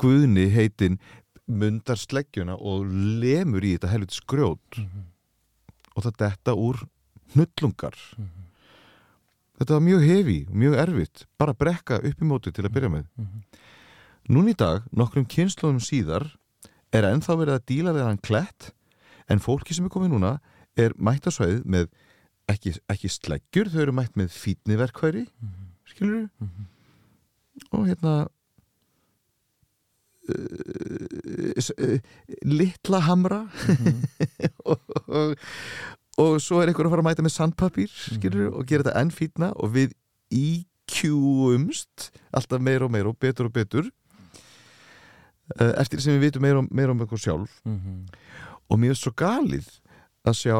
Guðni 0.00 0.46
heitin 0.54 0.94
mundar 1.50 1.98
sleggjuna 2.00 2.54
og 2.56 2.86
lemur 3.20 3.64
í 3.66 3.74
þetta 3.74 3.90
helviti 3.92 4.16
skrjót 4.20 4.78
Mhm. 4.78 5.02
og 5.96 6.04
það 6.06 6.16
detta 6.22 6.54
úr 6.54 6.78
hnullungar 7.34 7.96
Mhm. 8.16 8.46
Þetta 9.60 9.76
var 9.76 9.84
mjög 9.84 10.04
hefi 10.08 10.38
og 10.48 10.56
mjög 10.64 10.74
erfitt 10.82 11.24
bara 11.38 11.52
brekka 11.54 12.00
upp 12.00 12.22
í 12.24 12.26
móti 12.28 12.52
til 12.52 12.64
að 12.64 12.74
byrja 12.76 12.90
með 12.96 13.06
Mhm. 13.18 13.42
Núna 14.30 14.50
í 14.52 14.56
dag, 14.56 14.82
nokkrum 14.94 15.24
kynnslóðum 15.26 15.80
síðar 15.82 16.26
er 16.92 17.02
ennþá 17.08 17.34
verið 17.40 17.54
að 17.56 17.64
díla 17.66 17.92
við 17.96 18.04
hann 18.06 18.18
klett 18.22 18.70
en 19.28 19.38
fólki 19.42 19.74
sem 19.74 19.84
er 19.86 19.90
komið 19.90 20.12
núna 20.12 20.32
er 20.76 20.92
mætt 20.98 21.26
á 21.26 21.30
svæðið 21.34 21.64
með 21.64 21.88
ekki, 22.48 22.76
ekki 22.88 23.08
sleggjur, 23.10 23.70
þau 23.72 23.80
eru 23.82 23.92
mætt 23.92 24.14
með 24.16 24.28
fítniverkværi 24.34 25.26
Mhm. 25.40 25.66
skilur 25.86 26.28
Mhm. 26.40 26.66
og 27.72 27.86
hérna 27.88 28.28
uh, 30.28 31.52
s- 31.56 31.72
uh, 31.78 31.98
litla 32.44 33.00
hamra 33.00 33.48
Mhm. 33.68 34.02
og, 34.64 34.80
og, 35.06 35.36
og 36.20 36.36
svo 36.44 36.60
er 36.60 36.68
einhver 36.70 36.86
að 36.88 36.92
fara 36.94 37.02
að 37.04 37.08
mæta 37.10 37.24
með 37.26 37.34
sandpapír 37.38 37.90
skilur 37.94 38.50
Mhm. 38.50 38.54
og 38.60 38.66
gera 38.68 38.82
þetta 38.86 39.00
enn 39.00 39.10
fítna 39.14 39.48
og 39.56 39.72
við 39.76 39.94
íkjúumst 40.30 42.10
alltaf 42.36 42.60
meira 42.60 42.84
og 42.86 42.90
meira 42.94 43.08
og 43.12 43.18
betur 43.18 43.46
og 43.48 43.52
betur 43.56 43.88
uh, 45.60 45.72
eftir 45.80 46.00
sem 46.02 46.14
við 46.18 46.28
vitum 46.28 46.42
meira 46.46 46.58
og 46.62 46.68
meira 46.70 46.92
um 46.94 47.00
okkur 47.06 47.18
sjálf 47.18 47.60
Mhm. 47.64 48.06
og 48.70 48.78
mér 48.78 48.90
er 48.94 49.00
svo 49.00 49.12
galið 49.12 49.68
að 50.24 50.34
sjá 50.42 50.58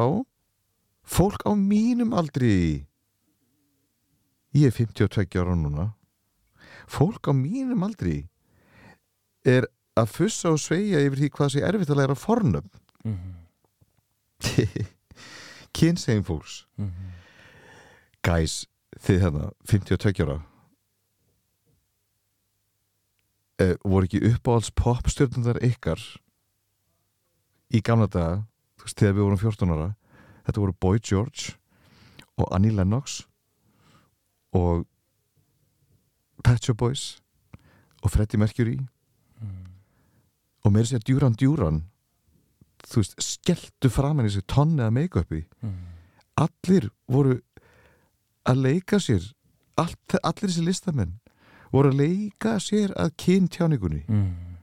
fólk 1.05 1.43
á 1.45 1.51
mínum 1.55 2.13
aldri 2.17 2.85
ég 4.53 4.67
er 4.67 4.71
52 4.71 5.39
ára 5.39 5.55
núna 5.55 5.93
fólk 6.87 7.27
á 7.27 7.33
mínum 7.35 7.83
aldri 7.87 8.27
er 9.45 9.67
að 9.97 10.07
fussa 10.07 10.49
og 10.51 10.59
sveigja 10.59 10.99
yfir 11.05 11.17
því 11.19 11.29
hvað 11.35 11.49
sé 11.55 11.61
erfitt 11.67 11.89
að 11.89 11.97
læra 12.01 12.15
fornöfn 12.15 12.69
Mhm. 13.03 13.31
kynsegin 15.73 16.23
fólks. 16.23 16.65
Mhm. 16.77 17.11
guys, 18.21 18.67
þið 19.01 19.21
hérna 19.21 19.51
52 19.65 20.21
ára. 20.21 20.41
Uh, 23.61 23.75
voru 23.83 24.05
ekki 24.05 24.21
uppáhalds 24.25 24.71
popstjörnundar 24.77 25.57
ykkar 25.61 25.99
í 27.73 27.81
gamla 27.81 28.07
daga? 28.07 28.45
Þú 28.77 28.85
veist, 28.85 28.97
þegar 28.97 29.13
við 29.17 29.25
vorum 29.25 29.41
14 29.41 29.73
ára. 29.73 29.89
Þetta 30.45 30.61
voru 30.61 30.73
Boy 30.81 30.99
George 30.99 31.57
og 32.37 32.47
Annie 32.53 32.73
Lennox 32.73 33.21
og 34.53 34.87
Pet 36.43 36.63
Shop 36.65 36.77
Boys 36.77 37.21
og 38.01 38.09
Freddie 38.11 38.39
Mercury. 38.41 38.79
Og 40.65 40.73
meira 40.73 40.85
sér 40.85 41.01
Duran 41.05 41.33
Duran 41.33 41.83
þú 42.87 43.01
veist, 43.01 43.15
skelltu 43.21 43.89
fram 43.89 44.17
henni 44.19 44.29
þessi 44.31 44.45
tonni 44.47 44.81
að 44.83 44.93
make-upi 44.97 45.43
Mhm. 45.61 45.87
allir 46.37 46.89
voru 47.09 47.39
að 48.45 48.61
leika 48.65 48.97
sér 48.99 49.33
allt, 49.77 50.15
allir 50.23 50.49
þessi 50.49 50.65
listamenn 50.65 51.19
voru 51.71 51.91
að 51.91 51.99
leika 52.01 52.55
sér 52.59 52.93
að 52.97 53.11
kyntjáningunni 53.17 54.03
Mhm. 54.07 54.57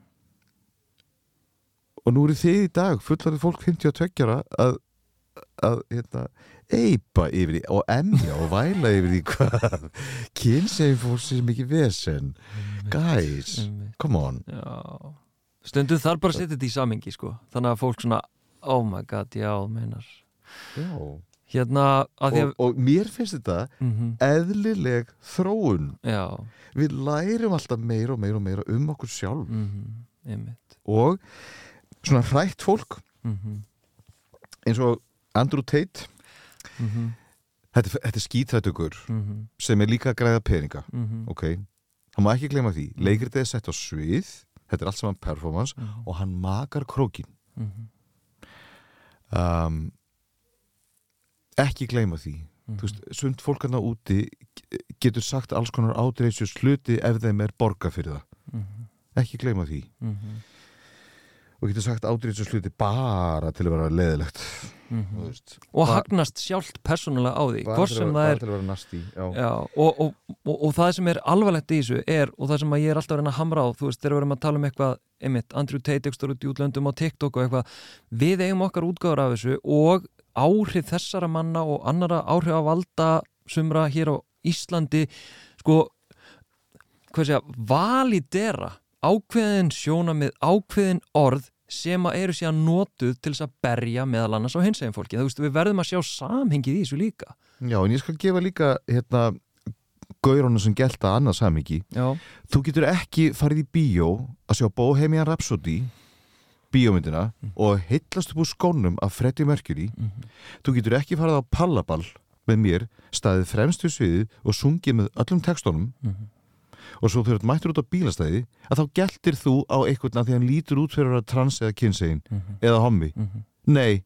og 2.06 2.14
nú 2.14 2.24
eru 2.24 2.34
þið 2.34 2.60
í 2.66 2.72
dag 2.72 3.00
fullarið 3.04 3.42
fólk 3.42 3.62
52 3.64 4.24
ára 4.24 4.42
að, 4.58 4.76
að 5.62 5.80
hérna, 5.92 6.22
eipa 6.72 7.28
yfir 7.30 7.52
því 7.58 7.62
og 7.70 7.82
emja 7.88 8.34
og 8.42 8.50
væla 8.52 8.92
yfir 8.96 9.10
því 9.12 9.22
hvað 9.32 9.88
kynsegin 10.34 10.96
fólk 11.02 11.20
sem 11.24 11.46
mikið 11.46 11.68
vesen 11.72 12.30
guys, 12.90 13.58
come 13.98 14.16
on 14.16 14.42
Já. 14.48 15.14
Stundum 15.64 15.98
þarf 15.98 16.20
bara 16.20 16.32
að 16.32 16.40
setja 16.40 16.54
þetta 16.54 16.66
í 16.66 16.74
samingi 16.74 17.12
sko. 17.12 17.34
Þannig 17.52 17.70
að 17.70 17.80
fólk 17.82 18.02
svona 18.02 18.20
Oh 18.62 18.82
my 18.84 19.02
god, 19.06 19.34
já, 19.34 19.52
meinar. 19.70 20.06
Já. 20.76 21.20
Hérna 21.48 21.84
að 22.20 22.34
því 22.34 22.40
og, 22.42 22.48
að 22.50 22.64
og 22.64 22.80
mér 22.88 23.08
finnst 23.12 23.36
þetta 23.38 23.58
mm 23.80 24.10
eðlileg 24.24 25.12
þróun. 25.24 25.86
Já, 26.04 26.36
við 26.76 26.96
lærum 27.06 27.54
alltaf 27.56 27.80
meira 27.80 28.12
og 28.12 28.20
meira 28.20 28.36
og 28.36 28.44
meira 28.44 28.66
um 28.68 28.90
okkur 28.92 29.12
sjálf. 29.12 29.48
Mm 29.48 30.04
einmitt. 30.28 30.78
Og 30.84 31.16
svona 32.02 32.24
hrætt 32.28 32.64
fólk. 32.64 33.00
Mm 33.24 33.62
eins 34.66 34.78
og 34.78 35.00
Andrew 35.34 35.62
Tate. 35.62 36.08
-hmm. 36.78 37.08
þetta, 37.74 37.88
þetta 38.04 38.16
er 38.16 38.20
skítrættugur 38.20 38.94
Mm 39.08 39.48
sem 39.58 39.80
er 39.80 39.86
líka 39.86 40.10
að 40.10 40.20
græða 40.20 40.40
peninga. 40.40 40.82
-hmm. 40.92 41.24
ok, 41.30 41.42
hann 42.16 42.24
má 42.24 42.34
ekki 42.34 42.48
gleyma 42.48 42.72
því. 42.72 42.92
Leikritið 42.96 43.40
er 43.40 43.44
sett 43.44 43.68
á 43.68 43.72
svið 43.72 44.44
þetta 44.68 44.82
er 44.82 44.86
allt 44.92 44.96
saman 45.00 45.14
performance 45.20 45.74
Mhm. 45.76 46.02
og 46.06 46.14
hann 46.16 46.34
makar 46.40 46.84
krókin 46.84 47.26
Mhm. 47.56 47.88
um, 49.32 49.92
ekki 51.58 51.86
gleyma 51.90 52.16
því 52.20 52.34
þú 52.68 52.82
veist, 52.84 53.00
sund 53.16 53.40
fólk 53.40 53.62
hann 53.64 53.78
úti 53.80 54.28
getur 55.00 55.22
sagt 55.24 55.52
alls 55.56 55.70
konar 55.70 55.94
ádreysjus 55.96 56.52
hluti 56.60 56.98
ef 57.02 57.16
þeim 57.22 57.40
er 57.42 57.52
borga 57.58 57.90
fyrir 57.90 58.18
það 58.18 58.22
Mhm. 58.52 58.88
ekki 59.16 59.38
gleyma 59.38 59.64
því 59.66 59.82
Mhm. 60.00 60.42
Og 61.58 61.68
getur 61.72 61.82
sagt 61.82 62.04
ádreysjus 62.06 62.50
hluti 62.52 62.70
bara 62.78 63.50
til 63.52 63.66
að 63.66 63.72
vera 63.76 63.88
leðilegt 63.90 64.42
Mhm. 64.88 65.04
þú 65.12 65.24
veist, 65.28 65.58
Og 65.74 65.86
Ba- 65.86 65.94
hagnast 66.00 66.38
sjálft 66.40 66.78
persónulega 66.82 67.36
á 67.36 67.44
því 67.44 67.64
bara 67.66 67.76
Hvort 67.76 67.88
sem 67.92 68.08
að- 68.08 68.14
það 68.14 68.40
bara 68.40 68.52
er 68.54 68.58
að 68.58 68.64
nasti 68.64 69.00
já. 69.16 69.24
Já, 69.36 69.50
og, 69.76 70.00
og, 70.00 70.14
og, 70.46 70.62
og 70.64 70.72
það 70.74 70.94
sem 70.94 71.08
er 71.08 71.18
alvarlegt 71.26 71.68
í 71.76 71.78
þessu 71.82 71.98
er, 72.08 72.30
og 72.38 72.48
það 72.48 72.58
sem 72.62 72.70
að 72.72 72.80
ég 72.80 72.90
er 72.90 72.96
alltaf 72.96 73.12
að 73.12 73.20
reyna 73.20 73.30
að 73.34 73.36
hamra 73.42 73.60
á, 73.60 73.68
þú 73.76 73.84
veist, 73.90 74.00
þegar 74.00 74.14
við 74.14 74.16
erum 74.22 74.32
að 74.32 74.40
tala 74.40 74.56
um 74.56 74.64
eitthvað 74.64 74.96
einmitt, 75.20 75.52
Andrew 75.54 75.78
Tate 75.84 76.08
ekstur 76.08 76.30
út 76.32 76.40
í 76.40 76.48
útlöndum 76.48 76.88
á 76.88 76.92
TikTok 76.96 77.36
og 77.36 77.42
eitthvað, 77.44 77.66
við 78.16 78.38
eigum 78.48 78.64
okkar 78.64 78.88
útgáður 78.88 79.18
af 79.26 79.32
þessu 79.36 79.58
og 79.62 80.06
áhrif 80.34 80.88
þessara 80.88 81.28
manna 81.28 81.60
og 81.68 81.84
annara 81.84 82.22
áhrif 82.24 82.56
að 82.56 82.64
valda 82.70 83.10
sumra 83.46 83.90
hér 83.92 84.08
á 84.08 84.16
Íslandi 84.46 85.04
sko, 85.60 85.90
hvað 87.12 87.26
segja 87.28 87.42
validera 87.58 88.72
ákveðin 89.04 89.70
sjónamið, 89.74 90.32
ákveðin 90.42 91.02
orð 91.18 91.50
sem 91.68 92.06
að 92.08 92.16
eru 92.22 92.36
síðan 92.36 92.62
notuð 92.64 93.18
til 93.20 93.34
þess 93.34 93.44
að 93.44 93.52
berja 93.64 94.06
meðal 94.08 94.38
annars 94.38 94.56
á 94.56 94.64
hinsegin 94.64 94.96
fólki, 94.96 95.18
þú 95.20 95.28
veist, 95.28 95.42
við 95.42 95.52
verðum 95.58 95.82
að 95.82 95.90
sjá 95.90 96.00
samhengið 96.08 96.78
í 96.78 96.84
þessu 96.86 96.98
líka. 97.00 97.36
Já, 97.60 97.78
en 97.82 97.92
ég 97.92 98.00
skal 98.00 98.16
gefa 98.20 98.42
líka 98.42 98.70
hérna 98.88 99.28
gaurónu 100.24 100.60
sem 100.62 100.74
gelta 100.74 101.12
annað 101.18 101.36
samingi 101.38 101.82
Já, 101.94 102.06
þú 102.50 102.60
getur 102.66 102.86
ekki 102.88 103.28
farið 103.36 103.60
í 103.60 103.66
bíó 103.76 104.08
að 104.48 104.60
sjá 104.60 104.68
Bohemian 104.74 105.26
Rhapsody 105.28 105.82
bíómyndina 106.74 107.28
og 107.56 107.82
heitlast 107.88 108.32
upp 108.32 108.42
úr 108.42 108.48
skónum 108.48 108.96
af 109.04 109.14
Freddie 109.16 109.46
Mercury. 109.48 109.88
Þú 110.64 110.74
getur 110.78 110.98
ekki 110.98 111.16
farið 111.16 111.40
á 111.40 111.42
pallaball 111.48 112.04
með 112.48 112.58
mér, 112.64 112.84
staðið 113.12 113.46
fremst 113.52 113.84
við 113.84 113.94
sviðið 113.94 114.26
og 114.44 114.56
sungið 114.56 114.98
með 115.00 115.08
öllum 115.22 115.40
textunum 115.44 115.86
og 117.02 117.12
svo 117.12 117.24
þú 117.26 117.38
mættur 117.46 117.72
út 117.72 117.80
á 117.82 117.90
bílastæði 117.92 118.44
að 118.68 118.80
þá 118.80 118.84
geltir 119.00 119.38
þú 119.38 119.54
á 119.68 119.78
einhvern 119.84 120.20
að 120.20 120.28
því 120.28 120.36
hann 120.36 120.48
lítur 120.48 120.82
út 120.82 120.94
fyrir 120.96 121.18
að 121.18 121.28
trans 121.30 121.60
eða 121.62 121.76
kynsegin 121.78 122.22
eða 122.60 122.80
hommi. 122.84 123.12
Nei. 123.68 124.02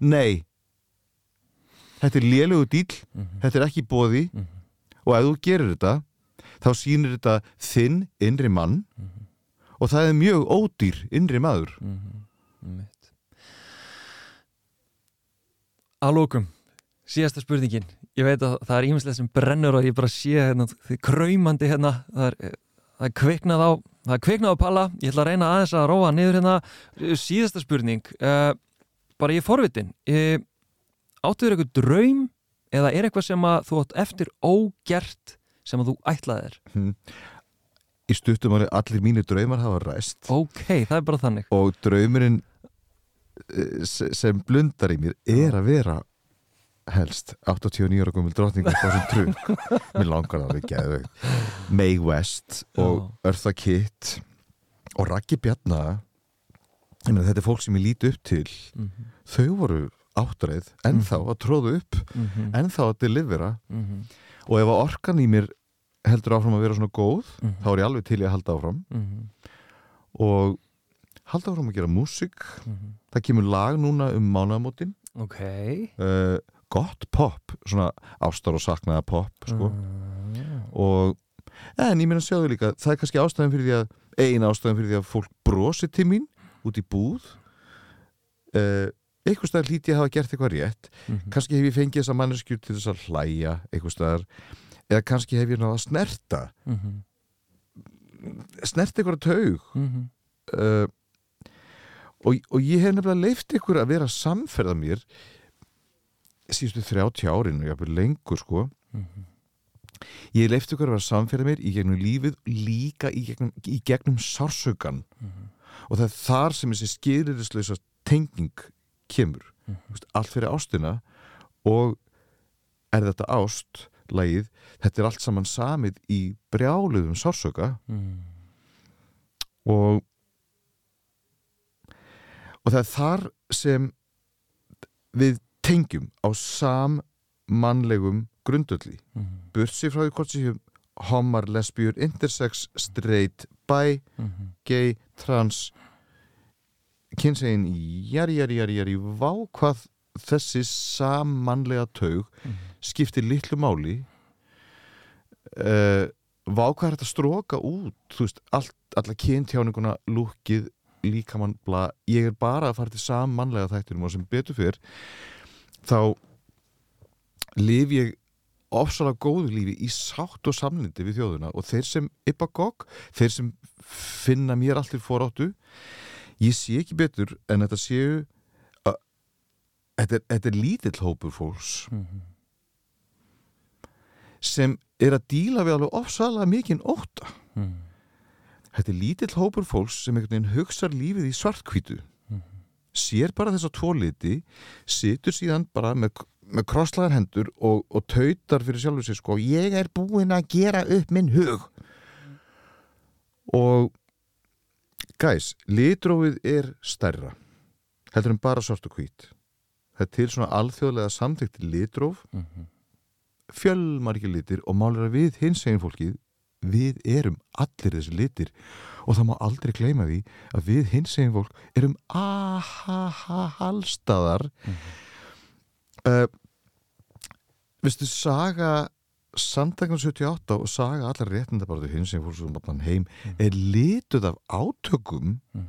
Nei. 0.00 0.44
Þetta 2.00 2.20
er 2.20 2.26
lélegu 2.26 2.68
dýl 2.72 2.98
þetta 3.42 3.58
er 3.60 3.66
ekki 3.68 3.86
bóði 3.86 4.26
og 5.06 5.14
ef 5.16 5.28
þú 5.28 5.36
gerir 5.48 5.72
þetta 5.74 5.94
þá 6.64 6.70
sýnir 6.76 7.16
þetta 7.16 7.38
þinn 7.62 8.02
innri 8.22 8.50
mann 8.52 8.82
og 9.76 9.90
það 9.92 10.10
er 10.10 10.18
mjög 10.18 10.44
ódýr 10.48 11.00
innri 11.12 11.40
maður. 11.42 11.72
Mitt 12.60 12.92
Að 16.04 16.12
lókum 16.18 16.44
síðasta 17.06 17.42
spurningin. 17.44 17.84
Ég 18.18 18.26
veit 18.26 18.42
að 18.42 18.56
það 18.66 18.76
er 18.80 18.86
íminslega 18.90 19.18
sem 19.20 19.28
brennur 19.34 19.76
og 19.78 19.86
ég 19.86 19.94
bara 19.96 20.10
sé 20.10 20.34
hérna, 20.38 20.66
þið 20.88 21.00
kræmandi 21.06 21.68
hérna. 21.70 21.92
Það 22.14 22.26
er, 22.32 22.56
það 22.98 23.08
er 23.10 23.14
kveiknað 23.22 23.62
á 23.62 23.70
það 24.06 24.14
er 24.16 24.22
kveiknað 24.26 24.54
á 24.54 24.62
palla, 24.62 24.84
ég 25.02 25.10
ætla 25.12 25.22
að 25.24 25.28
reyna 25.30 25.50
aðeins 25.54 25.74
að 25.76 25.86
róa 25.90 26.10
niður 26.14 26.36
hérna, 26.40 26.56
síðasta 27.18 27.62
spurning. 27.62 28.02
Uh, 28.20 28.52
bara 29.20 29.34
ég 29.36 29.42
er 29.42 29.46
forvitin. 29.46 29.92
Uh, 30.08 30.36
áttu 31.26 31.46
þér 31.46 31.56
eitthvað 31.56 31.72
draum 31.80 32.20
eða 32.76 32.92
er 32.94 33.08
eitthvað 33.08 33.26
sem 33.30 33.46
að 33.48 33.64
þú 33.70 33.80
átt 33.82 33.96
eftir 34.04 34.30
ógert 34.46 35.36
sem 35.66 35.82
að 35.82 35.88
þú 35.90 35.96
ætlaðir 36.12 36.58
í 38.06 38.14
stuttum 38.14 38.54
ári 38.54 38.66
allir 38.70 39.02
mínir 39.02 39.24
draumar 39.26 39.58
hafa 39.62 39.80
ræst. 39.82 40.18
Ok, 40.30 40.60
það 40.86 40.98
er 41.00 41.06
bara 41.08 41.18
þannig. 41.22 41.48
Og 41.54 41.72
draumurinn 41.82 42.36
eh, 43.50 43.80
se- 43.88 44.12
sem 44.14 44.38
blundar 44.46 44.94
í 44.94 44.98
mér 45.02 45.16
er 45.26 45.56
að 45.58 45.66
vera 45.72 45.96
helst 46.94 47.34
89 47.50 48.00
ára 48.04 48.12
þessum 48.54 49.06
trug 49.10 49.30
mér 49.96 50.06
langar 50.10 50.44
það 50.46 50.60
geðveikt. 50.70 51.24
Mae 51.74 51.96
West 51.98 52.62
og 52.78 53.08
Eartha 53.26 53.52
Kitt 53.58 54.20
og 54.96 55.08
Raggi 55.10 55.36
Bjarna. 55.42 56.00
Ég 57.06 57.12
meina 57.14 57.26
þetta 57.26 57.42
er 57.42 57.46
fólk 57.46 57.62
sem 57.64 57.76
ég 57.78 57.84
líti 57.88 58.10
upp 58.12 58.22
til. 58.26 58.46
Mhm, 58.78 59.10
þau 59.26 59.48
voru 59.60 59.80
áttreið 60.16 60.70
ennþá 60.88 61.18
að 61.28 61.38
tróða 61.44 61.74
upp 61.80 61.98
mhm, 62.16 62.46
ennþá 62.56 62.86
að 62.88 62.98
delivera 63.04 63.50
mhm, 63.68 63.98
og 64.48 64.60
ef 64.62 64.70
orkan 64.72 65.20
í 65.20 65.26
mér 65.28 65.50
heldur 66.06 66.36
áfram 66.38 66.54
að 66.56 66.62
vera 66.64 66.78
svona 66.78 66.92
góð 66.94 67.26
Mhm. 67.42 67.56
þá 67.62 67.68
er 67.72 67.78
ég 67.82 67.86
alveg 67.90 68.04
til 68.06 68.20
í 68.22 68.24
að 68.26 68.34
halda 68.36 68.54
áfram. 68.56 68.78
Mhm, 68.94 69.26
og 70.22 70.58
halda 71.34 71.50
áfram 71.52 71.68
að 71.70 71.74
gera 71.80 71.90
músík. 71.90 72.38
Mhm. 72.64 72.94
það 73.12 73.22
kemur 73.26 73.46
lag 73.50 73.76
núna 73.80 74.12
um 74.14 74.26
mánaðamótin. 74.32 74.94
Ok. 75.18 75.40
Uh, 75.98 76.38
gott 76.76 77.06
pop 77.14 77.56
svona 77.66 77.88
ástar 78.22 78.54
og 78.58 78.62
saknaða 78.64 79.02
pop 79.08 79.48
sko. 79.50 79.70
Mm. 79.72 80.60
og 80.76 81.16
en 81.80 82.00
ég 82.02 82.08
meina 82.10 82.20
sjáðu 82.20 82.50
líka 82.52 82.74
það 82.76 82.92
er 82.92 83.00
kannski 83.00 83.20
ástæðan 83.22 83.52
fyrir 83.54 83.66
því 83.66 83.74
að 83.80 83.86
ein 84.26 84.44
ástæðan 84.48 84.76
fyrir 84.78 84.90
því 84.92 84.98
að 85.00 85.08
fólk 85.14 85.30
brosi 85.48 85.88
til 85.88 86.06
mín 86.10 86.26
út 86.66 86.76
í 86.80 86.84
búð 86.84 87.24
uh, 88.56 88.88
einhvers 89.26 89.50
staðar 89.50 89.66
hlýti 89.70 89.90
ég 89.90 89.96
að 89.96 90.02
hafa 90.04 90.12
gert 90.16 90.32
eitthvað 90.34 90.52
rétt 90.54 90.90
Mhm. 91.08 91.30
kannski 91.34 91.56
hef 91.58 91.66
ég 91.70 91.74
fengið 91.76 92.02
þessa 92.02 92.14
manneskju 92.20 92.58
til 92.62 92.76
þess 92.76 92.90
að 92.92 93.02
hlæja 93.08 93.54
einhvers 93.72 93.96
staðar 93.96 94.26
eða 94.90 95.02
kannski 95.08 95.38
hef 95.40 95.48
ég 95.50 95.58
náða 95.62 95.78
að 95.78 95.84
snerta 95.88 96.42
Mhm, 96.66 96.92
snerta 98.66 99.02
eitthvað 99.02 99.20
taug 99.26 99.66
mhm, 99.76 100.06
uh, 100.56 100.86
og, 102.26 102.38
og 102.50 102.60
ég 102.64 102.80
hef 102.82 102.94
nefnilega 102.96 103.20
leift 103.22 103.54
ykkur 103.58 103.78
að 103.82 103.90
vera 103.92 104.06
að 104.08 104.14
samferða 104.16 104.74
mér 104.78 105.02
síðustu 106.50 106.84
30 106.84 107.30
árin 107.32 107.60
og 107.60 107.66
ég 107.66 107.74
hafði 107.74 107.96
lengur 107.96 108.40
sko 108.40 108.68
mhm. 108.92 109.26
ég 110.34 110.46
hef 110.46 110.52
leift 110.52 110.72
ykkur 110.72 110.88
að 110.90 110.96
vera 110.96 111.08
samferða 111.08 111.48
mér 111.50 111.60
í 111.64 111.74
gegnum 111.74 111.98
lífið 112.00 112.38
líka 112.46 113.10
í 113.10 113.24
gegnum, 113.30 113.52
í 113.66 113.80
gegnum 113.84 114.18
sársökan 114.18 115.04
Mhm. 115.20 115.50
og 115.90 115.98
það 115.98 116.06
er 116.08 116.16
þar 116.16 116.52
sem 116.54 116.70
þessi 116.70 116.92
skýriðislösa 116.94 117.78
tenging 118.04 118.66
kemur 119.08 119.52
Mhm. 119.66 119.76
Þú 119.86 119.94
veist, 119.96 120.06
allt 120.14 120.30
fyrir 120.30 120.52
ástina 120.54 120.92
og 121.66 121.98
er 122.94 123.02
þetta 123.02 123.26
ást 123.34 123.88
lagið, 124.14 124.48
þetta 124.82 125.00
er 125.02 125.08
allt 125.08 125.24
saman 125.24 125.48
samið 125.48 125.96
í 126.08 126.36
brjáluðum 126.54 127.16
sársöka 127.18 127.78
mm. 127.90 128.20
og 129.66 130.04
og 132.62 132.72
það 132.72 132.78
er 132.78 132.88
þar 132.90 133.24
sem 133.54 133.90
við 135.16 135.40
tengjum 135.66 136.08
á 136.22 136.30
sammannlegum 136.36 138.26
grundölli 138.46 138.96
Mm. 139.16 139.26
bursi 139.52 139.90
frá 139.90 140.04
því 140.06 140.10
hvort 140.14 140.30
séum 140.34 140.60
homar, 141.10 141.44
lesbíur, 141.44 141.92
intersex, 141.98 142.68
straight, 142.76 143.46
bi, 143.68 144.00
Mm. 144.18 144.52
gay, 144.64 144.96
trans 145.16 145.72
kynsegin 147.18 147.66
jari, 148.12 148.36
jari, 148.40 148.56
jari, 148.60 148.76
jari 148.80 148.96
vá 148.96 149.32
hvað 149.52 149.86
þessi 150.18 150.62
sammannlega 150.64 151.86
taug 151.92 152.24
Mm. 152.44 152.54
skiptir 152.80 153.22
litlu 153.28 153.56
máli 153.58 154.04
uh, 155.58 156.06
vá 156.46 156.66
hvað 156.74 156.88
er 156.92 156.96
þetta 156.96 157.10
stróka 157.10 157.58
út 157.62 157.94
þú 158.10 158.26
veist, 158.26 158.40
allt, 158.52 158.74
alla 158.96 159.14
kyntjáninguna 159.14 159.96
lúkið, 160.08 160.68
líkamann 161.06 161.56
bla, 161.64 161.90
ég 162.08 162.26
er 162.26 162.32
bara 162.32 162.70
að 162.70 162.76
fara 162.80 162.90
til 162.90 163.00
sammannlega 163.02 163.68
þættinum 163.70 164.04
og 164.04 164.10
sem 164.14 164.24
betur 164.30 164.54
fyrr 164.58 164.78
þá 165.88 166.00
lif 167.56 167.92
ég 167.94 168.14
ofsalega 168.76 169.16
góðu 169.22 169.52
lífi 169.54 169.76
í 169.86 169.88
sátt 169.92 170.48
og 170.50 170.54
samlindi 170.58 171.04
við 171.06 171.20
þjóðuna 171.20 171.52
og 171.54 171.64
þeir 171.64 171.86
sem 171.86 172.08
yppagogg, 172.28 172.84
þeir 173.14 173.30
sem 173.32 173.52
finna 173.86 174.56
mér 174.58 174.76
allt 174.80 174.90
til 174.92 175.00
foráttu 175.00 175.52
ég 176.42 176.52
sé 176.58 176.80
ekki 176.82 176.96
betur 176.98 177.36
en 177.48 177.62
þetta 177.64 177.78
séu 177.80 178.16
að 178.84 178.96
þetta 180.02 180.18
er, 180.18 180.24
þetta 180.34 180.50
er 180.52 180.58
lítill 180.60 180.98
hópur 181.06 181.32
fólks 181.32 181.86
Mm. 181.94 182.24
sem 184.40 184.76
er 185.02 185.16
að 185.16 185.24
díla 185.32 185.64
við 185.66 185.76
alveg 185.78 185.94
ofsalega 186.02 186.46
mikinn 186.50 186.82
óta 186.84 187.30
Mm. 187.56 187.72
þetta 188.76 188.92
er 188.92 188.98
lítill 189.00 189.32
hópur 189.38 189.64
fólks 189.64 190.02
sem 190.04 190.16
einhvern 190.18 190.34
veginn 190.44 190.54
hugsar 190.58 190.90
lífið 190.92 191.30
í 191.30 191.32
svartkvítu. 191.32 191.96
Sér 192.98 193.34
bara 193.36 193.52
þessa 193.54 193.72
tvo 193.74 193.92
liti 193.96 194.40
situr 194.88 195.34
síðan 195.36 195.68
bara 195.76 195.94
með, 195.98 196.24
með 196.46 196.66
krosslaðar 196.72 197.16
hendur 197.16 197.52
og, 197.56 197.84
og 197.90 198.06
tautar 198.10 198.64
fyrir 198.66 198.82
sjálfur 198.82 199.08
sér 199.08 199.20
sko, 199.20 199.38
ég 199.40 199.76
er 199.76 199.92
búinn 199.94 200.34
að 200.34 200.48
gera 200.56 200.82
upp 200.96 201.14
minn 201.14 201.30
hug. 201.34 201.68
Og 203.54 203.92
gæs, 205.22 205.54
litrófið 205.70 206.40
er 206.44 206.74
stærra 206.82 207.36
heldur 208.14 208.34
en 208.34 208.42
bara 208.42 208.64
svart 208.64 208.86
og 208.88 208.96
hvít 208.96 209.30
það 209.96 210.06
er 210.06 210.12
til 210.12 210.28
svona 210.32 210.52
alþjóðlega 210.60 211.12
samþykti 211.12 211.70
litróf. 211.72 212.24
Mm. 212.32 212.72
fjölmargir 213.54 214.32
litir 214.34 214.60
og 214.66 214.74
málir 214.74 215.06
að 215.06 215.12
við 215.14 215.36
hins 215.38 215.60
eginn 215.64 215.78
fólkið 215.78 216.16
við 216.64 216.96
erum 217.04 217.36
allir 217.58 217.92
þessi 217.98 218.12
litir. 218.16 218.48
Og 219.06 219.14
það 219.18 219.26
má 219.28 219.34
aldrei 219.44 219.72
gleyma 219.76 220.06
því 220.08 220.20
að 220.56 220.62
við 220.66 220.84
hins 220.94 221.12
eginn 221.18 221.34
fólk 221.36 221.52
erum 221.78 221.96
ahahalstaðar 223.06 224.42
uh, 226.06 226.26
Vistu, 227.86 228.06
saga 228.08 228.88
Samdagnum 229.36 229.98
78 230.00 230.56
og 230.56 230.66
saga 230.72 231.06
allar 231.12 231.28
réttindabarðu 231.30 231.88
hins 231.92 232.10
eginn 232.16 232.24
fólk 232.24 232.38
sem 232.40 232.56
allan 232.58 232.80
heim 232.86 233.04
er 233.38 233.52
lituð 233.54 234.24
af 234.32 234.36
átökum 234.48 235.28
Mm. 235.54 235.66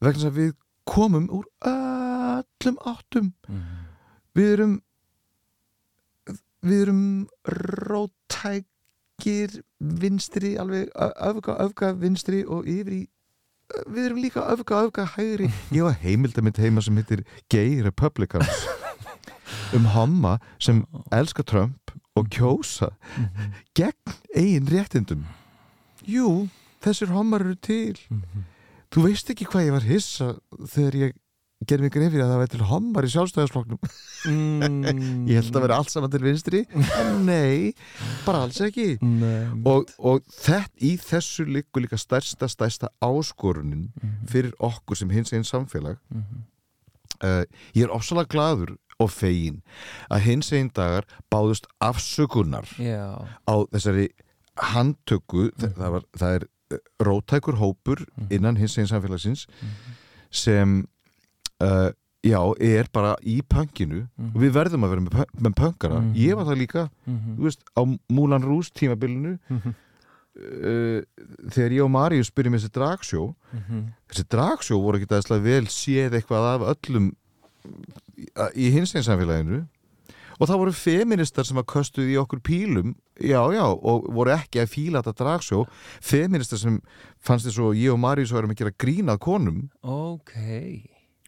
vegna 0.00 0.18
þess 0.20 0.28
að 0.30 0.36
við 0.38 0.52
komum 0.86 1.26
úr 1.34 1.44
öllum 1.66 2.76
áttum. 2.86 3.32
Mm. 3.48 3.62
við 4.38 4.48
erum 4.54 4.74
við 6.62 6.78
erum 6.84 7.02
rótækir 9.22 9.62
vinstri 9.80 10.56
alveg 10.58 10.88
öfga, 10.96 11.56
öfga 11.64 11.92
vinstri 11.98 12.44
og 12.46 12.66
yfir 12.66 12.92
í 12.92 13.06
við 13.92 14.06
erum 14.08 14.18
líka 14.22 14.40
öfga, 14.48 14.86
öfga 14.88 15.04
hægri. 15.16 15.50
Ég 15.76 15.82
var 15.84 15.92
heimildamind 16.00 16.56
heima 16.56 16.80
sem 16.80 16.96
heitir 16.96 17.24
Gay 17.50 17.82
Republicans. 17.82 18.48
Um 19.74 19.84
homma 19.92 20.38
sem 20.58 20.78
elska 21.12 21.42
Trump 21.44 21.90
og 22.16 22.28
kjósa 22.32 22.88
Mhm. 23.18 23.52
gegn 23.76 24.14
eigin 24.34 24.66
réttindum. 24.68 25.24
Jú, 26.08 26.48
þessir 26.80 27.08
hommar 27.12 27.40
eru 27.44 27.54
til. 27.54 27.98
Mhm. 28.08 28.44
þú 28.90 29.02
veist 29.04 29.28
ekki 29.30 29.44
hvað 29.44 29.66
ég 29.66 29.72
var 29.72 29.84
hissa 29.84 30.28
þegar 30.72 30.94
ég 30.96 31.12
gerði 31.68 31.84
mig 31.86 31.92
greið 31.94 32.10
fyrir 32.14 32.24
að 32.24 32.30
það 32.32 32.40
væri 32.42 32.52
til 32.54 32.66
hommar 32.72 33.06
í 33.08 33.10
sjálfstæðisflokknum 33.14 33.78
Mm. 34.26 35.26
Ég 35.30 35.36
held 35.38 35.54
að 35.54 35.62
vera 35.62 35.76
allt 35.78 35.92
saman 35.92 36.10
til 36.10 36.18
vinstri 36.24 36.64
en 36.74 37.20
Nei, 37.28 37.70
bara 38.26 38.40
alls 38.48 38.58
ekki 38.64 38.96
Nei. 38.98 39.46
Og, 39.70 39.86
og 40.02 40.24
þetta 40.34 40.74
í 40.82 40.96
þessu 40.98 41.46
liggur 41.46 41.84
líka 41.84 41.94
stærsta, 42.00 42.48
stærsta 42.50 42.90
áskorunin 43.04 43.92
Mhm. 43.94 44.26
fyrir 44.26 44.52
okkur 44.58 44.98
sem 44.98 45.10
hins 45.14 45.30
einn 45.32 45.46
samfélag 45.46 46.00
Mhm. 46.10 46.42
uh, 47.22 47.44
Ég 47.76 47.84
er 47.86 47.94
ofsalega 47.94 48.26
gladur 48.34 48.74
og 48.98 49.10
fegin 49.14 49.62
að 50.10 50.24
hins 50.26 50.50
einn 50.52 50.72
dagar 50.74 51.06
báðust 51.30 51.70
afsökunar 51.80 52.66
Já. 52.82 53.22
á 53.46 53.54
þessari 53.70 54.08
handtöku 54.58 55.50
Mhm. 55.54 55.74
það, 55.78 55.90
var, 55.94 56.02
það 56.18 56.34
er 56.40 56.48
uh, 56.74 56.78
rótækur 57.06 57.54
hópur 57.62 58.02
Mhm. 58.16 58.26
innan 58.34 58.56
hins 58.56 58.76
einn 58.78 58.86
samfélagsins 58.90 59.46
Mhm. 59.46 59.94
sem 60.30 60.88
uh, 61.60 61.90
já, 62.24 62.40
er 62.60 62.88
bara 62.92 63.16
í 63.22 63.40
pönginu 63.42 64.08
Mhm. 64.18 64.32
og 64.34 64.42
við 64.42 64.52
verðum 64.52 64.84
að 64.84 64.90
vera 64.90 65.00
með, 65.00 65.24
með 65.40 65.54
pöngara 65.54 66.00
Mhm. 66.00 66.14
ég 66.14 66.34
var 66.36 66.44
það 66.46 66.58
líka, 66.58 66.90
Mhm. 67.06 67.36
þú 67.38 67.42
veist, 67.42 67.62
á 67.76 67.82
Múlan 68.10 68.42
Rús 68.44 68.70
tímabilinu 68.72 69.38
uh, 69.50 71.00
þegar 71.50 71.72
ég 71.74 71.84
og 71.84 71.90
Marius 71.90 72.30
með 72.30 72.58
þessi 72.58 72.70
dragsjó 72.70 73.34
Mhm. 73.54 73.84
þessi 74.10 74.24
dragsjó 74.28 74.80
voru 74.82 74.98
ekki 74.98 75.06
aðeinslega 75.10 75.42
vel 75.42 75.64
séð 75.66 76.12
eitthvað 76.12 76.54
af 76.54 76.76
öllum 76.76 77.12
í- 78.54 78.70
hinsteinsamfélaginu 78.72 79.66
og 80.40 80.46
það 80.48 80.58
voru 80.58 80.72
feministar 80.72 81.44
sem 81.44 81.56
að 81.56 81.64
köstuði 81.66 82.12
í 82.14 82.18
okkur 82.22 82.40
pílum 82.40 82.94
já, 83.20 83.42
já, 83.52 83.64
og 83.64 84.04
voru 84.14 84.30
ekki 84.30 84.60
að 84.62 84.70
fíla 84.70 85.02
þetta 85.02 85.14
dragsjó 85.24 85.66
feministar 86.00 86.58
sem 86.58 86.80
fannst 87.20 87.46
þess 87.46 87.58
að 87.58 87.74
ég 87.82 87.92
og 87.92 87.98
Marius 87.98 88.30
varum 88.32 88.50
ekki 88.50 88.66
að 88.70 88.76
grína 88.78 89.16
að 89.16 89.18
konum 89.18 89.70
Ok. 89.82 90.32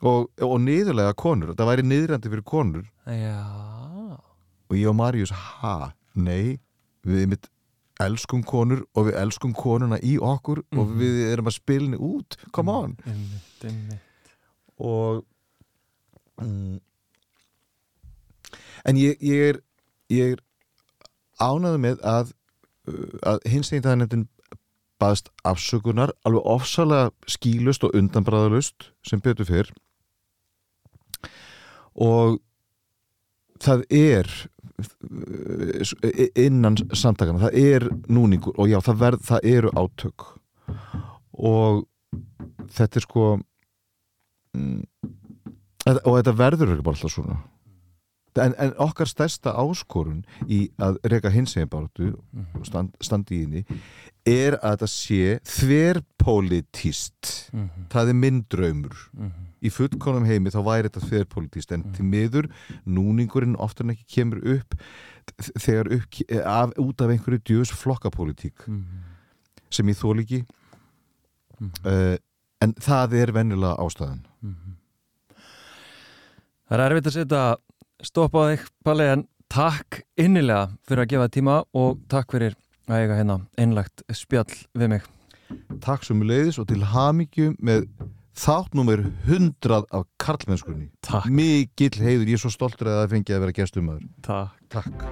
Og, 0.03 0.31
og 0.41 0.57
niðurlega 0.65 1.15
konur, 1.19 1.55
það 1.55 1.69
væri 1.71 1.83
niðrandi 1.91 2.31
fyrir 2.33 2.45
konur 2.49 2.85
Já. 3.07 3.41
og 4.71 4.77
ég 4.79 4.89
og 4.89 4.97
Marius, 4.97 5.31
ha, 5.31 5.93
nei 6.15 6.59
við 7.07 7.27
mitt 7.35 7.49
elskum 8.01 8.41
konur 8.49 8.85
og 8.97 9.11
við 9.11 9.19
elskum 9.21 9.53
konuna 9.57 9.99
í 10.01 10.15
okkur 10.19 10.63
og 10.73 10.87
Mhm. 10.87 10.99
við 11.01 11.19
erum 11.33 11.47
að 11.51 11.57
spilni 11.59 11.97
út 12.01 12.37
come 12.53 12.71
on 12.73 12.97
Einmitt, 13.05 13.65
einmitt. 13.65 14.01
og 14.79 15.25
mm, 16.41 16.81
en 18.89 18.97
ég, 18.97 19.19
ég 19.21 19.49
er 19.51 19.61
ég 20.11 20.33
er 20.37 20.41
ánaði 21.41 21.81
með 21.85 22.01
að, 22.05 22.33
uh, 22.89 23.19
að 23.35 23.45
hins 23.53 23.71
eginn 23.73 23.85
það 23.87 23.99
nefndin 24.03 24.25
baðst 25.01 25.31
afsökunar 25.49 26.11
alveg 26.29 26.45
ofsalega 26.45 27.11
skýlust 27.31 27.85
og 27.87 27.95
undanbræðalust 27.97 28.91
sem 29.07 29.21
betur 29.25 29.49
fyrr 29.49 29.71
og 32.01 32.39
það 33.61 33.83
er 33.93 34.31
innan 36.41 36.79
samtakana 36.97 37.43
það 37.45 37.57
er 37.61 37.85
núningur 38.09 38.57
og 38.57 38.71
já 38.71 38.79
það, 38.85 39.01
verð, 39.05 39.25
það 39.29 39.49
eru 39.53 39.73
átök. 39.77 40.27
Og 41.41 41.83
þetta 42.73 43.01
er 43.01 43.05
sko 43.05 43.25
mm, 44.57 44.83
og 45.91 46.15
þetta 46.19 46.35
verður 46.39 46.73
ekki 46.75 46.85
bara 46.87 46.97
alltaf 46.99 47.15
svona. 47.15 47.39
En, 48.41 48.53
en 48.63 48.71
okkar 48.81 49.09
stærsta 49.11 49.51
áskorun 49.59 50.21
í 50.47 50.69
að 50.81 51.01
reyka 51.11 51.33
hinsegin 51.35 51.67
baráttu 51.69 52.13
og 52.15 52.67
stand, 52.69 52.93
standi 53.03 53.41
í 53.41 53.43
henni 53.43 53.65
er 54.31 54.55
að 54.63 54.77
þetta 54.79 54.89
sé 54.93 55.41
þverpolitist 55.51 57.51
Mhm. 57.53 57.89
það 57.91 58.09
er 58.09 58.15
minn 58.23 58.45
draumur. 58.49 58.97
Mhm. 59.19 59.50
Í 59.63 59.71
fullkonum 59.71 60.25
heimi 60.29 60.51
þá 60.51 60.61
væri 60.65 60.89
þetta 60.89 61.05
þverpolitist 61.09 61.73
en 61.77 61.83
til 61.97 62.05
miður 62.05 62.49
núningurinn 62.87 63.57
oftar 63.61 63.85
en 63.89 63.95
ekki 63.95 64.07
kemur 64.17 64.41
upp 64.57 64.75
þegar 65.61 65.93
upp, 65.99 66.21
af, 66.45 66.73
út 66.81 67.01
af 67.05 67.11
einhverju 67.15 67.41
djöðs 67.45 67.73
flokkapolítík 67.77 68.67
Mhm. 68.67 68.85
sem 69.71 69.87
ég 69.87 69.97
þól 70.01 70.19
ekki 70.25 70.45
Mhm. 71.61 71.71
uh, 71.85 72.17
en 72.63 72.73
það 72.75 73.13
er 73.23 73.33
venjulega 73.33 73.77
ástæðan 73.79 74.25
Mhm. 74.43 74.77
Það 76.71 76.79
er 76.79 76.91
erfitt 76.91 77.07
að 77.11 77.17
setja 77.19 77.57
stopp 78.07 78.33
á 78.39 78.43
þig, 78.55 78.67
Palli, 78.87 79.05
en 79.11 79.25
takk 79.51 80.03
innilega 80.17 80.69
fyrir 80.87 81.03
að 81.05 81.09
gefa 81.15 81.29
tíma 81.29 81.65
og 81.75 81.99
takk 82.09 82.31
fyrir 82.31 82.55
að 82.89 83.01
eiga 83.03 83.17
hérna 83.19 83.37
einlagt 83.59 84.03
spjall 84.15 84.55
við 84.79 84.89
mig. 84.89 85.03
Takk 85.83 86.05
sem 86.07 86.21
leiðis 86.23 86.59
og 86.63 86.69
til 86.71 86.85
hamingju 86.87 87.57
með 87.61 87.89
þáttnúmer 88.37 89.03
100 89.27 89.85
af 89.91 90.07
karlmennskunni. 90.21 90.91
Mikill 91.31 92.01
heiður, 92.01 92.29
ég 92.31 92.39
er 92.39 92.43
svo 92.43 92.53
stoltur 92.53 92.91
að 92.91 93.03
það 93.03 93.15
fengi 93.15 93.37
að 93.37 93.45
vera 93.47 93.57
gestumöður 93.61 94.07
Takk, 94.25 94.57
Takk. 94.71 95.09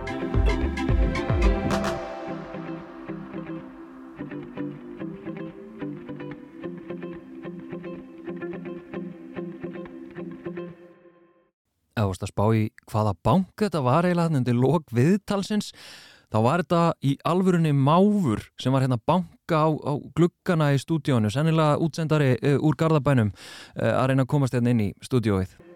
Það 11.98 12.12
vorst 12.12 12.22
að 12.24 12.30
spá 12.30 12.44
í 12.54 12.60
hvaða 12.88 13.14
bank 13.26 13.50
þetta 13.58 13.80
var 13.84 14.06
eiginlega 14.06 14.38
undir 14.38 14.56
lok 14.56 14.92
viðtalsins 14.94 15.72
þá 16.32 16.38
var 16.44 16.64
þetta 16.64 16.82
í 17.04 17.14
alvörunni 17.28 17.72
máfur 17.76 18.42
sem 18.60 18.74
var 18.74 18.84
hérna 18.84 19.00
banka 19.00 19.62
á, 19.64 19.68
á 19.72 19.92
gluggana 20.16 20.72
í 20.74 20.82
stúdíónu, 20.82 21.32
sennilega 21.32 21.78
útsendari 21.84 22.34
uh, 22.36 22.58
úr 22.60 22.76
Garðabænum 22.78 23.32
uh, 23.32 23.94
að 23.94 24.12
reyna 24.12 24.26
að 24.26 24.32
komast 24.34 24.56
hérna 24.56 24.74
inn 24.74 24.86
í 24.88 24.92
stúdíóið 25.04 25.67